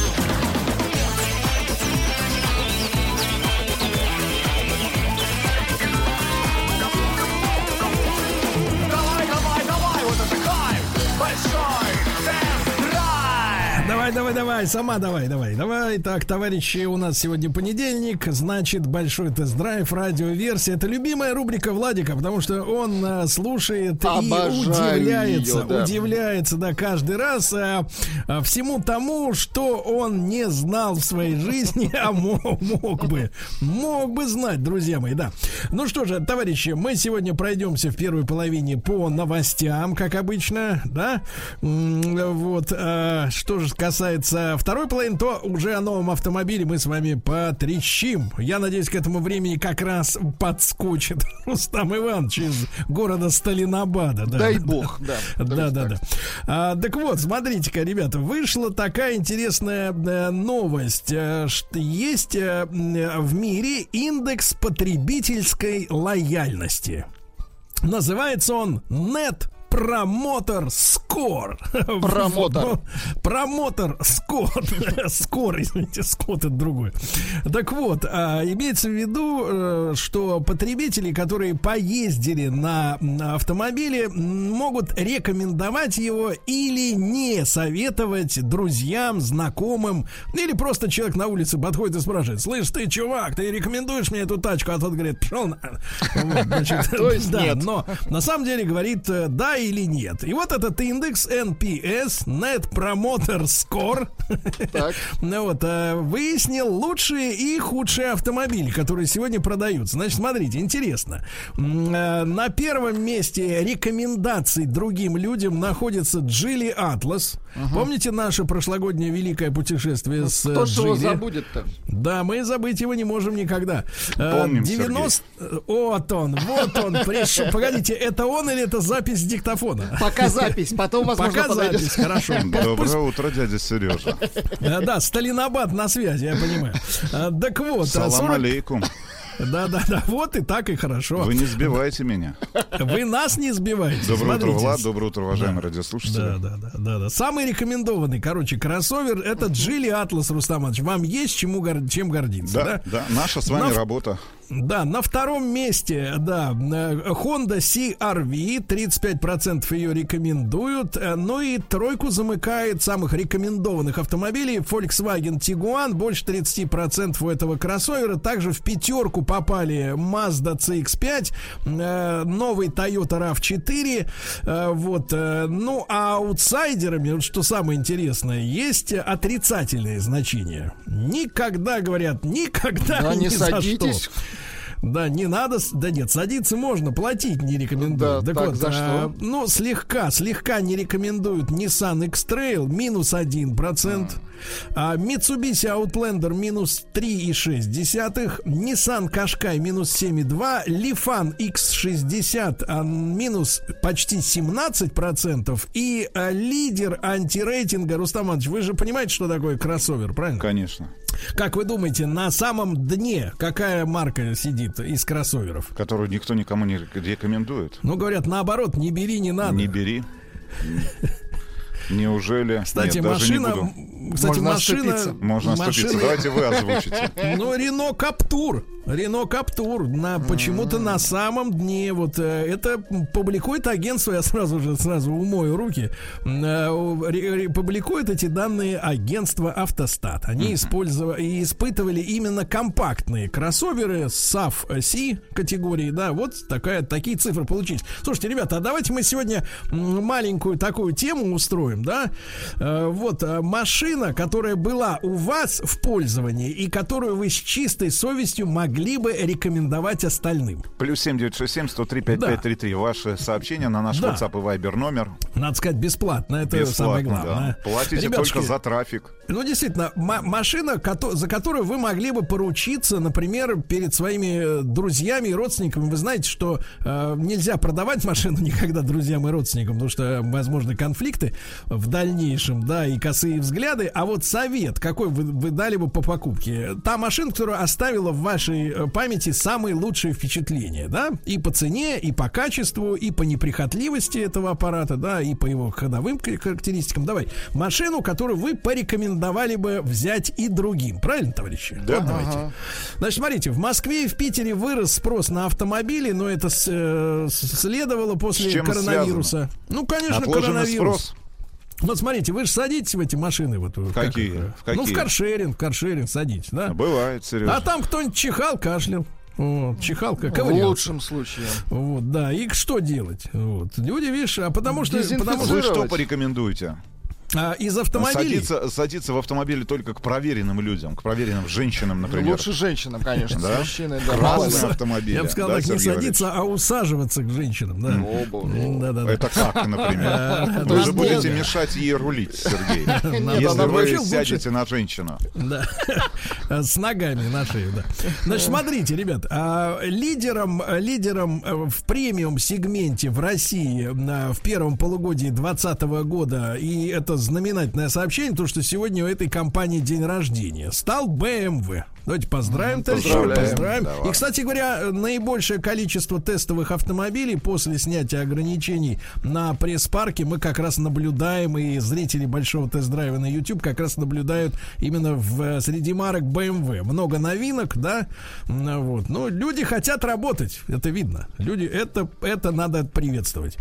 Давай, 14.65 14.69
сама 14.69 14.99
давай, 14.99 15.28
давай, 15.28 15.55
давай. 15.55 15.99
Так, 15.99 16.24
товарищи, 16.24 16.85
у 16.86 16.97
нас 16.97 17.19
сегодня 17.19 17.51
понедельник, 17.51 18.27
значит, 18.27 18.86
большой 18.86 19.31
тест-драйв, 19.31 19.93
радиоверсия. 19.93 20.77
Это 20.77 20.86
любимая 20.86 21.35
рубрика 21.35 21.73
Владика, 21.73 22.16
потому 22.16 22.41
что 22.41 22.62
он 22.62 23.05
а, 23.05 23.27
слушает 23.27 24.05
Обожаю 24.05 24.55
и 24.55 24.61
удивляется, 24.61 25.59
ее, 25.59 25.65
да. 25.65 25.82
удивляется, 25.82 26.57
да, 26.57 26.74
каждый 26.74 27.16
раз 27.16 27.53
а, 27.53 27.86
а, 28.27 28.41
всему 28.43 28.81
тому, 28.81 29.35
что 29.35 29.78
он 29.78 30.28
не 30.28 30.49
знал 30.49 30.95
в 30.95 31.05
своей 31.05 31.36
жизни, 31.36 31.91
а 31.95 32.12
мог, 32.12 32.61
мог 32.61 33.07
бы, 33.07 33.31
мог 33.61 34.12
бы 34.12 34.27
знать, 34.27 34.62
друзья 34.62 35.01
мои, 35.01 35.15
да. 35.15 35.32
Ну 35.70 35.86
что 35.89 36.05
же, 36.05 36.20
товарищи, 36.20 36.70
мы 36.70 36.97
сегодня 36.97 37.35
пройдемся 37.35 37.91
в 37.91 37.97
первой 37.97 38.24
половине 38.24 38.78
по 38.78 39.09
новостям, 39.11 39.95
как 39.95 40.15
обычно, 40.15 40.82
да. 40.86 41.23
Вот, 41.61 42.73
а, 42.73 43.28
что 43.31 43.59
же 43.59 43.74
касается 43.74 44.53
второй 44.56 44.89
половины, 44.89 45.18
то 45.18 45.40
уже 45.43 45.74
о 45.74 45.81
новом 45.81 46.10
автомобиле 46.10 46.64
мы 46.64 46.78
с 46.78 46.86
вами 46.86 47.14
потрещим. 47.14 48.31
Я 48.39 48.59
надеюсь, 48.59 48.89
к 48.89 48.94
этому 48.94 49.20
времени 49.20 49.56
как 49.56 49.81
раз 49.81 50.18
подскочит 50.39 51.24
Рустам 51.47 51.94
Иванович 51.97 52.39
из 52.39 52.66
города 52.89 53.31
Сталинабада. 53.31 54.26
Да. 54.26 54.39
Дай 54.39 54.59
бог, 54.59 55.01
да. 55.01 55.16
Да, 55.39 55.70
да, 55.70 55.85
да. 55.86 55.97
А, 56.47 56.76
так 56.76 56.94
вот, 56.97 57.20
смотрите-ка, 57.20 57.82
ребята, 57.82 58.18
вышла 58.18 58.72
такая 58.72 59.16
интересная 59.16 59.93
э, 59.93 60.31
новость. 60.31 61.12
Э, 61.12 61.47
есть 61.72 62.36
э, 62.36 62.66
в 62.66 63.35
мире 63.35 63.82
индекс 63.93 64.55
потребительской 64.55 65.86
лояльности. 65.90 67.06
Называется 67.82 68.55
он 68.55 68.82
Net 68.89 69.48
Промотор 69.74 70.70
Скор. 70.70 71.59
Промотор. 72.01 72.78
Промотор 73.24 73.96
Скор. 74.02 74.52
Скор, 75.09 75.60
извините, 75.60 76.05
Скот 76.05 76.44
это 76.44 76.51
другой. 76.51 76.92
Так 77.52 77.72
вот, 77.72 78.05
а, 78.05 78.44
имеется 78.44 78.88
в 78.88 78.92
виду, 78.92 79.44
э, 79.46 79.92
что 79.96 80.38
потребители, 80.38 81.12
которые 81.12 81.56
поездили 81.56 82.46
на 82.48 82.98
автомобиле, 83.34 84.09
могут 84.09 84.96
рекомендовать 84.96 85.98
его 85.98 86.30
или 86.46 86.94
не 86.94 87.44
советовать 87.44 88.40
друзьям, 88.48 89.20
знакомым, 89.20 90.06
или 90.34 90.52
просто 90.52 90.88
человек 90.88 91.16
на 91.16 91.26
улице 91.26 91.59
подходит 91.59 91.96
и 91.96 92.01
спрашивает, 92.01 92.40
слышь, 92.40 92.70
ты, 92.70 92.88
чувак, 92.88 93.34
ты 93.34 93.51
рекомендуешь 93.51 94.12
мне 94.12 94.20
эту 94.20 94.38
тачку? 94.38 94.70
А 94.70 94.78
тот 94.78 94.92
говорит, 94.92 95.18
пошел 95.18 95.48
на... 95.48 95.56
То 96.96 97.10
есть 97.10 97.32
нет. 97.32 97.56
Но 97.64 97.84
на 98.09 98.20
самом 98.20 98.44
деле 98.44 98.62
говорит, 98.62 99.09
э, 99.09 99.26
да, 99.28 99.64
или 99.69 99.82
нет. 99.82 100.24
И 100.24 100.32
вот 100.32 100.53
этот 100.53 100.81
индекс 100.81 101.27
NPS, 101.27 102.27
Net 102.27 102.70
Promoter 102.70 103.43
Score, 103.43 104.09
ну 105.23 105.45
вот, 105.45 105.62
э, 105.62 105.95
выяснил 105.95 106.69
лучшие 106.69 107.35
и 107.35 107.59
худшие 107.59 108.12
автомобили, 108.12 108.70
которые 108.70 109.07
сегодня 109.07 109.41
продаются. 109.41 109.95
Значит, 109.95 110.16
смотрите, 110.16 110.59
интересно. 110.59 111.24
Э, 111.57 112.24
на 112.24 112.49
первом 112.49 113.03
месте 113.03 113.62
рекомендаций 113.65 114.66
другим 114.66 115.16
людям 115.16 115.61
находится 115.61 116.20
Джили 116.20 116.69
Атлас. 116.69 117.36
Угу. 117.57 117.74
Помните 117.74 118.11
наше 118.11 118.45
прошлогоднее 118.45 119.11
великое 119.11 119.51
путешествие 119.51 120.23
ну, 120.23 120.28
с 120.28 120.41
Кто 120.41 120.65
Джили? 120.65 120.86
его 120.86 120.97
забудет-то? 120.97 121.65
Да, 121.86 122.24
мы 122.24 122.45
забыть 122.45 122.81
его 122.81 122.95
не 122.95 123.05
можем 123.05 123.36
никогда. 123.36 123.85
Помним, 124.16 124.65
90... 124.65 125.24
Сергей. 125.39 125.61
Вот 125.66 126.12
он, 126.12 126.36
вот 126.36 126.77
он 126.77 126.93
пришел. 127.05 127.47
Погодите, 127.51 127.93
это 127.93 128.27
он 128.27 128.51
или 128.51 128.62
это 128.62 128.81
запись 128.81 129.23
диктофона? 129.44 129.96
Пока 130.00 130.28
запись, 130.28 130.74
потом, 130.76 131.06
возможно, 131.06 131.32
Пока 131.32 131.48
подойдет. 131.48 131.80
запись, 131.80 131.94
хорошо. 131.96 132.34
Доброе 132.44 132.98
утро, 132.98 133.30
дядя 133.30 133.58
Сережа. 133.58 134.16
Да, 134.60 135.00
Сталинабад 135.00 135.72
на 135.72 135.88
связи, 135.88 136.24
я 136.24 136.36
понимаю. 136.36 136.74
Так 137.40 137.60
вот. 137.60 137.88
Салам 137.88 138.32
алейкум. 138.32 138.82
Да, 139.38 139.66
да, 139.66 139.82
да. 139.88 140.04
Вот 140.06 140.36
и 140.36 140.42
так 140.42 140.70
и 140.70 140.76
хорошо. 140.76 141.18
Вы 141.22 141.34
не 141.34 141.44
сбивайте 141.44 142.04
меня. 142.04 142.36
Вы 142.78 143.04
нас 143.04 143.36
не 143.36 143.52
сбиваете. 143.52 144.06
Доброе 144.06 144.36
Смотрите. 144.36 144.46
утро, 144.46 144.58
Влад. 144.60 144.82
Доброе 144.82 145.06
утро, 145.06 145.22
уважаемые 145.22 145.60
да. 145.60 145.68
радиослушатели. 145.68 146.16
Да, 146.16 146.38
да, 146.38 146.56
да, 146.56 146.70
да, 146.74 146.98
да. 147.00 147.10
Самый 147.10 147.46
рекомендованный, 147.46 148.20
короче, 148.20 148.58
кроссовер 148.58 149.18
это 149.18 149.46
Джили 149.46 149.88
Атлас, 149.88 150.30
Рустам 150.30 150.70
Вам 150.72 151.02
есть 151.02 151.36
чему 151.36 151.66
чем 151.88 152.10
гордиться, 152.10 152.54
да? 152.54 152.64
Да, 152.64 152.82
да. 152.86 153.04
Наша 153.10 153.40
с 153.40 153.48
вами 153.48 153.70
На... 153.70 153.74
работа. 153.74 154.20
Да, 154.50 154.84
на 154.84 155.00
втором 155.00 155.46
месте, 155.46 156.14
да, 156.18 156.50
э, 156.52 156.54
Honda 157.08 157.58
CRV, 157.58 158.66
35% 158.66 159.74
ее 159.74 159.94
рекомендуют. 159.94 160.96
Э, 160.96 161.14
ну 161.14 161.40
и 161.40 161.58
тройку 161.58 162.10
замыкает 162.10 162.82
самых 162.82 163.14
рекомендованных 163.14 163.98
автомобилей 163.98 164.58
Volkswagen 164.58 165.38
Tiguan, 165.38 165.94
больше 165.94 166.24
30% 166.24 167.22
у 167.22 167.30
этого 167.30 167.56
кроссовера. 167.56 168.16
Также 168.16 168.52
в 168.52 168.60
пятерку 168.62 169.22
попали 169.22 169.94
Mazda 169.96 170.58
CX-5, 170.58 171.32
э, 171.64 172.24
новый 172.24 172.68
Toyota 172.68 173.34
RAV4. 173.34 174.74
Вот, 174.74 175.12
ну 175.12 175.86
а 175.88 176.16
аутсайдерами, 176.16 177.12
вот 177.12 177.22
что 177.22 177.42
самое 177.42 177.78
интересное, 177.78 178.40
есть 178.40 178.92
отрицательные 178.92 180.00
значения. 180.00 180.72
Никогда, 180.86 181.80
говорят, 181.80 182.24
никогда 182.24 183.00
да, 183.00 183.14
не 183.14 183.30
садитесь. 183.30 184.02
Что. 184.02 184.12
Да, 184.93 185.09
не 185.09 185.27
надо, 185.27 185.59
да 185.73 185.90
нет, 185.90 186.11
садиться 186.11 186.56
можно, 186.56 186.93
платить 186.93 187.43
не 187.43 187.59
рекомендую. 187.59 187.98
Да, 187.98 188.20
так, 188.20 188.35
так 188.36 188.47
вот, 188.48 188.56
за 188.56 188.73
что? 188.73 188.82
А, 188.82 189.15
ну, 189.20 189.47
слегка, 189.47 190.11
слегка 190.11 190.61
не 190.61 190.77
рекомендуют 190.77 191.51
Nissan 191.51 192.05
X-Trail, 192.06 192.69
минус 192.69 193.12
1%. 193.12 193.55
Mm. 193.55 194.09
А, 194.74 194.97
Mitsubishi 194.97 195.69
Outlander 195.69 196.35
минус 196.35 196.85
3,6. 196.93 198.44
Nissan 198.44 199.11
Qashqai 199.11 199.59
минус 199.59 199.94
7,2. 200.02 200.66
Lifan 200.66 201.36
X60 201.39 202.65
а, 202.66 202.82
минус 202.82 203.62
почти 203.82 204.16
17%. 204.16 205.69
И 205.74 206.09
а, 206.15 206.31
лидер 206.31 206.98
антирейтинга, 207.02 207.97
Рустам 207.97 208.27
Иванович, 208.27 208.48
вы 208.48 208.62
же 208.62 208.74
понимаете, 208.74 209.15
что 209.15 209.28
такое 209.28 209.56
кроссовер, 209.56 210.12
правильно? 210.12 210.40
Конечно. 210.40 210.90
Как 211.36 211.57
вы 211.57 211.65
думаете, 211.65 212.07
на 212.07 212.31
самом 212.31 212.86
дне 212.86 213.32
какая 213.39 213.86
марка 213.86 214.35
сидит 214.35 214.78
из 214.81 215.05
кроссоверов? 215.05 215.69
Которую 215.77 216.09
никто 216.09 216.35
никому 216.35 216.65
не 216.65 216.77
рек- 216.78 216.95
рекомендует. 216.95 217.78
Ну, 217.82 217.97
говорят, 217.97 218.27
наоборот, 218.27 218.77
не 218.77 218.91
бери, 218.91 219.20
не 219.20 219.32
надо. 219.32 219.55
Не 219.55 219.66
бери. 219.66 220.03
Неужели? 221.90 222.62
Кстати, 222.65 222.97
Нет, 222.97 223.05
даже 223.05 223.32
не 223.32 223.39
машина, 223.39 223.56
буду. 223.56 224.15
кстати, 224.15 224.39
Можно 224.39 224.51
машина, 224.52 224.94
оступиться. 224.94 225.24
Можно 225.24 225.52
оступиться. 225.52 225.98
Давайте 225.98 226.31
вы 226.31 226.44
озвучите. 226.44 227.11
Ну, 227.36 227.55
Рено 227.56 227.93
Каптур. 227.94 228.65
Рено 228.86 229.27
Каптур. 229.27 229.89
На, 229.89 230.19
почему-то 230.19 230.78
на 230.78 230.98
самом 230.98 231.52
дне. 231.52 231.93
Вот 231.93 232.19
э, 232.19 232.23
это 232.23 232.78
публикует 233.12 233.66
агентство, 233.66 234.12
я 234.12 234.23
сразу 234.23 234.61
же 234.61 234.77
сразу 234.77 235.11
умою 235.12 235.56
руки. 235.56 235.90
Э, 236.24 236.69
Публикует 237.55 238.11
эти 238.11 238.27
данные 238.27 238.78
агентство 238.78 239.52
Автостат. 239.52 240.27
Они 240.27 240.55
использовали 240.55 241.23
и 241.23 241.43
испытывали 241.43 242.01
именно 242.01 242.44
компактные 242.44 243.28
кроссоверы 243.28 244.05
SAF 244.05 244.81
C 244.82 245.19
категории. 245.35 245.90
Да, 245.90 246.12
вот 246.12 246.35
такая, 246.48 246.82
такие 246.82 247.16
цифры 247.16 247.44
получились. 247.44 247.82
Слушайте, 248.02 248.28
ребята, 248.28 248.59
а 248.59 248.61
давайте 248.61 248.93
мы 248.93 249.02
сегодня 249.02 249.44
маленькую 249.70 250.59
такую 250.59 250.93
тему 250.93 251.35
устроим, 251.35 251.73
да? 251.82 252.10
Э, 252.60 252.86
Вот 252.86 253.22
э, 253.22 253.40
машина, 253.40 254.12
которая 254.14 254.56
была 254.56 254.98
у 255.02 255.14
вас 255.14 255.60
в 255.64 255.80
пользовании 255.80 256.51
и 256.51 256.68
которую 256.70 257.16
вы 257.16 257.28
с 257.28 257.32
чистой 257.34 257.90
совестью 257.90 258.46
могли 258.46 258.98
бы 258.98 259.12
рекомендовать 259.12 260.05
остальным. 260.05 260.62
Плюс 260.78 261.01
7967 261.01 261.68
103 261.68 262.01
5533. 262.02 262.74
Ваши 262.74 263.16
сообщения 263.16 263.68
на 263.68 263.82
наш 263.82 263.98
Да. 263.98 264.10
WhatsApp 264.14 264.30
и 264.30 264.59
Viber 264.59 264.76
номер. 264.76 265.10
Надо 265.34 265.56
сказать, 265.56 265.76
бесплатно. 265.76 266.36
Это 266.36 266.59
Бесплатно, 266.59 266.74
самое 266.74 267.05
главное. 267.05 267.56
да. 267.64 267.70
Платите 267.70 267.96
Ребятушки, 267.96 268.34
только 268.34 268.46
за 268.46 268.59
трафик. 268.59 269.12
Ну, 269.28 269.42
действительно, 269.42 269.90
ма- 269.96 270.20
машина, 270.22 270.80
за 271.12 271.28
которую 271.28 271.64
вы 271.64 271.78
могли 271.78 272.10
бы 272.10 272.22
поручиться, 272.22 273.01
например, 273.01 273.62
перед 273.62 273.94
своими 273.94 274.60
э, 274.60 274.62
друзьями 274.62 275.28
и 275.28 275.34
родственниками. 275.34 275.88
Вы 275.88 275.96
знаете, 275.96 276.28
что 276.28 276.60
э, 276.84 277.14
нельзя 277.16 277.56
продавать 277.56 278.05
машину 278.05 278.38
никогда 278.38 278.82
друзьям 278.82 279.26
и 279.26 279.30
родственникам, 279.30 279.74
потому 279.74 279.88
что 279.88 280.20
возможны 280.24 280.76
конфликты 280.76 281.34
в 281.66 281.86
дальнейшем, 281.86 282.64
да, 282.66 282.86
и 282.86 282.98
косые 282.98 283.40
взгляды. 283.40 283.86
А 283.86 284.05
вот 284.05 284.24
совет, 284.24 284.78
какой 284.78 285.09
вы, 285.09 285.22
вы 285.24 285.51
дали 285.51 285.76
бы 285.76 285.88
по 285.88 286.02
покупке? 286.02 286.70
Та 286.84 286.98
машина, 286.98 287.30
которая 287.30 287.60
оставила 287.60 288.10
в 288.12 288.20
вашей 288.20 288.68
э, 288.70 288.86
памяти 288.88 289.30
самые 289.30 289.74
лучшие 289.74 290.12
впечатления, 290.12 290.88
да, 290.88 291.10
и 291.24 291.38
по 291.38 291.51
цене, 291.51 291.98
и 291.98 292.12
по 292.12 292.28
качеству, 292.28 292.94
и 292.94 293.10
по 293.10 293.22
неприхотливости 293.22 294.18
этого 294.18 294.51
аппарата, 294.51 294.96
да, 294.96 295.22
и 295.22 295.34
по 295.34 295.46
его 295.46 295.70
ходовым 295.70 296.18
ка- 296.18 296.36
характеристикам. 296.38 297.06
Давай, 297.06 297.28
машину, 297.55 298.02
которую 298.02 298.38
вы 298.38 298.55
порекомендовали 298.55 299.14
бы 299.15 299.81
взять 299.82 300.32
и 300.36 300.49
другим. 300.49 301.01
Правильно, 301.01 301.32
товарищи? 301.32 301.81
Да. 301.86 301.97
Вот 302.01 302.07
давайте. 302.07 302.31
Ага. 302.31 302.53
Значит, 302.99 303.19
смотрите, 303.19 303.51
в 303.51 303.59
Москве 303.59 304.05
и 304.05 304.09
в 304.09 304.15
Питере 304.16 304.55
вырос 304.55 304.93
спрос 304.93 305.28
на 305.28 305.47
автомобили, 305.47 306.12
но 306.12 306.28
это 306.28 306.49
с- 306.51 306.66
э, 306.70 307.28
следовало 307.31 308.15
после 308.16 308.51
С 308.51 308.53
чем 308.53 308.66
коронавируса. 308.66 309.49
Ну, 309.69 309.86
конечно, 309.86 310.19
Отложенный 310.19 310.43
коронавирус. 310.43 311.03
спрос. 311.05 311.16
Вот 311.81 311.99
смотрите, 311.99 312.32
вы 312.32 312.45
же 312.45 312.51
садитесь 312.51 312.95
в 312.95 313.01
эти 313.01 313.16
машины. 313.16 313.59
Вот, 313.59 313.77
в 313.77 313.93
какие? 313.93 314.31
В 314.31 314.35
Ну, 314.35 314.49
в 314.57 314.65
какие? 314.65 314.95
каршеринг, 314.95 315.55
в 315.57 315.59
каршеринг 315.59 316.09
садитесь, 316.09 316.49
да? 316.53 316.73
Бывает, 316.73 317.24
Сереж. 317.24 317.49
А 317.51 317.61
там 317.61 317.82
кто-нибудь 317.82 318.15
чихал, 318.16 318.57
кашлял. 318.59 319.05
Вот, 319.36 319.81
чихал, 319.81 320.15
как 320.15 320.31
В 320.31 320.35
ковырялся. 320.35 320.66
лучшем 320.69 321.01
случае. 321.01 321.47
Вот, 321.69 322.09
да. 322.12 322.32
И 322.32 322.49
что 322.51 322.78
делать? 322.78 323.24
Вот. 323.32 323.77
Люди, 323.77 324.05
видишь, 324.05 324.39
а 324.39 324.51
потому 324.51 324.85
что, 324.85 324.99
потому 324.99 325.11
Вы 325.11 325.19
что 325.19 325.36
что 325.36 325.45
Дезинфицировать. 325.57 325.91
порекомендуете? 325.91 326.77
А, 327.35 327.52
из 327.52 327.77
автомобилей. 327.77 328.40
Садиться, 328.43 328.70
садиться 328.70 329.12
в 329.12 329.19
автомобиле 329.19 329.65
только 329.65 329.94
к 329.94 330.01
проверенным 330.01 330.61
людям, 330.61 330.97
к 330.97 331.02
проверенным 331.02 331.48
женщинам, 331.48 332.01
Ну, 332.01 332.06
например. 332.06 332.32
Лучше 332.32 332.52
женщинам, 332.52 333.02
конечно. 333.02 333.40
Да? 333.40 333.56
С 333.56 333.59
мужчиной, 333.61 334.01
да. 334.06 334.16
Красные 334.16 334.70
автомобили. 334.70 335.15
Я 335.15 335.24
бы 335.24 335.28
сказал, 335.28 335.51
да, 335.51 335.56
так 335.56 335.66
не 335.66 335.78
садиться, 335.78 336.32
а 336.32 336.43
усаживаться 336.43 337.23
к 337.23 337.31
женщинам, 337.31 337.81
да. 337.81 337.94
О, 337.94 338.24
боже. 338.31 338.55
Да, 338.81 338.93
да, 338.93 339.05
да. 339.05 339.12
Это 339.12 339.28
как, 339.28 339.66
например? 339.66 340.65
то 340.69 340.74
Вы 340.74 340.85
же 340.85 340.93
будете 340.93 341.31
мешать 341.31 341.77
ей 341.77 341.94
рулить, 341.94 342.35
Сергей. 342.35 342.85
Если 343.40 343.66
вы 343.66 344.05
сядете 344.05 344.51
на 344.51 344.66
женщину. 344.66 345.19
Да. 345.35 345.66
С 346.62 346.77
ногами 346.77 347.28
на 347.28 347.44
шее, 347.44 347.69
да. 347.74 347.85
Значит, 348.24 348.47
смотрите, 348.47 348.97
ребят, 348.97 349.27
а, 349.31 349.81
лидером, 349.82 350.62
лидером 350.78 351.43
э, 351.44 351.55
в 351.69 351.85
премиум 351.85 352.39
сегменте 352.39 353.11
в 353.11 353.19
России 353.19 353.89
в 353.89 354.40
первом 354.40 354.77
полугодии 354.77 355.28
2020 355.28 355.82
года, 356.06 356.55
и 356.55 356.89
это 356.89 357.16
знаменательное 357.24 357.88
сообщение, 357.88 358.32
потому 358.32 358.48
что 358.48 358.62
сегодня 358.62 359.05
у 359.05 359.09
этой 359.09 359.28
компании 359.28 359.80
день 359.80 360.05
рождения, 360.05 360.70
стал 360.70 361.09
BMW. 361.09 361.84
Давайте 362.05 362.28
поздравим, 362.28 362.82
товарищи, 362.82 363.09
поздравляем. 363.09 363.48
поздравим. 363.48 363.85
Давай. 363.85 364.09
И, 364.09 364.12
кстати 364.12 364.40
говоря, 364.43 364.81
наибольшее 364.93 365.60
количество 365.60 366.20
тестовых 366.20 366.70
автомобилей 366.70 367.36
после 367.36 367.78
снятия 367.78 368.20
ограничений 368.22 368.98
на 369.22 369.55
пресс-парке 369.55 370.24
мы 370.24 370.39
как 370.39 370.59
раз 370.59 370.78
наблюдаем, 370.78 371.56
и 371.56 371.78
зрители 371.78 372.26
большого 372.26 372.68
тест-драйва 372.68 373.18
на 373.18 373.31
YouTube 373.31 373.62
как 373.62 373.81
раз 373.81 373.97
наблюдают 373.97 374.55
именно 374.78 375.14
в, 375.14 375.40
э, 375.43 375.60
среди 375.60 375.93
марок 375.94 376.22
BMW. 376.24 376.82
Много 376.82 377.18
новинок, 377.18 377.76
да, 377.76 378.06
М, 378.48 378.82
вот. 378.85 379.09
Но 379.09 379.28
люди 379.28 379.64
хотят 379.64 380.05
работать, 380.05 380.60
это 380.68 380.90
видно. 380.90 381.26
Люди, 381.39 381.64
это, 381.64 382.09
это 382.20 382.51
надо 382.52 382.85
приветствовать. 382.85 383.56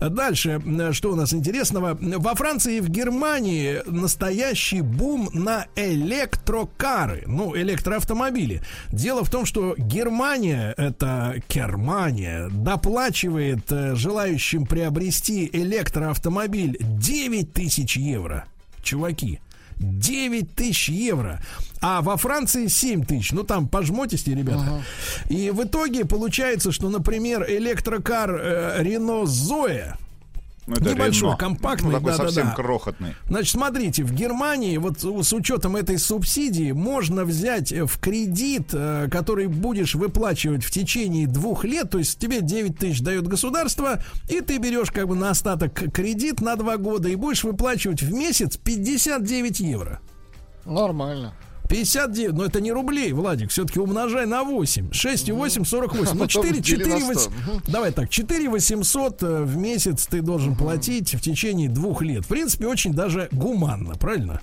Дальше, 0.00 0.60
м, 0.64 0.92
что 0.92 1.12
у 1.12 1.16
нас 1.16 1.32
интересного? 1.34 1.98
Во 2.00 2.34
Франции 2.34 2.76
и 2.76 2.80
в 2.80 2.88
Германии 2.88 3.82
настоящий 3.86 4.82
бум 4.82 5.28
на 5.32 5.66
электрокары, 5.76 7.24
ну, 7.26 7.54
электроавтомобили. 7.88 8.62
Дело 8.92 9.24
в 9.24 9.30
том, 9.30 9.46
что 9.46 9.74
Германия, 9.76 10.74
это 10.76 11.36
Германия, 11.48 12.48
доплачивает 12.50 13.70
э, 13.70 13.94
желающим 13.94 14.66
приобрести 14.66 15.48
электроавтомобиль 15.52 16.76
9 16.80 17.52
тысяч 17.52 17.96
евро. 17.96 18.44
Чуваки, 18.82 19.40
9 19.78 20.54
тысяч 20.54 20.88
евро. 20.88 21.40
А 21.80 22.02
во 22.02 22.16
Франции 22.16 22.66
7 22.66 23.04
тысяч. 23.04 23.32
Ну, 23.32 23.44
там 23.44 23.68
пожмотесь, 23.68 24.26
ребята. 24.26 24.82
И 25.28 25.50
в 25.50 25.64
итоге 25.64 26.04
получается, 26.04 26.72
что, 26.72 26.88
например, 26.88 27.44
электрокар 27.48 28.34
э, 28.34 28.82
Renault 28.82 29.24
Zoe, 29.24 29.94
Ну, 30.68 30.74
это 30.74 30.90
Небольшой, 30.94 31.28
Рено. 31.28 31.36
компактный, 31.38 31.90
Ну, 31.90 31.96
такой 31.96 32.12
да-да-да. 32.12 32.30
совсем 32.30 32.54
крохотный. 32.54 33.14
Значит, 33.26 33.52
смотрите, 33.52 34.04
в 34.04 34.12
Германии 34.12 34.76
вот 34.76 35.00
с 35.00 35.32
учетом 35.32 35.76
этой 35.76 35.98
субсидии 35.98 36.72
можно 36.72 37.24
взять 37.24 37.72
э, 37.72 37.86
в 37.86 37.98
кредит, 37.98 38.68
э, 38.74 39.08
который 39.10 39.46
будешь 39.46 39.94
выплачивать 39.94 40.62
в 40.64 40.70
течение 40.70 41.26
двух 41.26 41.64
лет, 41.64 41.88
то 41.90 41.98
есть 41.98 42.18
тебе 42.18 42.42
9 42.42 42.76
тысяч 42.78 43.00
дает 43.00 43.26
государство, 43.26 44.02
и 44.28 44.42
ты 44.42 44.58
берешь 44.58 44.90
как 44.90 45.08
бы 45.08 45.14
на 45.16 45.30
остаток 45.30 45.72
кредит 45.92 46.42
на 46.42 46.54
два 46.56 46.76
года 46.76 47.08
и 47.08 47.14
будешь 47.14 47.44
выплачивать 47.44 48.02
в 48.02 48.12
месяц 48.12 48.58
59 48.58 49.60
евро. 49.60 50.00
Нормально. 50.66 51.32
59, 51.68 52.32
но 52.32 52.44
это 52.44 52.60
не 52.60 52.72
рублей, 52.72 53.12
Владик, 53.12 53.50
все-таки 53.50 53.78
умножай 53.78 54.26
на 54.26 54.42
8. 54.42 54.92
6 54.92 55.28
и 55.28 55.32
8, 55.32 55.64
48. 55.64 56.04
Ну, 56.04 56.10
Потом 56.12 56.28
4, 56.28 56.52
дели 56.60 56.62
4, 56.62 56.94
на 56.94 57.14
100. 57.14 57.30
8, 57.46 57.60
давай 57.68 57.92
так, 57.92 58.08
4 58.08 58.48
800 58.48 59.22
э, 59.22 59.42
в 59.42 59.56
месяц 59.56 60.06
ты 60.06 60.22
должен 60.22 60.56
платить 60.56 61.14
в 61.14 61.20
течение 61.20 61.68
двух 61.68 62.02
лет. 62.02 62.24
В 62.24 62.28
принципе, 62.28 62.66
очень 62.66 62.94
даже 62.94 63.28
гуманно, 63.32 63.94
правильно? 63.94 64.40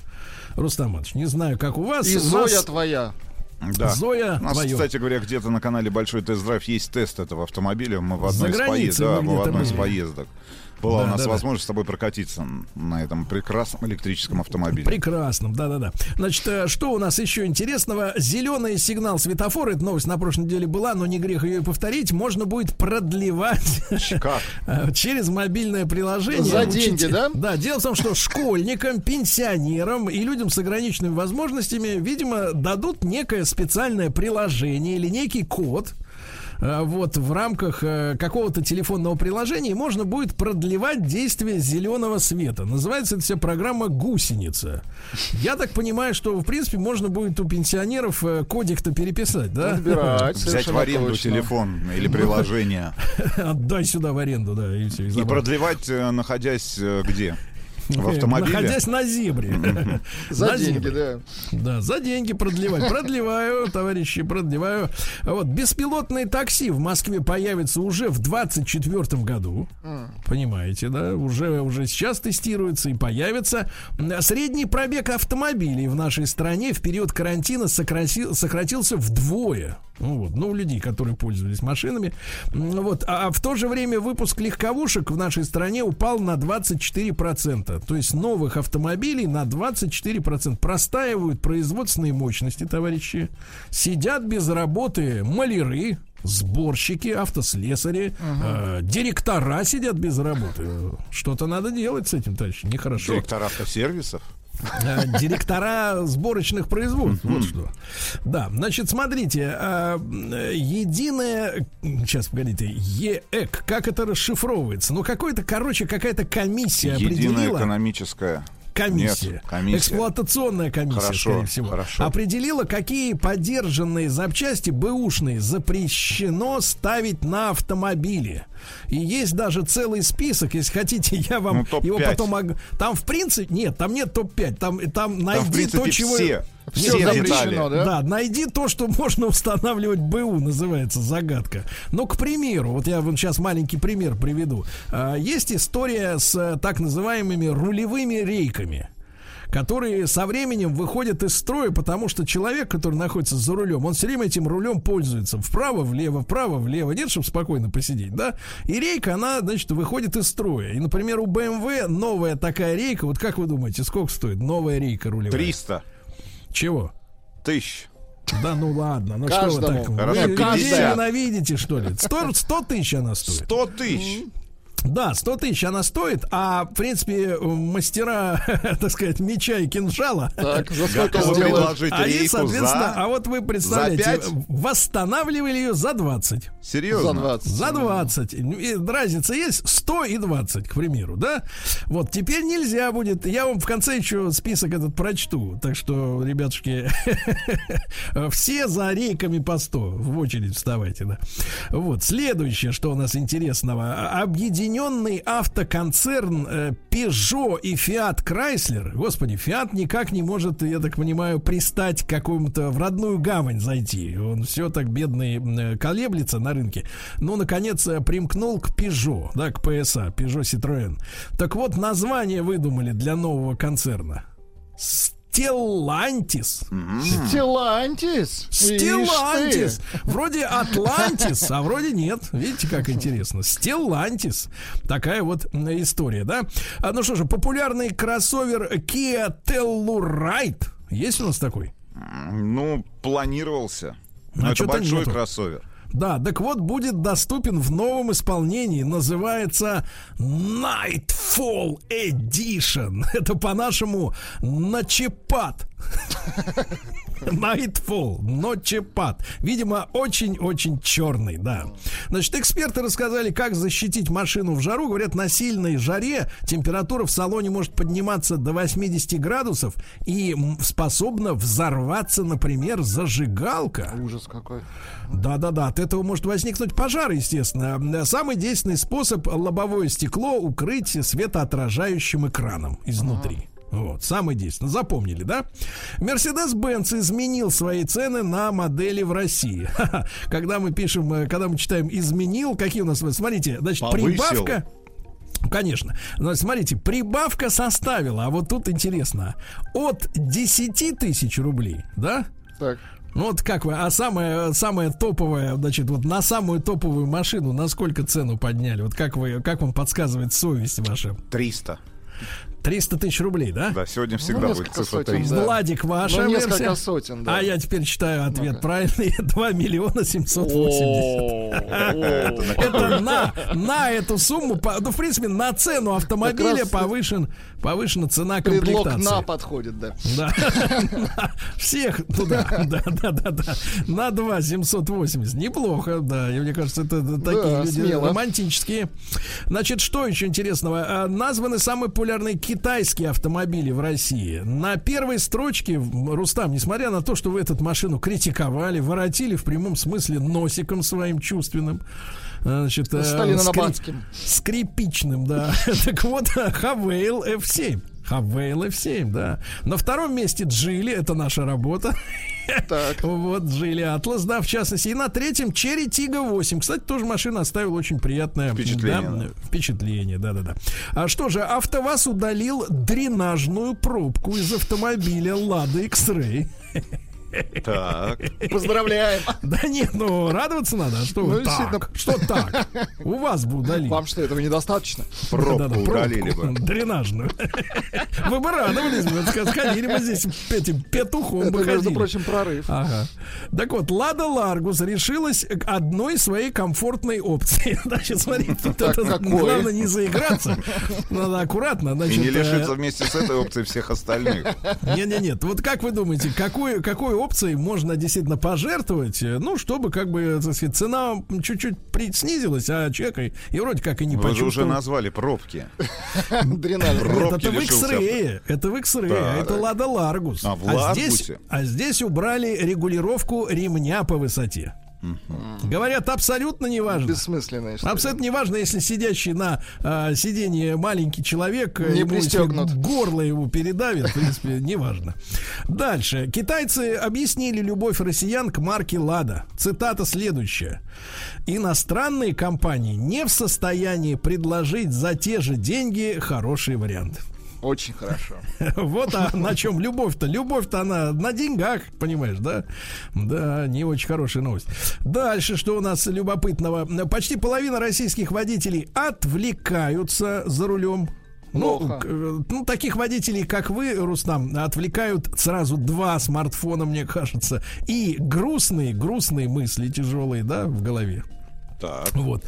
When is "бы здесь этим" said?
389.88-390.82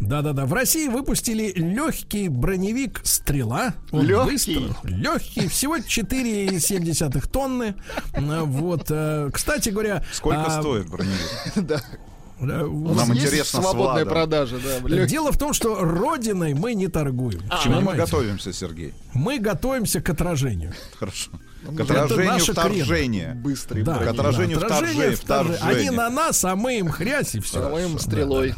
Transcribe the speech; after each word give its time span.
Да-да-да. 0.00 0.46
В 0.46 0.52
России 0.54 0.88
выпустили 0.88 1.52
легкий 1.54 2.28
броневик 2.28 3.00
«Стрела». 3.04 3.74
Легкий? 3.92 4.68
Легкий. 4.84 5.48
Всего 5.48 5.76
4,7 5.76 7.28
тонны. 7.30 7.74
А, 8.14 8.44
Вот. 8.44 8.86
э, 8.90 9.30
Кстати 9.32 9.68
говоря... 9.70 10.02
Сколько 10.12 10.44
а, 10.44 10.60
стоит 10.60 10.88
броневик? 10.88 11.18
Да. 11.56 11.82
э, 12.40 12.64
У 12.64 12.94
Нам 12.94 13.12
есть 13.12 13.26
интересно 13.26 13.60
свободная 13.60 14.04
Владом. 14.04 14.08
продажа, 14.08 14.56
да. 14.58 14.78
лёгкий. 14.88 15.06
Дело 15.08 15.30
в 15.32 15.38
том, 15.38 15.52
что 15.52 15.74
родиной 15.76 16.54
мы 16.54 16.74
не 16.74 16.88
торгуем. 16.88 17.40
К 17.48 17.60
чему 17.62 17.82
мы 17.82 17.94
готовимся, 17.94 18.52
Сергей? 18.52 18.94
Мы 19.12 19.38
готовимся 19.38 20.00
к 20.00 20.08
отражению. 20.08 20.72
Хорошо. 20.98 21.30
К 21.76 21.80
отражению 21.80 22.38
вторжения. 22.40 23.34
Быстрый 23.34 23.82
Да, 23.82 23.96
К 23.98 24.06
отражению 24.08 24.60
да, 24.60 24.66
вторжения, 24.66 25.16
вторжения. 25.16 25.58
Они 25.62 25.90
на 25.90 26.08
нас, 26.10 26.44
а 26.44 26.56
мы 26.56 26.78
им 26.78 26.88
хрясь 26.88 27.34
и 27.34 27.40
все. 27.40 27.68
Моим 27.68 27.98
стрелой. 27.98 28.54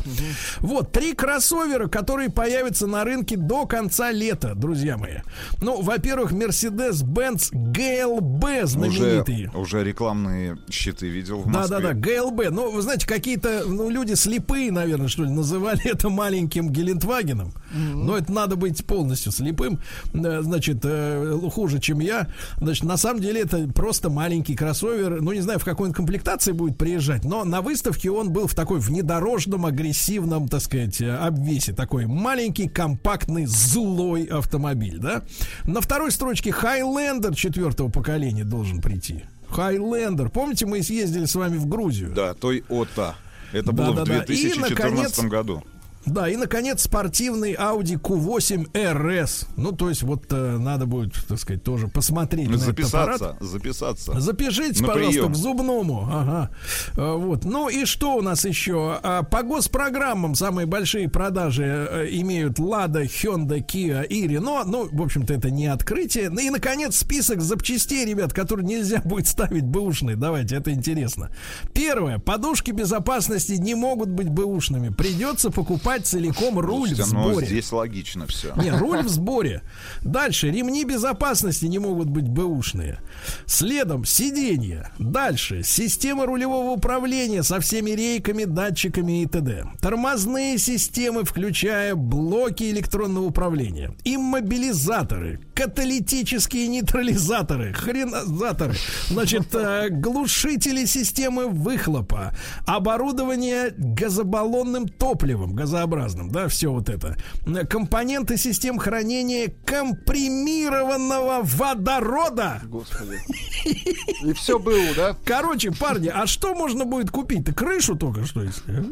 Вот, 0.60 0.92
три 0.92 1.14
кроссовера, 1.14 1.88
которые 1.88 2.30
появятся 2.30 2.86
на 2.86 3.04
рынке 3.04 3.36
до 3.36 3.66
конца 3.66 4.10
лета, 4.12 4.54
друзья 4.54 4.96
мои. 4.96 5.18
Ну, 5.60 5.82
во-первых, 5.82 6.32
Mercedes-Benz 6.32 7.52
GLB 7.52 8.58
Уже, 8.62 8.66
знаменитый. 8.66 9.50
уже 9.54 9.82
рекламные 9.84 10.58
щиты 10.70 11.08
видел 11.08 11.40
в 11.40 11.52
Да, 11.52 11.60
Москве. 11.60 11.78
да, 11.80 11.92
да, 11.92 11.94
GLB. 11.94 12.50
Ну, 12.50 12.70
вы 12.70 12.82
знаете, 12.82 13.06
какие-то 13.06 13.64
ну, 13.66 13.90
люди 13.90 14.14
слепые, 14.14 14.70
наверное, 14.70 15.08
что 15.08 15.24
ли, 15.24 15.30
называли 15.30 15.80
это 15.90 16.08
маленьким 16.08 16.70
Гелендвагеном. 16.70 17.52
Но 17.74 18.16
это 18.16 18.32
надо 18.32 18.56
быть 18.56 18.84
полностью 18.86 19.32
слепым. 19.32 19.80
Э, 20.14 20.40
Значит, 20.42 20.80
э, 20.84 21.38
хуже, 21.52 21.78
чем 21.80 22.00
я. 22.00 22.28
Значит, 22.58 22.84
на 22.92 22.98
самом 22.98 23.22
деле 23.22 23.40
это 23.40 23.66
просто 23.68 24.10
маленький 24.10 24.54
кроссовер. 24.54 25.22
Ну, 25.22 25.32
не 25.32 25.40
знаю, 25.40 25.58
в 25.58 25.64
какой 25.64 25.88
он 25.88 25.94
комплектации 25.94 26.52
будет 26.52 26.76
приезжать, 26.76 27.24
но 27.24 27.42
на 27.42 27.62
выставке 27.62 28.10
он 28.10 28.30
был 28.30 28.46
в 28.46 28.54
такой 28.54 28.80
внедорожном, 28.80 29.64
агрессивном, 29.64 30.46
так 30.46 30.60
сказать, 30.60 31.00
э, 31.00 31.10
обвесе. 31.10 31.72
Такой 31.72 32.04
маленький, 32.04 32.68
компактный, 32.68 33.46
злой 33.46 34.24
автомобиль, 34.24 34.98
да? 34.98 35.22
На 35.64 35.80
второй 35.80 36.10
строчке 36.10 36.50
Highlander 36.50 37.34
четвертого 37.34 37.88
поколения 37.88 38.44
должен 38.44 38.82
прийти. 38.82 39.24
Highlander. 39.48 40.28
Помните, 40.28 40.66
мы 40.66 40.82
съездили 40.82 41.24
с 41.24 41.34
вами 41.34 41.56
в 41.56 41.66
Грузию? 41.66 42.12
Да, 42.14 42.34
той 42.34 42.62
ОТА. 42.68 43.14
Это 43.52 43.72
Да, 43.72 43.84
было 43.84 43.96
да, 43.96 44.04
в 44.04 44.08
да. 44.08 44.22
И, 44.24 44.26
2014 44.26 44.70
наконец, 44.70 45.18
году. 45.20 45.62
Да, 46.06 46.28
и, 46.28 46.36
наконец, 46.36 46.82
спортивный 46.82 47.54
Audi 47.54 47.98
Q8 48.00 48.72
RS. 48.72 49.46
Ну, 49.56 49.72
то 49.72 49.88
есть, 49.88 50.02
вот 50.02 50.24
э, 50.30 50.56
надо 50.58 50.86
будет, 50.86 51.14
так 51.28 51.38
сказать, 51.38 51.62
тоже 51.62 51.88
посмотреть 51.88 52.48
на 52.48 52.56
этот 52.56 52.78
аппарат. 52.80 53.18
Записаться, 53.20 53.36
записаться. 53.40 54.20
Запишите, 54.20 54.82
На 54.82 54.88
пожалуйста, 54.88 55.20
прием. 55.20 55.32
к 55.32 55.36
зубному. 55.36 56.08
Ага. 56.10 56.50
А, 56.96 57.14
Вот. 57.14 57.44
Ну 57.44 57.68
и 57.68 57.84
что 57.84 58.16
у 58.16 58.20
нас 58.22 58.44
еще? 58.44 58.98
А, 59.02 59.22
По 59.22 59.42
госпрограммам 59.42 60.34
самые 60.34 60.66
большие 60.66 61.08
продажи 61.08 61.64
э, 61.64 62.08
имеют 62.10 62.58
Lada, 62.58 63.04
Hyundai, 63.04 63.64
Kia 63.64 64.04
и 64.06 64.26
Renault. 64.26 64.64
Ну, 64.66 64.88
в 64.90 65.02
общем-то, 65.02 65.32
это 65.34 65.50
не 65.50 65.66
открытие. 65.68 66.30
Ну 66.30 66.40
и, 66.40 66.50
наконец, 66.50 66.96
список 66.96 67.40
запчастей, 67.42 68.04
ребят, 68.04 68.32
которые 68.32 68.66
нельзя 68.66 69.00
будет 69.04 69.28
ставить 69.28 69.64
бэушные. 69.64 70.16
Давайте, 70.16 70.56
это 70.56 70.72
интересно. 70.72 71.30
Первое. 71.72 72.18
Подушки 72.18 72.70
безопасности 72.72 73.52
не 73.52 73.74
могут 73.74 74.08
быть 74.08 74.28
бэушными. 74.28 74.88
Придется 74.88 75.50
покупать 75.50 75.91
целиком 75.98 76.58
руль 76.58 76.90
в 76.90 76.96
Слушайте, 76.96 77.14
ну, 77.14 77.30
сборе. 77.30 77.46
здесь 77.46 77.72
логично 77.72 78.26
все. 78.26 78.52
Не, 78.56 78.70
руль 78.70 79.02
в 79.02 79.08
сборе. 79.08 79.62
Дальше, 80.02 80.50
ремни 80.50 80.84
безопасности 80.84 81.66
не 81.66 81.78
могут 81.78 82.08
быть 82.08 82.28
бэушные. 82.28 82.98
Следом, 83.46 84.04
сиденья. 84.04 84.92
Дальше, 84.98 85.62
система 85.62 86.26
рулевого 86.26 86.70
управления 86.70 87.42
со 87.42 87.60
всеми 87.60 87.90
рейками, 87.90 88.44
датчиками 88.44 89.22
и 89.22 89.26
т.д. 89.26 89.64
Тормозные 89.80 90.58
системы, 90.58 91.24
включая 91.24 91.94
блоки 91.94 92.64
электронного 92.70 93.24
управления. 93.24 93.94
Иммобилизаторы, 94.04 95.40
каталитические 95.54 96.68
нейтрализаторы, 96.68 97.72
хренозаторы. 97.72 98.74
Значит, 99.08 99.54
э, 99.54 99.88
глушители 99.90 100.84
системы 100.84 101.48
выхлопа, 101.48 102.34
оборудование 102.66 103.72
газобаллонным 103.76 104.88
топливом, 104.88 105.54
газообразным, 105.82 106.30
да, 106.30 106.48
все 106.48 106.72
вот 106.72 106.88
это. 106.88 107.16
Компоненты 107.68 108.36
систем 108.36 108.78
хранения 108.78 109.52
компримированного 109.64 111.40
водорода. 111.42 112.60
Господи. 112.64 113.18
И 114.24 114.32
все 114.32 114.58
было, 114.58 114.94
да? 114.96 115.16
Короче, 115.24 115.72
парни, 115.72 116.08
а 116.08 116.26
что 116.26 116.54
можно 116.54 116.84
будет 116.84 117.10
купить-то? 117.10 117.52
Крышу 117.54 117.96
только 117.96 118.24
что, 118.24 118.42
если. 118.42 118.84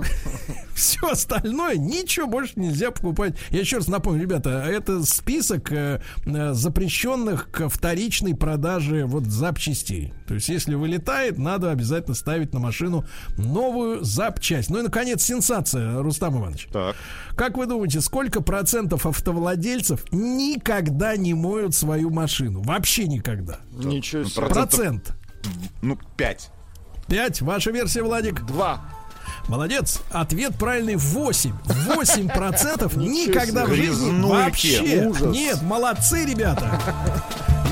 Все 0.74 1.10
остальное, 1.10 1.76
ничего 1.76 2.26
больше 2.26 2.54
нельзя 2.56 2.90
покупать. 2.90 3.34
Я 3.50 3.60
еще 3.60 3.76
раз 3.78 3.88
напомню, 3.88 4.22
ребята, 4.22 4.64
это 4.66 5.04
список 5.04 5.72
э, 5.72 6.00
э, 6.24 6.52
запрещенных 6.54 7.50
к 7.50 7.68
вторичной 7.68 8.34
продаже 8.34 9.04
вот 9.04 9.24
запчастей. 9.24 10.14
То 10.26 10.34
есть, 10.34 10.48
если 10.48 10.74
вылетает, 10.74 11.38
надо 11.38 11.70
обязательно 11.70 12.14
ставить 12.14 12.52
на 12.54 12.60
машину 12.60 13.04
новую 13.36 14.02
запчасть. 14.04 14.70
Ну 14.70 14.78
и, 14.78 14.82
наконец, 14.82 15.22
сенсация, 15.22 16.00
Рустам 16.02 16.38
Иванович. 16.38 16.68
Так. 16.72 16.79
Как 17.36 17.56
вы 17.56 17.66
думаете, 17.66 18.00
сколько 18.00 18.40
процентов 18.42 19.06
автовладельцев 19.06 20.04
никогда 20.12 21.16
не 21.16 21.34
моют 21.34 21.74
свою 21.74 22.10
машину? 22.10 22.62
Вообще 22.62 23.06
никогда. 23.06 23.60
Ничего 23.72 24.24
себе. 24.24 24.42
Процентов- 24.46 24.76
Процент. 24.78 25.12
Ну, 25.82 25.98
пять. 26.16 26.50
Пять. 27.06 27.40
Ваша 27.40 27.70
версия, 27.70 28.02
Владик? 28.02 28.44
Два. 28.46 28.82
Молодец. 29.48 30.00
Ответ 30.10 30.54
правильный 30.56 30.96
8. 30.96 31.52
8% 31.64 32.98
никогда 32.98 33.64
в 33.64 33.74
жизни 33.74 34.20
вообще. 34.22 35.06
Ужас. 35.06 35.34
Нет, 35.34 35.62
молодцы, 35.62 36.24
ребята. 36.26 36.78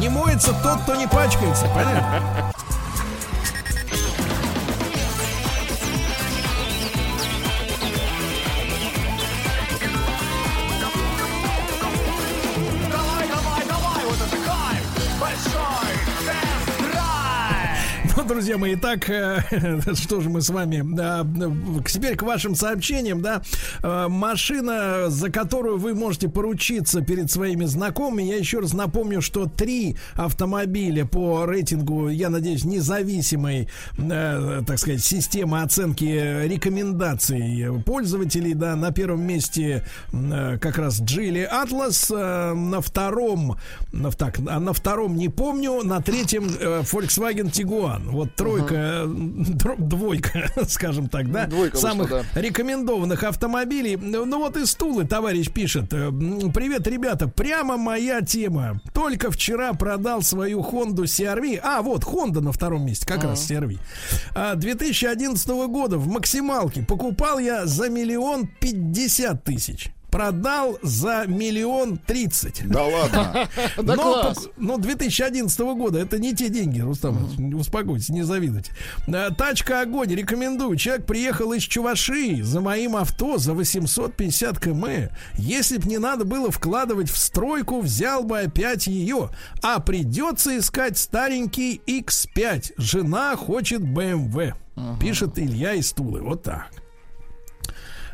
Не 0.01 0.09
моется 0.09 0.53
тот, 0.63 0.81
кто 0.83 0.95
не 0.97 1.07
пачкается, 1.07 1.67
понятно? 1.75 2.53
Ну, 18.19 18.25
друзья 18.29 18.59
мои, 18.59 18.75
итак, 18.75 19.09
э, 19.09 19.43
что 19.95 20.21
же 20.21 20.29
мы 20.29 20.43
с 20.43 20.51
вами... 20.51 20.83
э, 20.99 21.83
Теперь 21.87 22.17
к 22.17 22.23
вашим 22.23 22.57
сообщениям, 22.57 23.23
да. 23.23 23.43
Э, 23.81 24.09
Машина, 24.09 25.09
за 25.09 25.31
которую 25.31 25.79
вы 25.79 25.95
можете 25.95 26.29
поручиться 26.29 27.01
перед 27.01 27.31
своими 27.31 27.65
знакомыми. 27.65 28.25
Я 28.25 28.37
еще 28.37 28.59
раз 28.59 28.75
напомню, 28.75 29.23
что 29.23 29.47
три 29.47 29.97
автомобиля 30.15 31.05
по 31.05 31.47
рейтингу, 31.47 32.09
я 32.09 32.29
надеюсь, 32.29 32.65
независимой, 32.65 33.69
так 33.97 34.79
сказать, 34.79 35.05
системы 35.05 35.63
оценки 35.63 36.05
рекомендаций 36.49 37.69
пользователей, 37.87 38.55
да. 38.55 38.75
На 38.75 38.91
первом 38.91 39.23
месте 39.23 39.85
как 40.11 40.79
раз 40.79 41.01
Atlas, 41.01 42.13
э, 42.13 42.55
на 42.55 42.81
втором, 42.81 43.59
на, 43.93 44.11
так, 44.11 44.41
а 44.49 44.59
на 44.59 44.73
втором 44.73 45.17
не 45.17 45.29
помню, 45.29 45.85
на 45.85 46.01
третьем 46.03 46.47
Volkswagen 46.47 47.53
Tiguan. 47.53 48.08
Вот 48.11 48.35
тройка, 48.35 49.05
дро- 49.07 49.77
двойка, 49.79 50.51
скажем 50.69 51.09
так, 51.09 51.31
да, 51.31 51.47
Двойка 51.47 51.75
вышла, 51.77 51.89
самых 51.89 52.11
да. 52.11 52.25
рекомендованных 52.35 53.23
автомобилей. 53.23 53.97
Ну 53.97 54.25
ну 54.25 54.39
вот 54.39 54.57
и 54.57 54.65
стулы, 54.67 55.05
товарищ 55.05 55.51
пишет. 55.51 55.93
Э, 55.93 56.11
Привет, 56.55 56.87
ребята, 56.87 57.29
прямо 57.29 57.77
моя 57.77 58.21
тема. 58.23 58.81
Только 58.93 59.31
вчера 59.31 59.73
продал 59.75 60.23
свою 60.23 60.61
Honda 60.61 61.05
CRV. 61.05 61.61
А, 61.63 61.83
вот, 61.83 62.05
Honda 62.05 62.41
на 62.41 62.53
втором 62.53 62.87
месте, 62.87 63.07
как 63.07 63.25
раз 63.25 63.51
CRV. 63.51 63.79
А, 64.35 64.55
2011 64.55 65.49
года 65.69 65.99
в 65.99 66.09
максималке 66.09 66.83
покупал 66.83 67.39
я 67.39 67.67
за 67.67 67.89
миллион 67.89 68.49
пятьдесят 68.61 69.45
тысяч. 69.45 69.91
Продал 70.11 70.79
за 70.83 71.25
миллион 71.27 71.99
тридцать. 71.99 72.63
Да 72.69 72.85
ладно. 72.85 73.49
Да 73.77 73.95
но, 73.95 74.03
класс. 74.23 74.39
пок- 74.47 74.53
но 74.57 74.77
2011 74.79 75.59
года 75.61 75.99
это 75.99 76.19
не 76.19 76.35
те 76.35 76.49
деньги, 76.49 76.81
Рустам. 76.81 77.29
Успокойтесь, 77.55 78.09
не 78.09 78.23
завидуйте. 78.23 78.73
Э, 79.07 79.29
Тачка 79.37 79.83
огонь, 79.83 80.15
рекомендую. 80.15 80.77
Человек 80.77 81.07
приехал 81.07 81.53
из 81.53 81.63
Чувашии 81.63 82.41
за 82.41 82.61
моим 82.61 82.97
авто 82.97 83.39
за 83.39 83.53
850 83.55 84.59
км. 84.59 85.11
Если 85.35 85.77
б 85.79 85.87
не 85.87 85.99
надо 85.99 86.25
было 86.25 86.51
вкладывать 86.51 87.11
в 87.11 87.19
стройку, 87.19 87.81
взял 87.81 88.25
бы 88.25 88.41
опять 88.41 88.87
ее. 88.87 89.31
А 89.63 89.79
придется 89.81 90.57
искать 90.59 90.97
старенький 90.99 91.81
X5. 91.87 92.73
Жена 92.79 93.37
хочет 93.37 93.81
BMW. 93.83 94.55
Пишет 95.01 95.39
Илья 95.39 95.75
из 95.75 95.93
Тулы. 95.93 96.21
Вот 96.23 96.43
так. 96.45 96.71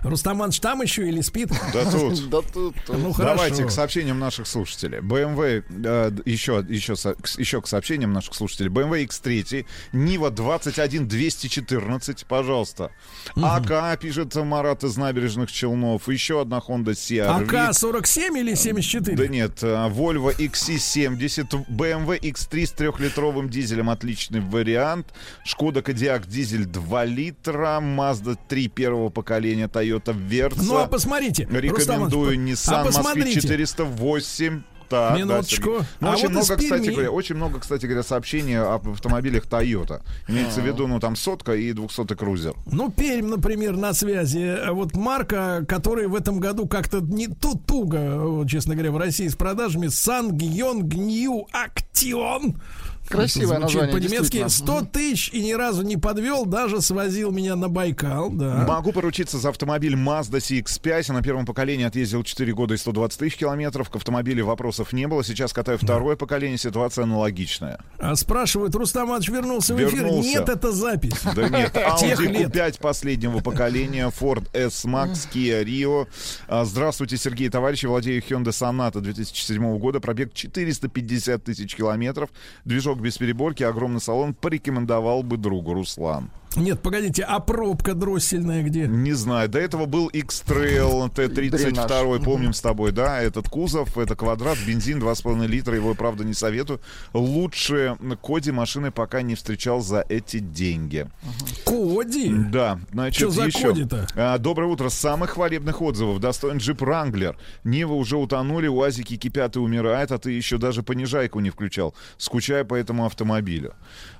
Рустаманович 0.04 0.60
там 0.60 0.82
еще 0.82 1.08
или 1.08 1.20
спит? 1.22 1.50
Да 1.72 1.90
тут. 1.90 2.28
Да 2.34 2.40
тут... 2.42 2.76
Ну 2.88 3.14
Давайте 3.16 3.64
к 3.64 3.70
сообщениям 3.70 4.18
наших 4.18 4.46
слушателей. 4.46 4.98
BMW, 4.98 5.64
э, 5.84 6.10
еще, 6.24 6.64
еще, 6.68 6.94
еще 7.38 7.62
к 7.62 7.66
сообщениям 7.66 8.12
наших 8.12 8.34
слушателей. 8.34 8.70
BMW 8.70 9.06
X3, 9.06 9.66
Нива 9.92 10.30
21214, 10.30 12.26
пожалуйста. 12.26 12.90
АК, 13.36 13.98
пишет 13.98 14.34
Марат 14.34 14.84
из 14.84 14.96
набережных 14.96 15.50
Челнов. 15.50 16.08
Еще 16.08 16.40
одна 16.40 16.58
Honda 16.58 16.92
CR-V. 16.92 17.44
АК-47 17.44 18.38
или 18.38 18.54
74? 18.54 19.16
Да 19.16 19.26
нет, 19.26 19.62
э, 19.62 19.88
Volvo 19.88 20.34
XC70, 20.36 21.66
BMW 21.68 22.20
X3 22.20 22.66
с 22.66 22.72
трехлитровым 22.72 23.48
дизелем, 23.48 23.88
отличный 23.90 24.40
вариант. 24.40 25.14
Шкода 25.44 25.82
Кодиак 25.82 26.26
дизель 26.26 26.66
2 26.66 27.04
литра, 27.04 27.80
Mazda 27.80 28.36
3 28.48 28.68
первого 28.68 29.08
поколения, 29.08 29.66
Toyota 29.68 29.93
Versa. 29.96 30.62
Ну, 30.62 30.76
а 30.78 30.86
посмотрите. 30.86 31.42
Рекомендую 31.50 31.72
Рустам 31.74 32.02
Иванович, 32.02 32.58
Nissan 32.58 32.74
а 32.74 32.84
посмотрите. 32.84 33.40
408. 33.40 34.62
Так, 34.88 35.16
Минуточку. 35.18 35.78
да, 35.78 35.86
ну, 36.00 36.08
А 36.08 36.12
очень 36.12 36.22
вот 36.24 36.30
много, 36.32 36.56
кстати 36.56 36.90
говоря, 36.90 37.10
очень 37.10 37.34
много, 37.36 37.58
кстати 37.58 37.86
говоря, 37.86 38.02
сообщений 38.02 38.58
об 38.58 38.88
автомобилях 38.90 39.46
Toyota. 39.46 40.02
Имеется 40.28 40.60
в 40.60 40.66
виду, 40.66 40.86
ну, 40.86 41.00
там 41.00 41.16
сотка 41.16 41.54
и 41.54 41.72
200 41.72 42.14
крузер. 42.14 42.54
Ну, 42.66 42.90
Пермь, 42.90 43.26
например, 43.28 43.76
на 43.76 43.94
связи. 43.94 44.56
А 44.62 44.72
Вот 44.72 44.94
марка, 44.94 45.64
которая 45.66 46.06
в 46.06 46.14
этом 46.14 46.38
году 46.38 46.68
как-то 46.68 47.00
не 47.00 47.28
тут 47.28 47.64
туго, 47.66 48.46
честно 48.46 48.74
говоря, 48.74 48.92
в 48.92 48.98
России 48.98 49.26
с 49.26 49.36
продажами, 49.36 49.88
Сангьон 49.88 50.82
Гнью 50.82 51.46
Актион. 51.52 52.56
Красивое 53.08 53.58
название, 53.58 53.92
По-немецки 53.92 54.38
действительно. 54.38 54.48
100 54.48 54.80
тысяч 54.92 55.30
и 55.32 55.42
ни 55.42 55.52
разу 55.52 55.82
не 55.82 55.96
подвел, 55.96 56.46
даже 56.46 56.80
свозил 56.80 57.30
меня 57.30 57.54
на 57.56 57.68
Байкал, 57.68 58.30
да. 58.30 58.64
Могу 58.66 58.92
поручиться 58.92 59.38
за 59.38 59.50
автомобиль 59.50 59.94
Mazda 59.94 60.38
CX-5. 60.38 61.12
На 61.12 61.22
первом 61.22 61.46
поколении 61.46 61.84
отъездил 61.84 62.22
4 62.24 62.52
года 62.54 62.74
и 62.74 62.76
120 62.76 63.18
тысяч 63.18 63.36
километров. 63.36 63.90
К 63.90 63.96
автомобилю 63.96 64.46
вопросов 64.46 64.92
не 64.92 65.06
было. 65.06 65.22
Сейчас 65.22 65.52
катаю 65.52 65.78
второе 65.78 66.16
поколение. 66.16 66.58
Ситуация 66.58 67.04
аналогичная. 67.04 67.78
А 67.98 68.16
спрашивают, 68.16 68.74
Рустам 68.74 69.08
Иванович 69.08 69.28
вернулся 69.28 69.74
в 69.74 69.78
эфир? 69.78 70.04
Вернулся. 70.04 70.28
Нет, 70.28 70.48
это 70.48 70.72
запись. 70.72 71.20
Да 71.36 71.48
нет, 71.48 71.74
Audi 71.76 72.26
лет. 72.26 72.54
Q5 72.54 72.80
последнего 72.80 73.40
поколения, 73.40 74.08
Ford 74.08 74.48
S-Max, 74.52 75.28
Kia 75.32 75.62
Rio. 75.64 76.06
А, 76.48 76.64
Здравствуйте, 76.64 77.16
Сергей, 77.16 77.48
товарищи. 77.48 77.86
Владею 77.86 78.22
Hyundai 78.22 78.46
Sonata 78.48 79.00
2007 79.00 79.78
года. 79.78 80.00
Пробег 80.00 80.32
450 80.32 81.44
тысяч 81.44 81.74
километров. 81.76 82.30
Движок 82.64 82.93
без 83.00 83.18
переборки, 83.18 83.62
огромный 83.62 84.00
салон. 84.00 84.34
Порекомендовал 84.34 85.22
бы 85.22 85.36
другу 85.36 85.74
Руслан. 85.74 86.30
Нет, 86.56 86.80
погодите, 86.82 87.24
а 87.24 87.40
пробка 87.40 87.94
дроссельная 87.94 88.62
где? 88.62 88.86
Не 88.86 89.12
знаю, 89.12 89.48
до 89.48 89.58
этого 89.58 89.86
был 89.86 90.06
X-Trail 90.08 91.12
T32, 91.12 91.50
Дренаж. 91.50 92.24
помним 92.24 92.52
с 92.52 92.60
тобой, 92.60 92.92
да, 92.92 93.20
этот 93.20 93.48
кузов, 93.48 93.98
это 93.98 94.14
квадрат, 94.14 94.58
бензин 94.66 94.98
2,5 95.00 95.46
литра, 95.46 95.74
его, 95.74 95.94
правда, 95.94 96.24
не 96.24 96.34
советую. 96.34 96.80
Лучше 97.12 97.96
Коди 98.22 98.52
машины 98.52 98.90
пока 98.90 99.22
не 99.22 99.34
встречал 99.34 99.80
за 99.80 100.04
эти 100.08 100.38
деньги. 100.38 101.06
Коди? 101.64 102.32
Да, 102.32 102.78
значит, 102.92 103.18
Чё 103.18 103.30
за 103.30 103.46
еще. 103.46 103.68
Коди-то? 103.68 104.06
А, 104.14 104.38
Доброе 104.38 104.66
утро. 104.66 104.88
С 104.88 104.94
самых 104.94 105.30
хвалебных 105.30 105.80
отзывов 105.82 106.20
достоин 106.20 106.58
джип 106.58 106.82
Ранглер. 106.82 107.36
Нивы 107.64 107.96
уже 107.96 108.16
утонули, 108.16 108.68
УАЗики 108.68 109.16
кипят 109.16 109.56
и 109.56 109.58
умирают, 109.58 110.12
а 110.12 110.18
ты 110.18 110.30
еще 110.32 110.58
даже 110.58 110.82
понижайку 110.82 111.40
не 111.40 111.50
включал. 111.50 111.94
Скучаю 112.16 112.64
по 112.64 112.74
этому 112.74 113.06
автомобилю. 113.06 113.74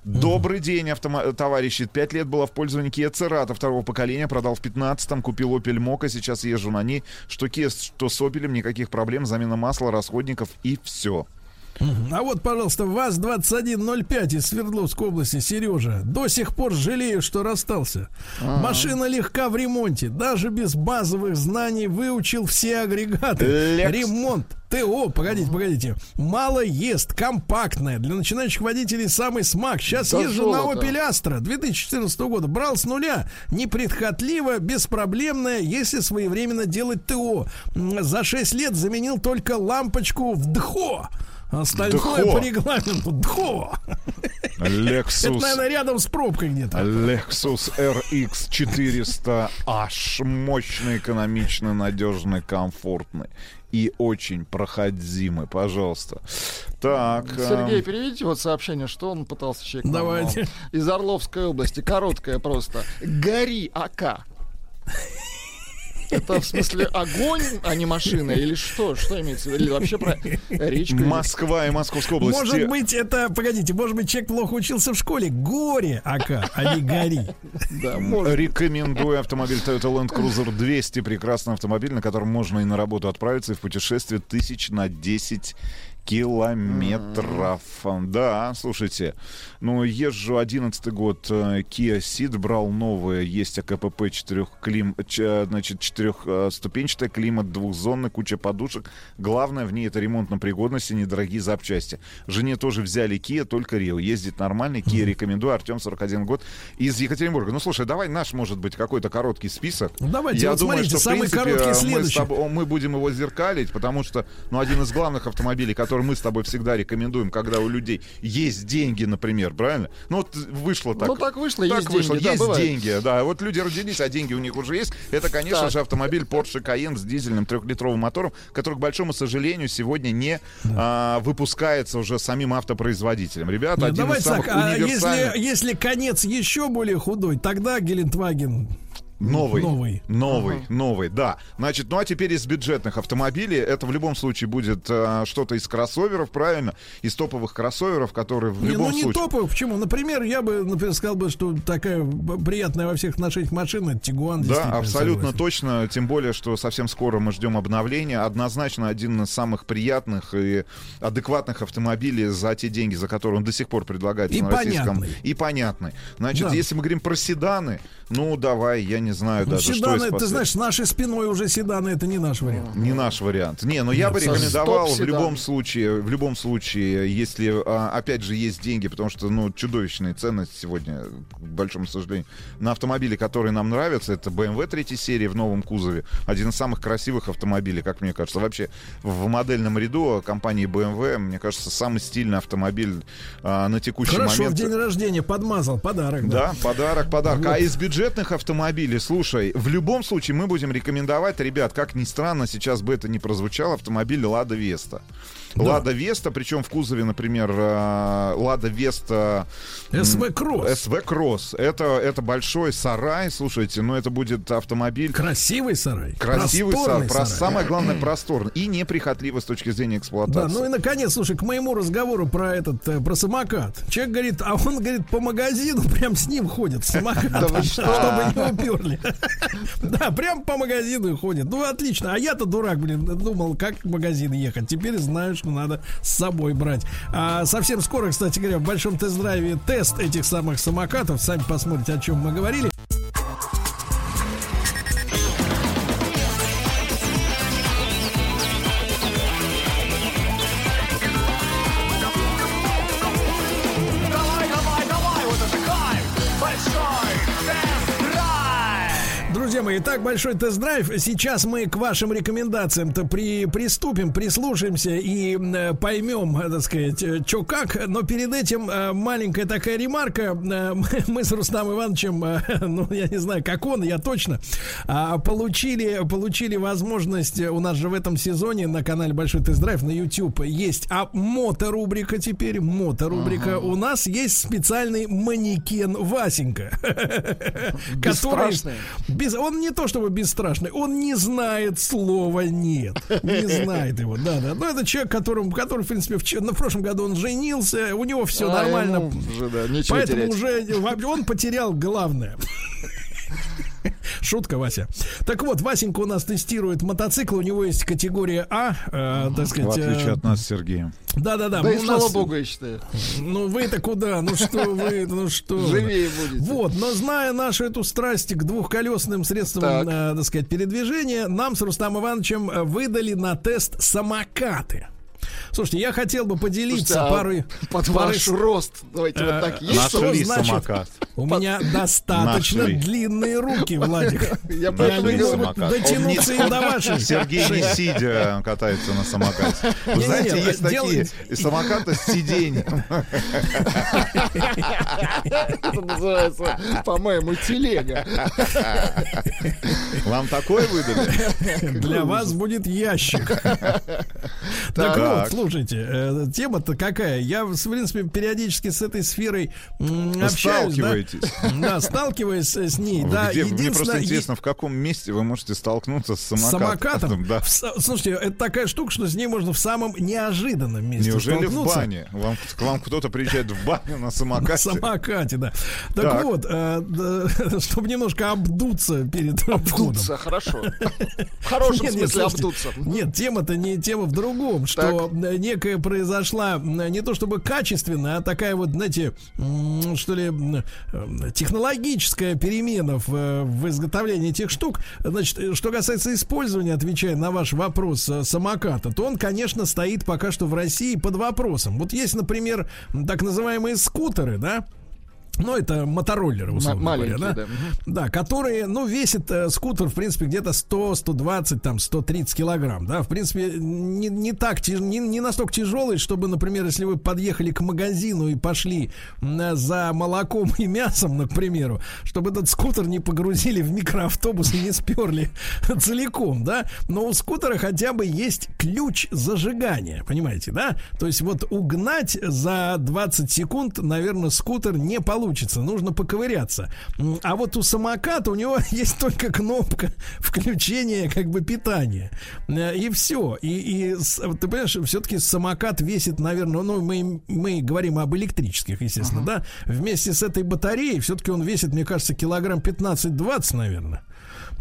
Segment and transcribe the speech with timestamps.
[0.04, 1.86] Добрый день, автомо- товарищи.
[1.86, 4.28] Пять лет была в пользовании Kia Cerato второго поколения.
[4.28, 7.02] Продал в 15-м, купил Opel Mokka, сейчас езжу на ней.
[7.26, 9.24] Что Kia, что с Opel, никаких проблем.
[9.24, 11.26] Замена масла, расходников и все.
[12.12, 16.02] А вот, пожалуйста, ВАЗ-2105 из Свердловской области, Сережа.
[16.04, 18.08] До сих пор жалею, что расстался.
[18.40, 20.08] Машина легка в ремонте.
[20.08, 23.44] Даже без базовых знаний выучил все агрегаты.
[23.76, 23.90] Лекс.
[23.90, 24.46] Ремонт.
[24.74, 25.96] ТО, погодите, погодите.
[26.16, 27.98] Мало ест, компактная.
[27.98, 29.80] Для начинающих водителей самый смак.
[29.80, 30.56] Сейчас Да езжу на.
[30.56, 32.48] Opel Astra 2014 года.
[32.48, 33.28] Брал с нуля.
[33.50, 37.46] Непредхотливо, беспроблемная, если своевременно делать ТО.
[37.74, 41.08] За 6 лет заменил только лампочку в ДХО.
[41.50, 42.32] Остальное ДХО.
[42.32, 43.12] по регламенту.
[43.12, 43.78] ДХО.
[44.58, 45.40] Это, Lexus.
[45.40, 46.78] наверное, рядом с пробкой где-то.
[46.78, 50.24] Lexus RX 400H.
[50.24, 53.28] Мощный, экономичный, надежный, комфортный.
[53.74, 56.22] И очень проходимый, пожалуйста.
[56.80, 57.26] Так.
[57.36, 59.92] а, Сергей, переведите вот сообщение, что он пытался человек.
[59.92, 60.46] Давайте.
[60.70, 62.84] Из Орловской области, короткое просто.
[63.02, 64.26] Гори АК.
[66.10, 68.32] Это в смысле огонь, а не машина?
[68.32, 68.94] Или что?
[68.94, 69.64] Что имеется в виду?
[69.64, 70.18] Или вообще про
[70.50, 70.98] речку?
[70.98, 72.38] Москва и Московская область.
[72.38, 75.30] Может быть, это, погодите, может быть, человек плохо учился в школе.
[75.30, 77.20] Горе, ака, а не гори.
[77.82, 77.98] Да,
[78.34, 81.00] Рекомендую автомобиль Toyota Land Cruiser 200.
[81.00, 85.54] Прекрасный автомобиль, на котором можно и на работу отправиться, и в путешествие тысяч на 10
[86.04, 87.62] километров.
[87.84, 89.14] Да, слушайте,
[89.64, 95.80] ну, езжу 11 год э, Kia Ceed, брал новое, есть АКПП 4 клим, ч- значит,
[95.80, 98.90] четырехступенчатая, климат двухзонный, куча подушек.
[99.16, 101.98] Главное в ней это ремонтная пригодность и недорогие запчасти.
[102.26, 103.98] Жене тоже взяли Kia, только Рио.
[103.98, 105.54] Ездит нормально, Kia рекомендую.
[105.54, 106.42] Артем, 41 год,
[106.76, 107.50] из Екатеринбурга.
[107.50, 109.92] Ну, слушай, давай наш, может быть, какой-то короткий список.
[110.00, 112.18] Ну, давайте, Я вот думаю, смотрите, что, в самый принципе, короткий мы, с следующий.
[112.18, 116.20] тобой- мы будем его зеркалить, потому что, ну, один из главных автомобилей, который мы с
[116.20, 119.88] тобой всегда рекомендуем, когда у людей есть деньги, например, правильно?
[120.08, 121.08] Ну, вот вышло так.
[121.08, 122.62] Ну, так вышло, так есть вышло, деньги, да, есть бывает.
[122.62, 123.24] деньги, да.
[123.24, 124.92] Вот люди родились, а деньги у них уже есть.
[125.10, 125.70] Это, конечно Так.
[125.72, 130.40] же, автомобиль Porsche Cayenne с дизельным трехлитровым мотором, который, к большому сожалению, сегодня не
[130.76, 133.50] а, выпускается уже самим автопроизводителем.
[133.50, 135.34] Ребята, Нет, один давайте из самых так, а универсальных.
[135.36, 138.68] если, если конец еще более худой, тогда Гелендваген
[139.20, 139.62] Новый.
[139.62, 140.02] Новый.
[140.08, 141.36] Новый, новый, да.
[141.58, 143.56] Значит, ну а теперь из бюджетных автомобилей.
[143.58, 146.74] Это в любом случае будет э, что-то из кроссоверов, правильно?
[147.02, 149.22] Из топовых кроссоверов, которые в Не, любом ну не случае...
[149.22, 149.76] топовый, почему?
[149.76, 152.04] Например, я бы, например, сказал бы, что такая
[152.44, 154.42] приятная во всех отношениях машина это Тигуан.
[154.42, 155.38] Да, абсолютно согласен.
[155.38, 155.88] точно.
[155.88, 158.18] Тем более, что совсем скоро мы ждем обновления.
[158.20, 160.64] Однозначно один из самых приятных и
[161.00, 164.96] адекватных автомобилей за те деньги, за которые он до сих пор предлагается И на российском.
[164.98, 165.16] понятный.
[165.22, 165.92] И понятный.
[166.18, 166.54] Значит, Да.
[166.54, 167.80] если мы говорим про седаны,
[168.10, 171.26] ну давай, я не знаю Ну, даже, что седаны, из ты знаешь, с нашей спиной
[171.28, 172.74] уже седаны, это не наш вариант.
[172.74, 173.62] Не наш вариант.
[173.62, 178.22] Не, но я Нет, бы рекомендовал в любом случае, в любом случае, если, а, опять
[178.22, 181.02] же, есть деньги, потому что, ну, чудовищные ценности сегодня,
[181.32, 182.26] к большому сожалению,
[182.58, 186.80] на автомобили, которые нам нравятся, это BMW третьей серии в новом кузове, один из самых
[186.80, 188.40] красивых автомобилей, как мне кажется.
[188.40, 188.68] Вообще,
[189.02, 193.04] в модельном ряду компании BMW, мне кажется, самый стильный автомобиль
[193.42, 194.58] а, на текущий Хорошо, момент.
[194.58, 196.28] в день рождения подмазал, подарок.
[196.28, 196.44] Да.
[196.44, 197.46] Да, подарок, подарок.
[197.46, 197.60] А Вот.
[197.60, 202.82] из бюджетных автомобилей, слушай, в любом случае мы будем рекомендовать, ребят, как ни странно, сейчас
[202.82, 205.02] бы это не прозвучало, автомобиль Лада Веста.
[205.56, 209.46] Лада Веста, причем в кузове, например, э, Лада Веста...
[209.92, 210.80] СВ Кросс.
[210.80, 211.54] СВ Кросс.
[211.54, 215.12] Это, это большой сарай, слушайте, но это будет автомобиль...
[215.12, 216.14] Красивый сарай.
[216.14, 220.54] Красивый просторный сарай, про- самое главное, просторный и неприхотливый с точки зрения Да, эксплуатации.
[220.58, 223.76] ну и наконец, слушай, к моему разговору про этот, э, про самокат.
[223.88, 227.82] Человек говорит, а он, говорит, по магазину прям с ним ходит, с самокатом, вы что?
[227.84, 228.52] чтобы не
[228.84, 229.00] уперли.
[229.82, 231.46] Да, прям по магазину ходит.
[231.46, 232.14] Ну, отлично.
[232.14, 234.68] А я-то дурак, блин, думал, как в магазин ехать.
[234.68, 236.84] Теперь знаю, что надо с собой брать.
[237.12, 241.20] А совсем скоро, кстати говоря, в большом тест-драйве тест этих самых самокатов.
[241.20, 242.73] Сами посмотрите, о чем мы говорили.
[260.04, 260.90] Большой тест-драйв.
[260.98, 267.42] Сейчас мы к вашим рекомендациям-то при, приступим, прислушаемся и э, поймем, э, так сказать, что
[267.42, 267.88] как.
[267.88, 270.22] Но перед этим э, маленькая такая ремарка.
[270.22, 270.74] Э,
[271.08, 274.38] мы, с Рустамом Ивановичем, э, ну, я не знаю, как он, я точно,
[274.86, 279.82] а, получили, получили возможность, э, у нас же в этом сезоне на канале Большой тест-драйв
[279.82, 283.58] на YouTube есть а моторубрика теперь, моторубрика.
[283.58, 286.78] У нас есть специальный манекен Васенька.
[288.02, 288.54] который
[289.08, 292.96] без, он не то чтобы бесстрашный, он не знает слова нет.
[293.22, 294.52] Не знает его, да, да.
[294.56, 298.24] Но это человек, которому, который, в принципе, в, на прошлом году он женился, у него
[298.24, 298.96] все А, нормально.
[298.96, 300.34] ему уже, да, Поэтому терять.
[300.34, 302.36] уже он потерял главное.
[304.20, 304.88] Шутка, Вася.
[305.26, 307.36] Так вот, Васенька у нас тестирует мотоцикл.
[307.36, 309.78] У него есть категория А, э, так В сказать.
[309.78, 310.84] отличие э, от нас, Сергей.
[311.16, 311.62] Да-да-да.
[311.62, 312.80] Да у и слава нас- богу, я считаю.
[313.18, 314.20] Ну вы-то куда?
[314.22, 315.06] Ну что вы?
[315.06, 315.58] Ну что?
[315.68, 316.44] Живее будете.
[316.52, 319.86] Вот, но зная нашу эту страсть к двухколесным средствам, Так.
[319.88, 324.88] э, так сказать, передвижения, нам с Рустамом Ивановичем э, выдали на тест самокаты.
[325.54, 327.44] Слушайте, я хотел бы поделиться Слушайте, а парой...
[327.70, 328.72] Под парой ваш рост.
[328.92, 329.62] Давайте Э, вот так.
[329.62, 330.46] Есть Что значит?
[330.46, 330.88] самокат.
[331.16, 332.74] У меня достаточно Нашли.
[332.76, 334.22] длинные руки, Владик.
[334.50, 335.36] Я поэтому говорю.
[335.36, 336.98] могут дотянуться и до вашей.
[337.00, 339.74] Сергей не сидя катается на самокате.
[339.86, 341.06] Вы знаете, есть такие
[341.36, 342.64] самокаты с сиденьем.
[345.24, 348.04] Это называется, по-моему, телега.
[350.04, 351.78] Вам такое выдали?
[351.78, 353.40] Для вас будет ящик.
[354.74, 355.32] Так Так.
[355.32, 357.20] вот, слушайте, э, тема-то какая?
[357.20, 360.74] Я, в принципе, периодически с этой сферой м, общаюсь.
[360.76, 360.88] да.
[360.88, 361.32] Сталкиваетесь.
[361.60, 363.02] Да, сталкиваясь с ней.
[363.04, 366.60] Вы Да, где- Мне просто интересно, в каком месте вы можете столкнуться с самокатом.
[366.60, 367.24] самокатом.
[367.28, 367.40] Да.
[367.40, 371.64] В слушайте, это такая штука, что с ней можно в самом неожиданном месте Неужели в
[371.64, 372.08] бане?
[372.12, 374.56] Вам, к вам кто-то приезжает в баню на На самокате?
[374.58, 375.52] самокате, да.
[375.94, 376.24] Так, Так.
[376.24, 379.62] вот, э, да, чтобы немножко обдуться перед входом.
[379.88, 380.62] Обдуться, хорошо.
[381.40, 382.68] В хорошем Нет, нет, смысле слушайте, обдуться.
[382.76, 388.22] Нет, тема-то не тема в другом, что э, некая произошла не то чтобы качественная, а
[388.22, 389.12] такая вот, знаете,
[389.96, 394.80] что ли, э, технологическая перемена в, э, в изготовлении этих штук.
[395.00, 400.32] Значит, э, что касается использования, отвечая на ваш вопрос самоката, то он, конечно, стоит пока
[400.32, 401.78] что в России под вопросом.
[401.78, 402.68] Вот есть, например,
[403.06, 404.66] так называемые скутеры, да?
[405.38, 407.32] Ну, это мотороллеры, условно М- говоря, да?
[407.32, 407.46] да.
[407.86, 413.02] Да, которые, ну, весит э, скутер, в принципе, где-то 100, 120, там, 130 килограмм, да,
[413.02, 417.60] в принципе, не, не так, не, не настолько тяжелый, чтобы, например, если вы подъехали к
[417.60, 418.90] магазину и пошли
[419.20, 424.54] м, за молоком и мясом, ну, к примеру, чтобы этот скутер не погрузили в микроавтобус
[424.54, 425.30] и не сперли
[425.80, 431.44] целиком, да, но у скутера хотя бы есть ключ зажигания, понимаете, да, то есть вот
[431.50, 435.23] угнать за 20 секунд, наверное, скутер не получится,
[435.62, 436.72] нужно поковыряться.
[437.22, 442.10] А вот у самоката у него есть только кнопка включения как бы питания.
[442.48, 443.36] Э, И все.
[443.42, 443.96] И, и
[444.40, 450.12] ты понимаешь, все-таки самокат весит, наверное, ну, мы, мы говорим об электрических, естественно, да, вместе
[450.12, 454.02] с этой батареей все-таки он весит, мне кажется, килограмм 15-20, наверное.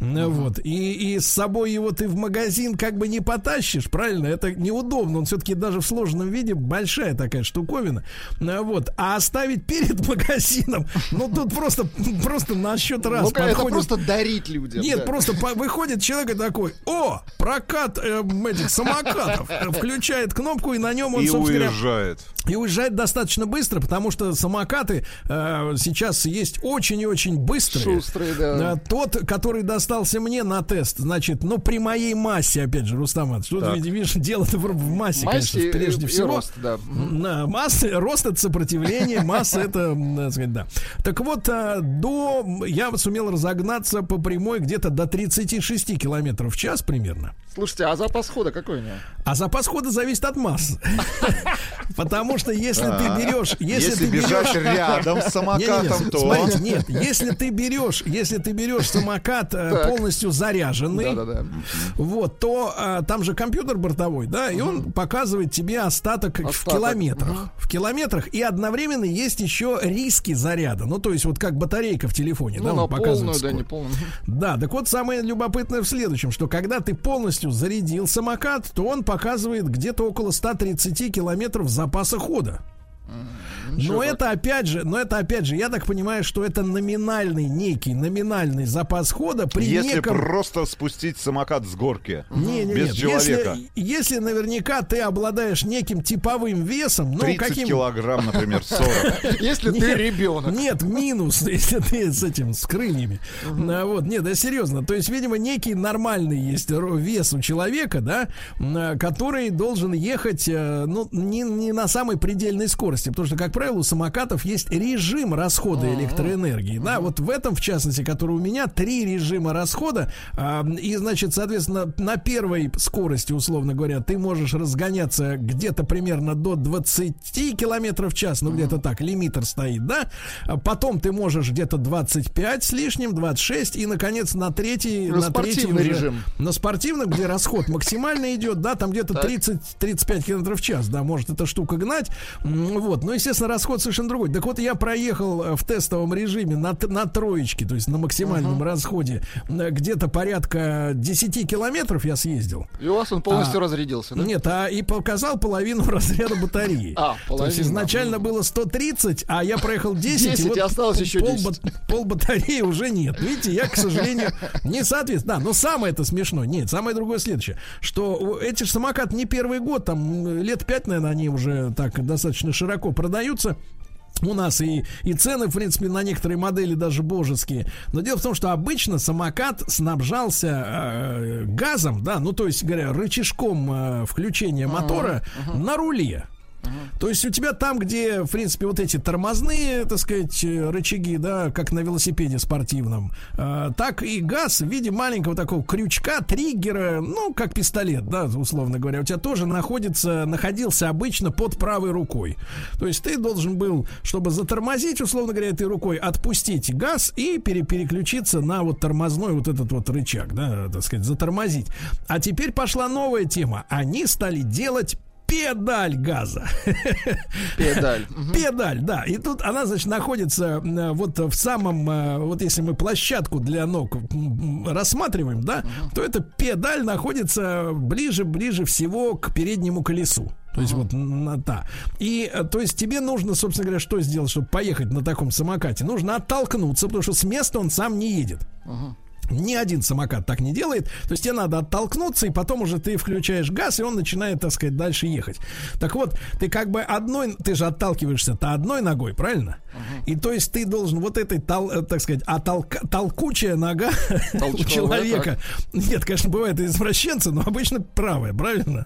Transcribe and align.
Ну 0.04 0.30
Вот. 0.30 0.60
И, 0.64 1.14
и 1.16 1.20
с 1.20 1.28
собой 1.28 1.72
его 1.72 1.92
ты 1.92 2.08
в 2.08 2.16
магазин 2.16 2.76
как 2.78 2.98
бы 2.98 3.08
не 3.08 3.20
потащишь, 3.22 3.90
правильно? 3.90 4.28
Это 4.28 4.52
неудобно. 4.54 5.20
Он 5.20 5.26
все-таки 5.26 5.54
даже 5.56 5.80
в 5.80 5.86
сложном 5.86 6.30
виде 6.30 6.54
большая 6.54 7.14
такая 7.16 7.44
штуковина. 7.44 8.04
Ну 8.40 8.64
Вот. 8.64 8.90
А 8.98 9.16
оставить 9.16 9.66
перед 9.66 10.06
магазином, 10.08 10.86
ну 11.12 11.30
тут 11.34 11.54
просто, 11.54 11.88
просто 12.24 12.56
на 12.56 12.78
счет 12.78 13.06
раз 13.06 13.24
Ну, 13.24 13.30
это 13.30 13.42
подходит- 13.48 13.72
просто 13.72 13.98
дарить 13.98 14.50
людям. 14.50 14.82
нет, 14.82 15.00
да. 15.00 15.06
просто 15.06 15.34
по- 15.36 15.54
выходит 15.54 16.02
человек 16.02 16.32
и 16.36 16.38
такой, 16.38 16.74
о, 16.86 17.22
прокат 17.38 17.98
э, 17.98 18.22
этих 18.50 18.70
самокатов. 18.70 19.50
Э, 19.50 19.72
Включает 19.72 20.34
кнопку, 20.34 20.74
и 20.74 20.78
на 20.78 20.94
нем 20.94 21.16
он, 21.16 21.24
И 21.24 21.28
собственно 21.28 21.66
уезжает. 21.70 22.20
и 22.48 22.56
уезжает 22.56 22.96
достаточно 22.96 23.46
быстро, 23.46 23.80
потому 23.80 24.12
что 24.12 24.34
самокаты 24.36 25.06
э, 25.30 25.74
сейчас 25.78 26.26
есть 26.26 26.60
очень 26.62 27.00
и 27.02 27.06
очень 27.06 27.38
быстрые. 27.38 28.00
Шустрые, 28.02 28.34
да. 28.36 28.76
Тот, 28.90 29.18
который 29.28 29.64
достался 29.94 30.20
мне 30.20 30.42
на 30.44 30.64
тест, 30.64 30.98
значит, 30.98 31.44
ну, 31.44 31.60
при 31.60 31.78
моей 31.78 32.16
массе, 32.16 32.64
опять 32.64 32.86
же, 32.88 32.96
Рустам 32.96 33.30
Иванович, 33.30 33.50
тут, 33.50 33.64
видишь, 33.86 34.14
дело-то 34.14 34.58
в, 34.58 34.64
в 34.64 34.90
массе, 34.90 35.24
Массе 35.26 35.52
конечно, 35.60 35.72
прежде 35.80 36.02
и- 36.02 36.06
и 36.06 36.08
всего. 36.12 36.28
рост, 36.36 36.52
да. 36.56 36.78
На 37.12 37.46
масса, 37.46 38.00
рост 38.00 38.26
это 38.26 38.40
сопротивление, 38.40 39.22
масса 39.24 39.62
это, 39.62 39.94
так 39.94 40.32
сказать, 40.32 40.52
да. 40.54 40.68
Так 41.04 41.20
вот, 41.20 41.48
а, 41.48 41.80
до, 41.82 42.44
я 42.66 42.92
сумел 42.98 43.30
разогнаться 43.30 44.02
по 44.02 44.18
прямой 44.18 44.60
где-то 44.62 44.90
до 44.90 45.06
36 45.06 46.00
километров 46.00 46.54
в 46.56 46.58
час 46.58 46.82
примерно. 46.82 47.34
Слушайте, 47.54 47.86
а 47.86 47.96
запас 47.96 48.30
хода 48.30 48.52
какой 48.52 48.80
у 48.80 48.82
него? 48.82 48.96
А 49.26 49.36
запас 49.36 49.68
хода 49.68 49.92
зависит 49.92 50.26
от 50.26 50.36
массы. 50.38 50.80
Потому 51.96 52.40
что 52.40 52.52
если 52.52 52.86
ты 52.86 52.90
Так. 52.98 53.18
берешь... 53.20 53.56
Если, 53.60 54.08
бежать 54.08 54.56
берешь... 54.56 54.76
рядом 54.76 55.22
с 55.22 55.26
самокатом, 55.32 56.10
то- 56.10 56.18
Смотрите, 56.20 56.60
нет, 56.60 56.90
если 56.90 57.30
ты 57.30 57.52
берешь, 57.52 58.02
если 58.08 58.38
ты 58.38 58.54
берешь 58.54 58.90
самокат 58.90 59.54
э, 59.54 59.70
Так. 59.74 59.90
полностью 59.90 60.32
заряженный, 60.32 61.16
Да-да-да. 61.16 61.46
вот, 61.96 62.40
то 62.40 62.74
а, 62.78 63.02
там 63.04 63.24
же 63.24 63.34
компьютер 63.34 63.78
бортовой, 63.78 64.28
да, 64.28 64.52
и 64.52 64.62
он 64.62 64.92
показывает 64.92 65.52
тебе 65.52 65.80
остаток, 65.82 66.40
в 66.40 66.48
Остаток. 66.48 66.80
километрах. 66.80 67.50
В 67.58 67.68
километрах. 67.68 68.28
И 68.28 68.42
одновременно 68.42 69.06
есть 69.06 69.40
еще 69.40 69.80
риски 69.82 70.34
заряда. 70.34 70.86
Ну, 70.86 71.00
то 71.00 71.12
есть, 71.14 71.26
вот 71.26 71.40
как 71.40 71.58
батарейка 71.58 72.08
в 72.08 72.14
телефоне, 72.14 72.60
Ну, 72.60 72.66
да, 72.66 72.74
он 72.84 72.90
показывает. 72.90 73.20
полную, 73.20 73.42
да, 73.42 73.52
не 73.52 73.64
полную. 73.64 73.96
Да, 74.28 74.58
так 74.58 74.72
вот 74.74 74.88
самое 74.88 75.22
любопытное 75.22 75.82
в 75.82 75.88
следующем, 75.88 76.32
что 76.32 76.48
когда 76.48 76.80
ты 76.80 76.94
полностью 76.94 77.52
зарядил 77.52 78.08
самокат, 78.08 78.70
то 78.74 78.84
он 78.86 79.04
показывает 79.04 79.68
где-то 79.68 80.04
около 80.10 80.32
130 80.32 81.12
километров 81.12 81.70
запаса 81.70 82.18
хода. 82.20 82.62
Но 83.78 84.04
это 84.04 84.32
опять 84.32 84.68
же, 84.68 84.84
но 84.84 85.00
это 85.00 85.18
опять 85.18 85.46
же, 85.46 85.56
я 85.56 85.70
так 85.70 85.86
понимаю, 85.86 86.24
что 86.24 86.44
это 86.44 86.64
номинальный, 86.64 87.46
некий 87.46 87.94
номинальный 87.94 88.66
запас 88.66 89.12
хода 89.12 89.48
при 89.48 89.66
Если 89.66 89.96
неком... 89.96 90.18
просто 90.18 90.66
спустить 90.66 91.18
самокат 91.18 91.66
с 91.66 91.76
горки 91.76 92.26
Не, 92.30 92.66
не, 92.66 92.74
без 92.74 92.88
нет. 92.90 92.96
человека. 92.96 93.58
Если, 93.58 93.70
если 93.76 94.18
наверняка 94.20 94.82
ты 94.82 95.00
обладаешь 95.02 95.64
неким 95.64 96.02
типовым 96.02 96.64
весом, 96.64 97.14
ну 97.14 97.20
30 97.20 97.38
каким... 97.40 97.68
килограмм, 97.68 98.26
например, 98.26 98.64
40. 98.64 99.42
Если 99.42 99.72
ты 99.72 99.94
ребенок. 99.96 100.54
Нет, 100.54 100.82
минус, 100.84 101.42
если 101.48 101.80
ты 101.80 102.12
с 102.12 102.24
этим, 102.24 102.54
с 102.54 102.66
крыльями. 102.66 103.20
А, 103.46 103.86
Вот, 103.86 104.06
нет, 104.06 104.24
да 104.24 104.36
серьезно. 104.36 104.86
То 104.86 104.94
есть, 104.94 105.10
видимо, 105.10 105.38
некий 105.38 105.76
нормальный 105.76 106.40
есть 106.40 106.70
вес 106.70 107.34
у 107.34 107.40
человека, 107.40 108.02
да, 108.02 108.28
м, 108.60 108.98
который 109.00 109.50
должен 109.50 109.94
ехать, 109.94 110.48
э, 110.48 110.86
ну, 110.86 111.08
не, 111.12 111.42
не 111.42 111.72
на 111.72 111.88
самой 111.88 112.18
предельной 112.18 112.68
скорости. 112.68 113.03
Потому 113.12 113.28
что, 113.28 113.38
как 113.38 113.52
правило, 113.52 113.78
у 113.80 113.84
самокатов 113.84 114.46
есть 114.46 114.70
режим 114.72 115.34
расхода 115.34 115.94
электроэнергии. 115.94 116.80
Да, 116.80 117.00
вот 117.00 117.20
в 117.20 117.30
этом, 117.30 117.56
в 117.56 117.62
частности, 117.62 118.04
который 118.04 118.36
у 118.36 118.40
меня, 118.40 118.68
три 118.68 119.06
режима 119.06 119.54
расхода. 119.54 120.12
А, 120.34 120.66
И, 120.68 120.96
значит, 120.96 121.34
соответственно, 121.34 121.94
на 121.98 122.18
первой 122.18 122.72
скорости, 122.78 123.32
условно 123.34 123.74
говоря, 123.74 124.00
ты 124.02 124.18
можешь 124.18 124.54
разгоняться 124.54 125.38
где-то 125.38 125.84
примерно 125.84 126.36
до 126.36 126.56
20 126.56 127.56
километров 127.58 128.14
в 128.14 128.16
час, 128.16 128.42
ну, 128.42 128.52
где-то 128.52 128.78
так, 128.78 129.02
лимитер 129.02 129.46
стоит, 129.46 129.86
да? 129.86 130.10
А 130.46 130.58
Потом 130.58 131.00
ты 131.00 131.12
можешь 131.12 131.52
где-то 131.52 131.78
25 131.78 132.64
с 132.64 132.72
лишним, 132.72 133.14
26, 133.14 133.76
и, 133.76 133.86
наконец, 133.86 134.34
на 134.34 134.52
третий... 134.52 135.10
На 135.10 135.18
на 135.18 135.32
третий 135.32 135.68
уже- 135.68 135.84
режим. 135.84 136.24
На 136.40 136.52
спортивном, 136.52 137.10
где 137.10 137.26
расход 137.26 137.68
максимально 137.70 138.36
идет, 138.36 138.62
да, 138.62 138.76
там 138.76 138.92
где-то 138.92 139.14
30-35 139.14 140.24
километров 140.24 140.60
в 140.60 140.62
час, 140.64 140.88
да, 140.90 141.04
может 141.04 141.30
эта 141.30 141.46
штука 141.46 141.78
гнать. 141.78 142.10
М, 142.44 142.74
Вот, 142.94 143.04
но, 143.04 143.14
естественно, 143.14 143.48
расход 143.50 143.82
совершенно 143.82 144.10
другой. 144.10 144.30
Так 144.32 144.46
вот, 144.46 144.60
я 144.60 144.76
проехал 144.76 145.42
э, 145.44 145.56
в 145.56 145.64
тестовом 145.64 146.14
режиме 146.14 146.56
на, 146.56 146.78
на 146.88 147.06
троечке, 147.08 147.66
то 147.66 147.74
есть 147.74 147.88
на 147.88 147.98
максимальном 147.98 148.62
расходе, 148.62 149.24
э, 149.50 149.70
где-то 149.72 150.08
порядка 150.10 150.92
10 150.94 151.50
километров 151.50 152.06
я 152.06 152.16
съездил. 152.16 152.68
И 152.80 152.88
у 152.88 152.94
вас 152.94 153.12
он 153.12 153.24
полностью 153.24 153.58
А, 153.58 153.64
разрядился, 153.64 154.14
да? 154.14 154.24
Нет, 154.24 154.46
а 154.46 154.68
и 154.68 154.84
показал 154.84 155.40
половину 155.40 155.84
разряда 155.88 156.36
батареи. 156.36 156.94
А, 156.96 157.16
То 157.28 157.48
есть 157.48 157.60
изначально 157.62 158.20
было 158.20 158.44
130, 158.44 159.26
а 159.28 159.44
я 159.44 159.58
проехал 159.58 159.96
10, 159.96 160.32
10, 160.32 160.40
и, 160.46 160.50
вот 160.50 160.58
и 160.58 160.60
осталось 160.60 160.98
пол- 160.98 161.04
еще 161.04 161.20
пол, 161.20 161.32
10. 161.32 161.46
бат- 161.46 161.88
пол 161.88 162.06
батареи 162.06 162.62
уже 162.62 162.92
нет. 162.92 163.20
Видите, 163.20 163.54
я, 163.54 163.68
к 163.68 163.76
сожалению, 163.76 164.30
не 164.64 164.84
соответствую. 164.84 165.38
Да, 165.40 165.44
но 165.44 165.54
самое 165.54 165.94
это 165.94 166.04
смешно. 166.06 166.46
Нет, 166.46 166.70
самое 166.70 166.96
другое 166.96 167.18
следующее, 167.18 167.58
что 167.82 168.38
эти 168.40 168.66
же 168.66 168.72
самокаты 168.72 169.16
не 169.16 169.26
первый 169.26 169.60
год, 169.60 169.86
там 169.86 170.28
лет 170.44 170.64
5, 170.66 170.86
наверное, 170.86 171.10
они 171.12 171.30
уже 171.30 171.74
так 171.76 172.06
достаточно 172.06 172.52
широко 172.54 172.73
продаются. 172.78 173.58
У 174.22 174.34
нас 174.34 174.62
и, 174.62 174.86
и 175.04 175.14
цены, 175.14 175.48
в 175.48 175.54
принципе, 175.54 175.90
на 175.90 176.04
некоторые 176.04 176.38
модели 176.38 176.76
даже 176.76 177.04
божеские. 177.04 177.66
Но 177.92 178.02
дело 178.02 178.18
в 178.18 178.22
том, 178.22 178.36
что 178.36 178.52
обычно 178.52 179.00
самокат 179.00 179.64
снабжался 179.68 180.64
э, 180.66 181.44
газом, 181.46 182.04
да, 182.04 182.20
ну, 182.20 182.32
то 182.32 182.46
есть, 182.46 182.64
говоря, 182.64 182.94
рычажком 182.94 183.72
э, 183.72 184.06
включения 184.06 184.68
мотора 184.68 185.24
на 185.54 185.76
руле. 185.76 186.28
То 187.00 187.10
есть 187.10 187.26
у 187.26 187.30
тебя 187.30 187.54
там, 187.54 187.80
где, 187.80 188.24
в 188.24 188.28
принципе, 188.30 188.68
вот 188.68 188.80
эти 188.80 188.98
тормозные, 188.98 189.86
так 189.86 189.98
сказать, 189.98 190.44
э, 190.44 190.70
рычаги, 190.70 191.18
да, 191.18 191.52
как 191.52 191.72
на 191.72 191.80
велосипеде 191.80 192.40
спортивном, 192.40 193.12
э, 193.38 193.72
так 193.76 194.04
и 194.04 194.22
газ 194.22 194.62
в 194.62 194.68
виде 194.68 194.92
маленького 194.92 195.36
такого 195.36 195.64
крючка, 195.64 196.22
триггера, 196.22 197.02
ну, 197.02 197.34
как 197.34 197.54
пистолет, 197.54 198.08
да, 198.08 198.26
условно 198.26 198.80
говоря, 198.80 199.02
у 199.02 199.04
тебя 199.04 199.18
тоже 199.18 199.46
находится, 199.46 200.26
находился 200.26 200.90
обычно 200.90 201.32
под 201.32 201.58
правой 201.58 201.92
рукой. 201.92 202.38
То 202.80 202.88
есть 202.88 203.04
ты 203.04 203.18
должен 203.18 203.58
был, 203.58 203.88
чтобы 204.02 204.32
затормозить, 204.32 205.02
условно 205.02 205.34
говоря, 205.34 205.50
этой 205.50 205.68
рукой, 205.68 205.98
отпустить 205.98 206.74
газ 206.74 207.14
и 207.16 207.38
пере- 207.40 207.64
переключиться 207.64 208.40
на 208.42 208.64
вот 208.64 208.80
тормозной 208.80 209.34
вот 209.34 209.48
этот 209.48 209.72
вот 209.72 209.90
рычаг, 209.90 210.34
да, 210.34 210.70
так 210.72 210.84
сказать, 210.84 211.06
затормозить. 211.06 211.68
А 212.08 212.20
теперь 212.20 212.52
пошла 212.52 212.88
новая 212.88 213.26
тема. 213.26 213.66
Они 213.70 214.06
стали 214.06 214.40
делать 214.40 214.98
педаль 215.34 215.96
газа. 215.96 216.48
Педаль. 217.58 218.06
Педаль, 218.34 218.82
да. 218.82 219.04
И 219.04 219.18
тут 219.18 219.42
она, 219.42 219.66
значит, 219.66 219.88
находится 219.88 220.62
э, 220.64 220.92
вот 220.92 221.18
в 221.18 221.34
самом, 221.34 221.90
э, 221.90 222.20
вот 222.20 222.42
если 222.42 222.62
мы 222.62 222.76
площадку 222.76 223.40
для 223.40 223.66
ног 223.66 223.98
рассматриваем, 224.68 225.42
да, 225.42 225.64
то 225.96 226.04
эта 226.04 226.22
педаль 226.22 226.84
находится 226.84 227.72
ближе-ближе 227.74 228.66
всего 228.66 229.16
к 229.16 229.34
переднему 229.34 229.84
колесу. 229.84 230.32
То 230.54 230.62
есть 230.62 230.74
вот 230.74 230.94
на 230.94 231.42
та. 231.42 231.66
И 231.98 232.30
э, 232.32 232.44
то 232.44 232.60
есть 232.60 232.78
тебе 232.78 233.00
нужно, 233.00 233.34
собственно 233.34 233.66
говоря, 233.66 233.80
что 233.80 234.00
сделать, 234.02 234.30
чтобы 234.30 234.48
поехать 234.48 234.92
на 234.92 235.04
таком 235.04 235.32
самокате? 235.32 235.84
Нужно 235.84 236.18
оттолкнуться, 236.18 236.86
потому 236.86 237.02
что 237.02 237.14
с 237.14 237.24
места 237.24 237.60
он 237.60 237.72
сам 237.72 237.98
не 237.98 238.14
едет. 238.14 238.48
Ни 239.34 239.54
один 239.56 239.82
самокат 239.82 240.26
так 240.26 240.40
не 240.40 240.54
делает. 240.54 240.86
То 241.04 241.12
есть 241.12 241.24
тебе 241.24 241.34
надо 241.34 241.60
оттолкнуться, 241.60 242.28
и 242.28 242.30
потом 242.32 242.62
уже 242.62 242.80
ты 242.80 242.98
включаешь 242.98 243.52
газ, 243.52 243.80
и 243.80 243.84
он 243.84 243.96
начинает, 243.96 244.40
так 244.42 244.52
сказать, 244.52 244.76
дальше 244.76 245.08
ехать. 245.08 245.38
Так 245.80 245.96
вот, 245.96 246.18
ты 246.40 246.50
как 246.50 246.72
бы 246.72 246.82
одной, 246.82 247.36
ты 247.44 247.56
же 247.56 247.66
отталкиваешься-то 247.66 248.54
одной 248.54 248.82
ногой, 248.82 249.14
правильно? 249.14 249.58
И 250.06 250.16
то 250.16 250.32
есть 250.32 250.52
ты 250.52 250.66
должен 250.66 251.00
вот 251.00 251.18
этой, 251.18 251.40
тол- 251.40 251.72
э, 251.72 251.82
так 251.82 252.00
сказать, 252.02 252.22
а 252.26 252.40
толка- 252.40 252.86
толкучая 252.88 253.56
нога 253.56 253.90
у 254.34 254.40
человека. 254.70 255.40
Нет, 255.74 256.06
конечно, 256.06 256.30
бывает 256.30 256.60
извращенцы, 256.60 257.32
но 257.32 257.42
обычно 257.42 257.82
правая, 257.82 258.34
правильно? 258.34 258.86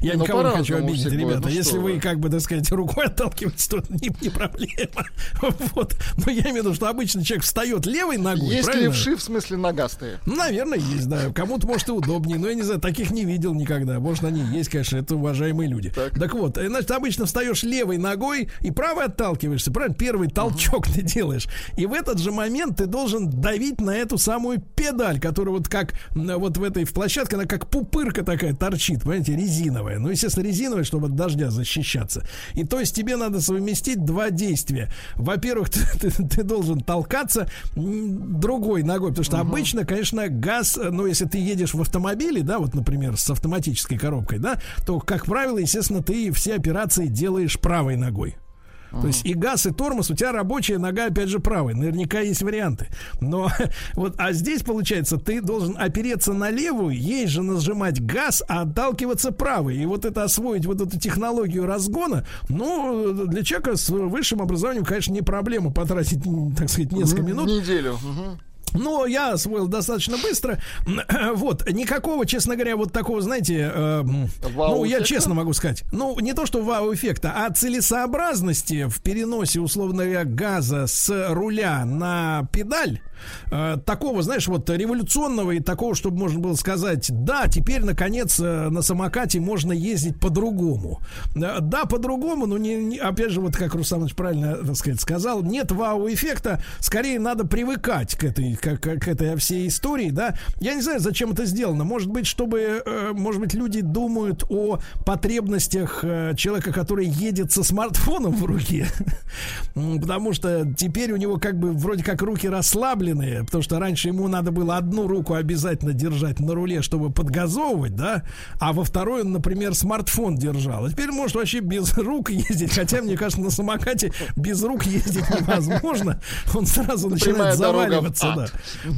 Я 0.00 0.14
Ну, 0.14 0.22
никого 0.24 0.42
не 0.42 0.56
хочу 0.56 0.76
обидеть, 0.76 1.00
всегда. 1.00 1.16
ребята. 1.16 1.40
Ну, 1.42 1.48
Если 1.48 1.78
вы, 1.78 1.94
вы. 1.94 2.00
как 2.00 2.18
бы, 2.20 2.28
так 2.30 2.40
сказать, 2.40 2.70
рукой 2.72 3.06
отталкиваетесь, 3.06 3.66
то 3.68 3.82
не, 3.88 4.10
не 4.20 4.30
проблема. 4.30 5.06
Вот. 5.74 5.94
Но 6.24 6.30
я 6.32 6.42
имею 6.42 6.54
в 6.54 6.56
виду, 6.58 6.74
что 6.74 6.88
обычно 6.88 7.24
человек 7.24 7.44
встает 7.44 7.86
левой 7.86 8.16
ногой, 8.18 8.48
Есть 8.48 8.64
правильно? 8.64 8.86
левши, 8.86 9.16
в 9.16 9.22
смысле 9.22 9.56
ногастые? 9.56 10.18
Ну, 10.26 10.36
наверное, 10.36 10.78
есть, 10.78 11.08
да. 11.08 11.30
Кому-то, 11.34 11.66
может, 11.66 11.88
и 11.88 11.92
удобнее. 11.92 12.38
Но 12.38 12.48
я 12.48 12.54
не 12.54 12.62
знаю, 12.62 12.80
таких 12.80 13.10
не 13.10 13.24
видел 13.24 13.54
никогда. 13.54 13.98
Может, 14.00 14.24
они 14.24 14.42
есть, 14.56 14.70
конечно, 14.70 14.96
это 14.98 15.16
уважаемые 15.16 15.68
люди. 15.68 15.90
Так, 15.90 16.34
вот, 16.34 16.58
э, 16.58 16.68
значит, 16.68 16.90
обычно 16.90 17.26
встаешь 17.26 17.62
левой 17.62 17.98
ногой 17.98 18.48
и 18.60 18.70
правой 18.70 19.04
отталкиваешься, 19.06 19.70
правильно? 19.72 19.94
Первый 19.96 20.28
толчок 20.28 20.86
ты 20.88 21.02
делаешь. 21.02 21.46
И 21.76 21.86
в 21.86 21.92
этот 21.92 22.18
же 22.18 22.32
момент 22.32 22.78
ты 22.78 22.86
должен 22.86 23.30
давить 23.30 23.80
на 23.80 23.94
эту 23.96 24.18
самую 24.18 24.60
педаль, 24.60 25.20
которая 25.20 25.54
вот 25.54 25.68
как 25.68 25.94
вот 26.14 26.56
в 26.56 26.62
этой 26.62 26.84
в 26.84 26.92
площадке, 26.92 27.36
она 27.36 27.44
как 27.46 27.68
пупырка 27.68 28.22
такая 28.24 28.54
торчит, 28.54 29.02
понимаете, 29.02 29.34
резиновая. 29.72 29.98
Ну, 29.98 30.10
естественно, 30.10 30.44
резиновая, 30.44 30.84
чтобы 30.84 31.06
от 31.06 31.14
дождя 31.14 31.50
защищаться. 31.50 32.24
И 32.54 32.64
то 32.64 32.78
есть 32.80 32.94
тебе 32.94 33.16
надо 33.16 33.40
совместить 33.40 34.04
два 34.04 34.30
действия. 34.30 34.92
Во-первых, 35.16 35.70
ты, 36.00 36.10
ты- 36.10 36.28
ты 36.28 36.42
должен 36.42 36.80
толкаться 36.80 37.48
другой 37.74 38.82
ногой, 38.82 39.10
потому 39.10 39.24
что 39.24 39.40
обычно, 39.40 39.84
конечно, 39.84 40.28
газ, 40.28 40.76
э, 40.76 40.90
ну, 40.90 41.06
если 41.06 41.24
ты 41.26 41.38
едешь 41.38 41.74
в 41.74 41.80
автомобиле, 41.80 42.42
да, 42.42 42.58
вот, 42.58 42.74
например, 42.74 43.16
с 43.16 43.28
автоматической 43.30 43.98
коробкой, 43.98 44.38
да, 44.38 44.60
то, 44.86 45.00
как 45.00 45.26
правило, 45.26 45.58
естественно, 45.58 46.02
ты 46.02 46.30
все 46.32 46.54
операции 46.54 47.06
делаешь 47.06 47.58
правой 47.58 47.96
ногой. 47.96 48.36
То 49.00 49.06
есть 49.06 49.24
и 49.24 49.34
газ, 49.34 49.66
и 49.66 49.70
тормоз, 49.70 50.10
у 50.10 50.14
тебя 50.14 50.32
рабочая 50.32 50.78
нога, 50.78 51.06
опять 51.06 51.28
же, 51.28 51.38
правой. 51.38 51.74
Наверняка 51.74 52.20
есть 52.20 52.42
варианты. 52.42 52.88
Но 53.20 53.50
вот, 53.94 54.14
а 54.18 54.32
здесь, 54.32 54.62
получается, 54.62 55.16
ты 55.16 55.40
должен 55.40 55.76
опереться 55.78 56.32
на 56.32 56.50
левую, 56.50 56.96
ей 56.96 57.26
же 57.26 57.42
нажимать 57.42 58.04
газ, 58.04 58.42
а 58.48 58.62
отталкиваться 58.62 59.32
правой. 59.32 59.76
И 59.76 59.86
вот 59.86 60.04
это 60.04 60.24
освоить 60.24 60.66
вот 60.66 60.80
эту 60.80 60.98
технологию 60.98 61.66
разгона, 61.66 62.26
ну, 62.48 63.12
для 63.26 63.42
человека 63.42 63.76
с 63.76 63.88
высшим 63.88 64.42
образованием, 64.42 64.84
конечно, 64.84 65.12
не 65.12 65.22
проблема 65.22 65.72
потратить, 65.72 66.22
так 66.56 66.68
сказать, 66.68 66.92
несколько 66.92 67.22
минут. 67.22 67.46
Неделю. 67.48 67.98
Мгм. 68.02 68.38
Но 68.74 69.06
я 69.06 69.32
освоил 69.32 69.68
достаточно 69.68 70.16
быстро. 70.18 70.58
Вот, 71.34 71.68
никакого, 71.70 72.26
честно 72.26 72.54
говоря, 72.54 72.76
вот 72.76 72.92
такого, 72.92 73.20
знаете, 73.20 73.70
э, 73.72 74.04
ну, 74.56 74.84
я 74.84 75.02
честно 75.02 75.34
могу 75.34 75.52
сказать, 75.52 75.84
ну, 75.92 76.18
не 76.20 76.32
то, 76.32 76.46
что 76.46 76.62
вау-эффекта, 76.62 77.32
а 77.34 77.50
целесообразности 77.50 78.88
в 78.88 79.00
переносе, 79.00 79.60
условно 79.60 80.04
говоря, 80.04 80.24
газа 80.24 80.86
с 80.86 81.32
руля 81.32 81.84
на 81.84 82.48
педаль, 82.52 83.00
э, 83.50 83.76
такого, 83.84 84.22
знаешь, 84.22 84.46
вот 84.48 84.68
революционного 84.70 85.52
и 85.52 85.60
такого, 85.60 85.94
чтобы 85.94 86.18
можно 86.18 86.40
было 86.40 86.54
сказать, 86.54 87.06
да, 87.10 87.46
теперь, 87.48 87.82
наконец, 87.84 88.38
э, 88.40 88.68
на 88.70 88.82
самокате 88.82 89.40
можно 89.40 89.72
ездить 89.72 90.18
по-другому. 90.20 91.00
Э, 91.36 91.58
Да, 91.60 91.84
по-другому, 91.84 92.46
но, 92.46 92.58
не, 92.58 92.76
не- 92.76 92.98
опять 92.98 93.30
же, 93.30 93.40
вот 93.40 93.56
как 93.56 93.74
Русанович 93.74 94.14
правильно, 94.14 94.56
так 94.56 94.76
сказать, 94.76 95.00
сказал, 95.00 95.42
нет 95.42 95.70
вау-эффекта, 95.72 96.62
скорее 96.80 97.18
надо 97.18 97.46
привыкать 97.46 98.14
к 98.14 98.24
этой, 98.24 98.54
к, 98.56 98.78
к- 98.78 98.98
к 99.00 99.08
этой 99.08 99.36
всей 99.36 99.68
истории, 99.68 100.10
да. 100.10 100.34
Я 100.60 100.74
не 100.74 100.82
знаю, 100.82 101.00
зачем 101.00 101.32
это 101.32 101.44
сделано. 101.46 101.84
Может 101.84 102.08
быть, 102.10 102.26
чтобы, 102.26 102.82
может 103.14 103.40
быть, 103.40 103.54
люди 103.54 103.80
думают 103.80 104.44
о 104.48 104.78
потребностях 105.04 106.00
человека, 106.36 106.72
который 106.72 107.06
едет 107.06 107.52
со 107.52 107.62
смартфоном 107.62 108.32
в 108.34 108.44
руке. 108.44 108.86
Потому 109.74 110.32
что 110.32 110.66
теперь 110.76 111.12
у 111.12 111.16
него 111.16 111.38
как 111.38 111.58
бы 111.58 111.72
вроде 111.72 112.04
как 112.04 112.22
руки 112.22 112.46
расслабленные, 113.12 113.44
потому 113.44 113.62
что 113.62 113.78
раньше 113.78 114.08
ему 114.08 114.28
надо 114.28 114.50
было 114.50 114.76
одну 114.76 115.06
руку 115.06 115.34
обязательно 115.34 115.92
держать 115.92 116.40
на 116.40 116.54
руле, 116.54 116.82
чтобы 116.82 117.10
подгазовывать, 117.10 117.94
да, 117.94 118.22
а 118.58 118.72
во 118.72 118.84
второй 118.84 119.22
он, 119.22 119.32
например, 119.32 119.74
смартфон 119.74 120.36
держал. 120.36 120.84
А 120.84 120.90
теперь 120.90 121.10
может 121.10 121.36
вообще 121.36 121.60
без 121.60 121.96
рук 121.96 122.30
ездить, 122.30 122.72
хотя, 122.72 123.02
мне 123.02 123.16
кажется, 123.16 123.40
на 123.42 123.50
самокате 123.50 124.12
без 124.36 124.62
рук 124.62 124.84
ездить 124.84 125.28
невозможно. 125.30 126.20
Он 126.54 126.66
сразу 126.66 127.08
начинает 127.08 127.56
заваливаться, 127.56 128.34
да. 128.36 128.46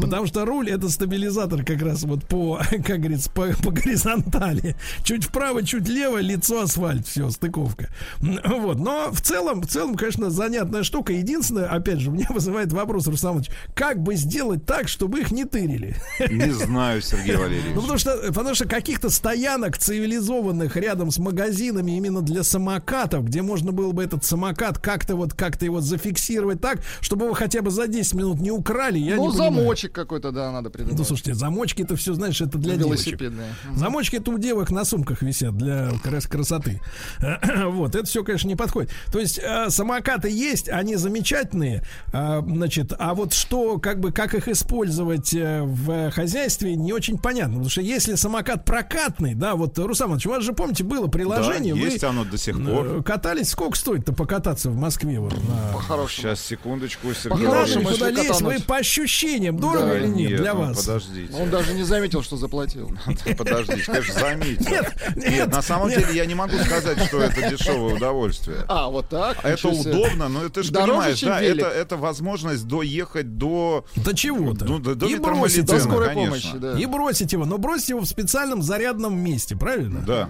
Потому 0.01 0.26
что 0.26 0.44
руль 0.44 0.70
это 0.70 0.89
стабилизатор 0.89 1.65
как 1.65 1.83
раз 1.83 2.02
вот 2.05 2.25
по, 2.26 2.60
как 2.84 3.01
говорится, 3.01 3.31
по, 3.31 3.49
по 3.62 3.70
горизонтали. 3.70 4.76
Чуть 5.02 5.25
вправо, 5.25 5.62
чуть 5.62 5.89
лево, 5.89 6.18
лицо 6.18 6.62
асфальт, 6.62 7.07
все, 7.07 7.31
стыковка. 7.31 7.89
Вот. 8.20 8.78
Но 8.78 9.10
в 9.12 9.20
целом, 9.20 9.62
в 9.62 9.67
целом, 9.67 9.94
конечно, 9.94 10.31
занятная 10.31 10.83
штука. 10.83 11.12
Единственное, 11.12 11.67
опять 11.67 12.01
же, 12.01 12.10
меня 12.10 12.26
вызывает 12.31 12.73
вопрос, 12.73 13.07
Руслан 13.07 13.39
Ильич, 13.39 13.51
как 13.75 14.01
бы 14.05 14.15
сделать 14.15 14.65
так, 14.65 14.89
чтобы 14.89 15.20
их 15.20 15.33
не 15.33 15.44
тырили? 15.44 15.97
Не 16.31 16.50
знаю, 16.52 17.02
Сергей 17.02 17.36
Валерьевич. 17.36 17.74
Ну, 17.74 17.81
потому 17.81 17.99
что, 17.99 18.16
потому 18.28 18.55
что 18.55 18.66
каких-то 18.68 19.10
стоянок 19.10 19.78
цивилизованных 19.78 20.76
рядом 20.76 21.10
с 21.10 21.18
магазинами 21.18 21.92
именно 21.92 22.23
для 22.23 22.42
самокатов, 22.42 23.24
где 23.24 23.42
можно 23.42 23.73
было 23.73 23.92
бы 23.92 24.05
этот 24.05 24.24
самокат 24.24 24.78
как-то 24.78 25.16
вот 25.16 25.34
как-то 25.34 25.65
его 25.65 25.81
зафиксировать 25.81 26.60
так, 26.60 26.81
чтобы 27.00 27.26
его 27.26 27.34
хотя 27.34 27.62
бы 27.62 27.70
за 27.70 27.89
10 27.89 28.15
минут 28.15 28.41
не 28.41 28.50
украли, 28.50 28.99
я 28.99 29.16
ну, 29.16 29.31
не 29.31 29.36
замочек 29.36 29.92
какой-то, 29.92 30.31
да, 30.31 30.52
надо 30.52 30.70
придумать. 30.70 30.99
Ну, 30.99 31.05
слушайте, 31.05 31.34
замочки 31.34 31.83
это 31.83 31.97
все, 31.97 32.15
знаешь, 32.15 32.41
это 32.41 32.58
для 32.58 32.76
девочек. 32.76 33.07
Велосипедные. 33.07 33.55
Замочки 33.74 34.16
это 34.16 34.31
у 34.31 34.39
девок 34.39 34.70
на 34.70 34.84
сумках 34.84 35.23
висят 35.23 35.57
для 35.57 35.92
крас- 36.02 36.26
красоты. 36.26 36.81
Вот, 37.65 37.94
это 37.94 38.05
все, 38.07 38.23
конечно, 38.23 38.49
не 38.49 38.57
подходит. 38.57 38.91
То 39.12 39.18
есть 39.18 39.41
э, 39.42 39.70
самокаты 39.70 40.28
есть, 40.28 40.68
они 40.68 40.97
замечательные, 40.97 41.83
а, 42.12 42.42
значит, 42.42 42.92
а 42.99 43.15
вот 43.15 43.33
что, 43.33 43.78
как 43.85 44.01
бы, 44.01 44.13
как 44.13 44.33
их 44.33 44.49
использовать 44.49 45.35
э, 45.35 45.61
в 45.63 46.11
хозяйстве, 46.11 46.75
не 46.75 46.95
очень 46.95 47.19
понятно. 47.19 47.57
Потому 47.57 47.69
что 47.69 47.83
если 47.83 48.15
самокат 48.15 48.65
прокатный, 48.65 49.35
да, 49.35 49.57
вот, 49.57 49.79
Руслан 49.79 50.09
Иванович, 50.09 50.27
у 50.27 50.31
вас 50.31 50.43
же, 50.43 50.55
помните, 50.55 50.85
было 50.85 51.07
приложение, 51.07 51.75
Да, 51.75 51.81
вы 51.83 51.87
есть 51.89 52.03
оно 52.03 52.25
до 52.25 52.39
сих 52.39 52.57
пор. 52.57 52.87
э, 52.87 53.03
катались, 53.03 53.51
сколько 53.51 53.77
стоит-то 53.77 54.15
покататься 54.15 54.71
в 54.71 54.77
Москве? 54.77 55.21
Вот, 55.21 55.35
на... 55.35 56.09
Сейчас, 56.09 56.41
секундочку, 56.41 57.09
Сергей 57.13 57.41
Не 57.41 57.45
надо 57.45 57.57
По-хорошему, 57.57 57.91
если 57.91 58.11
лезть, 58.11 58.41
вы 58.41 58.59
по 58.61 58.77
ощущениям, 58.77 59.59
дорого 59.59 59.87
Да 59.87 59.99
или 59.99 60.07
нет, 60.07 60.31
нет, 60.31 60.41
для 60.41 60.55
ну, 60.55 60.61
вас? 60.61 60.79
Подождите. 60.79 61.35
Он 61.35 61.51
даже 61.51 61.75
не 61.75 61.83
заметил, 61.83 62.23
что 62.23 62.39
заплатил. 62.39 62.91
Подождите, 63.37 63.83
конечно, 63.85 64.15
заметил. 64.15 64.71
Нет, 64.71 64.95
Нет, 65.17 65.53
на 65.53 65.61
самом 65.61 65.91
деле 65.91 66.07
я 66.15 66.25
не 66.25 66.35
могу 66.35 66.57
сказать, 66.57 67.03
что 67.05 67.21
это 67.21 67.51
дешевое 67.51 67.97
удовольствие. 67.97 68.65
А, 68.67 68.89
вот 68.89 69.11
так? 69.11 69.45
Это 69.45 69.69
удобно, 69.69 70.29
но 70.29 70.43
это 70.47 70.63
же 70.63 70.73
понимаешь, 70.73 71.21
да, 71.21 71.39
это 71.43 71.99
возможность 71.99 72.67
доехать 72.67 73.37
до... 73.37 73.74
До 73.97 74.15
чего-то. 74.15 74.65
Ну, 74.65 74.78
до, 74.78 74.94
до 74.94 75.07
И 75.07 75.17
бросить, 75.17 75.67
До 75.67 75.81
скорой 75.81 76.09
конечно. 76.09 76.31
помощи, 76.31 76.59
да. 76.59 76.78
И 76.78 76.86
бросить 76.86 77.33
его, 77.33 77.44
но 77.44 77.59
бросить 77.59 77.91
его 77.91 78.01
в 78.01 78.07
специальном 78.07 78.62
зарядном 78.62 79.17
месте, 79.17 79.57
правильно? 79.57 80.01
Да. 80.07 80.28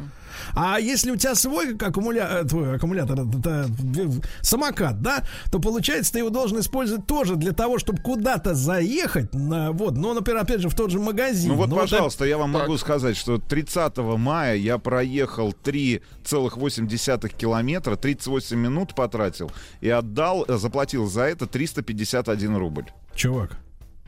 А 0.56 0.78
если 0.78 1.10
у 1.10 1.16
тебя 1.16 1.34
свой 1.34 1.74
аккумулятор, 1.76 2.46
твой 2.48 2.76
аккумулятор, 2.76 3.20
это, 3.20 3.38
это, 3.38 3.70
э, 3.98 4.08
самокат, 4.40 5.00
да, 5.02 5.24
то 5.50 5.58
получается, 5.58 6.12
ты 6.12 6.20
его 6.20 6.30
должен 6.30 6.60
использовать 6.60 7.06
тоже 7.06 7.36
для 7.36 7.52
того, 7.52 7.78
чтобы 7.78 8.00
куда-то 8.02 8.54
заехать, 8.54 9.34
на, 9.34 9.72
вот, 9.72 9.96
но, 9.96 10.14
например, 10.14 10.42
опять 10.42 10.60
же, 10.60 10.68
в 10.68 10.74
тот 10.74 10.90
же 10.90 10.98
магазин. 11.00 11.48
Ну 11.52 11.56
вот, 11.56 11.68
Но 11.68 11.76
пожалуйста, 11.76 12.24
я 12.24 12.38
вам 12.38 12.52
Так. 12.52 12.62
могу 12.62 12.78
сказать, 12.78 13.16
что 13.16 13.38
30 13.38 14.16
мая 14.16 14.56
я 14.56 14.78
проехал 14.78 15.52
3,8 15.52 17.28
километра, 17.36 17.96
38 17.96 18.56
минут 18.58 18.94
потратил 18.94 19.50
и 19.80 19.88
отдал, 19.88 20.44
э, 20.46 20.56
заплатил 20.56 21.06
за 21.06 21.22
это 21.22 21.46
351 21.46 22.56
рубль. 22.56 22.86
Чувак, 23.14 23.56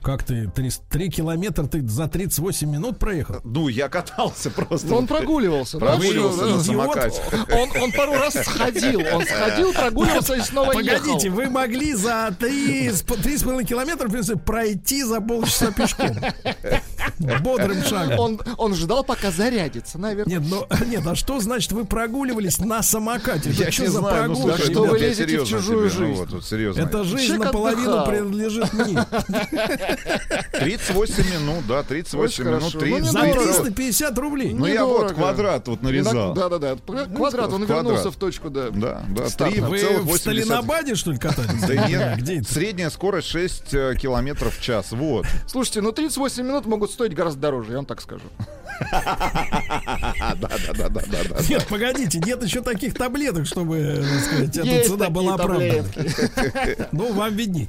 как 0.03 0.23
ты, 0.23 0.49
3, 0.55 1.11
километра 1.11 1.65
ты 1.65 1.87
за 1.87 2.07
38 2.07 2.71
минут 2.71 2.99
проехал? 2.99 3.41
Ну, 3.43 3.67
я 3.69 3.89
катался 3.89 4.51
просто. 4.55 4.95
Он 4.95 5.07
прогуливался. 5.07 5.79
Прогуливался 5.79 6.45
на 6.45 6.57
да. 6.59 6.63
самокате. 6.63 7.23
Он, 7.53 7.83
он 7.83 7.93
пару 7.93 8.13
раз 8.13 8.35
сходил. 8.35 9.01
Он 9.13 9.25
сходил, 9.25 9.73
прогуливался 9.73 10.35
и 10.35 10.41
снова 10.43 10.73
Погодите, 10.73 11.27
ехал. 11.27 11.37
вы 11.37 11.51
могли 11.51 11.93
за 11.95 12.29
3,5 12.39 13.65
километра, 13.65 14.07
в 14.09 14.13
принципе, 14.13 14.39
пройти 14.39 15.03
за 15.03 15.21
полчаса 15.21 15.73
пешком. 15.73 16.17
Бодрым 17.43 17.83
шагом. 17.83 18.19
Он, 18.19 18.41
он 18.59 18.75
ждал, 18.75 19.03
пока 19.03 19.31
зарядится, 19.31 19.99
наверное. 19.99 20.39
Нет, 20.39 20.49
ну, 20.49 20.67
нет, 20.87 21.07
а 21.07 21.15
что 21.17 21.41
значит 21.41 21.73
вы 21.73 21.85
прогуливались 21.85 22.59
на 22.59 22.83
самокате? 22.83 23.51
Это 23.51 23.65
Я 23.65 23.73
что 23.73 23.83
не 23.83 23.89
за 23.89 23.99
знаю, 23.99 24.29
ну, 24.29 24.35
прогулка? 24.35 24.57
слушай, 24.59 24.73
что 24.73 24.85
вы 24.85 24.99
лезете 24.99 25.41
в 25.41 25.49
чужую 25.49 25.91
тебе, 25.91 25.99
ну, 26.01 26.07
жизнь? 26.07 26.21
вот, 26.21 26.31
вот, 26.31 26.45
серьезно. 26.45 26.81
Это 26.81 27.05
жизнь 27.05 27.27
Человек 27.27 27.47
наполовину 27.47 27.91
отдыхал. 27.97 28.07
принадлежит 28.07 28.73
мне. 28.73 29.05
38 30.53 31.25
минут, 31.33 31.67
да, 31.67 31.83
38 31.83 32.25
Очень 32.25 32.45
минут, 32.45 32.61
хорошо. 32.63 32.79
30. 32.79 33.01
Ну, 33.01 33.07
За 33.07 33.21
дорого. 33.21 33.53
350 33.53 34.19
рублей. 34.19 34.55
Ну, 34.55 34.67
я 34.67 34.85
вот 34.85 35.13
квадрат 35.13 35.69
вот 35.69 35.83
нарезал. 35.83 36.35
Да, 36.35 36.49
да, 36.49 36.59
да. 36.59 36.77
Квадрат, 36.77 37.53
он 37.53 37.61
Ну, 37.61 37.67
квадрат. 37.67 37.85
вернулся 37.85 38.11
в 38.11 38.17
точку, 38.17 38.51
да. 38.51 38.71
Да, 38.71 39.05
да, 39.09 39.29
Старт. 39.29 39.53
3 39.53 39.61
Вы 39.63 39.99
в 40.01 40.17
Сталинобаде, 40.17 40.95
что 40.95 41.13
ли, 41.13 41.19
катались? 41.19 41.63
Да 41.67 41.75
нет, 41.89 42.19
Где 42.19 42.43
средняя 42.43 42.91
скорость 42.91 43.29
6 43.29 43.75
э, 43.75 43.95
километров 44.01 44.57
в 44.57 44.63
час, 44.63 44.93
вот. 44.93 45.27
Слушайте, 45.47 45.81
ну 45.83 45.93
38 45.93 46.45
минут 46.45 46.67
могут 46.67 46.91
стоить 46.91 47.15
гораздо 47.15 47.41
дороже, 47.43 47.71
я 47.73 47.77
вам 47.77 47.87
так 47.87 48.01
скажу. 48.01 48.25
Да, 48.81 50.35
да, 50.37 50.49
да, 50.75 50.89
да, 50.89 50.89
да, 50.89 51.01
да. 51.31 51.37
Нет, 51.49 51.67
погодите, 51.69 52.19
нет 52.19 52.43
еще 52.43 52.61
таких 52.63 52.95
таблеток, 52.95 53.47
чтобы, 53.47 54.05
так 54.09 54.25
сказать, 54.25 54.57
эта 54.57 54.89
цена 54.89 55.11
была 55.11 55.35
оправдана. 55.35 55.85
Ну, 56.93 57.13
вам 57.13 57.35
видней. 57.35 57.69